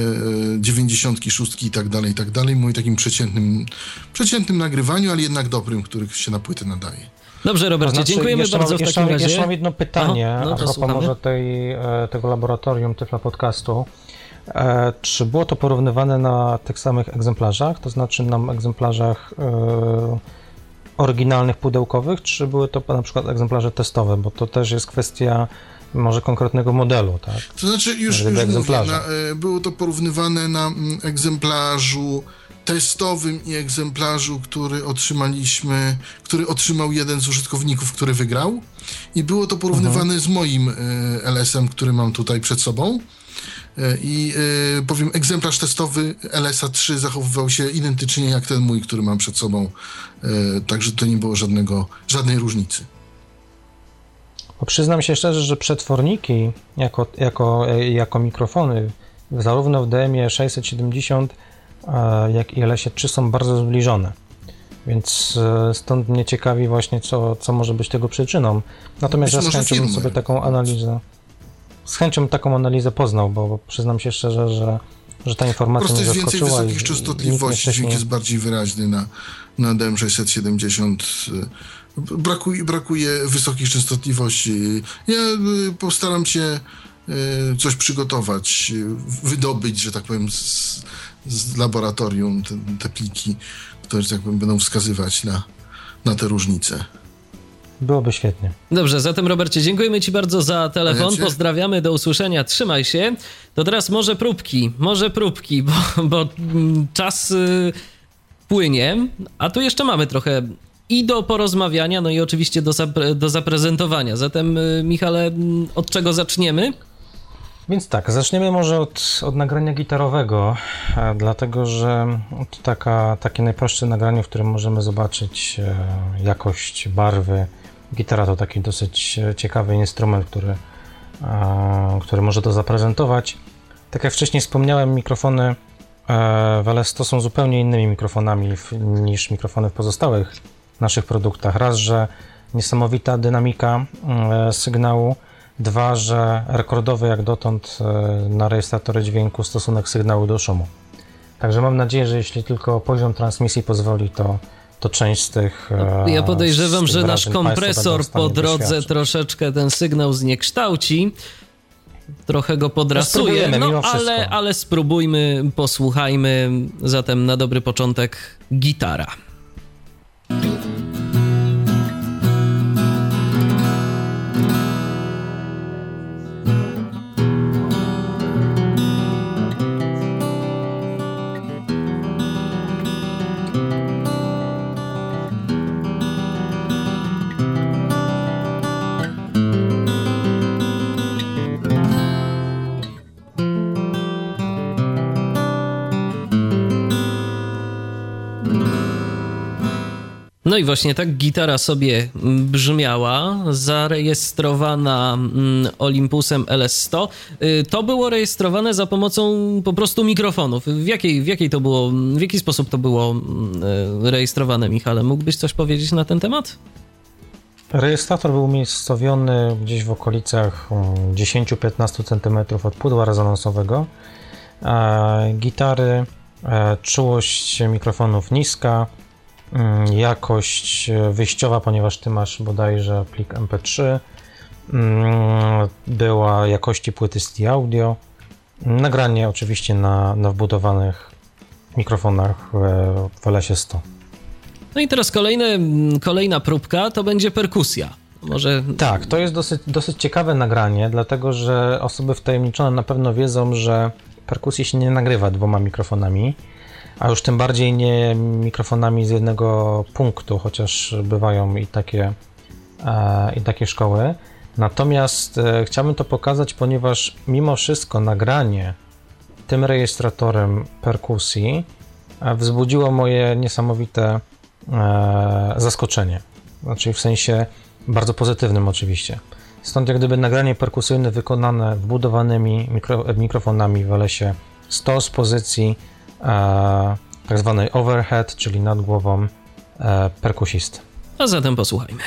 96 0.61 1.63
i 1.63 1.71
tak 1.71 1.89
dalej, 1.89 2.11
i 2.11 2.15
tak 2.15 2.31
dalej. 2.31 2.57
Mówię 2.57 2.75
takim 2.75 2.97
przeciętnym, 2.97 3.67
przeciętnym 4.13 4.59
nagrywaniu, 4.59 5.13
ale 5.13 5.23
jednak 5.23 5.49
dobrym, 5.49 5.83
który 5.83 6.09
się 6.09 6.31
na 6.31 6.39
płytę 6.39 6.65
nadaje. 6.65 7.07
Dobrze, 7.45 7.69
Robercie, 7.69 7.91
To 7.91 7.97
znaczy, 7.97 8.13
dziękujemy 8.13 8.43
jeszcze 8.43 8.59
bardzo 8.59 8.71
mam, 8.75 8.79
w 8.79 8.81
jeszcze, 8.81 8.95
takim 8.95 9.11
mam- 9.13 9.21
Jeszcze 9.21 9.37
mam 9.37 9.41
razie. 9.41 9.53
jedno 9.53 9.73
pytanie, 9.73 10.31
Aha, 10.37 10.45
no 10.45 10.53
a 10.53 10.57
propos 10.57 10.75
słuchamy. 10.75 10.95
może 10.95 11.17
tej, 11.17 11.73
e, 11.73 12.09
tego 12.13 12.29
laboratorium 12.29 12.95
Tyfla 12.95 13.19
Podcastu. 13.19 13.85
E, 14.55 14.93
Czy 15.03 15.27
było 15.27 15.45
to 15.45 15.57
porównywane 15.57 16.19
na 16.19 16.59
tych 16.59 16.79
samych 16.79 17.09
egzemplarzach, 17.09 17.79
to 17.79 17.91
znaczy 17.91 18.23
na 18.23 18.53
egzemplarzach 18.53 19.35
e, 19.39 20.19
oryginalnych 20.97 21.57
pudełkowych, 21.57 22.23
czy 22.23 22.47
były 22.47 22.69
to 22.69 22.83
na 22.89 23.03
przykład 23.03 23.29
egzemplarze 23.29 23.71
testowe, 23.71 24.17
bo 24.17 24.31
to 24.31 24.47
też 24.47 24.71
jest 24.71 24.87
kwestia 24.87 25.49
może 25.95 26.21
konkretnego 26.21 26.73
modelu, 26.73 27.19
tak? 27.27 27.61
To 27.61 27.69
znaczy, 27.69 27.91
już, 27.91 28.21
już 28.21 28.25
mówię, 28.25 28.47
na, 28.87 29.01
e, 29.31 29.35
było 29.35 29.61
to 29.61 29.73
porównywane 29.73 30.49
na 30.49 30.67
mm, 30.67 30.99
egzemplarzu 31.03 32.23
testowym 32.65 33.45
i 33.45 33.55
egzemplarzu, 33.55 34.41
który 34.41 34.85
otrzymaliśmy, 34.85 35.97
który 36.23 36.47
otrzymał 36.47 36.93
jeden 36.93 37.21
z 37.21 37.29
użytkowników, 37.29 37.93
który 37.93 38.15
wygrał. 38.15 38.63
I 39.15 39.23
było 39.23 39.47
to 39.47 39.57
porównywane 39.57 40.21
z 40.21 40.29
moim 40.29 40.73
LS-em, 41.23 41.69
który 41.69 41.93
mam 41.93 42.13
tutaj 42.13 42.41
przed 42.41 42.61
sobą. 42.61 42.99
E, 43.79 43.97
I 44.03 44.35
e, 44.79 44.83
powiem, 44.83 45.11
egzemplarz 45.15 45.59
testowy 45.59 46.15
LS-a 46.33 46.69
3 46.69 46.99
zachowywał 46.99 47.51
się 47.51 47.71
identycznie 47.71 48.25
jak 48.25 48.47
ten 48.47 48.61
mój, 48.61 48.81
który 48.81 49.03
mam 49.03 49.19
przed 49.19 49.37
sobą. 49.37 49.71
E, 50.25 50.29
Także 50.67 50.93
to 50.93 51.07
nie 51.07 51.17
było 51.17 51.37
żadnego, 51.37 51.87
żadnej 52.09 52.39
różnicy. 52.39 52.85
Bo 54.61 54.67
przyznam 54.67 55.03
się 55.03 55.17
szczerze, 55.17 55.43
że 55.43 55.57
przetworniki 55.57 56.51
jako, 56.77 57.07
jako, 57.17 57.71
e, 57.71 57.91
jako 57.91 58.19
mikrofony 58.19 58.91
zarówno 59.33 59.85
w 59.85 59.89
DM-ie 59.89 60.31
670 60.31 61.35
e, 61.89 62.33
jak 62.33 62.53
i 62.53 62.63
LS-ie 62.63 62.95
3 62.95 63.09
są 63.09 63.31
bardzo 63.31 63.57
zbliżone. 63.57 64.13
Więc 64.87 65.39
e, 65.71 65.75
stąd 65.75 66.09
mnie 66.09 66.25
ciekawi 66.25 66.69
właśnie, 66.69 67.01
co, 67.01 67.37
co 67.37 67.53
może 67.53 67.75
być 67.75 67.89
tego 67.89 68.09
przyczyną. 68.09 68.63
Natomiast 69.01 69.33
ja 69.33 69.41
z 69.41 69.45
może 69.45 69.59
chęcią 69.59 69.75
bym 69.75 69.85
firmware. 69.85 70.03
sobie 70.03 70.15
taką 70.15 70.43
analizę 70.43 71.01
z 71.89 71.97
chęcią 71.97 72.29
taką 72.29 72.55
analizę 72.57 72.93
poznał, 72.93 73.31
bo, 73.31 73.49
bo 73.49 73.59
przyznam 73.59 74.01
się 74.01 74.13
szczerze, 74.13 74.49
że, 74.49 74.79
że 75.27 75.35
ta 75.35 75.45
Po 75.45 75.49
informacja 75.49 75.87
prostu 75.89 75.97
mnie 75.97 76.05
jest 76.07 76.17
więcej 76.21 76.41
zaskoczyła. 76.41 76.63
i- 76.65 76.67
wysokich 76.67 76.71
i 76.71 76.75
nikt 76.75 76.89
mnie 76.91 76.97
częstotliwości, 76.97 77.63
dźwięk 77.63 77.75
wcześniej- 77.75 77.93
jest 77.93 78.05
bardziej 78.05 78.39
wyraźny 78.39 78.89
na, 78.89 79.07
na 79.59 79.75
DM670. 79.75 80.97
y, 81.35 81.49
Brakuje, 82.19 82.65
brakuje 82.65 83.11
wysokich 83.27 83.71
częstotliwości. 83.71 84.83
Ja 85.07 85.15
y, 85.69 85.73
postaram 85.79 86.27
się 86.27 86.61
y, 87.09 87.57
coś 87.59 87.75
przygotować, 87.75 88.73
wydobyć, 89.23 89.81
że 89.81 89.93
tak 89.93 90.03
powiem, 90.05 90.31
z, 90.31 90.83
z 91.27 91.57
laboratorium 91.57 92.43
te, 92.43 92.59
te 92.79 92.89
pliki, 92.89 93.37
które, 93.83 94.03
tak 94.05 94.21
powiem, 94.21 94.39
będą 94.39 94.59
wskazywać 94.59 95.25
na, 95.25 95.43
na 96.05 96.15
te 96.15 96.29
różnice. 96.29 96.85
Byłoby 97.81 98.13
świetnie. 98.13 98.51
Dobrze, 98.71 99.01
zatem 99.01 99.27
Robercie, 99.27 99.63
dziękujemy 99.63 100.01
Ci 100.01 100.13
bardzo 100.13 100.43
za 100.43 100.69
telefon. 100.69 101.17
Pozdrawiamy, 101.17 101.83
do 101.83 101.93
usłyszenia. 101.93 102.45
Trzymaj 102.45 102.85
się. 102.85 103.17
To 103.55 103.65
teraz 103.65 103.91
może 103.91 104.17
próbki, 104.17 104.73
może 104.79 105.11
próbki, 105.11 105.63
bo, 105.63 105.73
bo 106.05 106.29
mm, 106.39 106.87
czas 106.95 107.31
y, 107.31 107.73
płynie, 108.49 109.09
a 109.39 109.51
tu 109.51 109.61
jeszcze 109.61 109.85
mamy 109.85 110.07
trochę 110.07 110.43
i 110.89 111.05
do 111.05 111.23
porozmawiania, 111.23 112.01
no 112.01 112.11
i 112.11 112.21
oczywiście 112.21 112.63
do, 112.63 112.71
zapre- 112.71 113.15
do 113.15 113.29
zaprezentowania. 113.29 114.17
Zatem, 114.17 114.59
y, 114.59 114.83
Michale, 114.85 115.27
mm, 115.27 115.69
od 115.75 115.91
czego 115.91 116.13
zaczniemy? 116.13 116.73
Więc 117.69 117.89
tak, 117.89 118.11
zaczniemy 118.11 118.53
może 118.53 118.81
od, 118.81 119.21
od 119.23 119.37
nagrania 119.37 119.73
gitarowego, 119.75 120.57
dlatego 121.17 121.67
że 121.67 122.07
to 122.51 122.59
taka, 122.63 123.17
takie 123.21 123.43
najprostsze 123.43 123.87
nagranie, 123.87 124.23
w 124.23 124.29
którym 124.29 124.47
możemy 124.47 124.83
zobaczyć 124.83 125.61
e, 125.61 125.75
jakość, 126.25 126.89
barwy. 126.89 127.47
Gitara 127.95 128.27
to 128.27 128.37
taki 128.37 128.61
dosyć 128.61 129.19
e, 129.19 129.35
ciekawy 129.35 129.75
instrument, 129.75 130.27
który, 130.27 130.57
e, 131.23 131.99
który 132.03 132.23
może 132.23 132.43
to 132.43 132.53
zaprezentować. 132.53 133.37
Tak 133.91 134.05
jak 134.05 134.13
wcześniej 134.13 134.41
wspomniałem, 134.41 134.95
mikrofony 134.95 135.43
e, 135.43 135.55
w 136.63 136.67
LS100 136.67 137.05
są 137.05 137.21
zupełnie 137.21 137.61
innymi 137.61 137.87
mikrofonami 137.87 138.53
niż 138.81 139.31
mikrofony 139.31 139.71
w 139.71 139.73
pozostałych 139.73 140.37
naszych 140.81 141.07
produktach. 141.07 141.57
Raz, 141.57 141.77
że 141.77 142.09
niesamowita 142.55 143.19
dynamika 143.19 143.87
e, 144.49 144.53
sygnału, 144.53 145.17
Dwa, 145.61 145.95
że 145.95 146.45
rekordowy 146.49 147.09
jak 147.09 147.23
dotąd 147.23 147.79
e, 147.81 147.85
na 148.29 148.49
rejestratory 148.49 149.03
dźwięku 149.03 149.45
stosunek 149.45 149.89
sygnału 149.89 150.27
do 150.27 150.39
szumu. 150.39 150.67
Także 151.39 151.61
mam 151.61 151.77
nadzieję, 151.77 152.07
że 152.07 152.17
jeśli 152.17 152.45
tylko 152.45 152.81
poziom 152.81 153.15
transmisji 153.15 153.63
pozwoli, 153.63 154.11
to, 154.11 154.39
to 154.81 154.89
część 154.89 155.23
z 155.23 155.31
tych. 155.31 155.71
e, 156.07 156.11
Ja 156.11 156.23
podejrzewam, 156.23 156.85
tych 156.85 156.93
że 156.95 157.03
nasz 157.03 157.29
kompresor 157.29 158.07
po 158.07 158.29
drodze 158.29 158.83
troszeczkę 158.83 159.53
ten 159.53 159.71
sygnał 159.71 160.13
zniekształci. 160.13 161.13
Trochę 162.27 162.57
go 162.57 162.71
podrasuje, 162.71 163.49
no 163.49 163.83
wszystko. 163.83 163.91
ale, 164.01 164.29
ale 164.29 164.55
spróbujmy, 164.55 165.45
posłuchajmy. 165.57 166.51
Zatem 166.83 167.27
na 167.27 167.37
dobry 167.37 167.61
początek 167.61 168.17
gitara. 168.55 169.07
No 200.49 200.57
i 200.57 200.65
właśnie 200.65 200.95
tak 200.95 201.17
gitara 201.17 201.59
sobie 201.59 202.09
brzmiała, 202.41 203.37
zarejestrowana 203.51 205.15
mm, 205.15 205.69
Olympusem 205.79 206.45
LS100. 206.45 207.09
Y, 207.43 207.65
to 207.71 207.83
było 207.83 208.11
rejestrowane 208.11 208.75
za 208.75 208.87
pomocą 208.87 209.23
po 209.65 209.73
prostu 209.73 210.05
mikrofonów. 210.05 210.67
W 210.67 210.87
jakiej, 210.87 211.23
w 211.23 211.27
jakiej 211.27 211.51
to 211.51 211.61
było, 211.61 211.91
w 211.91 212.21
jaki 212.21 212.39
sposób 212.39 212.69
to 212.69 212.79
było 212.79 213.11
mm, 213.11 213.63
y, 214.07 214.11
rejestrowane, 214.11 214.69
Michale? 214.69 215.03
Mógłbyś 215.03 215.37
coś 215.37 215.53
powiedzieć 215.53 215.93
na 215.93 216.05
ten 216.05 216.21
temat? 216.21 216.59
Rejestrator 217.73 218.31
był 218.31 218.45
umiejscowiony 218.45 219.57
gdzieś 219.63 219.85
w 219.85 219.91
okolicach 219.91 220.69
10-15 221.15 222.05
cm 222.05 222.67
od 222.67 222.75
pudła 222.75 223.05
rezonansowego. 223.05 223.87
Gitary, 225.35 226.05
e, 226.45 226.77
czułość 226.83 227.61
mikrofonów 227.61 228.31
niska, 228.31 228.77
mm, 228.77 229.08
jakość 229.91 230.91
wyjściowa, 231.11 231.61
ponieważ 231.61 231.99
ty 231.99 232.11
masz 232.11 232.43
bodajże 232.43 233.05
plik 233.11 233.35
MP3, 233.35 233.99
mm, 234.73 235.69
była 235.87 236.47
jakości 236.47 236.93
płyty 236.93 237.21
CD 237.21 237.51
Audio, 237.51 237.97
nagranie 238.67 239.29
oczywiście 239.29 239.75
na, 239.75 240.17
na 240.17 240.31
wbudowanych 240.31 241.11
mikrofonach 241.77 242.51
w 243.23 243.27
LS 243.27 243.59
100. 243.59 243.81
No 244.75 244.81
i 244.81 244.89
teraz 244.89 245.11
kolejne, 245.11 245.59
kolejna 246.01 246.41
próbka 246.41 246.91
to 246.91 247.05
będzie 247.05 247.31
perkusja. 247.31 247.95
Może... 248.23 248.63
Tak, 248.79 249.07
to 249.07 249.19
jest 249.19 249.35
dosyć, 249.35 249.63
dosyć 249.67 249.97
ciekawe 249.97 250.35
nagranie, 250.35 250.91
dlatego 250.91 251.33
że 251.33 251.79
osoby 251.83 252.15
wtajemniczone 252.15 252.71
na 252.71 252.83
pewno 252.83 253.15
wiedzą, 253.15 253.55
że 253.55 253.91
perkusji 254.27 254.65
się 254.65 254.79
nie 254.79 254.91
nagrywa 254.91 255.31
dwoma 255.31 255.59
mikrofonami, 255.59 256.35
a 256.99 257.09
już 257.09 257.23
tym 257.23 257.39
bardziej 257.39 257.73
nie 257.73 258.15
mikrofonami 258.15 259.07
z 259.07 259.11
jednego 259.11 259.85
punktu, 259.95 260.39
chociaż 260.39 260.95
bywają 261.05 261.57
i 261.57 261.67
takie, 261.67 262.13
e, 262.85 263.33
i 263.37 263.41
takie 263.41 263.67
szkoły. 263.67 264.15
Natomiast 264.59 265.39
e, 265.39 265.65
chciałbym 265.65 265.95
to 265.95 266.05
pokazać, 266.05 266.55
ponieważ 266.55 267.17
mimo 267.29 267.57
wszystko 267.57 268.01
nagranie 268.01 268.75
tym 269.47 269.65
rejestratorem 269.65 270.65
perkusji 270.83 271.65
e, 272.21 272.35
wzbudziło 272.35 272.91
moje 272.91 273.37
niesamowite 273.37 274.21
zaskoczenie. 275.57 276.21
Znaczy 276.63 276.93
w 276.93 277.01
sensie 277.01 277.47
bardzo 277.89 278.15
pozytywnym 278.15 278.69
oczywiście. 278.69 279.19
Stąd 279.63 279.89
jak 279.89 279.99
gdyby 279.99 280.17
nagranie 280.17 280.55
perkusyjne 280.55 281.11
wykonane 281.11 281.77
wbudowanymi 281.77 282.69
mikro, 282.71 283.05
mikrofonami 283.17 283.85
w 283.85 283.93
LS-ie 283.93 284.35
100 284.69 285.01
z 285.01 285.11
pozycji 285.11 285.79
tak 287.29 287.39
zwanej 287.39 287.73
overhead, 287.73 288.37
czyli 288.37 288.61
nad 288.61 288.81
głową 288.81 289.27
e, 289.81 290.11
perkusisty. 290.21 290.79
A 291.19 291.27
zatem 291.27 291.57
posłuchajmy. 291.57 292.03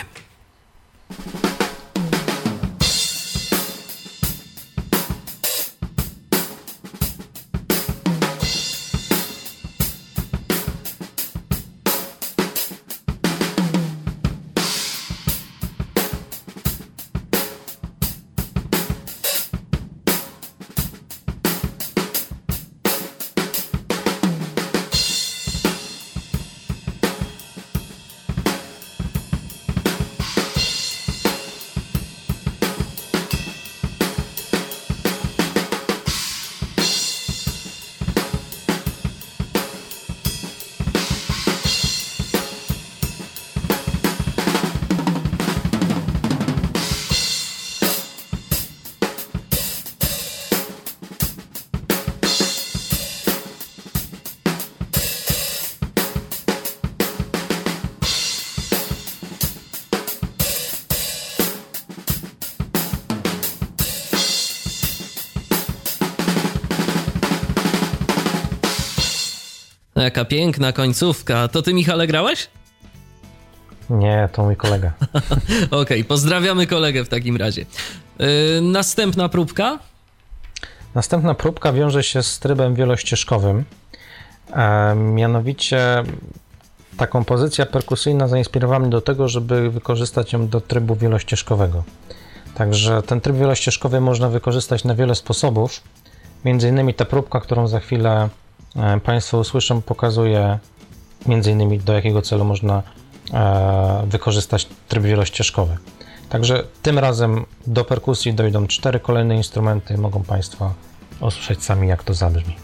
Jaka 70.03 70.25
piękna 70.25 70.73
końcówka. 70.73 71.47
To 71.47 71.61
ty, 71.61 71.73
Michale, 71.73 72.07
grałeś? 72.07 72.47
Nie, 73.89 74.29
to 74.31 74.43
mój 74.43 74.55
kolega. 74.55 74.91
Okej, 75.13 75.79
okay, 75.81 76.03
pozdrawiamy 76.03 76.67
kolegę 76.67 77.03
w 77.03 77.09
takim 77.09 77.37
razie. 77.37 77.65
Yy, 78.19 78.27
następna 78.61 79.29
próbka? 79.29 79.79
Następna 80.95 81.33
próbka 81.33 81.73
wiąże 81.73 82.03
się 82.03 82.23
z 82.23 82.39
trybem 82.39 82.75
wielościeżkowym. 82.75 83.63
E, 84.53 84.95
mianowicie 84.95 86.03
ta 86.97 87.07
kompozycja 87.07 87.65
perkusyjna 87.65 88.27
zainspirowała 88.27 88.79
mnie 88.79 88.89
do 88.89 89.01
tego, 89.01 89.27
żeby 89.27 89.69
wykorzystać 89.69 90.33
ją 90.33 90.47
do 90.47 90.61
trybu 90.61 90.95
wielościeżkowego. 90.95 91.83
Także 92.55 93.01
ten 93.01 93.21
tryb 93.21 93.35
wielościeżkowy 93.35 94.01
można 94.01 94.29
wykorzystać 94.29 94.83
na 94.83 94.95
wiele 94.95 95.15
sposobów. 95.15 95.81
Między 96.45 96.69
innymi 96.69 96.93
ta 96.93 97.05
próbka, 97.05 97.39
którą 97.39 97.67
za 97.67 97.79
chwilę 97.79 98.29
państwo 99.03 99.37
usłyszą, 99.37 99.81
pokazuje 99.81 100.59
między 101.25 101.51
innymi 101.51 101.79
do 101.79 101.93
jakiego 101.93 102.21
celu 102.21 102.45
można 102.45 102.83
e, 103.33 104.03
wykorzystać 104.07 104.67
tryb 104.87 105.03
wielościeżkowy. 105.03 105.77
Także 106.29 106.63
tym 106.81 106.99
razem 106.99 107.45
do 107.67 107.85
perkusji 107.85 108.33
dojdą 108.33 108.67
cztery 108.67 108.99
kolejne 108.99 109.35
instrumenty. 109.35 109.97
Mogą 109.97 110.23
Państwo 110.23 110.73
usłyszeć 111.21 111.63
sami, 111.63 111.87
jak 111.87 112.03
to 112.03 112.13
zabrzmi. 112.13 112.55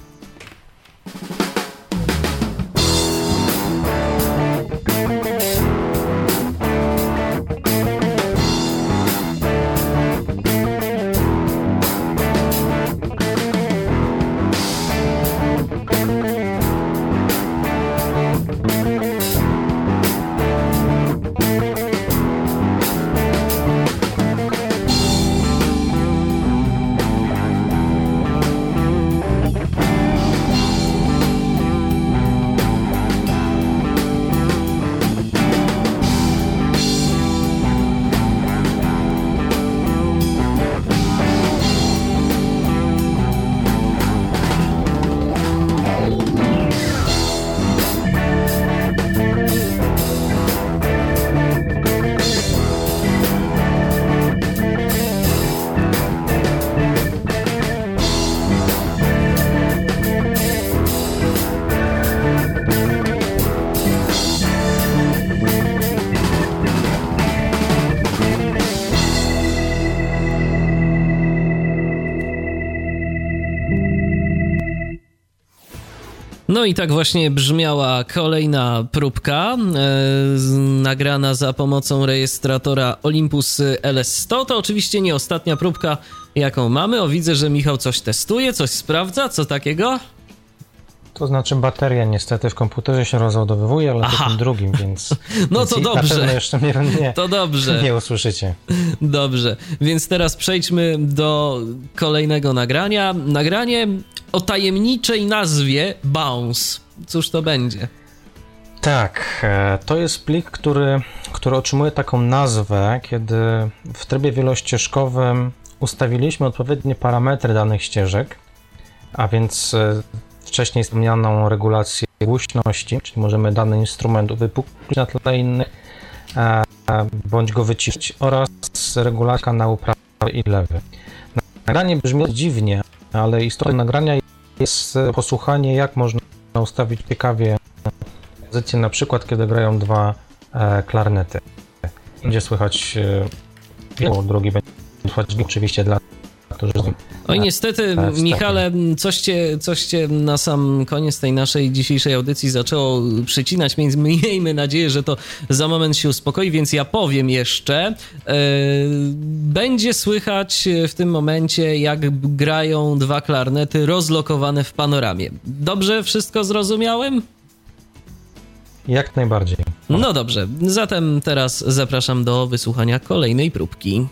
I 76.68 76.74
tak 76.74 76.92
właśnie 76.92 77.32
brzmiała 77.32 78.04
kolejna 78.04 78.88
próbka, 78.92 79.58
e, 79.76 80.40
nagrana 80.82 81.34
za 81.34 81.54
pomocą 81.54 82.06
rejestratora 82.06 82.98
Olympus 83.04 83.62
LS100. 83.82 84.46
To 84.46 84.58
oczywiście 84.58 85.02
nie 85.02 85.16
ostatnia 85.16 85.58
próbka, 85.58 85.98
jaką 86.36 86.70
mamy. 86.70 87.02
O, 87.02 87.08
widzę, 87.08 87.36
że 87.36 87.50
Michał 87.50 87.78
coś 87.78 88.02
testuje, 88.02 88.54
coś 88.54 88.70
sprawdza. 88.70 89.30
Co 89.30 89.46
takiego? 89.46 90.00
To 91.18 91.28
znaczy 91.28 91.56
bateria 91.56 92.06
niestety 92.06 92.50
w 92.50 92.56
komputerze 92.56 93.06
się 93.06 93.18
rozładowywuje, 93.20 93.92
ale 93.92 94.02
Aha. 94.06 94.26
tym 94.28 94.38
drugim, 94.38 94.72
więc... 94.72 95.10
No 95.52 95.60
więc 95.60 95.70
to 95.70 95.80
i 95.80 95.82
Na 95.82 95.94
dobrze. 95.94 96.16
pewno 96.16 96.32
jeszcze 96.32 96.60
nie, 96.60 96.74
nie, 97.02 97.14
To 97.14 97.28
dobrze. 97.28 97.84
nie 97.84 97.96
usłyszycie. 97.96 98.54
Dobrze, 99.02 99.58
więc 99.82 100.08
teraz 100.08 100.36
przejdźmy 100.36 100.96
do 101.00 101.60
kolejnego 101.96 102.54
nagrania. 102.54 103.14
Nagranie 103.14 103.88
o 104.32 104.42
tajemniczej 104.42 105.26
nazwie 105.26 105.94
Bounce. 106.04 106.80
Cóż 107.08 107.30
to 107.30 107.42
będzie? 107.42 107.88
Tak, 108.82 109.40
e, 109.44 109.80
to 109.86 109.98
jest 109.98 110.26
plik, 110.26 110.52
który, 110.52 111.02
który 111.32 111.56
otrzymuje 111.58 111.92
taką 111.92 112.22
nazwę, 112.22 113.00
kiedy 113.04 113.36
w 113.94 114.06
trybie 114.08 114.32
wielościeżkowym 114.32 115.52
ustawiliśmy 115.80 116.46
odpowiednie 116.46 116.96
parametry 116.96 117.54
danych 117.54 117.84
ścieżek, 117.84 118.36
a 119.14 119.28
więc 119.28 119.74
e, 119.74 120.02
wcześniej 120.48 120.84
wspomnianą 120.84 121.50
regulację 121.50 122.08
głośności, 122.22 123.00
czyli 123.04 123.22
możemy 123.22 123.52
dany 123.52 123.78
instrument 123.78 124.32
uwypuklić 124.32 124.96
na 124.96 125.06
tle 125.06 125.38
inny, 125.38 125.66
e, 126.38 126.64
bądź 127.26 127.52
go 127.52 127.64
wyciszyć 127.64 128.14
oraz 128.20 128.50
regulacja 128.96 129.46
kanału 129.46 129.78
prawy 129.78 130.32
i 130.34 130.50
lewy. 130.50 130.82
Nagranie 131.66 131.98
brzmi 131.98 132.34
dziwnie, 132.34 132.82
ale 133.14 133.46
istotą 133.46 133.74
nagrania 133.74 134.14
jest 134.60 134.96
e, 134.96 135.14
posłuchanie, 135.14 135.76
jak 135.76 135.96
można 135.96 136.20
ustawić 136.62 137.02
ciekawie 137.10 137.58
pozycję, 138.48 138.80
na 138.80 138.90
przykład 138.90 139.28
kiedy 139.28 139.48
grają 139.48 139.80
dwa 139.80 140.16
e, 140.54 140.84
klarnety. 140.84 141.40
Będzie 142.24 142.42
słychać 142.42 142.98
e, 142.98 144.24
drugi 144.24 144.52
będzie 144.52 144.72
słychać 145.02 145.36
oczywiście 145.46 145.84
dla 145.84 145.98
którzy 146.50 146.74
Oj, 147.28 147.40
niestety, 147.40 147.96
tak, 147.96 148.06
tak. 148.06 148.22
Michale, 148.22 148.72
coś 148.98 149.18
cię, 149.18 149.58
coś 149.58 149.86
cię 149.86 150.08
na 150.08 150.38
sam 150.38 150.86
koniec 150.86 151.20
tej 151.20 151.34
naszej 151.34 151.72
dzisiejszej 151.72 152.14
audycji 152.14 152.50
zaczęło 152.50 153.02
przycinać, 153.26 153.76
więc 153.76 153.96
miejmy 153.96 154.54
nadzieję, 154.54 154.90
że 154.90 155.04
to 155.04 155.18
za 155.50 155.68
moment 155.68 155.98
się 155.98 156.10
uspokoi, 156.10 156.52
więc 156.52 156.74
ja 156.74 156.86
powiem 156.86 157.30
jeszcze. 157.30 157.76
E, 157.76 157.96
będzie 159.28 159.94
słychać 159.94 160.68
w 160.88 160.94
tym 160.94 161.10
momencie, 161.10 161.78
jak 161.78 162.20
grają 162.36 163.00
dwa 163.00 163.22
klarnety 163.22 163.86
rozlokowane 163.86 164.64
w 164.64 164.74
panoramie. 164.74 165.30
Dobrze 165.46 166.04
wszystko 166.04 166.44
zrozumiałem? 166.44 167.22
Jak 168.88 169.16
najbardziej. 169.16 169.58
No 169.90 170.14
dobrze, 170.14 170.48
zatem 170.62 171.22
teraz 171.22 171.64
zapraszam 171.68 172.24
do 172.24 172.48
wysłuchania 172.48 173.00
kolejnej 173.00 173.52
próbki. 173.52 174.08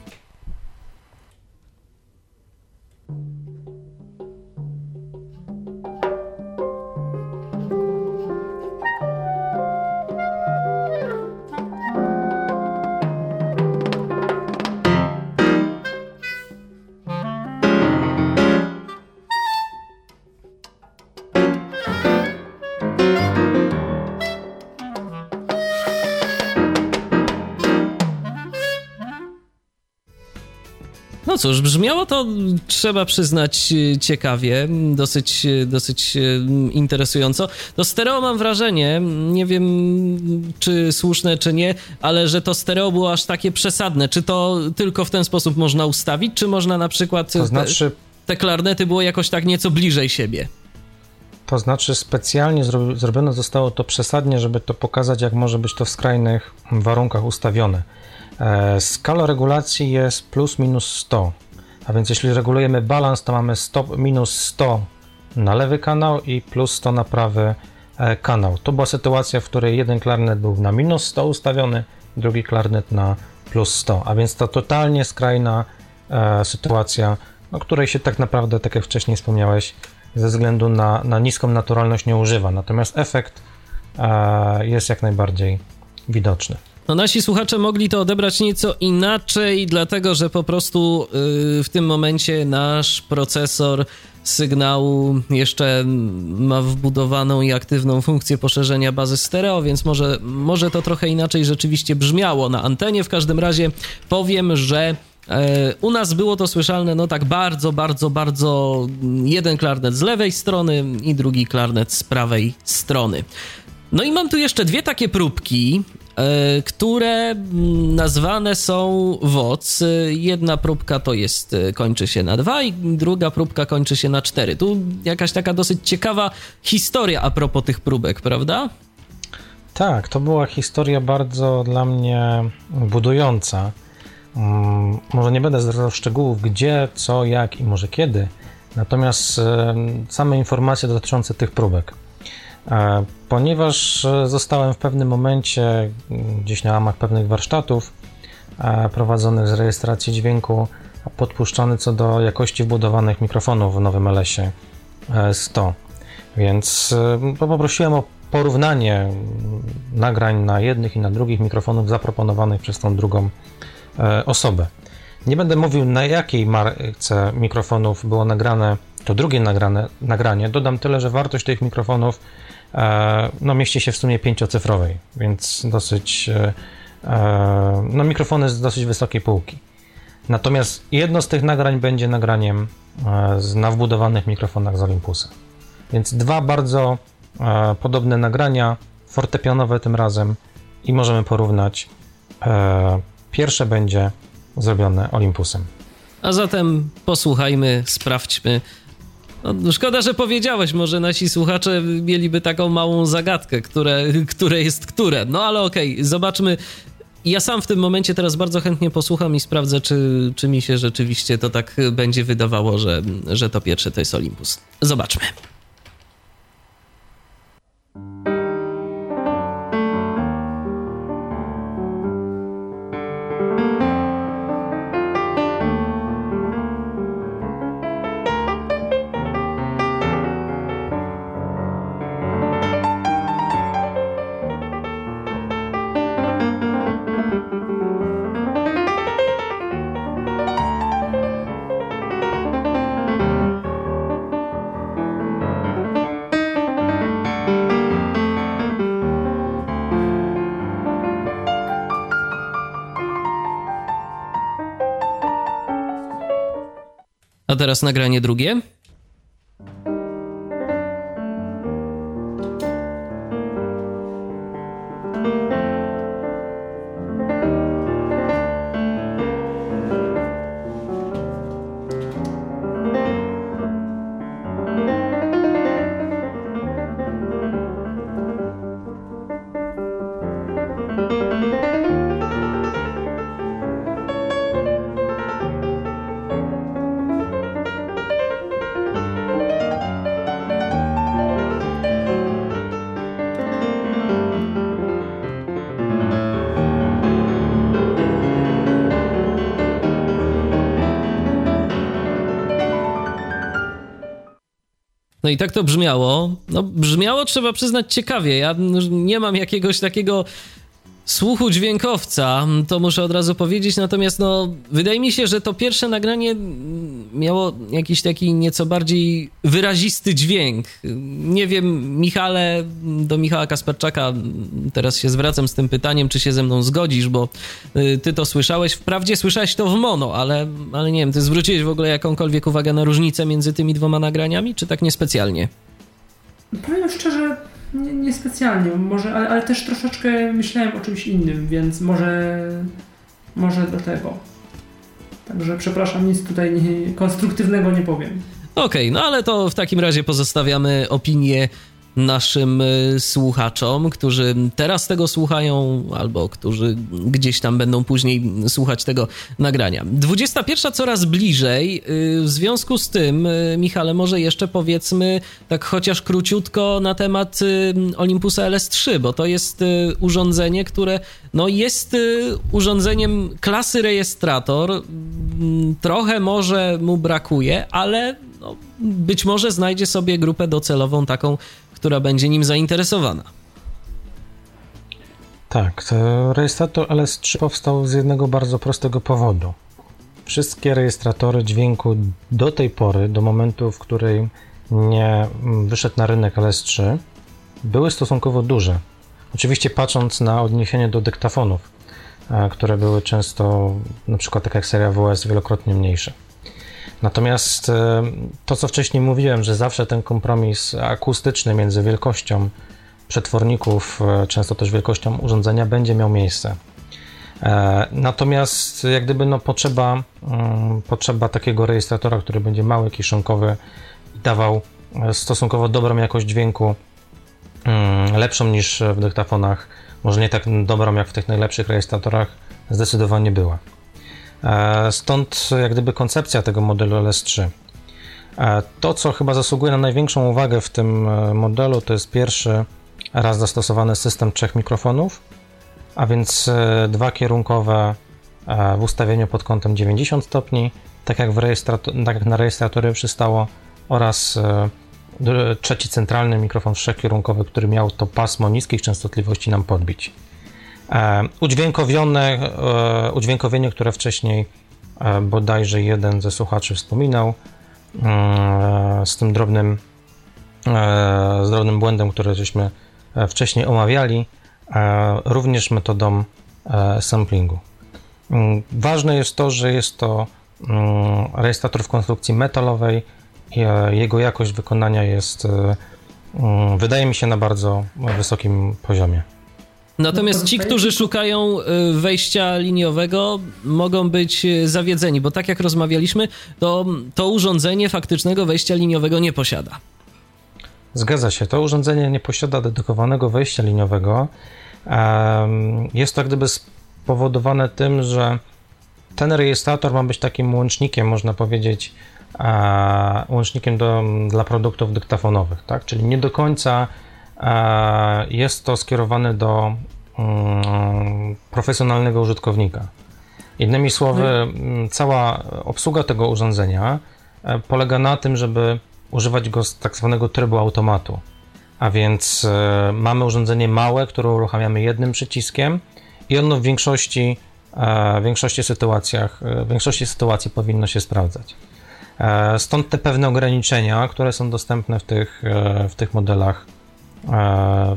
Cóż, 31.45 31.61
brzmiało 31.61 32.05
to, 32.05 32.25
trzeba 32.67 33.05
przyznać, 33.05 33.73
ciekawie, 34.01 34.67
dosyć, 34.95 35.47
dosyć 35.65 36.17
interesująco. 36.71 37.47
To 37.75 37.83
stereo 37.83 38.21
mam 38.21 38.37
wrażenie, 38.37 39.01
nie 39.31 39.45
wiem 39.45 39.63
czy 40.59 40.91
słuszne, 40.91 41.37
czy 41.37 41.53
nie, 41.53 41.75
ale 42.01 42.27
że 42.27 42.41
to 42.41 42.53
stereo 42.53 42.91
było 42.91 43.11
aż 43.11 43.25
takie 43.25 43.51
przesadne. 43.51 44.09
Czy 44.09 44.21
to 44.21 44.59
tylko 44.75 45.05
w 45.05 45.09
ten 45.09 45.25
sposób 45.25 45.57
można 45.57 45.85
ustawić, 45.85 46.31
czy 46.35 46.47
można 46.47 46.77
na 46.77 46.89
przykład 46.89 47.31
To 47.33 47.45
znaczy, 47.45 47.89
te, 47.89 47.95
te 48.25 48.37
klarnety 48.37 48.85
było 48.85 49.01
jakoś 49.01 49.29
tak 49.29 49.45
nieco 49.45 49.71
bliżej 49.71 50.09
siebie? 50.09 50.47
to 51.45 51.59
znaczy 51.59 51.95
specjalnie 51.95 52.63
zro, 52.63 52.95
zrobione 52.95 53.33
zostało 53.33 53.71
to 53.71 53.83
przesadnie, 53.83 54.39
żeby 54.39 54.59
to 54.59 54.73
pokazać, 54.73 55.21
jak 55.21 55.33
może 55.33 55.59
być 55.59 55.75
to 55.75 55.85
w 55.85 55.89
skrajnych 55.89 56.53
warunkach 56.71 57.25
ustawione. 57.25 57.83
E, 58.39 58.81
skala 58.81 59.25
regulacji 59.25 59.91
jest 59.91 60.29
plus 60.29 60.59
minus 60.59 60.87
100, 60.87 61.31
a 61.85 61.93
więc 61.93 62.09
jeśli 62.09 62.33
regulujemy 62.33 62.81
balans, 62.81 63.23
to 63.23 63.33
mamy 63.33 63.55
100, 63.55 63.83
minus 63.97 64.39
100 64.39 64.81
na 65.35 65.55
lewy 65.55 65.79
kanał 65.79 66.21
i 66.21 66.41
plus 66.41 66.73
100 66.73 66.91
na 66.91 67.03
prawy 67.03 67.55
e, 67.97 68.15
kanał. 68.15 68.57
To 68.57 68.71
była 68.71 68.85
sytuacja, 68.85 69.39
w 69.39 69.45
której 69.45 69.77
jeden 69.77 69.99
klarnet 69.99 70.39
był 70.39 70.57
na 70.57 70.71
minus 70.71 71.03
100 71.03 71.27
ustawiony, 71.27 71.83
drugi 72.17 72.43
klarnet 72.43 72.91
na 72.91 73.15
plus 73.51 73.75
100, 73.75 74.03
a 74.05 74.15
więc 74.15 74.35
to 74.35 74.47
totalnie 74.47 75.05
skrajna 75.05 75.65
e, 76.09 76.45
sytuacja, 76.45 77.17
o 77.51 77.59
której 77.59 77.87
się 77.87 77.99
tak 77.99 78.19
naprawdę, 78.19 78.59
tak 78.59 78.75
jak 78.75 78.85
wcześniej 78.85 79.17
wspomniałeś, 79.17 79.75
ze 80.15 80.27
względu 80.27 80.69
na, 80.69 81.01
na 81.03 81.19
niską 81.19 81.47
naturalność 81.47 82.05
nie 82.05 82.17
używa. 82.17 82.51
Natomiast 82.51 82.97
efekt 82.97 83.41
e, 83.99 84.67
jest 84.67 84.89
jak 84.89 85.01
najbardziej 85.01 85.59
widoczny. 86.09 86.55
No 86.87 86.95
nasi 86.95 87.21
słuchacze 87.21 87.57
mogli 87.57 87.89
to 87.89 88.01
odebrać 88.01 88.39
nieco 88.39 88.75
inaczej, 88.79 89.67
dlatego 89.67 90.15
że 90.15 90.29
po 90.29 90.43
prostu 90.43 91.07
yy, 91.57 91.63
w 91.63 91.69
tym 91.69 91.85
momencie 91.85 92.45
nasz 92.45 93.01
procesor 93.01 93.85
sygnału 94.23 95.21
jeszcze 95.29 95.83
ma 96.25 96.61
wbudowaną 96.61 97.41
i 97.41 97.51
aktywną 97.51 98.01
funkcję 98.01 98.37
poszerzenia 98.37 98.91
bazy 98.91 99.17
stereo, 99.17 99.61
więc 99.61 99.85
może, 99.85 100.17
może 100.21 100.71
to 100.71 100.81
trochę 100.81 101.07
inaczej 101.07 101.45
rzeczywiście 101.45 101.95
brzmiało 101.95 102.49
na 102.49 102.63
antenie. 102.63 103.03
W 103.03 103.09
każdym 103.09 103.39
razie 103.39 103.71
powiem, 104.09 104.55
że 104.55 104.95
e, 105.27 105.75
u 105.81 105.91
nas 105.91 106.13
było 106.13 106.35
to 106.35 106.47
słyszalne, 106.47 106.95
no 106.95 107.07
tak 107.07 107.25
bardzo, 107.25 107.71
bardzo, 107.71 108.09
bardzo 108.09 108.87
jeden 109.23 109.57
klarnet 109.57 109.95
z 109.95 110.01
lewej 110.01 110.31
strony 110.31 110.85
i 111.03 111.15
drugi 111.15 111.45
klarnet 111.45 111.93
z 111.93 112.03
prawej 112.03 112.53
strony. 112.63 113.23
No 113.91 114.03
i 114.03 114.11
mam 114.11 114.29
tu 114.29 114.37
jeszcze 114.37 114.65
dwie 114.65 114.83
takie 114.83 115.09
próbki, 115.09 115.83
które 116.65 117.07
mm, 117.31 117.95
nazwane 117.95 118.55
są 118.55 119.17
WOC. 119.21 119.83
Jedna 120.07 120.57
próbka 120.57 120.99
to 120.99 121.13
jest, 121.13 121.53
e, 121.53 121.73
kończy 121.73 122.07
się 122.07 122.23
na 122.23 122.37
2 122.37 122.63
i 122.63 122.73
druga 122.73 123.31
próbka 123.31 123.65
kończy 123.65 123.95
się 123.95 124.09
na 124.09 124.21
4. 124.21 124.55
Tu 124.55 124.77
jakaś 125.03 125.31
taka 125.31 125.53
dosyć 125.53 125.79
ciekawa 125.83 126.31
historia 126.61 127.21
a 127.21 127.31
propos 127.31 127.63
tych 127.63 127.79
próbek, 127.79 128.21
prawda? 128.21 128.69
Tak, 129.73 130.07
to 130.07 130.19
była 130.19 130.45
historia 130.45 131.01
bardzo 131.01 131.63
dla 131.63 131.85
mnie 131.85 132.43
budująca. 132.71 133.71
Mm, 134.35 134.99
Może 135.13 135.31
nie 135.31 135.41
będę 135.41 135.61
zdradzał 135.61 135.91
szczegółów, 135.91 136.41
gdzie, 136.41 136.87
co, 136.95 137.25
jak 137.25 137.59
i 137.59 137.63
może 137.63 137.87
kiedy, 137.87 138.27
natomiast 138.75 139.39
e, 139.39 139.75
same 140.09 140.37
informacje 140.37 140.89
dotyczące 140.89 141.33
tych 141.33 141.51
próbek. 141.51 141.93
E, 142.71 143.05
Ponieważ 143.29 144.05
e, 144.05 144.27
zostałem 144.27 144.73
w 144.73 144.77
pewnym 144.77 145.07
momencie, 145.07 145.89
mm, 146.11 146.41
gdzieś 146.41 146.63
na 146.63 146.71
łamach 146.71 146.95
pewnych 146.95 147.27
warsztatów 147.27 147.93
e, 148.59 148.89
prowadzonych 148.89 149.47
z 149.47 149.53
rejestracji 149.53 150.13
dźwięku, 150.13 150.67
podpuszczony 151.17 151.77
co 151.77 151.93
do 151.93 152.21
jakości 152.21 152.63
wbudowanych 152.63 153.21
mikrofonów 153.21 153.75
w 153.75 153.79
nowym 153.79 154.07
LS-ie 154.07 154.51
e, 155.13 155.33
100. 155.33 155.73
Więc 156.37 156.95
poprosiłem 157.39 157.93
o 157.93 158.03
porównanie 158.31 158.95
mm, 158.95 159.13
nagrań 159.93 160.35
na 160.35 160.59
jednych 160.59 160.95
i 160.95 160.99
na 160.99 161.11
drugich 161.11 161.39
mikrofonów 161.39 161.89
zaproponowanych 161.89 162.61
przez 162.61 162.79
tą 162.79 162.95
drugą 162.95 163.29
osobę. 164.25 164.67
Nie 165.27 165.37
będę 165.37 165.55
mówił 165.55 165.85
na 165.85 166.05
jakiej 166.05 166.45
marce 166.45 167.31
mikrofonów 167.33 168.05
było 168.05 168.25
nagrane 168.25 168.77
to 169.05 169.15
drugie 169.15 169.39
nagrane, 169.39 169.87
nagranie. 170.01 170.49
Dodam 170.49 170.79
tyle, 170.79 171.01
że 171.01 171.09
wartość 171.09 171.45
tych 171.45 171.61
mikrofonów 171.61 172.19
no, 173.41 173.55
mieści 173.55 173.81
się 173.81 173.91
w 173.91 173.97
sumie 173.97 174.19
pięciocyfrowej, 174.19 174.97
więc 175.15 175.65
dosyć 175.65 176.29
e, 176.29 176.53
e, 177.03 177.89
no, 177.89 178.03
mikrofony 178.03 178.49
z 178.49 178.61
dosyć 178.61 178.85
wysokiej 178.85 179.21
półki. 179.21 179.57
Natomiast 180.29 180.83
jedno 180.91 181.21
z 181.21 181.27
tych 181.27 181.43
nagrań 181.43 181.79
będzie 181.79 182.07
nagraniem 182.07 182.67
e, 183.05 183.41
z, 183.41 183.55
na 183.55 183.71
wbudowanych 183.71 184.27
mikrofonach 184.27 184.77
z 184.77 184.81
Olympusa. 184.81 185.29
Więc 185.93 186.13
dwa 186.13 186.41
bardzo 186.41 186.97
e, 187.39 187.75
podobne 187.81 188.17
nagrania, 188.17 188.77
fortepianowe 189.07 189.79
tym 189.79 189.95
razem 189.95 190.35
i 190.83 190.93
możemy 190.93 191.23
porównać. 191.23 191.89
E, 192.41 192.99
pierwsze 193.31 193.65
będzie 193.65 194.11
zrobione 194.57 195.11
Olympusem. 195.11 195.65
A 196.21 196.33
zatem 196.33 196.89
posłuchajmy, 197.05 197.83
sprawdźmy. 197.87 198.61
No, 199.53 199.71
szkoda, 199.71 200.01
że 200.01 200.13
powiedziałeś, 200.13 200.73
może 200.73 200.99
nasi 200.99 201.29
słuchacze 201.29 201.81
mieliby 201.81 202.41
taką 202.41 202.69
małą 202.69 203.05
zagadkę, 203.05 203.61
które, 203.61 204.03
które 204.27 204.63
jest 204.63 204.85
które. 204.85 205.25
No 205.25 205.43
ale 205.43 205.61
okej, 205.61 205.93
okay, 205.93 206.05
zobaczmy. 206.05 206.57
Ja 207.25 207.39
sam 207.39 207.61
w 207.61 207.67
tym 207.67 207.79
momencie 207.79 208.15
teraz 208.15 208.35
bardzo 208.35 208.61
chętnie 208.61 208.91
posłucham 208.91 209.35
i 209.35 209.39
sprawdzę, 209.39 209.81
czy, 209.81 210.33
czy 210.35 210.47
mi 210.47 210.61
się 210.61 210.77
rzeczywiście 210.77 211.37
to 211.37 211.49
tak 211.49 211.75
będzie 211.91 212.23
wydawało, 212.23 212.77
że, 212.77 213.01
że 213.27 213.49
to 213.49 213.61
pierwsze 213.61 213.91
to 213.91 214.01
jest 214.01 214.15
Olympus. 214.15 214.59
Zobaczmy. 214.81 215.21
A 257.55 257.57
teraz 257.57 257.79
nagranie 257.87 258.19
drugie. 258.19 258.59
No 305.25 305.29
i 305.29 305.37
tak 305.37 305.51
to 305.51 305.63
brzmiało. 305.63 306.35
No, 306.49 306.63
brzmiało, 306.63 307.25
trzeba 307.25 307.53
przyznać, 307.53 307.93
ciekawie. 307.93 308.37
Ja 308.37 308.55
nie 308.89 309.19
mam 309.19 309.35
jakiegoś 309.35 309.79
takiego 309.79 310.25
słuchu 311.05 311.49
dźwiękowca, 311.49 312.47
to 312.67 312.79
muszę 312.79 313.03
od 313.03 313.11
razu 313.11 313.35
powiedzieć, 313.35 313.77
natomiast 313.77 314.19
no, 314.19 314.53
wydaje 314.71 314.99
mi 314.99 315.11
się, 315.11 315.27
że 315.27 315.41
to 315.41 315.53
pierwsze 315.53 315.89
nagranie 315.89 316.35
miało 317.15 317.53
jakiś 317.69 318.01
taki 318.01 318.33
nieco 318.33 318.65
bardziej 318.65 319.29
wyrazisty 319.43 320.15
dźwięk. 320.15 320.65
Nie 321.17 321.47
wiem, 321.47 321.97
Michale, 321.99 322.63
do 322.83 323.17
Michała 323.17 323.47
Kasperczaka 323.47 324.13
teraz 324.73 324.97
się 324.97 325.09
zwracam 325.09 325.47
z 325.47 325.53
tym 325.53 325.69
pytaniem, 325.69 326.09
czy 326.09 326.19
się 326.19 326.33
ze 326.33 326.43
mną 326.43 326.63
zgodzisz, 326.63 327.09
bo 327.09 327.29
y, 327.75 327.97
ty 327.97 328.13
to 328.13 328.25
słyszałeś, 328.25 328.73
wprawdzie 328.73 329.15
słyszałeś 329.15 329.55
to 329.55 329.69
w 329.69 329.75
mono, 329.75 330.15
ale, 330.15 330.47
ale 330.71 330.91
nie 330.91 330.99
wiem, 330.99 331.11
ty 331.11 331.21
zwróciłeś 331.21 331.63
w 331.63 331.69
ogóle 331.69 331.89
jakąkolwiek 331.89 332.47
uwagę 332.47 332.73
na 332.73 332.83
różnicę 332.83 333.25
między 333.25 333.53
tymi 333.53 333.73
dwoma 333.73 333.99
nagraniami, 333.99 334.55
czy 334.55 334.67
tak 334.67 334.81
niespecjalnie? 334.81 335.47
Powiem 336.65 336.89
szczerze, 336.89 337.37
niespecjalnie, 337.93 338.71
nie 338.71 338.77
może, 338.77 339.13
ale, 339.13 339.29
ale, 339.29 339.41
też 339.41 339.65
troszeczkę 339.65 340.33
myślałem 340.33 340.77
o 340.77 340.79
czymś 340.79 341.07
innym, 341.07 341.47
więc 341.47 341.81
może, 341.81 342.49
może 343.35 343.61
do 343.61 343.77
tego. 343.77 344.34
Także 345.27 345.57
przepraszam, 345.57 346.07
nic 346.07 346.27
tutaj 346.27 346.61
konstruktywnego 346.95 347.71
nie 347.71 347.81
powiem. 347.81 348.21
Okej, 348.55 348.89
okay, 348.89 348.91
no 348.91 349.03
ale 349.03 349.23
to 349.23 349.49
w 349.49 349.55
takim 349.55 349.79
razie 349.79 350.03
pozostawiamy 350.03 350.85
opinię 350.89 351.49
naszym 351.95 352.61
y, 352.61 352.95
słuchaczom, 352.99 353.89
którzy 353.89 354.35
teraz 354.55 354.87
tego 354.87 355.07
słuchają, 355.07 355.83
albo 355.97 356.29
którzy 356.29 356.77
gdzieś 356.91 357.39
tam 357.39 357.57
będą 357.57 357.83
później 357.83 358.23
słuchać 358.47 358.83
tego 358.83 359.07
nagrania. 359.39 359.83
21 359.85 360.71
coraz 360.71 361.05
bliżej. 361.05 361.81
Y, 361.89 362.21
w 362.21 362.29
związku 362.29 362.77
z 362.77 362.89
tym, 362.89 363.25
y, 363.25 363.55
Michale, 363.57 363.93
może 363.93 364.19
jeszcze 364.19 364.47
powiedzmy 364.47 365.21
tak 365.47 365.65
chociaż 365.65 366.01
króciutko 366.01 366.79
na 366.81 366.95
temat 366.95 367.39
Olympusa 367.97 368.49
LS3, 368.49 368.99
bo 368.99 369.13
to 369.13 369.25
jest 369.25 369.63
urządzenie, 369.99 370.63
które 370.63 370.99
no 371.33 371.47
jest 371.47 371.95
urządzeniem 372.51 373.29
klasy 373.41 373.81
rejestrator. 373.81 374.71
Mm, 374.71 375.75
trochę 375.81 376.19
może 376.19 376.77
mu 376.81 376.97
brakuje, 376.97 377.67
ale 377.71 378.15
no, 378.41 378.55
być 378.79 379.25
może 379.25 379.51
znajdzie 379.51 379.85
sobie 379.85 380.17
grupę 380.17 380.47
docelową 380.47 381.05
taką 381.05 381.37
która 381.75 381.99
będzie 381.99 382.29
nim 382.29 382.43
zainteresowana. 382.43 383.23
Tak, 385.49 385.85
rejestrator 386.33 386.87
LS3 386.87 387.37
powstał 387.37 387.87
z 387.87 387.93
jednego 387.93 388.27
bardzo 388.27 388.59
prostego 388.59 389.01
powodu. 389.01 389.53
Wszystkie 390.25 390.73
rejestratory 390.73 391.43
dźwięku 391.43 391.95
do 392.31 392.51
tej 392.51 392.69
pory, 392.69 393.09
do 393.09 393.21
momentu, 393.21 393.71
w 393.71 393.79
którym 393.79 394.29
nie 394.71 395.27
wyszedł 395.65 395.95
na 395.97 396.07
rynek 396.07 396.35
LS3, 396.35 396.97
były 397.63 397.91
stosunkowo 397.91 398.41
duże. 398.41 398.79
Oczywiście 399.35 399.69
patrząc 399.69 400.21
na 400.21 400.41
odniesienie 400.41 400.87
do 400.87 401.01
dyktafonów, 401.01 401.61
e, 402.31 402.49
które 402.49 402.77
były 402.77 403.01
często, 403.01 403.75
na 404.07 404.17
przykład 404.17 404.43
tak 404.43 404.55
jak 404.55 404.65
seria 404.65 404.91
WS, 404.91 405.27
wielokrotnie 405.27 405.73
mniejsze. 405.73 406.13
Natomiast 407.01 407.69
e, 407.69 408.03
to, 408.45 408.55
co 408.55 408.67
wcześniej 408.67 409.03
mówiłem, 409.03 409.43
że 409.43 409.55
zawsze 409.55 409.85
ten 409.85 410.03
kompromis 410.03 410.75
akustyczny 410.81 411.53
między 411.53 411.83
wielkością 411.83 412.49
przetworników, 413.07 414.01
e, 414.01 414.27
często 414.27 414.55
też 414.55 414.71
wielkością 414.71 415.17
urządzenia, 415.17 415.65
będzie 415.65 415.95
miał 415.95 416.09
miejsce. 416.09 416.55
E, 417.43 417.87
natomiast 417.91 418.83
jak 418.83 419.03
gdyby 419.03 419.25
no, 419.25 419.39
potrzeba, 419.39 420.03
mm, 420.23 420.81
potrzeba 420.81 421.29
takiego 421.29 421.65
rejestratora, 421.65 422.17
który 422.17 422.39
będzie 422.39 422.63
mały, 422.63 422.91
kieszonkowy 422.91 423.55
i 424.15 424.19
dawał 424.19 424.61
stosunkowo 425.13 425.69
dobrą 425.69 425.97
jakość 425.97 426.25
dźwięku, 426.25 426.75
mm, 427.63 428.15
lepszą 428.15 428.47
niż 428.47 428.83
w 428.93 428.99
dyktafonach, 428.99 429.67
może 430.03 430.21
nie 430.21 430.29
tak 430.29 430.43
dobrą 430.65 430.95
jak 430.95 431.07
w 431.07 431.13
tych 431.13 431.27
najlepszych 431.27 431.67
rejestratorach, 431.69 432.27
zdecydowanie 432.69 433.31
była. 433.31 433.57
E, 434.43 434.91
stąd 434.91 435.49
jak 435.61 435.71
gdyby 435.71 435.93
koncepcja 435.93 436.41
tego 436.41 436.61
modelu 436.61 436.95
LS3. 436.95 437.47
E, 438.37 438.61
to, 438.79 438.93
co 438.93 439.11
chyba 439.11 439.33
zasługuje 439.33 439.71
na 439.71 439.77
największą 439.77 440.29
uwagę 440.29 440.61
w 440.61 440.69
tym 440.69 441.09
e, 441.09 441.33
modelu, 441.33 441.81
to 441.81 441.93
jest 441.93 442.11
pierwszy 442.11 442.65
raz 443.13 443.37
zastosowany 443.37 443.95
system 443.95 444.31
trzech 444.31 444.55
mikrofonów, 444.55 445.21
a 445.95 446.05
więc 446.05 446.49
dwa 446.89 447.11
kierunkowe 447.11 447.95
w 448.77 448.83
ustawieniu 448.83 449.27
pod 449.27 449.43
kątem 449.43 449.75
90 449.75 450.25
stopni, 450.25 450.71
tak 451.05 451.19
jak, 451.19 451.31
w 451.31 451.43
tak 452.05 452.15
jak 452.15 452.25
na 452.25 452.37
rejestratory 452.37 452.93
przystało, 452.93 453.47
oraz 453.89 454.39
trzeci 455.61 455.89
centralny 455.89 456.37
mikrofon 456.37 456.73
trzekierunkowy, 456.73 457.45
który 457.45 457.67
miał 457.67 457.91
to 457.91 458.07
pasmo 458.07 458.49
niskich 458.49 458.81
częstotliwości 458.81 459.49
nam 459.49 459.63
podbić. 459.63 460.13
E, 460.91 461.23
udźwiękowione, 461.39 462.51
e, 463.07 463.11
udźwiękowienie, 463.11 463.71
które 463.71 463.91
wcześniej 463.91 464.45
e, 464.99 465.21
bodajże 465.21 465.81
jeden 465.81 466.21
ze 466.21 466.31
słuchaczy 466.31 466.75
wspominał, 466.75 467.33
z 469.05 469.17
tym 469.17 469.33
drobnym, 469.33 469.77
z 471.43 471.49
drobnym 471.49 471.79
błędem, 471.79 472.11
który 472.11 472.35
żeśmy 472.35 472.71
wcześniej 473.27 473.65
omawiali, 473.65 474.25
również 475.25 475.71
metodą 475.71 476.23
samplingu. 477.01 477.59
Mm, 478.31 478.63
ważne 478.71 479.15
jest 479.15 479.35
to, 479.35 479.51
że 479.51 479.73
jest 479.73 479.97
to 479.97 480.27
mm, 480.69 481.27
rejestrator 481.33 481.83
w 481.83 481.87
konstrukcji 481.87 482.33
metalowej 482.33 483.05
jego 483.91 484.19
jakość 484.19 484.53
wykonania 484.53 485.03
jest, 485.03 485.47
mm, 486.39 486.77
wydaje 486.77 487.05
mi 487.05 487.15
się, 487.15 487.27
na 487.27 487.37
bardzo 487.37 487.83
wysokim 488.17 488.75
poziomie. 488.81 489.34
Natomiast 489.99 490.45
ci, 490.45 490.59
którzy 490.59 490.91
szukają 490.91 491.59
y, 491.59 491.93
wejścia 491.93 492.57
liniowego, 492.57 493.39
mogą 493.63 494.09
być 494.09 494.45
y, 494.45 494.69
zawiedzeni, 494.69 495.21
bo 495.21 495.31
tak 495.31 495.47
jak 495.47 495.59
rozmawialiśmy, 495.59 496.27
to 496.59 496.85
to 497.15 497.29
urządzenie 497.29 497.89
faktycznego 497.89 498.45
wejścia 498.45 498.75
liniowego 498.75 499.19
nie 499.19 499.33
posiada. 499.33 499.79
Zgadza 500.93 501.31
się, 501.31 501.47
to 501.47 501.61
urządzenie 501.61 502.09
nie 502.11 502.19
posiada 502.19 502.61
dedykowanego 502.61 503.29
wejścia 503.29 503.63
liniowego. 503.63 504.27
Jest 505.93 506.15
to 506.15 506.21
jak 506.21 506.27
gdyby 506.27 506.47
spowodowane 506.47 507.69
tym, 507.69 508.03
że 508.03 508.39
ten 509.15 509.31
rejestrator 509.31 509.93
ma 509.93 510.03
być 510.03 510.17
takim 510.17 510.55
łącznikiem, 510.55 511.07
można 511.07 511.33
powiedzieć, 511.33 511.93
łącznikiem 513.29 513.77
do, 513.77 514.03
dla 514.29 514.43
produktów 514.43 514.93
dyktafonowych, 514.93 515.63
tak? 515.67 515.85
Czyli 515.85 516.03
nie 516.03 516.17
do 516.17 516.31
końca 516.31 516.87
jest 518.29 518.65
to 518.65 518.77
skierowane 518.77 519.33
do 519.33 519.75
mm, 520.19 521.35
profesjonalnego 521.51 522.21
użytkownika. 522.21 522.87
Innymi 523.59 523.91
słowy, 523.91 524.27
mm, 524.27 524.89
cała 524.89 525.43
obsługa 525.63 526.03
tego 526.03 526.27
urządzenia 526.27 526.99
e, 527.43 527.59
polega 527.59 527.99
na 527.99 528.17
tym, 528.17 528.35
żeby 528.35 528.79
używać 529.11 529.49
go 529.49 529.63
z 529.63 529.79
tak 529.79 529.95
zwanego 529.95 530.29
trybu 530.29 530.57
automatu. 530.57 531.19
A 531.79 531.89
więc 531.89 532.45
e, 532.45 532.91
mamy 532.93 533.25
urządzenie 533.25 533.67
małe, 533.67 534.07
które 534.07 534.29
uruchamiamy 534.29 534.81
jednym 534.81 535.11
przyciskiem 535.11 535.79
i 536.29 536.37
ono 536.37 536.55
w 536.55 536.61
większości, 536.61 537.37
w 538.19 538.23
większości 538.23 538.63
sytuacjach, 538.63 539.39
w 539.65 539.69
większości 539.69 540.05
sytuacji 540.05 540.51
powinno 540.51 540.87
się 540.87 541.01
sprawdzać. 541.01 541.55
Stąd 542.57 542.89
te 542.89 542.97
pewne 542.97 543.27
ograniczenia, 543.27 544.07
które 544.07 544.33
są 544.33 544.49
dostępne 544.49 544.99
w 544.99 545.03
tych, 545.03 545.43
w 545.89 545.95
tych 545.95 546.13
modelach 546.13 546.65
e, 546.67 546.74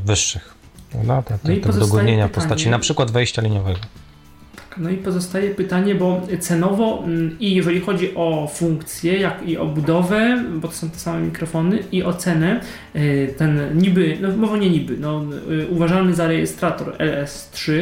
wyższych. 0.04 0.54
No, 1.04 1.22
te, 1.22 1.38
te, 1.38 1.48
no 1.48 1.54
te 1.54 1.60
pozostaje 1.60 2.28
postaci, 2.28 2.70
na 2.70 2.78
przykład 2.78 3.10
wejścia 3.10 3.42
liniowego. 3.42 3.80
No 4.76 4.90
i 4.90 4.96
pozostaje 4.96 5.54
pytanie, 5.54 5.94
bo 5.94 6.20
cenowo 6.40 7.02
mm, 7.04 7.36
i 7.40 7.54
jeżeli 7.54 7.80
chodzi 7.80 8.14
o 8.14 8.50
funkcje, 8.54 9.18
jak 9.18 9.48
i 9.48 9.56
o 9.56 9.66
budowę, 9.66 10.44
bo 10.54 10.68
to 10.68 10.74
są 10.74 10.90
te 10.90 10.98
same 10.98 11.20
mikrofony, 11.20 11.78
i 11.92 12.02
o 12.02 12.12
cenę, 12.12 12.60
y, 12.96 13.34
ten 13.38 13.60
niby, 13.74 14.16
no 14.20 14.36
może 14.36 14.58
nie 14.58 14.70
niby, 14.70 14.96
no, 15.00 15.24
y, 15.50 15.66
uważany 15.66 16.14
za 16.14 16.26
rejestrator 16.26 16.96
LS3, 16.98 17.72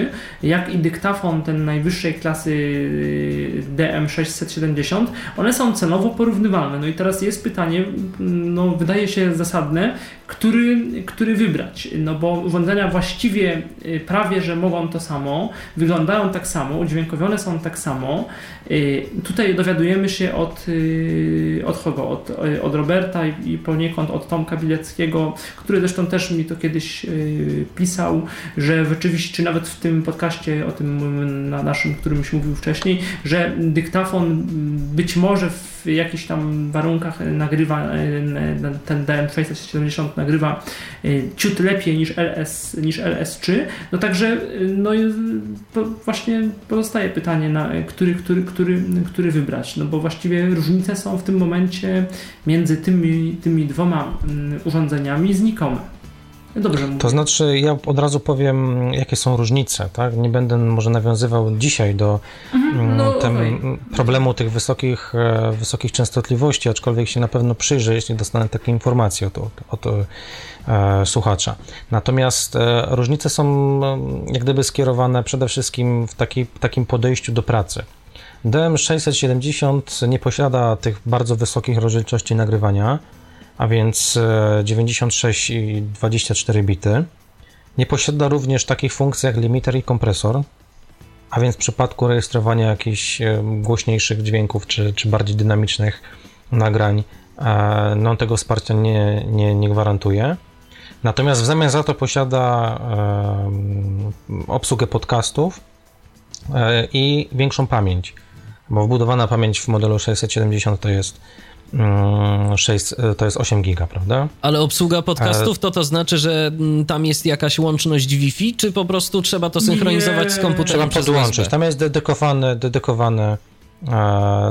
jak 0.42 0.74
i 0.74 0.78
dyktafon 0.78 1.42
ten 1.42 1.64
najwyższej 1.64 2.14
klasy 2.14 2.50
y, 2.50 3.62
DM670, 3.76 5.06
one 5.36 5.52
są 5.52 5.72
cenowo 5.72 6.08
porównywalne. 6.08 6.78
No 6.78 6.86
i 6.86 6.92
teraz 6.92 7.22
jest 7.22 7.44
pytanie, 7.44 7.84
no 8.20 8.70
wydaje 8.70 9.08
się 9.08 9.34
zasadne, 9.34 9.94
który, 10.26 10.76
który 11.06 11.34
wybrać, 11.34 11.88
no 11.98 12.14
bo 12.14 12.32
urządzenia 12.32 12.88
właściwie 12.88 13.62
prawie, 14.06 14.40
że 14.40 14.56
mogą 14.56 14.88
to 14.88 15.00
samo, 15.00 15.50
wyglądają 15.76 16.30
tak 16.30 16.46
samo, 16.46 16.76
udźwiękowione 16.78 17.39
są 17.39 17.59
tak 17.59 17.78
samo. 17.78 18.28
Y, 18.70 19.07
tutaj 19.24 19.55
dowiadujemy 19.55 20.09
się 20.09 20.35
od, 20.35 20.66
y, 20.69 21.62
od 21.66 21.78
kogo? 21.78 22.09
Od, 22.09 22.31
y, 22.31 22.62
od 22.62 22.74
Roberta 22.74 23.27
i 23.27 23.59
poniekąd 23.59 24.11
od 24.11 24.28
Tomka 24.28 24.57
Bileckiego, 24.57 25.35
który 25.57 25.81
zresztą 25.81 26.07
też 26.07 26.31
mi 26.31 26.44
to 26.44 26.57
kiedyś 26.57 27.07
pisał, 27.77 28.23
że 28.57 28.85
rzeczywiście, 28.85 29.36
czy 29.36 29.43
nawet 29.43 29.69
w 29.69 29.81
tym 29.81 30.03
podcaście 30.03 30.66
o 30.66 30.73
tym 30.73 31.51
na 31.51 31.62
naszym, 31.62 31.94
którym 31.94 32.24
się 32.24 32.36
mówił 32.36 32.55
wcześniej, 32.55 32.98
że 33.24 33.53
dyktafon 33.59 34.43
być 34.94 35.16
może 35.16 35.51
w 35.51 35.76
jakichś 35.86 36.26
tam 36.26 36.70
warunkach 36.70 37.20
nagrywa 37.20 37.88
ten 38.86 39.04
DM670 39.04 40.08
nagrywa 40.16 40.64
ciut 41.36 41.60
lepiej 41.60 41.98
niż 41.98 42.18
LS, 42.18 42.76
niż 42.82 42.98
LS3, 42.98 43.52
no 43.92 43.98
także 43.98 44.40
no 44.76 44.90
właśnie 46.04 46.42
pozostaje 46.68 47.08
pytanie, 47.08 47.48
na 47.48 47.70
który, 47.86 48.14
który, 48.14 48.42
który, 48.42 48.82
który 49.06 49.30
wybrać, 49.30 49.76
no 49.76 49.84
bo 49.84 50.00
właściwie 50.00 50.46
różnice 50.46 50.96
są 50.96 51.18
w 51.18 51.22
tym 51.22 51.36
momencie 51.36 52.06
między 52.46 52.76
tymi, 52.76 53.36
tymi 53.42 53.66
dwoma 53.66 54.18
mm, 54.28 54.60
urządzeniami 54.64 55.34
znikome. 55.34 55.95
Dobrze 56.56 56.88
To 56.98 57.08
znaczy, 57.08 57.58
ja 57.58 57.76
od 57.86 57.98
razu 57.98 58.20
powiem, 58.20 58.92
jakie 58.94 59.16
są 59.16 59.36
różnice, 59.36 59.88
tak? 59.92 60.16
Nie 60.16 60.28
będę 60.28 60.56
może 60.58 60.90
nawiązywał 60.90 61.56
dzisiaj 61.56 61.94
do 61.94 62.20
mhm, 62.54 62.80
mm, 62.80 62.96
no, 62.96 63.12
tem, 63.12 63.36
okay. 63.36 63.78
problemu 63.94 64.34
tych 64.34 64.52
wysokich, 64.52 65.14
e, 65.14 65.52
wysokich 65.52 65.92
częstotliwości, 65.92 66.68
aczkolwiek 66.68 67.08
się 67.08 67.20
na 67.20 67.28
pewno 67.28 67.54
przyjrzę, 67.54 67.94
jeśli 67.94 68.14
dostanę 68.14 68.48
takie 68.48 68.72
informacje 68.72 69.26
od, 69.26 69.38
od, 69.38 69.52
od 69.86 69.86
e, 70.68 71.06
słuchacza. 71.06 71.56
Natomiast 71.90 72.56
e, 72.56 72.86
różnice 72.90 73.30
są 73.30 73.44
e, 73.84 73.98
jak 74.32 74.42
gdyby 74.42 74.64
skierowane 74.64 75.22
przede 75.22 75.48
wszystkim 75.48 76.08
w 76.08 76.14
taki, 76.14 76.46
takim 76.46 76.86
podejściu 76.86 77.32
do 77.32 77.42
pracy. 77.42 77.82
DM670 78.44 80.08
nie 80.08 80.18
posiada 80.18 80.76
tych 80.76 81.00
bardzo 81.06 81.36
wysokich 81.36 81.78
rozdzielczości 81.78 82.34
nagrywania, 82.34 82.98
a 83.58 83.68
więc 83.68 84.18
96 84.64 85.50
e, 85.50 85.54
i 85.54 85.82
24 85.82 86.62
bity. 86.62 87.04
Nie 87.78 87.86
posiada 87.86 88.28
również 88.28 88.64
takich 88.64 88.92
funkcji 88.92 89.26
jak 89.26 89.36
limiter 89.36 89.76
i 89.76 89.82
kompresor, 89.82 90.42
a 91.30 91.40
więc 91.40 91.54
w 91.54 91.58
przypadku 91.58 92.08
rejestrowania 92.08 92.66
jakichś 92.66 93.20
e, 93.20 93.42
głośniejszych 93.62 94.22
dźwięków 94.22 94.66
czy, 94.66 94.92
czy 94.92 95.08
bardziej 95.08 95.36
dynamicznych 95.36 96.02
nagrań, 96.52 97.04
e, 97.38 97.94
no 97.96 98.16
tego 98.16 98.36
wsparcia 98.36 98.74
nie, 98.74 99.24
nie, 99.24 99.54
nie 99.54 99.68
gwarantuje. 99.68 100.36
Natomiast 101.02 101.42
w 101.42 101.44
zamian 101.44 101.70
za 101.70 101.82
to 101.82 101.94
posiada 101.94 102.80
obsługę 104.46 104.86
podcastów 104.86 105.60
i 106.92 107.28
większą 107.32 107.66
pamięć, 107.66 108.14
bo 108.70 108.84
wbudowana 108.84 109.28
pamięć 109.28 109.60
w 109.60 109.68
modelu 109.68 109.98
670 109.98 110.80
to 110.80 110.88
jest 110.88 111.20
6, 112.56 112.93
mm, 112.93 113.14
to 113.14 113.24
jest 113.24 113.36
8 113.36 113.62
giga, 113.62 113.86
prawda? 113.86 114.28
Ale 114.43 114.60
obsługa 114.60 115.02
podcastów 115.02 115.59
to 115.59 115.70
to 115.70 115.84
znaczy, 115.84 116.18
że 116.18 116.47
mm, 116.47 116.86
tam 116.86 117.06
jest 117.06 117.26
jakaś 117.26 117.59
łączność 117.59 118.14
Wi-Fi, 118.14 118.55
czy 118.55 118.72
po 118.72 118.84
prostu 118.84 119.22
trzeba 119.22 119.51
to 119.51 119.60
synchronizować 119.60 120.28
Nie. 120.28 120.34
z 120.34 120.38
komputerem 120.38 120.90
Trzeba 120.90 121.06
podłączyć. 121.06 121.48
Tam 121.48 121.62
jest 121.62 121.78
dedykowany, 121.78 122.56
dedykowany, 122.56 123.36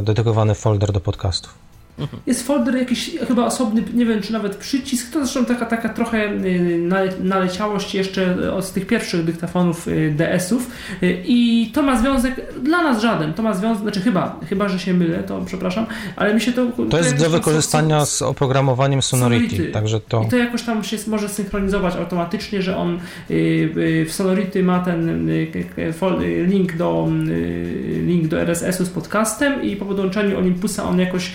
dedykowany 0.02 0.56
folder 0.56 0.92
do 0.92 1.00
podcastów. 1.00 1.65
Mhm. 2.00 2.22
Jest 2.28 2.48
folder 2.48 2.76
jakiś 2.76 3.12
chyba 3.28 3.46
osobny, 3.46 3.84
nie 3.94 4.06
wiem 4.06 4.22
czy 4.22 4.34
nawet 4.34 4.56
przycisk, 4.56 5.14
to 5.14 5.20
zresztą 5.20 5.46
taka, 5.46 5.66
taka 5.66 5.90
trochę 5.90 6.32
y, 6.32 6.90
naleciałość 7.24 7.96
jeszcze 7.96 8.52
od 8.54 8.72
tych 8.72 8.88
pierwszych 8.88 9.24
dyktafonów 9.24 9.88
y, 9.88 10.14
DS-ów 10.18 10.72
y, 11.04 11.24
i 11.26 11.72
to 11.74 11.84
ma 11.84 12.00
związek, 12.00 12.54
dla 12.64 12.84
nas 12.84 13.02
żaden, 13.02 13.34
to 13.34 13.44
ma 13.44 13.54
związek, 13.54 13.84
znaczy 13.84 14.02
chyba, 14.02 14.40
chyba 14.50 14.70
że 14.70 14.80
się 14.80 14.94
mylę, 14.94 15.24
to 15.24 15.42
przepraszam, 15.46 15.86
ale 16.16 16.34
mi 16.34 16.42
się 16.42 16.54
to... 16.54 16.66
To 16.90 16.98
jest 16.98 17.16
do 17.16 17.30
wykorzystania 17.30 18.06
z 18.06 18.22
oprogramowaniem 18.22 19.02
Sonority, 19.02 19.50
Sonority, 19.50 19.74
także 19.74 20.00
to... 20.00 20.24
I 20.24 20.30
to 20.30 20.38
jakoś 20.38 20.64
tam 20.64 20.84
się 20.84 20.98
może 21.08 21.30
synchronizować 21.30 21.96
automatycznie, 21.96 22.62
że 22.62 22.78
on 22.78 23.00
w 23.30 24.08
Sonority 24.10 24.64
ma 24.64 24.80
ten 24.80 25.30
link 26.48 26.78
do, 26.78 27.10
link 28.06 28.28
do 28.28 28.42
RSS-u 28.42 28.86
z 28.86 28.90
podcastem 28.90 29.64
i 29.64 29.76
po 29.76 29.86
podłączeniu 29.86 30.38
Olympusa 30.38 30.84
on 30.84 31.00
jakoś 31.00 31.32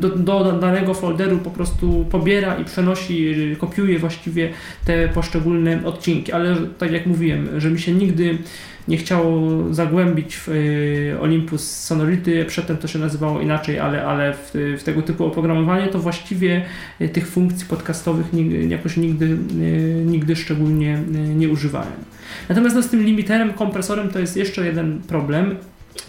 do, 0.00 0.08
do 0.08 0.52
danego 0.52 0.94
folderu 0.94 1.38
po 1.38 1.50
prostu 1.50 2.06
pobiera 2.10 2.56
i 2.56 2.64
przenosi, 2.64 3.34
kopiuje 3.58 3.98
właściwie 3.98 4.50
te 4.84 5.08
poszczególne 5.08 5.80
odcinki, 5.84 6.32
ale 6.32 6.56
tak 6.78 6.92
jak 6.92 7.06
mówiłem, 7.06 7.60
że 7.60 7.70
mi 7.70 7.80
się 7.80 7.92
nigdy 7.92 8.38
nie 8.88 8.96
chciało 8.96 9.64
zagłębić 9.74 10.36
w 10.36 10.48
y, 10.48 11.16
Olympus 11.20 11.70
Sonority, 11.70 12.44
przedtem 12.44 12.76
to 12.76 12.88
się 12.88 12.98
nazywało 12.98 13.40
inaczej, 13.40 13.78
ale, 13.78 14.04
ale 14.04 14.34
w, 14.34 14.76
w 14.78 14.82
tego 14.82 15.02
typu 15.02 15.24
oprogramowanie 15.24 15.88
to 15.88 15.98
właściwie 15.98 16.64
y, 17.00 17.08
tych 17.08 17.28
funkcji 17.28 17.66
podcastowych 17.66 18.26
jakoś 18.68 18.96
nigdy, 18.96 19.26
y, 19.26 20.04
nigdy 20.06 20.36
szczególnie 20.36 21.02
nie 21.36 21.48
używałem. 21.48 21.92
Natomiast 22.48 22.76
no, 22.76 22.82
z 22.82 22.88
tym 22.88 23.02
limiterem, 23.02 23.52
kompresorem 23.52 24.08
to 24.08 24.18
jest 24.18 24.36
jeszcze 24.36 24.66
jeden 24.66 25.00
problem 25.08 25.56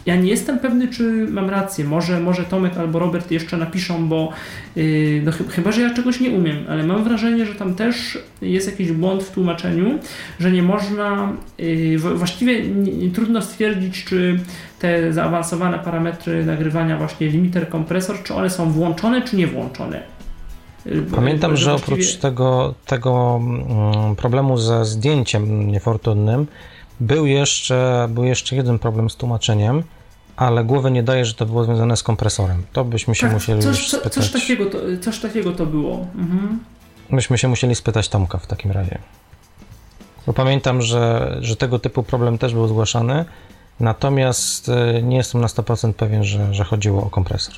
ja 0.06 0.16
nie 0.16 0.30
jestem 0.30 0.60
pewny, 0.60 0.88
czy 0.88 1.28
mam 1.30 1.50
rację. 1.50 1.86
Może, 1.86 2.20
może 2.20 2.44
Tomek 2.44 2.78
albo 2.78 3.00
Robert 3.00 3.32
jeszcze 3.32 3.58
napiszą, 3.58 4.08
bo 4.08 4.30
yy, 4.76 5.22
no, 5.26 5.32
ch 5.32 5.38
chyba, 5.50 5.72
że 5.72 5.82
ja 5.82 5.94
czegoś 5.94 6.20
nie 6.20 6.30
umiem, 6.30 6.58
ale 6.70 6.84
mam 6.84 7.04
wrażenie, 7.04 7.46
że 7.46 7.56
tam 7.56 7.76
też 7.76 8.18
jest 8.42 8.72
jakiś 8.72 8.92
błąd 8.92 9.24
w 9.24 9.32
tłumaczeniu, 9.32 10.00
że 10.40 10.52
nie 10.52 10.64
można, 10.64 11.34
yy, 11.58 11.98
właściwie 11.98 12.68
nie, 12.68 12.92
nie, 12.94 13.10
trudno 13.10 13.42
stwierdzić, 13.42 14.04
czy 14.04 14.40
te 14.80 15.14
zaawansowane 15.14 15.80
parametry 15.80 16.46
nagrywania, 16.46 16.98
właśnie 16.98 17.28
limiter, 17.28 17.70
kompresor, 17.70 18.24
czy 18.24 18.34
one 18.34 18.50
są 18.50 18.72
włączone, 18.72 19.22
czy 19.22 19.36
nie 19.36 19.48
włączone. 19.48 20.04
Y, 20.86 21.04
Pamiętam, 21.16 21.58
że, 21.58 21.74
oprócz 21.74 22.16
tego, 22.16 22.74
tego 22.86 23.42
mm, 23.44 24.16
problemu 24.16 24.58
ze 24.58 24.86
zdjęciem 24.86 25.72
niefortunnym, 25.72 26.48
był 27.02 27.26
jeszcze, 27.26 28.08
był 28.12 28.24
jeszcze 28.24 28.56
jeden 28.56 28.80
problem 28.80 29.10
z 29.10 29.16
tłumaczeniem, 29.16 29.84
ale 30.36 30.64
głowy 30.64 30.92
nie 30.92 31.04
daje, 31.04 31.26
że 31.26 31.34
to 31.34 31.46
było 31.46 31.64
związane 31.64 31.98
z 31.98 32.04
kompresorem. 32.04 32.64
To 32.74 32.86
byśmy 32.86 33.16
się 33.16 33.22
tak, 33.22 33.34
musieli 33.34 33.62
coś, 33.62 33.88
spytać. 33.88 34.14
Coś 34.14 34.32
takiego 34.32 34.66
to, 34.66 34.78
coś 35.02 35.20
takiego 35.20 35.52
to 35.52 35.66
było. 35.66 36.08
Mhm. 36.16 36.60
Myśmy 37.10 37.38
się 37.38 37.48
musieli 37.48 37.76
spytać 37.76 38.10
Tomka 38.10 38.38
w 38.38 38.48
takim 38.48 38.72
razie. 38.72 38.98
Bo 40.28 40.34
pamiętam, 40.34 40.82
że, 40.82 41.38
że 41.42 41.56
tego 41.56 41.80
typu 41.80 42.04
problem 42.04 42.38
też 42.38 42.54
był 42.54 42.68
zgłaszany, 42.68 43.26
natomiast 43.80 44.70
e, 44.70 45.02
nie 45.02 45.18
jestem 45.18 45.42
na 45.42 45.48
100% 45.48 45.94
pewien, 45.94 46.24
że, 46.24 46.54
że 46.54 46.64
chodziło 46.64 47.04
o 47.04 47.10
kompresor. 47.10 47.56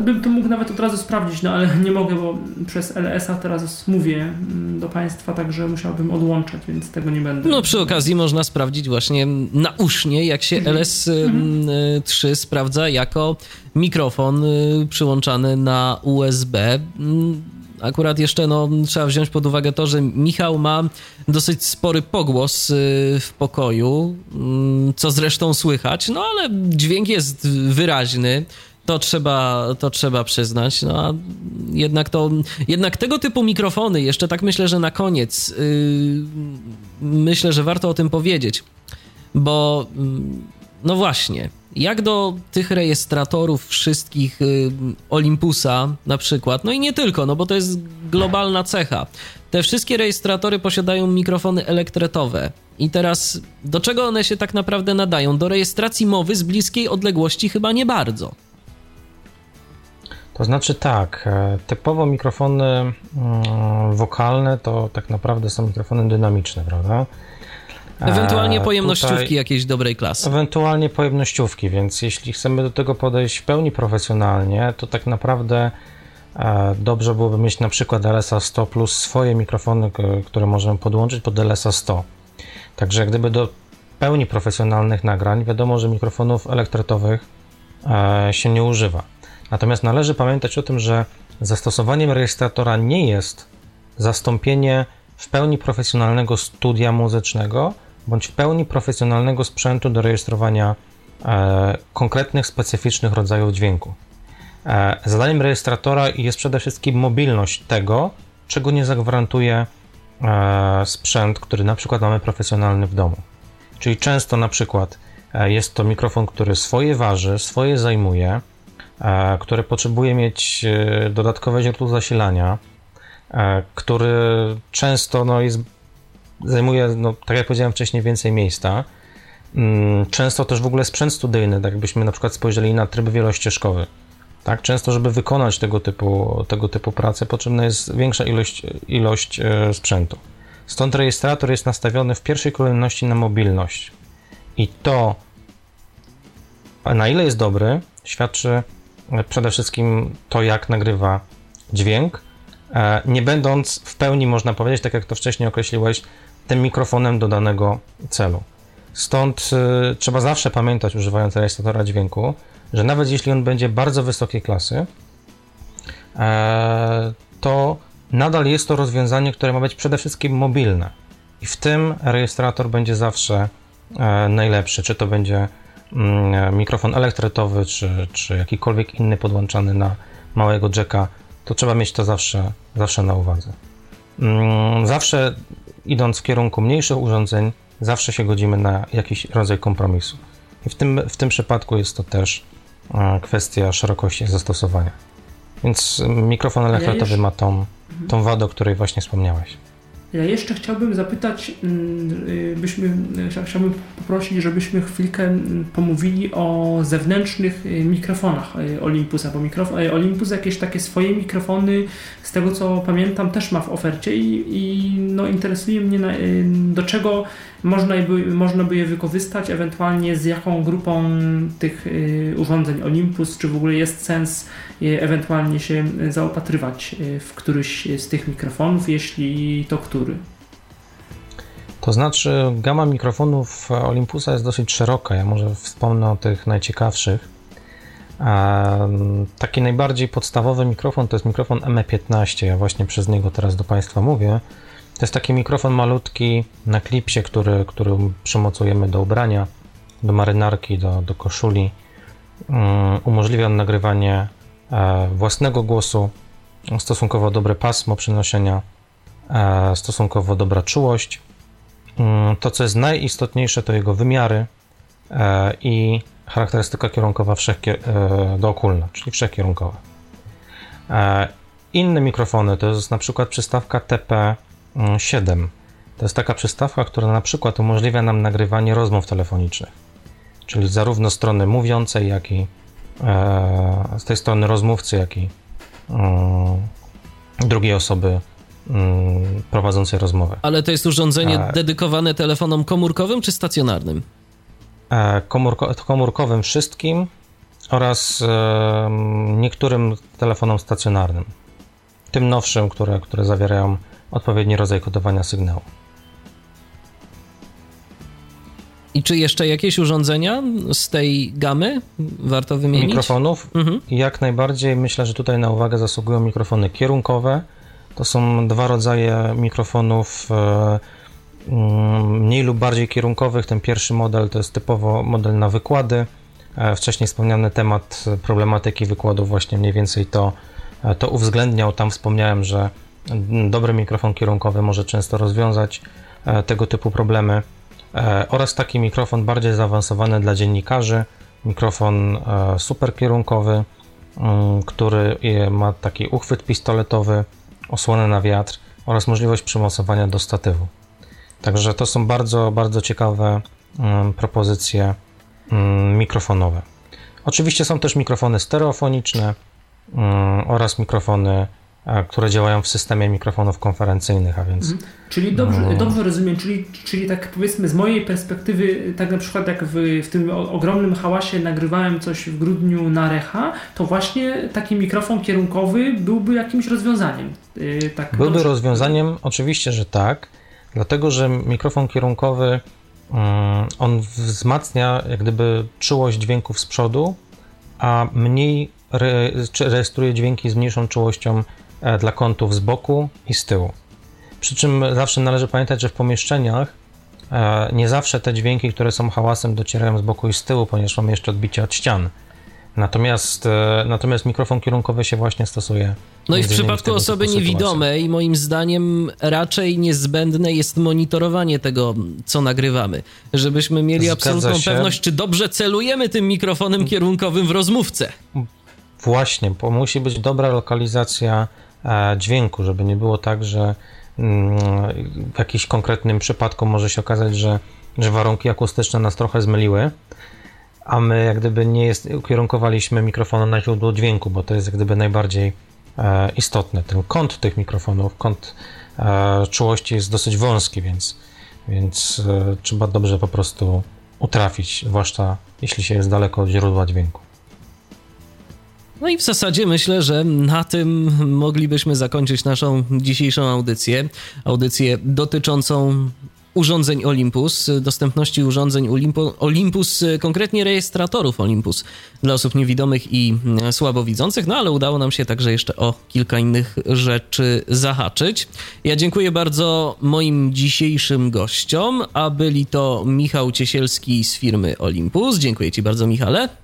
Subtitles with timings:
[0.00, 3.88] Bym to mógł nawet od razu sprawdzić, no ale nie mogę, bo przez LS-a teraz
[3.88, 7.48] mówię mm, do Państwa, także musiałbym odłączać, więc tego nie będę.
[7.48, 10.76] No przy okazji można sprawdzić właśnie nausznie, jak się mhm.
[10.76, 12.36] LS3 mhm.
[12.36, 13.36] sprawdza jako
[13.74, 16.80] mikrofon y, przyłączany na USB.
[16.98, 17.42] Mm,
[17.82, 20.82] akurat jeszcze no, trzeba wziąć pod uwagę to, że Michał ma
[21.28, 22.74] dosyć spory pogłos y,
[23.20, 28.44] w pokoju, mm, co zresztą słychać, no ale dźwięk jest wyraźny
[28.86, 30.82] to trzeba, to trzeba przyznać.
[30.82, 31.14] No a
[31.72, 32.30] jednak to,
[32.68, 36.24] jednak tego typu mikrofony, jeszcze tak myślę, że na koniec, yy,
[37.00, 38.64] myślę, że warto o tym powiedzieć,
[39.34, 40.02] bo yy,
[40.84, 44.70] no właśnie, jak do tych rejestratorów wszystkich y,
[45.10, 47.78] Olympusa na przykład, no i nie tylko, no bo to jest
[48.10, 49.06] globalna cecha.
[49.50, 52.52] Te wszystkie rejestratory posiadają mikrofony elektretowe.
[52.78, 55.38] I teraz do czego one się tak naprawdę nadają?
[55.38, 58.34] Do rejestracji mowy z bliskiej odległości chyba nie bardzo.
[60.34, 62.92] To znaczy tak, e, typowo mikrofony mm,
[63.92, 67.06] wokalne to tak naprawdę są mikrofony dynamiczne, prawda?
[68.00, 70.28] Ewentualnie pojemnościówki Tutaj, jakiejś dobrej klasy.
[70.28, 75.70] Ewentualnie pojemnościówki, więc jeśli chcemy do tego podejść w pełni profesjonalnie, to tak naprawdę
[76.36, 79.90] e, dobrze byłoby mieć na przykład LSA 100 plus swoje mikrofony,
[80.26, 82.04] które możemy podłączyć pod LSA 100.
[82.76, 83.48] Także gdyby do
[83.98, 87.24] pełni profesjonalnych nagrań, wiadomo, że mikrofonów elektretowych
[87.86, 89.11] e, się nie używa.
[89.52, 91.04] Natomiast należy pamiętać o tym, że
[91.40, 93.46] zastosowaniem rejestratora nie jest
[93.96, 97.74] zastąpienie w pełni profesjonalnego studia muzycznego,
[98.06, 100.76] bądź w pełni profesjonalnego sprzętu do rejestrowania
[101.24, 103.94] e, konkretnych, specyficznych rodzajów dźwięku.
[104.66, 108.10] E, zadaniem rejestratora jest przede wszystkim mobilność tego,
[108.48, 109.66] czego nie zagwarantuje
[110.22, 113.16] e, sprzęt, który na przykład mamy profesjonalny w domu.
[113.78, 114.98] Czyli często na przykład
[115.34, 118.40] e, jest to mikrofon, który swoje waży, swoje zajmuje,
[119.40, 122.58] który potrzebuje mieć e, dodatkowe źródło zasilania,
[123.74, 124.14] który
[124.70, 125.58] często no, jest
[126.44, 128.84] zajmuje, no, tak jak powiedziałem wcześniej, więcej miejsca.
[129.54, 133.86] Mm, często też w ogóle sprzęt studyjny, tak jakbyśmy na przykład spojrzeli na tryb wielościeżkowy.
[134.44, 139.74] Tak, często, żeby wykonać tego typu, tego typu pracę, potrzebna jest większa ilość, ilość e,
[139.74, 140.18] sprzętu.
[140.66, 143.92] Stąd rejestrator jest nastawiony w pierwszej kolejności na mobilność.
[144.56, 145.14] I to,
[146.84, 148.62] na ile jest dobry, świadczy
[149.28, 151.20] przede wszystkim to, jak nagrywa
[151.72, 152.22] dźwięk,
[152.74, 156.02] e, nie będąc w pełni, można powiedzieć, tak jak to wcześniej określiłeś,
[156.46, 157.78] tym mikrofonem do danego
[158.10, 158.42] celu.
[158.92, 159.50] Stąd
[159.92, 162.34] y, trzeba zawsze pamiętać, używając rejestratora dźwięku,
[162.72, 164.86] że nawet jeśli on będzie bardzo wysokiej klasy,
[166.16, 167.76] e, to
[168.12, 170.90] nadal jest to rozwiązanie, które ma być przede wszystkim mobilne.
[171.42, 173.48] I w tym rejestrator będzie zawsze
[173.98, 174.82] e, najlepszy.
[174.82, 175.48] Czy to będzie
[176.52, 179.96] mikrofon elektretowy, czy, czy jakikolwiek inny podłączany na
[180.34, 181.08] małego jacka,
[181.44, 183.52] to trzeba mieć to zawsze, zawsze na uwadze.
[184.18, 185.34] Mm, zawsze
[185.86, 190.16] idąc w kierunku mniejszych urządzeń, zawsze się godzimy na jakiś rodzaj kompromisu.
[190.66, 192.42] I w tym, w tym przypadku jest to też
[192.94, 194.90] e, kwestia szerokości zastosowania.
[195.64, 197.66] Więc mikrofon elektrotowy ma tą,
[198.08, 199.56] tą wadę, o której właśnie wspomniałeś.
[200.12, 202.90] Ja jeszcze chciałbym zapytać, mm, y, byśmy,
[203.46, 210.30] chciałbym poprosić, żebyśmy chwilkę mm, pomówili o zewnętrznych y, mikrofonach y, Olympusa, bo mikrofon, Olympus
[210.30, 211.84] jakieś takie swoje mikrofony,
[212.22, 216.12] z tego co pamiętam, też ma w ofercie i, i no, interesuje mnie na,
[216.74, 217.24] do czego
[217.62, 221.04] można by, można by je wykorzystać, ewentualnie z jaką grupą
[221.58, 221.86] tych
[222.36, 224.48] urządzeń Olympus, czy w ogóle jest sens
[224.82, 230.14] ewentualnie się zaopatrywać w któryś z tych mikrofonów, jeśli to który.
[231.80, 235.14] To znaczy, gama mikrofonów Olympusa jest dosyć szeroka.
[235.14, 237.28] Ja może wspomnę o tych najciekawszych.
[239.38, 242.46] Taki najbardziej podstawowy mikrofon to jest mikrofon ME15.
[242.46, 244.40] Ja właśnie przez niego teraz do Państwa mówię.
[245.02, 249.46] To jest taki mikrofon malutki na klipsie, który, który przymocujemy do ubrania,
[250.02, 251.70] do marynarki, do, do koszuli.
[252.48, 252.60] Um,
[253.04, 254.28] umożliwia on nagrywanie
[254.72, 256.10] e, własnego głosu,
[256.78, 258.62] stosunkowo dobre pasmo przenoszenia
[259.30, 261.20] E, stosunkowo dobra czułość.
[261.98, 264.46] Mm, to, co jest najistotniejsze, to jego wymiary
[265.10, 267.34] e, i charakterystyka kierunkowa
[268.38, 269.76] dookulna, czyli wszechkierunkowa.
[271.72, 273.80] Inne mikrofony to jest na przykład przystawka
[274.76, 275.48] TP7.
[275.98, 279.72] To jest taka przystawka, która na przykład umożliwia nam nagrywanie rozmów telefonicznych,
[280.46, 282.46] czyli zarówno strony mówiącej, jak i
[283.98, 285.28] z tej strony rozmówcy, jak i
[285.90, 286.68] mm,
[287.38, 288.20] drugiej osoby
[288.70, 290.36] Mm, prowadzącej rozmowę.
[290.42, 294.02] Ale to jest urządzenie e, dedykowane telefonom komórkowym czy stacjonarnym?
[294.90, 297.06] E, komórko, komórkowym wszystkim
[297.70, 298.90] oraz e,
[299.36, 301.24] niektórym telefonom stacjonarnym.
[302.10, 303.76] Tym nowszym, które, które zawierają
[304.12, 305.60] odpowiedni rodzaj kodowania sygnału.
[308.94, 311.80] I czy jeszcze jakieś urządzenia z tej gamy
[312.18, 312.86] warto wymienić?
[312.86, 313.50] Mikrofonów?
[313.54, 313.80] Mhm.
[313.90, 314.76] Jak najbardziej.
[314.76, 317.42] Myślę, że tutaj na uwagę zasługują mikrofony kierunkowe,
[317.94, 320.80] to są dwa rodzaje mikrofonów e,
[321.48, 323.46] mm, mniej lub bardziej kierunkowych.
[323.46, 326.06] Ten pierwszy model to jest typowo model na wykłady.
[326.56, 330.32] E, wcześniej wspomniany temat problematyki wykładów właśnie mniej więcej to,
[330.84, 331.72] e, to uwzględniał.
[331.72, 332.70] Tam wspomniałem, że
[333.50, 335.82] dobry mikrofon kierunkowy może często rozwiązać
[336.46, 337.42] tego typu problemy.
[338.28, 341.04] Oraz taki mikrofon bardziej zaawansowany dla dziennikarzy,
[341.44, 342.18] mikrofon
[342.58, 343.64] superkierunkowy,
[344.16, 345.18] mm, który
[345.50, 347.24] ma taki uchwyt pistoletowy,
[347.68, 350.66] osłonę na wiatr oraz możliwość przymocowania do statywu.
[351.42, 353.40] Także to są bardzo, bardzo ciekawe
[353.78, 354.94] mm, propozycje
[355.52, 356.62] mm, mikrofonowe.
[357.24, 359.34] Oczywiście są też mikrofony stereofoniczne
[360.46, 361.61] oraz mikrofony E,
[362.08, 364.72] które działają w systemie mikrofonów konferencyjnych, a więc...
[364.72, 364.90] Mhm.
[365.08, 365.76] Czyli dobrze, no.
[365.76, 370.08] dobrze rozumiem, czyli, czyli tak powiedzmy z mojej perspektywy, tak na przykład jak w, w
[370.08, 376.34] tym ogromnym hałasie nagrywałem coś w grudniu na Recha, to właśnie taki mikrofon kierunkowy byłby
[376.34, 377.32] jakimś rozwiązaniem.
[377.56, 378.48] Yy, tak byłby dobrze.
[378.48, 380.28] rozwiązaniem, oczywiście, że tak,
[380.74, 382.60] dlatego, że mikrofon kierunkowy
[383.12, 387.14] mm, on wzmacnia jak gdyby czułość dźwięków z przodu,
[387.78, 388.70] a mniej
[389.60, 391.42] rejestruje dźwięki z mniejszą czułością
[392.00, 393.72] dla kątów z boku i z tyłu.
[394.42, 396.72] Przy czym zawsze należy pamiętać, że w pomieszczeniach
[397.32, 400.96] e, nie zawsze te dźwięki, które są hałasem, docierają z boku i z tyłu, ponieważ
[400.96, 402.08] mamy jeszcze odbicie od ścian.
[402.76, 405.94] Natomiast, e, natomiast mikrofon kierunkowy się właśnie stosuje.
[406.28, 411.94] No i w przypadku osoby niewidomej, moim zdaniem, raczej niezbędne jest monitorowanie tego,
[412.24, 413.02] co nagrywamy.
[413.32, 414.70] Żebyśmy mieli Zgadza absolutną się.
[414.70, 418.12] pewność, czy dobrze celujemy tym mikrofonem kierunkowym w rozmówcę.
[419.02, 421.71] Właśnie, bo musi być dobra lokalizacja E,
[422.16, 423.74] dźwięku, żeby nie było tak, że
[424.18, 424.58] mm,
[425.34, 427.58] w jakimś konkretnym przypadku może się okazać, że,
[427.98, 429.90] że warunki akustyczne nas trochę zmyliły,
[430.84, 434.76] a my jak gdyby nie jest, ukierunkowaliśmy mikrofonu na źródło dźwięku, bo to jest jak
[434.76, 435.52] gdyby najbardziej
[435.98, 436.82] e, istotne.
[436.82, 438.54] Ten kąt tych mikrofonów, kąt
[438.98, 441.16] e, czułości jest dosyć wąski, więc,
[441.68, 442.22] więc
[442.62, 443.82] trzeba dobrze po prostu
[444.18, 447.20] utrafić, zwłaszcza jeśli się jest daleko od źródła dźwięku.
[449.02, 454.08] No i w zasadzie myślę, że na tym moglibyśmy zakończyć naszą dzisiejszą audycję.
[454.44, 456.08] Audycję dotyczącą
[456.54, 458.88] urządzeń Olympus, dostępności urządzeń
[459.38, 461.84] Olympus, konkretnie rejestratorów Olympus
[462.22, 463.34] dla osób niewidomych i
[463.70, 468.48] słabowidzących, no ale udało nam się także jeszcze o kilka innych rzeczy zahaczyć.
[468.84, 475.38] Ja dziękuję bardzo moim dzisiejszym gościom, a byli to Michał Ciesielski z firmy Olympus.
[475.38, 476.61] Dziękuję Ci bardzo, Michale.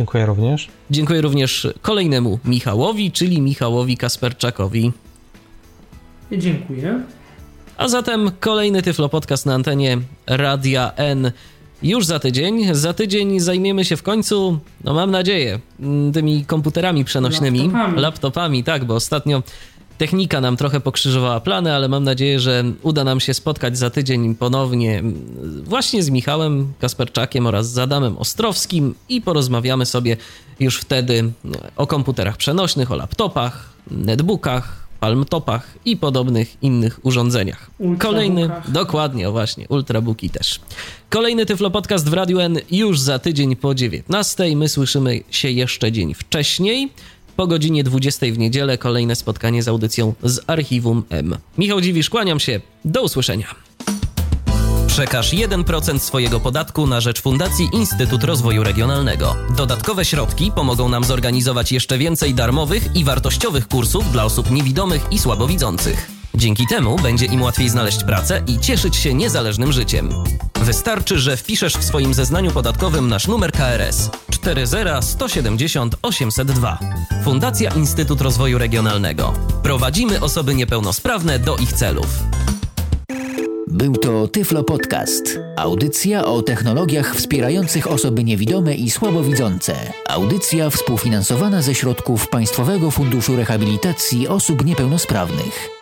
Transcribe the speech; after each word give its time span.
Dziękuję 0.00 0.26
również. 0.26 0.68
Dziękuję 0.90 1.20
również 1.20 1.68
kolejnemu 1.82 2.38
Michałowi, 2.44 3.12
czyli 3.12 3.40
Michałowi 3.40 3.96
Kasperczakowi. 3.96 4.92
Dziękuję. 6.32 7.00
A 7.76 7.88
zatem 7.88 8.30
kolejny 8.40 8.82
Tyflo 8.82 9.08
Podcast 9.08 9.46
na 9.46 9.54
antenie 9.54 9.98
Radia 10.26 10.92
N 10.96 11.32
już 11.82 12.06
za 12.06 12.18
tydzień. 12.18 12.74
Za 12.74 12.94
tydzień 12.94 13.40
zajmiemy 13.40 13.84
się 13.84 13.96
w 13.96 14.02
końcu, 14.02 14.58
no 14.84 14.94
mam 14.94 15.10
nadzieję, 15.10 15.60
tymi 16.12 16.44
komputerami 16.44 17.04
przenośnymi, 17.04 17.58
laptopami, 17.58 18.00
laptopami 18.00 18.64
tak, 18.64 18.84
bo 18.84 18.94
ostatnio 18.94 19.42
Technika 20.00 20.40
nam 20.40 20.56
trochę 20.56 20.80
pokrzyżowała 20.80 21.40
plany, 21.40 21.74
ale 21.74 21.88
mam 21.88 22.04
nadzieję, 22.04 22.40
że 22.40 22.64
uda 22.82 23.04
nam 23.04 23.20
się 23.20 23.34
spotkać 23.34 23.78
za 23.78 23.90
tydzień 23.90 24.34
ponownie 24.34 25.02
właśnie 25.62 26.02
z 26.02 26.10
Michałem 26.10 26.72
Kasperczakiem 26.78 27.46
oraz 27.46 27.72
z 27.72 27.78
Adamem 27.78 28.18
Ostrowskim 28.18 28.94
i 29.08 29.20
porozmawiamy 29.22 29.86
sobie 29.86 30.16
już 30.60 30.78
wtedy 30.78 31.32
o 31.76 31.86
komputerach 31.86 32.36
przenośnych, 32.36 32.92
o 32.92 32.96
laptopach, 32.96 33.72
netbookach, 33.90 34.88
palmtopach 35.00 35.74
i 35.84 35.96
podobnych 35.96 36.62
innych 36.62 37.00
urządzeniach. 37.02 37.70
Kolejny, 37.98 38.50
dokładnie, 38.68 39.30
właśnie, 39.30 39.68
ultrabooki 39.68 40.30
też. 40.30 40.60
Kolejny 41.10 41.46
Tyflo 41.46 41.70
Podcast 41.70 42.08
w 42.08 42.12
Radiu 42.12 42.38
N 42.38 42.58
już 42.70 43.00
za 43.00 43.18
tydzień 43.18 43.56
po 43.56 43.74
19. 43.74 44.56
My 44.56 44.68
słyszymy 44.68 45.20
się 45.30 45.50
jeszcze 45.50 45.92
dzień 45.92 46.14
wcześniej. 46.14 46.90
Po 47.40 47.46
godzinie 47.46 47.84
20 47.84 48.26
w 48.32 48.38
niedzielę 48.38 48.78
kolejne 48.78 49.16
spotkanie 49.16 49.62
z 49.62 49.68
audycją 49.68 50.14
z 50.22 50.40
Archiwum 50.46 51.02
M. 51.10 51.36
Michał 51.58 51.80
Dziwisz, 51.80 52.10
kłaniam 52.10 52.40
się. 52.40 52.60
Do 52.84 53.02
usłyszenia. 53.02 53.54
Przekaż 54.86 55.32
1% 55.32 55.98
swojego 55.98 56.40
podatku 56.40 56.86
na 56.86 57.00
rzecz 57.00 57.22
Fundacji 57.22 57.68
Instytut 57.72 58.24
Rozwoju 58.24 58.64
Regionalnego. 58.64 59.36
Dodatkowe 59.56 60.04
środki 60.04 60.52
pomogą 60.54 60.88
nam 60.88 61.04
zorganizować 61.04 61.72
jeszcze 61.72 61.98
więcej 61.98 62.34
darmowych 62.34 62.96
i 62.96 63.04
wartościowych 63.04 63.68
kursów 63.68 64.12
dla 64.12 64.24
osób 64.24 64.50
niewidomych 64.50 65.06
i 65.10 65.18
słabowidzących. 65.18 66.19
Dzięki 66.34 66.66
temu 66.66 66.96
będzie 66.96 67.26
im 67.26 67.42
łatwiej 67.42 67.68
znaleźć 67.68 68.04
pracę 68.04 68.42
i 68.46 68.58
cieszyć 68.58 68.96
się 68.96 69.14
niezależnym 69.14 69.72
życiem. 69.72 70.08
Wystarczy, 70.60 71.18
że 71.18 71.36
wpiszesz 71.36 71.74
w 71.74 71.84
swoim 71.84 72.14
zeznaniu 72.14 72.50
podatkowym 72.50 73.08
nasz 73.08 73.28
numer 73.28 73.52
KRS 73.52 74.10
40170 74.30 75.96
802. 76.02 76.78
Fundacja 77.24 77.70
Instytut 77.70 78.20
Rozwoju 78.20 78.58
Regionalnego. 78.58 79.32
Prowadzimy 79.62 80.20
osoby 80.20 80.54
niepełnosprawne 80.54 81.38
do 81.38 81.56
ich 81.56 81.72
celów. 81.72 82.06
Był 83.66 83.96
to 83.96 84.28
Tyflo 84.28 84.64
Podcast. 84.64 85.38
Audycja 85.56 86.24
o 86.24 86.42
technologiach 86.42 87.16
wspierających 87.16 87.86
osoby 87.86 88.24
niewidome 88.24 88.74
i 88.74 88.90
słabowidzące. 88.90 89.74
Audycja 90.08 90.70
współfinansowana 90.70 91.62
ze 91.62 91.74
środków 91.74 92.28
Państwowego 92.28 92.90
Funduszu 92.90 93.36
Rehabilitacji 93.36 94.28
Osób 94.28 94.64
Niepełnosprawnych. 94.64 95.70